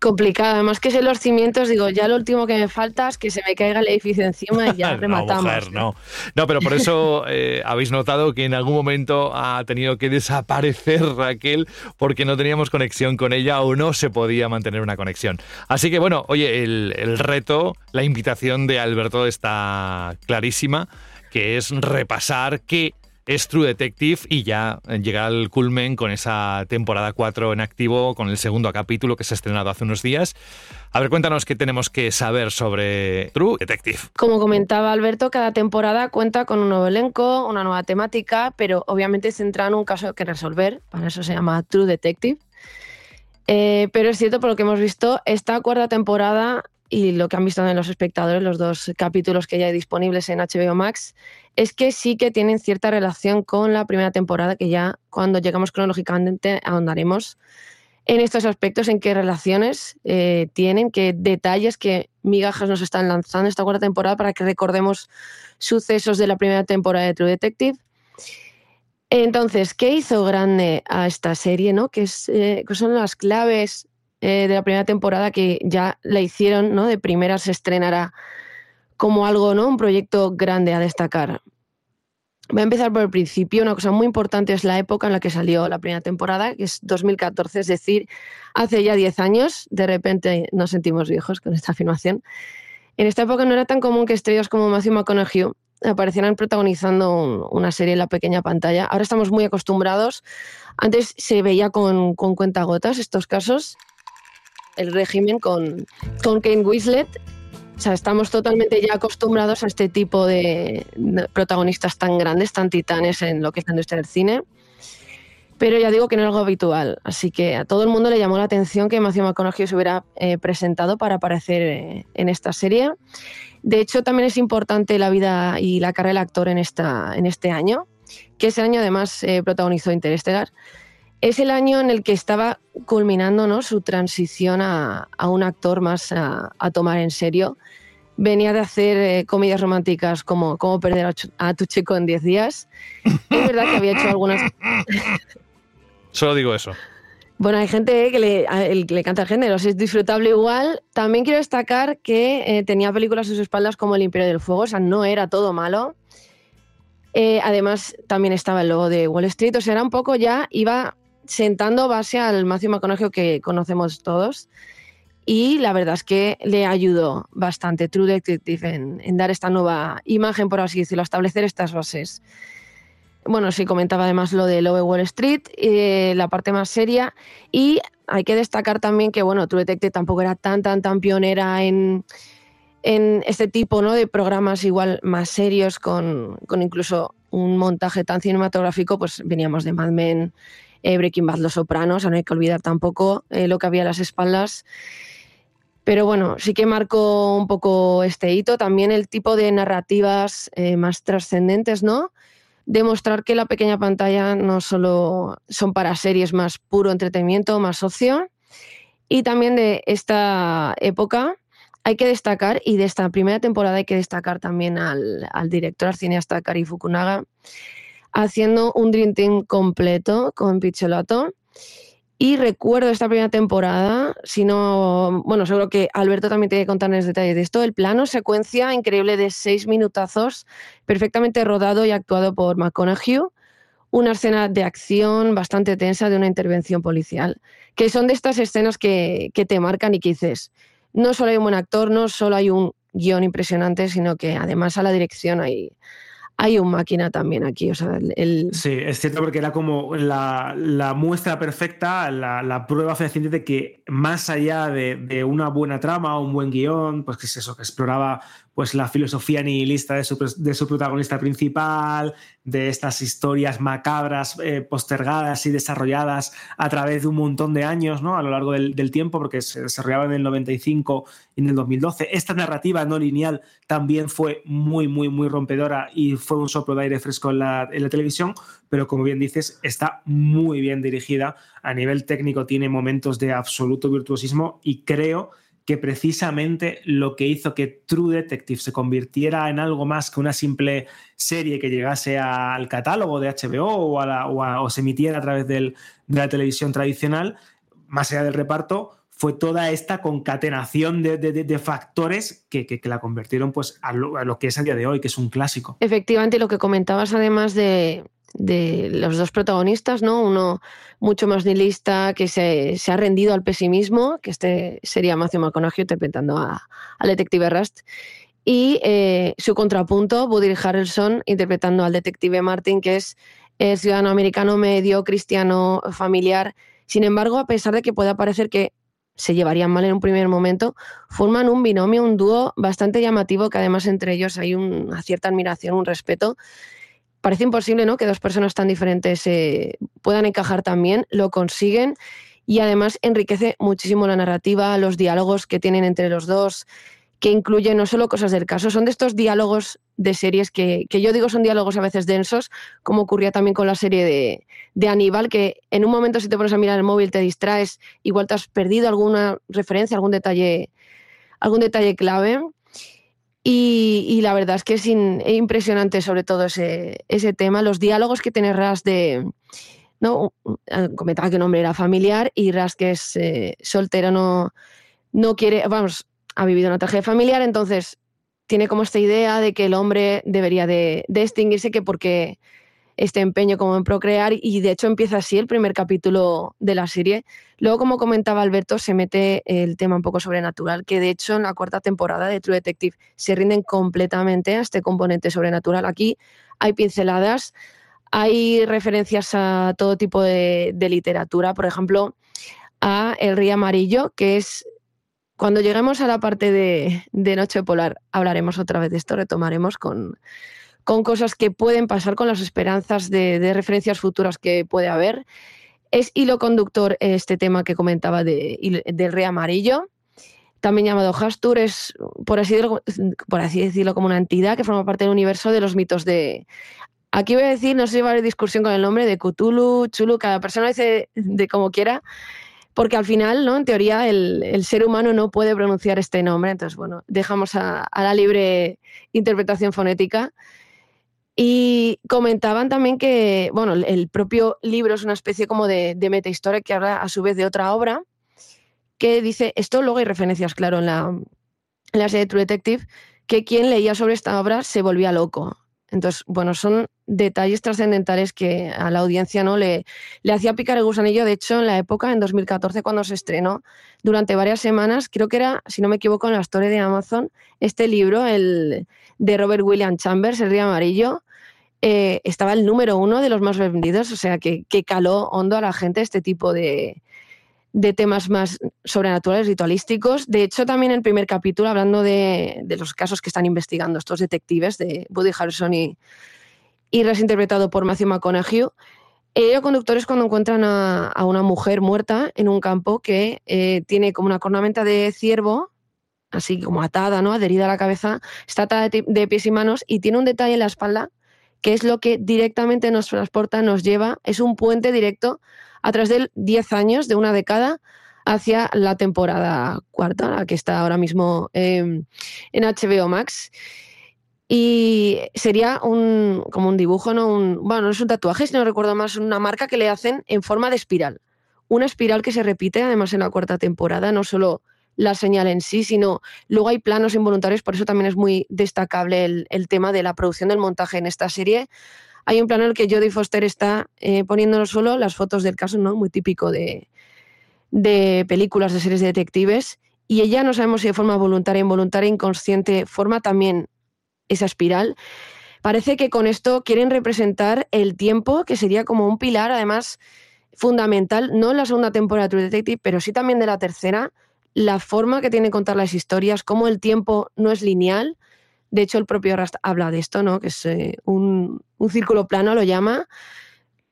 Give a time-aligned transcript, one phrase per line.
[0.00, 3.30] Complicado, además que sé los cimientos, digo, ya lo último que me falta es que
[3.30, 5.70] se me caiga el edificio encima y ya rematamos.
[5.70, 5.94] no,
[6.34, 11.02] no, pero por eso eh, habéis notado que en algún momento ha tenido que desaparecer
[11.02, 15.38] Raquel porque no teníamos conexión con ella o no se podía mantener una conexión.
[15.68, 20.88] Así que bueno, oye, el, reto, la invitación de Alberto está clarísima,
[21.30, 22.94] que es repasar qué
[23.26, 28.28] es True Detective y ya llega al culmen con esa temporada 4 en activo, con
[28.28, 30.34] el segundo capítulo que se ha estrenado hace unos días.
[30.90, 33.98] A ver, cuéntanos qué tenemos que saber sobre True Detective.
[34.16, 39.32] Como comentaba Alberto, cada temporada cuenta con un nuevo elenco, una nueva temática, pero obviamente
[39.32, 42.38] centrada en un caso que resolver, para eso se llama True Detective.
[43.46, 47.36] Eh, pero es cierto, por lo que hemos visto, esta cuarta temporada y lo que
[47.36, 51.14] han visto en los espectadores, los dos capítulos que ya hay disponibles en HBO Max,
[51.56, 55.72] es que sí que tienen cierta relación con la primera temporada, que ya cuando llegamos
[55.72, 57.38] cronológicamente ahondaremos
[58.04, 63.48] en estos aspectos, en qué relaciones eh, tienen, qué detalles, qué migajas nos están lanzando
[63.48, 65.08] esta cuarta temporada para que recordemos
[65.56, 67.78] sucesos de la primera temporada de True Detective.
[69.08, 71.72] Entonces, ¿qué hizo grande a esta serie?
[71.72, 71.88] ¿no?
[71.88, 73.88] ¿Qué, eh, son las claves
[74.22, 76.86] eh, de la primera temporada que ya la hicieron, ¿no?
[76.86, 78.12] De primera se estrenará
[78.96, 79.66] como algo, ¿no?
[79.66, 81.42] Un proyecto grande a destacar.
[82.48, 83.62] Voy a empezar por el principio.
[83.62, 86.62] Una cosa muy importante es la época en la que salió la primera temporada, que
[86.62, 88.08] es 2014, es decir,
[88.54, 89.66] hace ya 10 años.
[89.72, 92.22] De repente nos sentimos viejos con esta afirmación.
[92.96, 95.46] En esta época no era tan común que estrellas como Matthew McConaughey
[95.84, 98.84] aparecieran protagonizando una serie en la pequeña pantalla.
[98.84, 100.22] Ahora estamos muy acostumbrados.
[100.76, 103.76] Antes se veía con, con cuentagotas estos casos.
[104.76, 105.86] El régimen con,
[106.22, 107.20] con Kane Winslet
[107.76, 110.86] o sea, estamos totalmente ya acostumbrados a este tipo de
[111.32, 114.42] protagonistas tan grandes, tan titanes en lo que es la industria del cine.
[115.58, 116.98] Pero ya digo que no es algo habitual.
[117.02, 120.04] Así que a todo el mundo le llamó la atención que Matthew McConaughey se hubiera
[120.14, 122.92] eh, presentado para aparecer eh, en esta serie.
[123.64, 127.26] De hecho, también es importante la vida y la carrera del actor en, esta, en
[127.26, 127.88] este año,
[128.38, 130.52] que ese año además eh, protagonizó Interestelar.
[131.22, 133.62] Es el año en el que estaba culminando ¿no?
[133.62, 137.56] su transición a, un actor más a, tomar en serio.
[138.16, 142.68] Venía de hacer eh, comedias románticas como Cómo perder a, tu chico en 10 días.
[143.04, 144.50] Es verdad que había hecho algunas...
[146.10, 146.72] Solo digo eso.
[147.38, 150.82] Bueno, hay gente que le, le canta el género, es disfrutable igual.
[150.92, 154.62] También quiero destacar que eh, tenía películas a sus espaldas como El Imperio del Fuego,
[154.62, 155.94] o sea, no era todo malo.
[157.14, 160.48] Eh, además, también estaba el logo de Wall Street, o sea, era un poco ya,
[160.50, 164.48] iba sentando base al Matthew McConaughey que conocemos todos.
[165.24, 170.48] Y la verdad es que le ayudó bastante True Detective en, dar esta nueva imagen,
[170.48, 172.22] por así decirlo, establecer estas bases.
[173.24, 177.14] Bueno, sí comentaba además lo de Lowe Wall Street, eh, la parte más seria.
[177.52, 181.62] Y hay que destacar también que, bueno, True Detective tampoco era tan, tan, tan pionera
[181.62, 182.04] en,
[182.82, 183.92] en este tipo ¿no?
[183.92, 189.72] de programas igual más serios, con, con incluso un montaje tan cinematográfico, pues veníamos de
[189.72, 190.32] Mad Men,
[190.82, 193.86] eh, Breaking Bad, Los Sopranos, no hay que olvidar tampoco eh, lo que había a
[193.86, 194.64] las espaldas.
[195.84, 198.56] Pero bueno, sí que marcó un poco este hito.
[198.56, 202.12] También el tipo de narrativas eh, más trascendentes, ¿no?
[202.66, 208.28] Demostrar que la pequeña pantalla no solo son para series más puro entretenimiento, más opción.
[209.08, 211.34] Y también de esta época
[211.84, 215.88] hay que destacar, y de esta primera temporada hay que destacar también al, al director,
[215.88, 217.24] al cineasta Kari Fukunaga,
[218.12, 221.32] haciendo un Dream Team completo con Picholato.
[222.18, 227.04] Y recuerdo esta primera temporada, si no, bueno, seguro que Alberto también tiene que contarles
[227.04, 230.46] detalles de esto, el plano secuencia increíble de seis minutazos,
[230.86, 233.18] perfectamente rodado y actuado por McConaughey,
[233.90, 237.40] una escena de acción bastante tensa de una intervención policial,
[237.74, 240.52] que son de estas escenas que, que te marcan y que dices,
[240.92, 244.78] no solo hay un buen actor, no solo hay un guion impresionante, sino que además
[244.78, 245.72] a la dirección hay,
[246.42, 247.70] hay un máquina también aquí.
[247.70, 248.48] O sea, el...
[248.52, 253.84] Sí, es cierto porque era como la, muestra perfecta, la, la, prueba fehaciente de que
[253.86, 257.54] más allá de, de, una buena trama o un buen guion, pues que es eso,
[257.54, 258.22] que exploraba
[258.54, 262.14] pues la filosofía nihilista de su, de su protagonista principal,
[262.44, 268.02] de estas historias macabras eh, postergadas y desarrolladas a través de un montón de años,
[268.02, 268.16] ¿no?
[268.18, 271.04] A lo largo del, del, tiempo, porque se desarrollaba en el 95
[271.34, 272.08] y en el 2012.
[272.12, 276.82] Esta narrativa no lineal también fue muy, muy, muy rompedora y fue un soplo de
[276.82, 278.34] aire fresco en la, en la televisión,
[278.68, 281.36] pero como bien dices, está muy bien dirigida.
[281.62, 285.30] A nivel técnico tiene momentos de absoluto virtuosismo y creo
[285.64, 290.86] precisamente lo que hizo que True Detective se convirtiera en algo más que una simple
[291.16, 295.76] serie que llegase al catálogo de HBO o, a, o se emitiera a través del,
[296.06, 297.36] de la televisión tradicional,
[297.86, 303.92] más allá del reparto, fue toda esta concatenación de, factores que, la convirtieron pues, a
[303.92, 305.76] lo, que es a día de hoy, que es un clásico.
[305.78, 308.02] Efectivamente, lo que comentabas además de,
[308.34, 310.24] los dos protagonistas, ¿no?
[310.24, 310.60] Uno
[310.98, 316.36] mucho más nihilista que se, ha rendido al pesimismo, que este sería Matthew McConaughey interpretando
[316.36, 317.82] al detective Rust,
[318.44, 323.16] y eh, su contrapunto, Woody Harrelson interpretando al detective Martin, que es
[323.76, 326.56] ciudadano americano medio, cristiano, familiar.
[326.86, 328.72] Sin embargo, a pesar de que pueda parecer que
[329.14, 330.74] se llevarían mal en un primer momento,
[331.08, 335.74] forman un binomio, un dúo bastante llamativo, que además entre ellos hay una cierta admiración,
[335.74, 336.36] un respeto,
[337.20, 337.96] parece imposible, ¿no?
[337.96, 341.94] Que dos personas tan diferentes eh, puedan encajar también, lo consiguen
[342.46, 346.66] y además enriquece muchísimo la narrativa, los diálogos que tienen entre los dos,
[347.22, 351.00] que incluyen no solo cosas del caso, son de estos diálogos de series que, que
[351.00, 352.50] yo digo son diálogos a veces densos,
[352.82, 356.36] como ocurría también con la serie de, de, Aníbal, que en un momento si te
[356.36, 360.70] pones a mirar el móvil te distraes, igual te has perdido alguna referencia, algún detalle,
[361.38, 362.40] algún detalle clave.
[363.44, 367.78] Y, y, la verdad es que es in, impresionante sobre todo ese, ese, tema, los
[367.78, 369.30] diálogos que tiene Ras de...
[370.00, 370.32] No,
[370.96, 374.52] comentaba que un hombre era familiar y Ras que es eh, soltero no,
[375.12, 377.98] no quiere, vamos, ha vivido una tragedia familiar, entonces
[378.46, 382.38] tiene como esta idea de que el hombre debería de, extinguirse, que porque
[382.96, 386.86] este empeño como en procrear y de hecho empieza así el primer capítulo de la
[386.86, 387.24] serie.
[387.58, 391.44] Luego, como comentaba Alberto, se mete el tema un poco sobrenatural, que de hecho en
[391.44, 395.86] la cuarta temporada de True Detective se rinden completamente a este componente sobrenatural.
[395.86, 396.18] Aquí
[396.58, 397.54] hay pinceladas,
[398.10, 402.14] hay referencias a todo tipo de literatura, por ejemplo,
[402.82, 404.66] a El Río Amarillo, que es
[405.42, 410.16] cuando lleguemos a la parte de, Noche Polar, hablaremos otra vez de esto, retomaremos con,
[410.84, 415.26] cosas que pueden pasar, con las esperanzas de, de, referencias futuras que puede haber.
[415.90, 419.88] Es hilo conductor este tema que comentaba de, del rey amarillo,
[420.60, 421.92] también llamado Hastur, es,
[422.24, 422.60] por así,
[423.26, 426.46] por así decirlo, como una entidad que forma parte del universo de los mitos de...
[427.10, 429.18] Aquí voy a decir, no sé si va a haber discusión con el nombre de
[429.18, 432.04] Cthulhu, Chulu, cada persona dice de como quiera,
[432.74, 433.56] porque al final, ¿no?
[433.56, 437.84] En teoría, el, el, ser humano no puede pronunciar este nombre, entonces, bueno, dejamos a,
[437.84, 438.78] a la libre
[439.12, 440.32] interpretación fonética.
[441.34, 446.60] Y comentaban también que, bueno, el propio libro es una especie como de, de metahistoria
[446.60, 448.02] que habla a su vez de otra obra,
[448.98, 451.08] que dice, esto luego hay referencias, claro, en la,
[451.92, 452.86] en la serie True Detective,
[453.26, 455.56] que quien leía sobre esta obra se volvía loco.
[455.92, 459.84] Entonces, bueno, son detalles trascendentales que a la audiencia no le,
[460.32, 461.26] hacía picar el gusanillo.
[461.26, 463.62] De hecho, en la época, en 2014, cuando se estrenó,
[464.02, 467.30] durante varias semanas, creo que era, si no me equivoco, en la historia de Amazon,
[467.60, 468.86] este libro, el
[469.18, 471.22] de Robert William Chambers, El Río Amarillo,
[471.82, 475.58] eh, estaba el número uno de los más vendidos, o sea, que, que caló hondo
[475.58, 477.02] a la gente este tipo de,
[477.72, 480.26] de temas más sobrenaturales, ritualísticos.
[480.26, 483.98] De hecho, también en el primer capítulo, hablando de, de, los casos que están investigando
[483.98, 485.96] estos detectives de Woody Harrelson y,
[486.90, 487.04] y
[487.70, 488.66] por Matthew McConaughey,
[489.34, 494.12] ellos conductores cuando encuentran a, a, una mujer muerta en un campo que eh, tiene
[494.12, 495.70] como una cornamenta de ciervo
[496.30, 497.32] así como atada, ¿no?
[497.32, 500.60] Adherida a la cabeza, está atada de pies y manos y tiene un detalle en
[500.60, 501.10] la espalda
[501.62, 505.40] que es lo que directamente nos transporta, nos lleva, es un puente directo
[505.82, 507.80] a través de 10 años, de una década,
[508.24, 512.02] hacia la temporada cuarta, la que está ahora mismo eh,
[512.52, 513.50] en HBO Max.
[514.48, 517.28] Y sería un, como un dibujo, ¿no?
[517.28, 520.22] Un, bueno, no es un tatuaje, si no recuerdo más, una marca que le hacen
[520.26, 521.20] en forma de espiral.
[521.68, 524.60] Una espiral que se repite además en la cuarta temporada, no solo
[524.96, 529.24] la señal en sí, sino luego hay planos involuntarios, por eso también es muy destacable
[529.24, 531.68] el, el tema de la producción del montaje en esta serie.
[532.24, 535.56] Hay un plano en el que Jodie Foster está eh, poniéndonos solo las fotos del
[535.56, 535.96] caso, ¿no?
[535.96, 536.88] Muy típico de,
[537.70, 542.08] de películas, de series de detectives, y ella no sabemos si de forma voluntaria, involuntaria,
[542.08, 543.68] inconsciente, forma también
[544.28, 544.96] esa espiral.
[545.62, 549.98] Parece que con esto quieren representar el tiempo, que sería como un pilar, además,
[550.54, 554.12] fundamental, no en la segunda temporada de True Detective, pero sí también de la tercera,
[554.54, 558.18] la forma que tiene contar las historias, cómo el tiempo no es lineal.
[558.72, 560.40] De hecho, el propio Rast habla de esto, ¿no?
[560.40, 563.06] Que es eh, un, un, círculo plano, lo llama.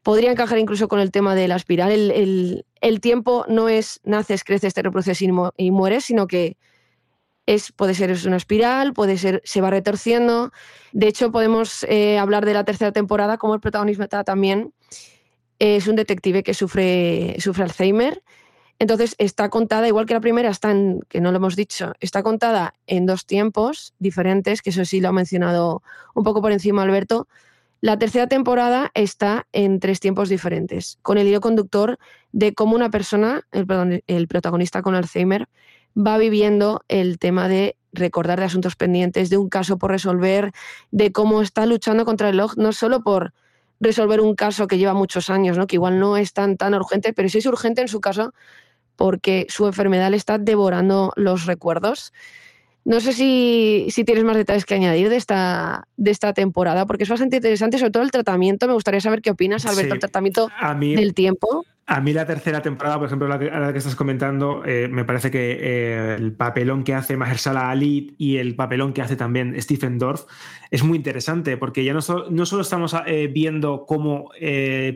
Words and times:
Podría 0.03 0.33
encajar 0.33 0.59
incluso 0.59 0.89
con 0.89 1.01
el 1.01 1.11
tema 1.11 1.35
de 1.35 1.49
la 1.49 1.57
espiral. 1.57 1.93
El, 1.93 2.65
el, 2.81 3.01
tiempo 3.01 3.45
no 3.47 3.69
es 3.69 4.01
naces, 4.05 4.43
creces, 4.43 4.73
te 4.73 4.83
reproduces 4.83 5.21
y, 5.21 5.31
mu 5.31 5.51
mueres, 5.59 6.07
sino 6.07 6.27
que 6.27 6.57
es, 7.45 7.73
puede 7.73 7.95
ser 7.95 8.11
es 8.11 8.25
una 8.25 8.39
espiral, 8.39 8.95
puede 8.95 9.19
ser, 9.19 9.43
se 9.45 9.61
va 9.61 9.69
retorciendo. 9.69 10.51
De 10.93 11.09
hecho, 11.09 11.31
podemos 11.31 11.85
eh, 11.85 12.19
hablar 12.19 12.47
de 12.47 12.55
la 12.55 12.65
tercera 12.65 12.91
temporada, 12.91 13.37
como 13.37 13.53
el 13.53 13.61
protagonista 13.61 14.25
también 14.25 14.73
es 15.59 15.89
un 15.89 15.97
detective 15.97 16.43
que 16.43 16.55
sufre, 16.55 17.37
sufre 17.39 17.65
Alzheimer 17.65 18.23
entonces 18.81 19.15
está 19.19 19.51
contada, 19.51 19.87
igual 19.87 20.07
que 20.07 20.15
la 20.15 20.21
primera, 20.21 20.49
está 20.49 20.71
en, 20.71 21.03
que 21.11 21.21
no 21.21 21.31
lo 21.31 21.37
hemos 21.37 21.55
dicho, 21.55 21.93
está 22.01 22.23
contada 22.23 22.75
en 22.87 23.05
dos 23.05 23.27
tiempos 23.27 23.93
diferentes, 23.99 24.63
que 24.63 24.71
eso 24.71 24.87
sí 24.87 25.03
lo 25.03 25.11
ha 25.11 25.13
mencionado 25.13 25.83
un 26.15 26.25
poco 26.25 26.41
por 26.41 26.51
encima 26.51 26.83
Alberto. 26.83 27.29
La 27.83 27.99
tercera 27.99 28.27
temporada 28.27 28.91
está 28.95 29.47
en 29.53 29.81
tres 29.81 30.01
tiempos 30.01 30.31
diferentes, 30.31 30.99
con 31.03 31.19
el 31.19 31.29
hilo 31.29 31.43
conductor 31.43 31.99
de 32.33 32.55
cómo 32.55 32.75
una 32.75 32.89
persona, 32.89 33.43
el, 33.53 33.67
perdón, 33.67 34.01
el 34.07 34.29
protagonista 34.29 34.81
con 34.81 34.95
Alzheimer, 34.95 35.47
va 35.95 36.17
viviendo 36.17 36.83
el 36.89 37.19
tema 37.19 37.49
de 37.49 37.77
recordar 37.93 38.39
de 38.39 38.47
asuntos 38.47 38.77
pendientes, 38.77 39.29
de 39.29 39.37
un 39.37 39.51
caso 39.51 39.77
por 39.77 39.91
resolver, 39.91 40.53
de 40.91 41.13
cómo 41.13 41.43
está 41.43 41.67
luchando 41.67 42.07
contra 42.07 42.29
el 42.29 42.33
reloj, 42.33 42.57
no 42.57 42.73
solo 42.73 43.03
por 43.03 43.35
resolver 43.79 44.23
un 44.23 44.35
caso 44.35 44.67
que 44.67 44.79
lleva 44.79 44.95
muchos 44.95 45.29
años, 45.29 45.59
¿no? 45.59 45.67
que 45.67 45.77
igual 45.77 45.99
no 45.99 46.17
es 46.17 46.33
tan, 46.33 46.57
tan 46.57 46.73
urgente, 46.75 47.13
pero 47.13 47.29
sí 47.29 47.39
es 47.39 47.47
urgente 47.47 47.83
en 47.83 47.89
su 47.89 48.01
caso 48.01 48.33
porque 48.97 49.47
su 49.49 49.67
enfermedad 49.67 50.11
le 50.11 50.17
está 50.17 50.39
devorando 50.39 51.13
los 51.17 51.47
recuerdos. 51.47 52.13
No 52.85 53.01
sé 53.01 53.13
si, 53.13 53.87
si, 53.91 54.05
tienes 54.05 54.25
más 54.25 54.37
detalles 54.37 54.65
que 54.65 54.75
añadir 54.75 55.11
de 55.11 55.17
esta, 55.17 55.87
de 55.97 56.11
esta 56.11 56.33
temporada, 56.33 56.87
porque 56.87 57.05
es 57.05 57.11
bastante 57.11 57.37
interesante, 57.37 57.79
sobre 57.79 57.91
todo 57.91 58.03
el 58.03 58.11
tratamiento. 58.11 58.67
Me 58.67 58.73
gustaría 58.73 59.01
saber 59.01 59.21
qué 59.21 59.31
opinas, 59.31 59.67
Alberto, 59.67 59.91
sí, 59.91 59.93
el 59.93 59.99
tratamiento 60.01 60.49
mí, 60.77 60.97
del 60.97 61.13
tiempo. 61.13 61.65
A 61.87 62.01
mí 62.01 62.13
la 62.13 62.25
tercera 62.25 62.63
temporada, 62.63 62.99
por 62.99 63.07
ejemplo, 63.07 63.27
la 63.27 63.39
que, 63.39 63.51
la 63.51 63.73
que 63.73 63.79
estás 63.79 63.97
comentando, 63.97 64.63
eh, 64.65 64.89
me 64.89 65.05
parece 65.05 65.31
que 65.31 65.59
eh, 65.61 66.15
el 66.15 66.33
papelón 66.33 66.85
que 66.85 66.95
hace 66.95 67.17
Mahershala 67.17 67.69
Ali 67.69 68.15
y 68.17 68.37
el 68.37 68.55
papelón 68.55 68.93
que 68.93 69.03
hace 69.03 69.17
también 69.17 69.61
Stephen 69.61 69.99
Dorff 69.99 70.25
es 70.71 70.85
muy 70.85 70.97
interesante, 70.97 71.57
porque 71.57 71.83
ya 71.83 71.93
no, 71.93 72.01
so, 72.01 72.31
no 72.31 72.47
solo 72.47 72.63
estamos 72.63 72.95
eh, 73.07 73.27
viendo 73.27 73.87
cómo 73.87 74.31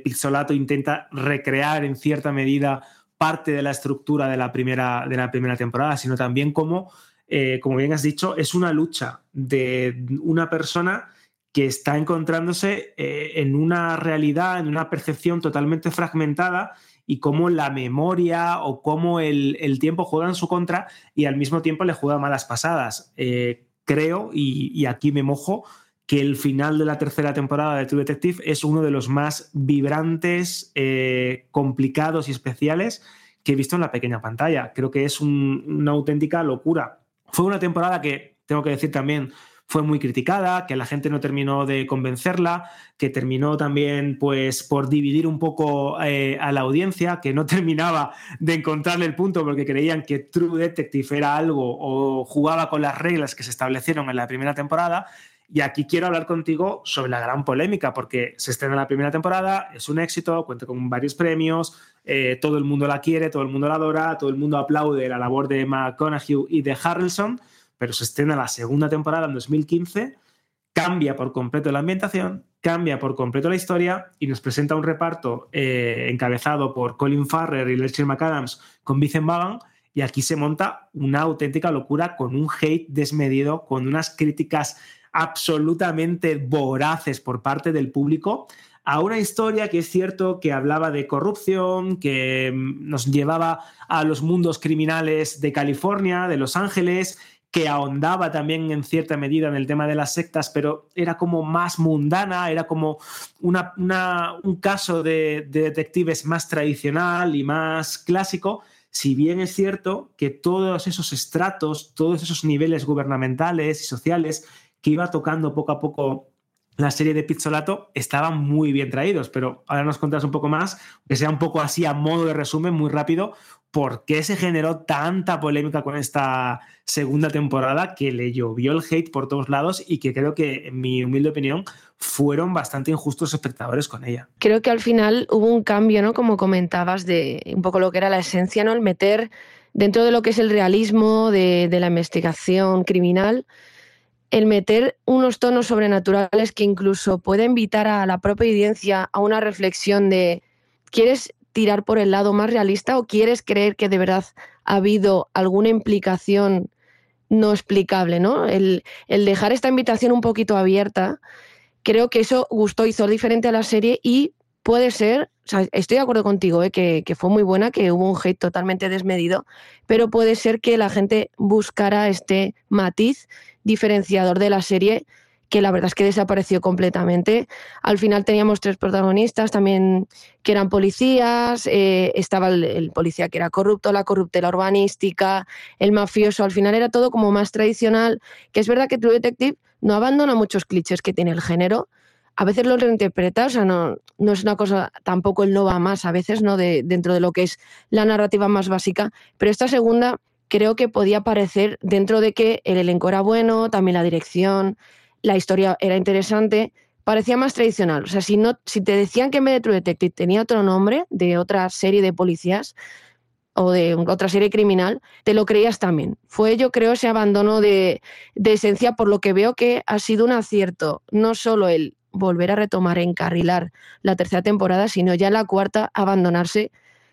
Pixolato 0.04 0.54
intenta 0.54 1.08
recrear 1.10 1.84
en 1.84 1.96
cierta 1.96 2.30
medida 2.30 2.82
parte 3.24 3.52
de 3.52 3.62
la 3.62 3.70
estructura 3.70 4.28
de 4.28 4.36
la 4.36 4.52
primera, 4.52 5.06
de 5.08 5.16
la 5.16 5.30
primera 5.30 5.56
temporada, 5.56 5.96
sino 5.96 6.14
también 6.14 6.52
como, 6.52 6.92
eh, 7.26 7.58
como 7.62 7.76
bien 7.76 7.94
has 7.94 8.02
dicho, 8.02 8.36
es 8.36 8.54
una 8.54 8.70
lucha 8.70 9.22
de 9.32 10.04
una 10.20 10.50
persona 10.50 11.08
que 11.50 11.64
está 11.64 11.96
encontrándose 11.96 12.92
eh, 12.98 13.32
en 13.36 13.54
una 13.54 13.96
realidad, 13.96 14.58
en 14.58 14.68
una 14.68 14.90
percepción 14.90 15.40
totalmente 15.40 15.90
fragmentada 15.90 16.72
y 17.06 17.18
cómo 17.18 17.48
la 17.48 17.70
memoria 17.70 18.60
o 18.60 18.82
cómo 18.82 19.20
el, 19.20 19.56
el, 19.58 19.78
tiempo 19.78 20.04
juega 20.04 20.28
en 20.28 20.34
su 20.34 20.46
contra 20.46 20.88
y 21.14 21.24
al 21.24 21.38
mismo 21.38 21.62
tiempo 21.62 21.84
le 21.84 21.94
juega 21.94 22.18
malas 22.18 22.44
pasadas. 22.44 23.14
Eh, 23.16 23.68
creo, 23.86 24.32
y, 24.34 24.70
y 24.78 24.84
aquí 24.84 25.12
me 25.12 25.22
mojo, 25.22 25.64
que 26.06 26.20
el 26.20 26.36
final 26.36 26.78
de 26.78 26.84
la 26.84 26.98
tercera 26.98 27.32
temporada 27.32 27.76
de 27.76 27.86
True 27.86 28.00
Detective 28.00 28.42
es 28.44 28.64
uno 28.64 28.82
de 28.82 28.90
los 28.90 29.08
más 29.08 29.50
vibrantes, 29.54 30.70
eh, 30.74 31.46
complicados 31.50 32.28
y 32.28 32.32
especiales 32.32 33.02
que 33.42 33.52
he 33.52 33.56
visto 33.56 33.76
en 33.76 33.80
la 33.80 33.90
pequeña 33.90 34.20
pantalla. 34.20 34.72
Creo 34.74 34.90
que 34.90 35.04
es 35.04 35.20
un, 35.20 35.64
una 35.66 35.92
auténtica 35.92 36.42
locura. 36.42 37.00
Fue 37.32 37.44
una 37.44 37.58
temporada 37.58 38.00
que, 38.00 38.36
tengo 38.46 38.62
que 38.62 38.70
decir 38.70 38.90
también, 38.90 39.32
fue 39.66 39.82
muy 39.82 39.98
criticada, 39.98 40.66
que 40.66 40.76
la 40.76 40.86
gente 40.86 41.08
no 41.08 41.20
terminó 41.20 41.64
de 41.64 41.86
convencerla, 41.86 42.70
que 42.98 43.08
terminó 43.08 43.56
también 43.56 44.18
pues 44.18 44.62
por 44.62 44.88
dividir 44.88 45.26
un 45.26 45.38
poco 45.38 46.00
eh, 46.02 46.38
a 46.40 46.52
la 46.52 46.60
audiencia, 46.60 47.20
que 47.20 47.32
no 47.32 47.46
terminaba 47.46 48.12
de 48.40 48.54
encontrarle 48.54 49.06
el 49.06 49.14
punto 49.14 49.42
porque 49.42 49.64
creían 49.64 50.02
que 50.02 50.18
True 50.18 50.60
Detective 50.60 51.16
era 51.16 51.36
algo 51.36 51.76
o 51.80 52.24
jugaba 52.24 52.68
con 52.68 52.82
las 52.82 52.98
reglas 52.98 53.34
que 53.34 53.42
se 53.42 53.50
establecieron 53.50 54.10
en 54.10 54.16
la 54.16 54.26
primera 54.26 54.54
temporada 54.54 55.06
y 55.54 55.60
aquí 55.60 55.86
quiero 55.86 56.08
hablar 56.08 56.26
contigo 56.26 56.82
sobre 56.84 57.10
la 57.10 57.20
gran 57.20 57.44
polémica, 57.44 57.94
porque 57.94 58.34
se 58.38 58.50
estrena 58.50 58.74
la 58.74 58.88
primera 58.88 59.12
temporada, 59.12 59.68
es 59.72 59.88
un 59.88 60.00
éxito, 60.00 60.44
cuenta 60.46 60.66
con 60.66 60.90
varios 60.90 61.14
premios, 61.14 61.80
eh, 62.04 62.40
todo 62.42 62.58
el 62.58 62.64
mundo 62.64 62.88
la 62.88 63.00
quiere, 63.00 63.30
todo 63.30 63.42
el 63.42 63.48
mundo 63.50 63.68
la 63.68 63.76
adora, 63.76 64.18
todo 64.18 64.30
el 64.30 64.36
mundo 64.36 64.58
aplaude 64.58 65.08
la 65.08 65.16
labor 65.16 65.46
de 65.46 65.64
McConaughey 65.64 66.46
y 66.48 66.62
de 66.62 66.76
Harrelson, 66.82 67.40
pero 67.78 67.92
se 67.92 68.02
estrena 68.02 68.34
la 68.34 68.48
segunda 68.48 68.88
temporada 68.88 69.28
en 69.28 69.34
2015, 69.34 70.16
cambia 70.72 71.14
por 71.14 71.32
completo 71.32 71.70
la 71.70 71.78
ambientación, 71.78 72.44
cambia 72.60 72.98
por 72.98 73.14
completo 73.14 73.48
la 73.48 73.54
historia 73.54 74.06
y 74.18 74.26
nos 74.26 74.40
presenta 74.40 74.74
un 74.74 74.82
reparto 74.82 75.50
eh, 75.52 76.08
encabezado 76.10 76.74
por 76.74 76.96
Colin 76.96 77.28
Farrer 77.28 77.68
y 77.68 77.76
Lester 77.76 78.06
McAdams 78.06 78.60
con 78.82 78.98
Vincent 78.98 79.24
Vaughan, 79.24 79.60
y 79.96 80.00
aquí 80.00 80.20
se 80.20 80.34
monta 80.34 80.88
una 80.94 81.20
auténtica 81.20 81.70
locura 81.70 82.16
con 82.16 82.34
un 82.34 82.48
hate 82.60 82.88
desmedido, 82.88 83.64
con 83.66 83.86
unas 83.86 84.10
críticas 84.16 84.78
absolutamente 85.14 86.36
voraces 86.36 87.20
por 87.20 87.40
parte 87.40 87.72
del 87.72 87.90
público 87.90 88.48
a 88.84 89.00
una 89.00 89.18
historia 89.18 89.68
que 89.68 89.78
es 89.78 89.88
cierto 89.88 90.40
que 90.40 90.52
hablaba 90.52 90.90
de 90.90 91.06
corrupción, 91.06 91.96
que 91.96 92.52
mm, 92.54 92.88
nos 92.88 93.06
llevaba 93.06 93.60
a 93.88 94.04
los 94.04 94.20
mundos 94.20 94.58
criminales 94.58 95.40
de 95.40 95.52
California, 95.52 96.28
de 96.28 96.36
Los 96.36 96.56
Ángeles, 96.56 97.18
que 97.50 97.68
ahondaba 97.68 98.32
también 98.32 98.70
en 98.72 98.82
cierta 98.82 99.16
medida 99.16 99.48
en 99.48 99.54
el 99.54 99.66
tema 99.66 99.86
de 99.86 99.94
las 99.94 100.12
sectas, 100.12 100.50
pero 100.50 100.88
era 100.94 101.16
como 101.16 101.44
más 101.44 101.78
mundana, 101.78 102.50
era 102.50 102.66
como 102.66 102.98
una, 103.40 103.72
un 104.42 104.56
caso 104.56 105.04
de 105.04 105.46
detectives 105.48 106.26
más 106.26 106.48
tradicional 106.48 107.36
y 107.36 107.44
más 107.44 107.96
clásico, 107.96 108.64
si 108.90 109.14
bien 109.14 109.40
es 109.40 109.52
cierto 109.54 110.10
que 110.16 110.30
todos 110.30 110.86
esos 110.86 111.12
estratos, 111.12 111.94
todos 111.94 112.22
esos 112.22 112.44
niveles 112.44 112.84
gubernamentales 112.84 113.80
y 113.82 113.84
sociales 113.84 114.46
que 114.84 114.90
iba 114.90 115.10
tocando 115.10 115.54
poco 115.54 115.72
a 115.72 115.80
poco 115.80 116.28
la 116.76 116.90
serie 116.90 117.14
de 117.14 117.22
Pizzolato 117.22 117.90
estaban 117.94 118.36
muy 118.36 118.70
bien 118.70 118.90
traídos, 118.90 119.30
pero 119.30 119.64
ahora 119.66 119.82
nos 119.82 119.96
contas 119.96 120.24
un 120.24 120.30
poco 120.30 120.48
más, 120.48 120.78
que 121.08 121.16
sea 121.16 121.30
un 121.30 121.38
poco 121.38 121.62
así 121.62 121.86
a 121.86 121.94
modo 121.94 122.26
de 122.26 122.34
resumen, 122.34 122.74
muy 122.74 122.90
rápido, 122.90 123.32
por 123.70 124.04
qué 124.04 124.22
se 124.22 124.36
generó 124.36 124.80
tanta 124.80 125.40
polémica 125.40 125.82
con 125.82 125.96
esta 125.96 126.60
segunda 126.84 127.30
temporada 127.30 127.94
que 127.94 128.12
le 128.12 128.32
llovió 128.32 128.72
el 128.72 128.82
hate 128.88 129.10
por 129.10 129.26
todos 129.26 129.48
lados 129.48 129.82
y 129.86 130.00
que 130.00 130.12
creo 130.12 130.34
que, 130.34 130.68
en 130.68 130.78
mi 130.82 131.02
humilde 131.02 131.30
opinión, 131.30 131.64
fueron 131.96 132.52
bastante 132.52 132.90
injustos 132.90 133.32
espectadores 133.32 133.88
con 133.88 134.04
ella. 134.04 134.28
Creo 134.38 134.60
que 134.60 134.70
al 134.70 134.80
final 134.80 135.26
hubo 135.30 135.46
un 135.46 135.62
cambio, 135.62 136.02
¿no? 136.02 136.12
Como 136.12 136.36
comentabas, 136.36 137.06
de 137.06 137.40
un 137.56 137.62
poco 137.62 137.78
lo 137.80 137.90
que 137.90 137.98
era 137.98 138.10
la 138.10 138.18
esencia, 138.18 138.64
¿no? 138.64 138.72
El 138.72 138.82
meter 138.82 139.30
dentro 139.72 140.04
de 140.04 140.10
lo 140.10 140.20
que 140.20 140.30
es 140.30 140.38
el 140.38 140.50
realismo 140.50 141.30
de 141.30 141.68
la 141.70 141.86
investigación 141.86 142.84
criminal, 142.84 143.46
el 144.34 144.46
meter 144.46 144.98
unos 145.04 145.38
tonos 145.38 145.68
sobrenaturales 145.68 146.50
que 146.50 146.64
incluso 146.64 147.18
puede 147.18 147.44
invitar 147.44 147.86
a 147.86 148.04
la 148.04 148.18
propia 148.18 148.48
audiencia 148.48 149.08
a 149.12 149.20
una 149.20 149.38
reflexión 149.38 150.10
de 150.10 150.42
¿quieres 150.90 151.32
tirar 151.52 151.84
por 151.84 152.00
el 152.00 152.10
lado 152.10 152.32
más 152.32 152.50
realista 152.50 152.98
o 152.98 153.04
quieres 153.04 153.42
creer 153.42 153.76
que 153.76 153.88
de 153.88 153.96
verdad 153.96 154.24
ha 154.64 154.74
habido 154.74 155.30
alguna 155.34 155.68
implicación 155.68 156.68
no 157.28 157.52
explicable, 157.52 158.18
¿no? 158.18 158.48
El, 158.48 158.82
el 159.06 159.24
dejar 159.24 159.52
esta 159.52 159.68
invitación 159.68 160.10
un 160.10 160.20
poquito 160.20 160.56
abierta, 160.56 161.20
creo 161.84 162.10
que 162.10 162.18
eso 162.18 162.48
gustó, 162.50 162.86
hizo 162.86 163.06
diferente 163.06 163.46
a 163.46 163.52
la 163.52 163.62
serie 163.62 164.00
y 164.02 164.32
puede 164.64 164.90
ser, 164.90 165.30
o 165.44 165.48
sea, 165.48 165.68
estoy 165.72 165.98
de 165.98 166.00
acuerdo 166.00 166.24
contigo, 166.24 166.62
¿eh? 166.64 166.70
que, 166.70 167.04
fue 167.14 167.30
muy 167.30 167.42
buena, 167.44 167.70
que 167.70 167.92
hubo 167.92 168.10
un 168.10 168.18
hate 168.20 168.38
totalmente 168.38 168.88
desmedido, 168.88 169.44
pero 169.86 170.08
puede 170.08 170.34
ser 170.34 170.60
que 170.60 170.78
la 170.78 170.88
gente 170.88 171.30
buscara 171.36 172.08
este 172.08 172.54
matiz 172.70 173.28
diferenciador 173.62 174.38
de 174.40 174.50
la 174.50 174.62
serie 174.62 175.06
que 175.50 175.60
la 175.60 175.70
verdad 175.70 175.88
es 175.88 175.94
que 175.94 176.02
desapareció 176.02 176.60
completamente. 176.60 177.46
Al 177.82 177.98
final 177.98 178.24
teníamos 178.24 178.58
tres 178.58 178.76
protagonistas 178.76 179.52
también 179.52 180.08
que 180.42 180.52
eran 180.52 180.68
policías, 180.68 181.66
eh, 181.66 182.10
estaba 182.16 182.48
el, 182.48 182.64
el, 182.64 182.90
policía 182.90 183.28
que 183.28 183.38
era 183.38 183.50
corrupto, 183.50 183.92
la 183.92 184.02
corruptela 184.02 184.48
urbanística, 184.48 185.46
el 185.78 185.92
mafioso, 185.92 186.42
al 186.42 186.50
final 186.50 186.74
era 186.74 186.88
todo 186.88 187.10
como 187.10 187.30
más 187.30 187.52
tradicional, 187.52 188.20
que 188.50 188.60
es 188.60 188.66
verdad 188.66 188.88
que 188.88 188.98
True 188.98 189.12
Detective 189.12 189.56
no 189.80 189.94
abandona 189.94 190.34
muchos 190.34 190.64
clichés 190.64 191.02
que 191.02 191.12
tiene 191.12 191.30
el 191.30 191.42
género, 191.42 191.88
a 192.36 192.44
veces 192.44 192.66
lo 192.66 192.76
reinterpreta, 192.76 193.46
o 193.46 193.50
sea, 193.50 193.64
no, 193.64 193.96
no 194.18 194.32
es 194.32 194.42
una 194.42 194.56
cosa, 194.56 194.92
tampoco 195.02 195.44
el 195.44 195.52
no 195.52 195.64
va 195.64 195.78
más, 195.78 196.04
a 196.04 196.12
veces, 196.12 196.42
¿no? 196.42 196.56
De, 196.56 196.82
dentro 196.84 197.14
de 197.14 197.20
lo 197.20 197.32
que 197.32 197.44
es 197.44 197.58
la 197.90 198.04
narrativa 198.04 198.48
más 198.48 198.68
básica, 198.68 199.12
pero 199.38 199.50
esta 199.50 199.68
segunda 199.68 200.20
creo 200.48 200.76
que 200.76 200.88
podía 200.88 201.22
parecer, 201.22 201.78
dentro 201.82 202.20
de 202.20 202.32
que 202.32 202.60
el 202.64 202.78
elenco 202.78 203.08
era 203.08 203.20
bueno, 203.20 203.70
también 203.70 203.94
la 203.94 204.02
dirección, 204.02 204.76
la 205.22 205.36
historia 205.36 205.76
era 205.80 205.96
interesante, 205.96 206.72
parecía 207.04 207.36
más 207.36 207.54
tradicional. 207.54 208.04
O 208.04 208.06
sea, 208.06 208.20
si, 208.20 208.36
no, 208.36 208.58
si 208.66 208.80
te 208.80 208.92
decían 208.96 209.30
que 209.30 209.40
True 209.60 209.74
Detective 209.74 210.10
tenía 210.10 210.42
otro 210.42 210.62
nombre 210.62 211.04
de 211.10 211.38
otra 211.38 211.68
serie 211.70 212.02
de 212.02 212.12
policías 212.12 212.74
o 213.54 213.70
de 213.70 213.94
otra 213.94 214.28
serie 214.28 214.50
criminal, 214.50 215.00
te 215.22 215.32
lo 215.32 215.46
creías 215.46 215.78
también. 215.78 216.18
Fue, 216.26 216.56
yo 216.56 216.72
creo, 216.72 216.92
ese 216.92 217.08
abandono 217.08 217.60
de, 217.60 218.02
de 218.34 218.52
esencia, 218.54 218.92
por 218.92 219.08
lo 219.08 219.20
que 219.20 219.32
veo 219.32 219.54
que 219.54 219.82
ha 219.86 219.98
sido 219.98 220.24
un 220.24 220.32
acierto, 220.32 221.02
no 221.10 221.34
solo 221.34 221.68
el 221.68 221.94
volver 222.14 222.52
a 222.52 222.56
retomar, 222.56 222.98
encarrilar 222.98 223.72
la 224.02 224.16
tercera 224.16 224.42
temporada, 224.42 224.88
sino 224.88 225.14
ya 225.14 225.30
la 225.30 225.44
cuarta 225.44 225.90
abandonarse 225.92 226.70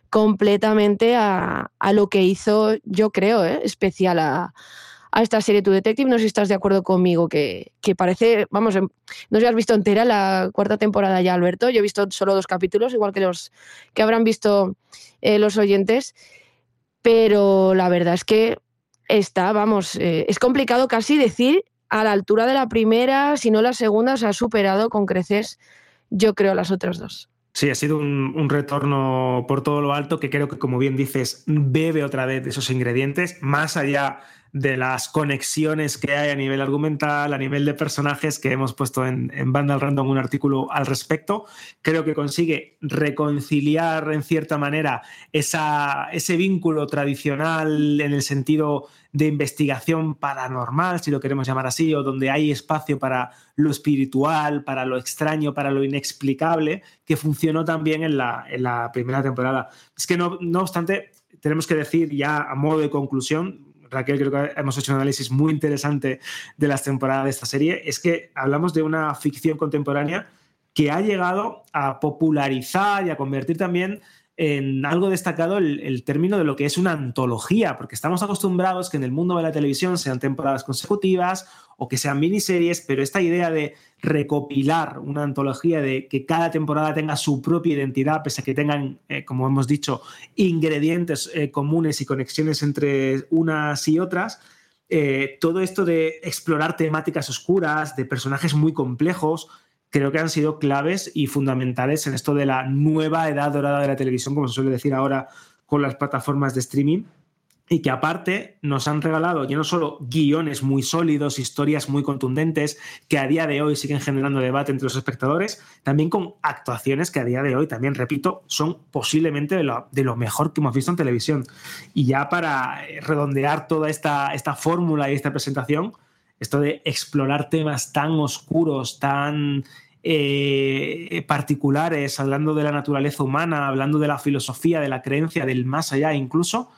completamente 0.10 1.15
a, 1.15 1.72
a 1.80 1.94
lo 1.94 2.07
que 2.07 2.22
hizo, 2.22 2.76
yo 2.84 3.11
creo, 3.11 3.45
¿eh? 3.45 3.61
especial 3.64 4.19
a, 4.19 4.53
a, 5.11 5.22
esta 5.22 5.41
serie 5.41 5.61
Tu 5.61 5.72
Detective. 5.72 6.10
No 6.10 6.18
sé 6.18 6.23
si 6.23 6.28
estás 6.28 6.49
de 6.49 6.56
acuerdo 6.56 6.84
conmigo, 6.84 7.30
que, 7.30 7.72
que 7.82 7.95
parece, 7.95 8.45
vamos, 8.52 8.76
no 8.76 9.40
sé 9.40 9.48
has 9.48 9.56
visto 9.56 9.73
entera 9.73 10.06
la 10.06 10.49
cuarta 10.53 10.78
temporada 10.78 11.22
ya, 11.22 11.34
Alberto. 11.34 11.69
Yo 11.69 11.80
he 11.80 11.82
visto 11.82 12.07
solo 12.11 12.36
dos 12.36 12.45
capítulos, 12.45 12.94
igual 12.94 13.14
que 13.14 13.22
los 13.22 13.52
que 13.94 14.02
habrán 14.02 14.23
visto 14.23 14.76
eh, 15.22 15.40
los 15.40 15.57
oyentes, 15.57 16.14
pero 17.02 17.73
la 17.73 17.88
verdad 17.88 18.14
es 18.14 18.26
que 18.26 18.57
está, 19.07 19.53
vamos, 19.53 19.95
eh, 19.95 20.26
es 20.28 20.40
complicado 20.40 20.88
casi 20.88 21.18
decir 21.18 21.64
a 21.91 22.05
la 22.05 22.13
altura 22.13 22.45
de 22.47 22.53
la 22.53 22.68
primera, 22.69 23.35
si 23.35 23.51
no 23.51 23.61
la 23.61 23.73
segunda, 23.73 24.15
se 24.15 24.26
ha 24.26 24.34
superado 24.34 24.89
con 24.89 25.05
creces, 25.05 25.59
yo 26.09 26.34
creo, 26.34 26.55
las 26.55 26.72
otras 26.72 26.97
dos. 26.97 27.30
Sí, 27.53 27.69
ha 27.69 27.76
sido 27.76 27.97
un, 27.97 28.34
un, 28.38 28.49
retorno 28.49 29.43
por 29.45 29.61
todo 29.61 29.81
lo 29.81 29.93
alto 29.93 30.18
que 30.18 30.30
creo 30.30 30.47
que, 30.47 30.57
como 30.57 30.77
bien 30.77 30.95
dices, 30.95 31.43
bebe 31.47 32.05
otra 32.05 32.26
vez 32.26 32.45
de 32.45 32.51
esos 32.51 32.69
ingredientes, 32.69 33.38
más 33.41 33.76
allá 33.76 34.22
de 34.53 34.76
las 34.76 35.07
conexiones 35.07 35.98
que 35.98 36.14
hay 36.14 36.30
a 36.30 36.36
nivel 36.36 36.60
argumental, 36.60 37.34
a 37.34 37.38
nivel 37.38 37.64
de 37.64 37.73
personajes 37.73 38.38
que 38.38 38.52
hemos 38.52 38.73
puesto 38.73 39.06
en, 39.06 39.32
en 39.34 39.53
Vandal 39.53 39.80
Random 39.80 40.10
un 40.10 40.18
artículo 40.18 40.72
al 40.72 40.86
respecto. 40.86 41.45
Creo 41.82 42.03
que 42.03 42.14
consigue 42.14 42.78
reconciliar 42.82 44.11
en 44.11 44.23
cierta 44.23 44.57
manera 44.57 45.03
esa, 45.32 46.10
ese 46.11 46.36
vínculo 46.36 46.86
tradicional 46.88 48.02
en 48.02 48.14
el 48.14 48.22
sentido 48.22 48.88
de 49.14 49.28
investigación 49.28 50.15
paranormal, 50.15 51.02
si 51.02 51.11
lo 51.11 51.19
queremos 51.19 51.48
llamar 51.48 51.68
así, 51.68 51.94
o 51.94 52.03
donde 52.03 52.30
hay 52.30 52.52
espacio 52.52 52.98
para 52.98 53.32
lo 53.56 53.69
espiritual, 53.69 54.64
para 54.64 54.86
lo 54.86 54.98
extraño, 54.98 55.53
para 55.53 55.72
lo 55.72 55.84
inexplicable, 55.84 56.82
que 57.06 57.18
funcionó 57.18 57.65
también 57.65 58.03
en 58.03 58.18
la, 58.18 58.45
en 58.49 58.64
la 58.64 58.90
primera 58.94 59.22
temporada. 59.22 59.69
Es 59.98 60.07
que 60.07 60.18
no, 60.18 60.38
no 60.41 60.61
obstante, 60.61 61.11
tenemos 61.41 61.68
que 61.68 61.76
decir 61.76 62.10
ya 62.15 62.44
a 62.44 62.56
modo 62.56 62.80
de 62.80 62.90
conclusión, 62.90 63.70
Raquel, 63.91 64.18
creo 64.18 64.31
que 64.31 64.59
hemos 64.59 64.77
hecho 64.77 64.93
un 64.93 64.95
análisis 64.95 65.30
muy 65.30 65.51
interesante 65.51 66.19
de 66.57 66.68
las 66.68 66.84
temporadas 66.84 67.26
de 67.26 67.30
esta 67.30 67.45
serie, 67.45 67.81
es 67.85 67.99
que 67.99 68.31
hablamos 68.34 68.73
de 68.73 68.81
una 68.81 69.13
ficción 69.13 69.57
contemporánea 69.57 70.30
que 70.73 70.89
ha 70.89 71.01
llegado 71.01 71.63
a 71.73 71.99
popularizar 71.99 73.05
y 73.05 73.09
a 73.09 73.18
convertir 73.18 73.57
también 73.57 74.01
en 74.38 74.85
algo 74.85 75.09
destacado 75.09 75.57
el, 75.57 76.03
término 76.03 76.38
de 76.38 76.45
lo 76.45 76.55
que 76.55 76.65
es 76.65 76.77
una 76.77 76.93
antología, 76.93 77.77
porque 77.77 77.95
estamos 77.95 78.23
acostumbrados 78.23 78.89
que 78.89 78.97
en 78.97 79.03
el 79.03 79.11
mundo 79.11 79.38
de 79.38 79.43
la 79.43 79.51
televisión 79.51 79.97
sean 79.97 80.19
temporadas 80.19 80.63
consecutivas 80.63 81.47
o 81.83 81.87
que 81.87 81.97
sean 81.97 82.19
miniseries, 82.19 82.81
pero 82.81 83.01
esta 83.01 83.23
idea 83.23 83.49
de 83.49 83.73
recopilar 84.03 84.99
una 84.99 85.23
antología, 85.23 85.81
de 85.81 86.07
que 86.07 86.27
cada 86.27 86.51
temporada 86.51 86.93
tenga 86.93 87.15
su 87.15 87.41
propia 87.41 87.73
identidad, 87.73 88.21
pese 88.21 88.41
a 88.41 88.43
que 88.43 88.53
tengan, 88.53 88.99
eh, 89.09 89.25
como 89.25 89.47
hemos 89.47 89.65
dicho, 89.65 90.03
ingredientes 90.35 91.31
eh, 91.33 91.49
comunes 91.49 91.99
y 91.99 92.05
conexiones 92.05 92.61
entre 92.61 93.25
unas 93.31 93.87
y 93.87 93.97
otras, 93.97 94.39
eh, 94.89 95.39
todo 95.41 95.59
esto 95.59 95.83
de 95.83 96.19
explorar 96.21 96.77
temáticas 96.77 97.31
oscuras, 97.31 97.95
de 97.95 98.05
personajes 98.05 98.53
muy 98.53 98.73
complejos, 98.73 99.47
creo 99.89 100.11
que 100.11 100.19
han 100.19 100.29
sido 100.29 100.59
claves 100.59 101.09
y 101.15 101.25
fundamentales 101.25 102.05
en 102.05 102.13
esto 102.13 102.35
de 102.35 102.45
la 102.45 102.61
nueva 102.61 103.27
edad 103.27 103.51
dorada 103.51 103.81
de 103.81 103.87
la 103.87 103.95
televisión, 103.95 104.35
como 104.35 104.47
se 104.47 104.53
suele 104.53 104.69
decir 104.69 104.93
ahora 104.93 105.29
con 105.65 105.81
las 105.81 105.95
plataformas 105.95 106.53
de 106.53 106.59
streaming, 106.59 107.05
y 107.69 107.81
que 107.81 107.89
aparte 107.89 108.57
nos 108.61 108.88
han 108.88 109.01
regalado 109.01 109.45
ya 109.45 109.55
no 109.55 109.63
solo 109.63 109.97
guiones 110.01 110.61
muy 110.61 110.83
sólidos, 110.83 111.39
historias 111.39 111.88
muy 111.88 112.03
contundentes, 112.03 112.77
que 113.07 113.17
a 113.17 113.27
día 113.27 113.47
de 113.47 113.61
hoy 113.61 113.77
siguen 113.77 114.01
generando 114.01 114.41
debate 114.41 114.71
entre 114.71 114.85
los 114.85 114.95
espectadores, 114.95 115.63
también 115.83 116.09
con 116.09 116.35
actuaciones 116.41 117.11
que 117.11 117.21
a 117.21 117.25
día 117.25 117.41
de 117.43 117.55
hoy, 117.55 117.67
también 117.67 117.95
repito, 117.95 118.43
son 118.47 118.79
posiblemente 118.91 119.55
de 119.55 119.63
lo, 119.63 119.88
de 119.91 120.03
lo 120.03 120.17
mejor 120.17 120.51
que 120.51 120.59
hemos 120.59 120.75
visto 120.75 120.91
en 120.91 120.97
televisión. 120.97 121.45
Y 121.93 122.05
ya 122.05 122.27
para 122.27 122.81
redondear 123.01 123.67
toda 123.67 123.89
esta, 123.89 124.33
esta 124.33 124.55
fórmula 124.55 125.09
y 125.09 125.15
esta 125.15 125.31
presentación, 125.31 125.93
esto 126.41 126.59
de 126.59 126.81
explorar 126.83 127.49
temas 127.49 127.93
tan 127.93 128.11
oscuros, 128.11 128.99
tan 128.99 129.63
eh, 130.03 131.23
particulares, 131.27 132.19
hablando 132.19 132.55
de 132.55 132.63
la 132.63 132.71
naturaleza 132.71 133.23
humana, 133.23 133.67
hablando 133.67 133.99
de 133.99 134.07
la 134.07 134.17
filosofía, 134.17 134.81
de 134.81 134.89
la 134.89 135.03
creencia, 135.03 135.45
del 135.45 135.65
más 135.65 135.93
allá 135.93 136.13
incluso, 136.13 136.71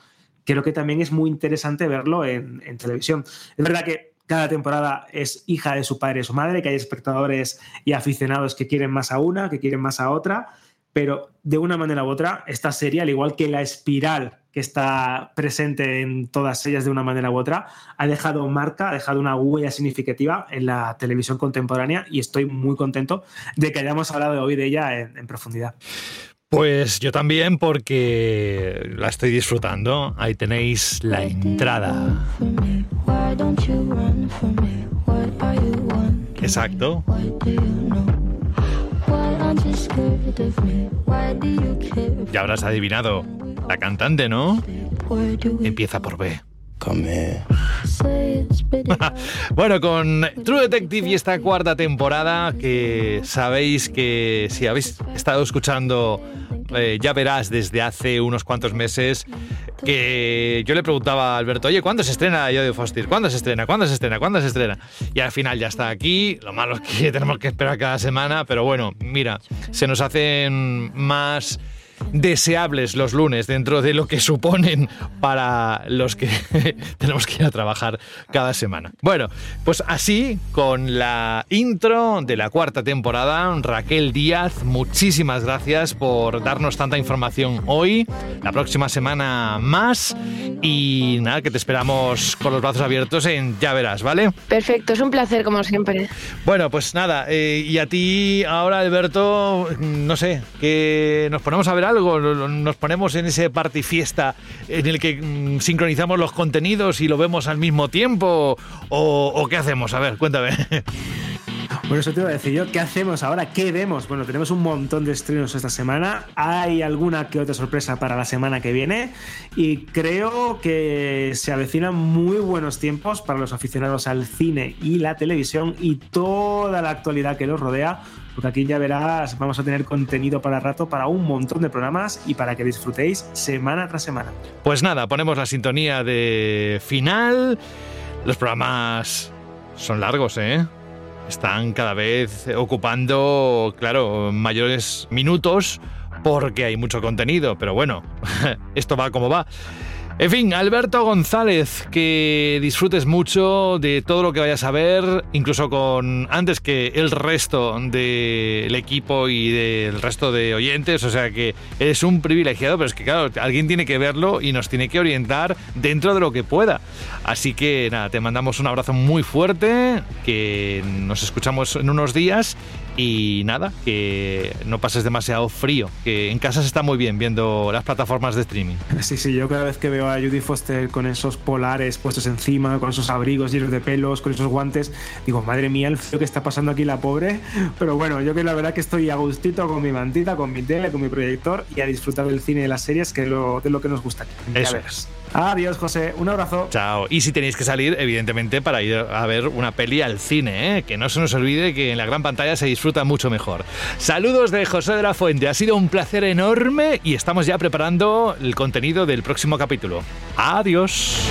creo 0.44 0.62
que 0.62 0.72
también 0.72 1.00
es 1.00 1.12
muy 1.12 1.30
interesante 1.30 1.88
verlo 1.88 2.24
en, 2.24 2.60
televisión. 2.78 3.24
Es 3.56 3.64
verdad 3.64 3.84
que 3.84 4.14
cada 4.26 4.48
temporada 4.48 5.06
es 5.12 5.44
hija 5.46 5.74
de 5.74 5.84
su 5.84 5.98
padre 5.98 6.20
y 6.20 6.24
su 6.24 6.32
madre, 6.32 6.62
que 6.62 6.70
hay 6.70 6.76
espectadores 6.76 7.60
y 7.84 7.92
aficionados 7.92 8.54
que 8.54 8.66
quieren 8.66 8.90
más 8.90 9.12
a 9.12 9.18
una, 9.18 9.50
que 9.50 9.60
quieren 9.60 9.80
más 9.80 10.00
a 10.00 10.10
otra, 10.10 10.48
pero 10.92 11.30
de 11.42 11.58
una 11.58 11.76
manera 11.76 12.04
u 12.04 12.08
otra, 12.08 12.44
esta 12.46 12.72
serie, 12.72 13.02
al 13.02 13.10
igual 13.10 13.36
que 13.36 13.48
la 13.48 13.60
espiral 13.60 14.38
que 14.52 14.60
está 14.60 15.32
presente 15.34 16.00
en 16.00 16.28
todas 16.28 16.64
ellas 16.66 16.84
de 16.84 16.90
una 16.90 17.02
manera 17.02 17.30
u 17.30 17.36
otra, 17.36 17.66
ha 17.98 18.06
dejado 18.06 18.48
marca, 18.48 18.90
ha 18.90 18.94
dejado 18.94 19.18
una 19.18 19.34
huella 19.34 19.72
significativa 19.72 20.46
en 20.50 20.66
la 20.66 20.96
televisión 20.96 21.36
contemporánea 21.36 22.06
y 22.08 22.20
estoy 22.20 22.46
muy 22.46 22.76
contento 22.76 23.24
de 23.56 23.72
que 23.72 23.80
hayamos 23.80 24.12
hablado 24.12 24.40
hoy 24.40 24.54
de 24.54 24.66
ella 24.66 25.00
en 25.00 25.26
profundidad. 25.26 25.74
Pues 26.54 27.00
yo 27.00 27.10
también 27.10 27.58
porque 27.58 28.88
la 28.96 29.08
estoy 29.08 29.30
disfrutando. 29.32 30.14
Ahí 30.16 30.36
tenéis 30.36 31.02
la 31.02 31.24
entrada. 31.24 32.24
Exacto. 36.40 37.02
Ya 42.32 42.40
habrás 42.40 42.62
adivinado. 42.62 43.24
La 43.68 43.76
cantante, 43.78 44.28
¿no? 44.28 44.62
Empieza 45.60 46.00
por 46.00 46.16
B. 46.16 46.40
bueno, 49.54 49.80
con 49.80 50.26
True 50.44 50.62
Detective 50.62 51.08
y 51.08 51.14
esta 51.14 51.38
cuarta 51.40 51.76
temporada, 51.76 52.52
que 52.52 53.20
sabéis 53.24 53.88
que 53.88 54.48
si 54.50 54.66
habéis 54.66 54.98
estado 55.14 55.42
escuchando, 55.42 56.20
eh, 56.74 56.98
ya 57.00 57.12
verás 57.12 57.50
desde 57.50 57.82
hace 57.82 58.20
unos 58.20 58.44
cuantos 58.44 58.74
meses, 58.74 59.26
que 59.84 60.62
yo 60.66 60.74
le 60.74 60.82
preguntaba 60.82 61.34
a 61.34 61.38
Alberto, 61.38 61.68
oye, 61.68 61.82
¿cuándo 61.82 62.02
se 62.02 62.12
estrena 62.12 62.46
Jodie 62.46 62.72
Foster? 62.72 63.06
¿Cuándo 63.06 63.30
se 63.30 63.36
estrena? 63.36 63.66
¿Cuándo 63.66 63.86
se 63.86 63.94
estrena? 63.94 64.18
¿Cuándo 64.18 64.40
se 64.40 64.48
estrena? 64.48 64.78
Y 65.12 65.20
al 65.20 65.32
final 65.32 65.58
ya 65.58 65.68
está 65.68 65.88
aquí, 65.88 66.38
lo 66.42 66.52
malo 66.52 66.76
es 66.76 66.80
que 66.80 67.12
tenemos 67.12 67.38
que 67.38 67.48
esperar 67.48 67.78
cada 67.78 67.98
semana, 67.98 68.44
pero 68.44 68.64
bueno, 68.64 68.92
mira, 69.00 69.40
se 69.70 69.86
nos 69.86 70.00
hacen 70.00 70.92
más 70.94 71.60
deseables 72.14 72.94
los 72.94 73.12
lunes 73.12 73.48
dentro 73.48 73.82
de 73.82 73.92
lo 73.92 74.06
que 74.06 74.20
suponen 74.20 74.88
para 75.20 75.82
los 75.88 76.14
que 76.14 76.28
tenemos 76.98 77.26
que 77.26 77.34
ir 77.34 77.44
a 77.44 77.50
trabajar 77.50 77.98
cada 78.30 78.54
semana. 78.54 78.92
Bueno, 79.02 79.28
pues 79.64 79.82
así 79.86 80.38
con 80.52 80.98
la 80.98 81.44
intro 81.50 82.20
de 82.22 82.36
la 82.36 82.50
cuarta 82.50 82.82
temporada, 82.82 83.52
Raquel 83.60 84.12
Díaz, 84.12 84.62
muchísimas 84.62 85.44
gracias 85.44 85.94
por 85.94 86.42
darnos 86.44 86.76
tanta 86.76 86.96
información 86.98 87.62
hoy. 87.66 88.06
La 88.42 88.52
próxima 88.52 88.88
semana 88.88 89.58
más 89.60 90.16
y 90.62 91.18
nada, 91.20 91.42
que 91.42 91.50
te 91.50 91.58
esperamos 91.58 92.36
con 92.36 92.52
los 92.52 92.62
brazos 92.62 92.82
abiertos 92.82 93.26
en 93.26 93.58
Ya 93.58 93.74
Verás, 93.74 94.02
¿vale? 94.02 94.30
Perfecto, 94.48 94.92
es 94.92 95.00
un 95.00 95.10
placer 95.10 95.42
como 95.42 95.64
siempre. 95.64 96.08
Bueno, 96.44 96.70
pues 96.70 96.94
nada, 96.94 97.26
eh, 97.28 97.64
y 97.66 97.78
a 97.78 97.86
ti 97.86 98.44
ahora, 98.44 98.78
Alberto, 98.78 99.68
no 99.80 100.16
sé, 100.16 100.42
que 100.60 101.28
nos 101.32 101.42
ponemos 101.42 101.66
a 101.66 101.74
ver 101.74 101.84
algo, 101.84 102.03
nos 102.04 102.76
ponemos 102.76 103.14
en 103.14 103.26
ese 103.26 103.50
party 103.50 103.82
fiesta 103.82 104.34
en 104.68 104.86
el 104.86 104.98
que 104.98 105.20
mm, 105.20 105.60
sincronizamos 105.60 106.18
los 106.18 106.32
contenidos 106.32 107.00
y 107.00 107.08
lo 107.08 107.16
vemos 107.16 107.46
al 107.46 107.58
mismo 107.58 107.88
tiempo, 107.88 108.56
o, 108.88 109.32
o 109.34 109.48
qué 109.48 109.56
hacemos, 109.56 109.94
a 109.94 109.98
ver, 109.98 110.16
cuéntame. 110.16 110.50
Bueno, 111.82 111.98
eso 112.00 112.12
te 112.12 112.20
iba 112.20 112.28
a 112.28 112.32
decir 112.32 112.52
yo. 112.52 112.70
¿Qué 112.70 112.80
hacemos 112.80 113.22
ahora? 113.22 113.50
¿Qué 113.50 113.72
vemos? 113.72 114.08
Bueno, 114.08 114.24
tenemos 114.24 114.50
un 114.50 114.62
montón 114.62 115.04
de 115.04 115.12
estrenos 115.12 115.54
esta 115.54 115.70
semana. 115.70 116.26
Hay 116.34 116.82
alguna 116.82 117.28
que 117.28 117.40
otra 117.40 117.54
sorpresa 117.54 117.96
para 117.96 118.16
la 118.16 118.24
semana 118.24 118.60
que 118.60 118.72
viene. 118.72 119.12
Y 119.56 119.78
creo 119.86 120.60
que 120.60 121.32
se 121.34 121.52
avecinan 121.52 121.94
muy 121.94 122.38
buenos 122.38 122.78
tiempos 122.78 123.22
para 123.22 123.38
los 123.38 123.52
aficionados 123.52 124.06
al 124.06 124.26
cine 124.26 124.76
y 124.82 124.98
la 124.98 125.16
televisión 125.16 125.74
y 125.80 125.96
toda 125.96 126.82
la 126.82 126.90
actualidad 126.90 127.36
que 127.36 127.46
los 127.46 127.60
rodea. 127.60 128.02
Porque 128.34 128.48
aquí 128.48 128.66
ya 128.66 128.78
verás, 128.78 129.38
vamos 129.38 129.58
a 129.58 129.62
tener 129.62 129.84
contenido 129.84 130.42
para 130.42 130.58
rato 130.58 130.88
para 130.88 131.06
un 131.06 131.24
montón 131.24 131.62
de 131.62 131.70
programas 131.70 132.20
y 132.26 132.34
para 132.34 132.56
que 132.56 132.64
disfrutéis 132.64 133.28
semana 133.32 133.86
tras 133.88 134.02
semana. 134.02 134.32
Pues 134.64 134.82
nada, 134.82 135.06
ponemos 135.06 135.38
la 135.38 135.46
sintonía 135.46 136.02
de 136.02 136.80
final. 136.84 137.58
Los 138.24 138.36
programas 138.36 139.32
son 139.76 140.00
largos, 140.00 140.36
¿eh? 140.38 140.66
Están 141.28 141.72
cada 141.72 141.94
vez 141.94 142.48
ocupando, 142.48 143.74
claro, 143.78 144.30
mayores 144.32 145.08
minutos 145.10 145.80
porque 146.22 146.64
hay 146.64 146.76
mucho 146.76 147.00
contenido, 147.00 147.56
pero 147.58 147.74
bueno, 147.74 148.02
esto 148.74 148.96
va 148.96 149.10
como 149.10 149.28
va. 149.28 149.46
En 150.16 150.30
fin, 150.30 150.54
Alberto 150.54 151.04
González, 151.04 151.88
que 151.90 152.60
disfrutes 152.62 153.04
mucho 153.04 153.80
de 153.80 154.00
todo 154.00 154.22
lo 154.22 154.32
que 154.32 154.38
vayas 154.38 154.62
a 154.62 154.70
ver, 154.70 155.24
incluso 155.32 155.68
con 155.68 156.28
antes 156.30 156.60
que 156.60 156.92
el 156.94 157.10
resto 157.10 157.76
del 157.80 158.72
equipo 158.76 159.28
y 159.28 159.50
del 159.50 160.00
resto 160.00 160.30
de 160.30 160.54
oyentes, 160.54 161.02
o 161.02 161.10
sea 161.10 161.32
que 161.32 161.56
eres 161.80 162.04
un 162.04 162.22
privilegiado, 162.22 162.78
pero 162.78 162.86
es 162.86 162.94
que 162.94 163.02
claro, 163.02 163.28
alguien 163.40 163.66
tiene 163.66 163.86
que 163.86 163.98
verlo 163.98 164.40
y 164.40 164.52
nos 164.52 164.68
tiene 164.68 164.88
que 164.88 165.00
orientar 165.00 165.56
dentro 165.74 166.14
de 166.14 166.20
lo 166.20 166.30
que 166.30 166.44
pueda. 166.44 166.80
Así 167.24 167.52
que 167.52 167.88
nada, 167.90 168.08
te 168.08 168.20
mandamos 168.20 168.60
un 168.60 168.68
abrazo 168.68 168.92
muy 168.92 169.24
fuerte, 169.24 170.00
que 170.24 170.84
nos 171.00 171.24
escuchamos 171.24 171.74
en 171.74 171.90
unos 171.90 172.14
días 172.14 172.56
y 172.96 173.42
nada, 173.44 173.72
que 173.84 174.54
no 174.66 174.78
pases 174.78 175.04
demasiado 175.04 175.48
frío, 175.48 175.90
que 176.04 176.30
en 176.30 176.38
casa 176.38 176.60
se 176.60 176.66
está 176.66 176.82
muy 176.82 176.96
bien 176.96 177.18
viendo 177.18 177.70
las 177.72 177.84
plataformas 177.84 178.34
de 178.34 178.42
streaming. 178.42 178.76
Sí, 179.00 179.16
sí, 179.16 179.32
yo 179.32 179.48
cada 179.48 179.64
vez 179.64 179.78
que 179.78 179.90
veo 179.90 180.08
a 180.08 180.16
Judy 180.16 180.40
Foster 180.40 180.88
con 180.88 181.06
esos 181.06 181.36
polares 181.36 181.98
puestos 181.98 182.26
encima, 182.26 182.78
con 182.78 182.90
esos 182.90 183.10
abrigos 183.10 183.52
llenos 183.52 183.70
de 183.70 183.80
pelos, 183.80 184.20
con 184.20 184.32
esos 184.32 184.46
guantes, 184.46 184.92
digo, 185.26 185.42
madre 185.42 185.68
mía, 185.68 185.88
el 185.88 185.96
frío 185.96 186.18
que 186.18 186.24
está 186.24 186.42
pasando 186.42 186.72
aquí 186.72 186.84
la 186.84 187.00
pobre. 187.00 187.40
Pero 187.78 187.96
bueno, 187.96 188.20
yo 188.20 188.34
que 188.34 188.44
la 188.44 188.54
verdad 188.54 188.74
que 188.74 188.80
estoy 188.80 189.10
a 189.10 189.16
gustito 189.16 189.66
con 189.68 189.82
mi 189.82 189.92
mantita, 189.92 190.36
con 190.36 190.52
mi 190.52 190.62
tele, 190.62 190.90
con 190.90 191.02
mi 191.02 191.08
proyector 191.08 191.64
y 191.74 191.80
a 191.80 191.86
disfrutar 191.86 192.26
del 192.26 192.40
cine 192.40 192.60
y 192.60 192.62
de 192.62 192.68
las 192.68 192.82
series, 192.82 193.12
que 193.12 193.22
es 193.22 193.28
lo, 193.28 193.60
de 193.60 193.70
lo 193.70 193.80
que 193.80 193.88
nos 193.88 194.02
gusta. 194.02 194.26
Eso 194.54 194.76
es. 194.76 195.08
Adiós, 195.34 195.78
José. 195.78 196.14
Un 196.16 196.28
abrazo. 196.28 196.68
Chao. 196.70 197.06
Y 197.10 197.20
si 197.20 197.32
tenéis 197.32 197.56
que 197.56 197.64
salir, 197.64 197.96
evidentemente, 197.98 198.62
para 198.62 198.82
ir 198.82 198.94
a 198.96 199.26
ver 199.26 199.48
una 199.48 199.72
peli 199.72 200.00
al 200.00 200.20
cine, 200.20 200.78
¿eh? 200.78 200.82
que 200.84 200.96
no 200.96 201.08
se 201.08 201.18
nos 201.18 201.34
olvide 201.34 201.74
que 201.74 201.90
en 201.90 201.98
la 201.98 202.06
gran 202.06 202.22
pantalla 202.22 202.54
se 202.54 202.66
disfruta 202.66 203.02
mucho 203.02 203.30
mejor. 203.30 203.64
Saludos 203.98 204.52
de 204.52 204.64
José 204.64 204.94
de 204.94 205.02
la 205.02 205.12
Fuente. 205.12 205.48
Ha 205.48 205.54
sido 205.54 205.74
un 205.74 205.88
placer 205.88 206.22
enorme 206.22 207.00
y 207.02 207.14
estamos 207.14 207.46
ya 207.46 207.58
preparando 207.58 208.36
el 208.40 208.54
contenido 208.54 209.06
del 209.06 209.24
próximo 209.24 209.58
capítulo. 209.58 210.02
Adiós. 210.36 211.28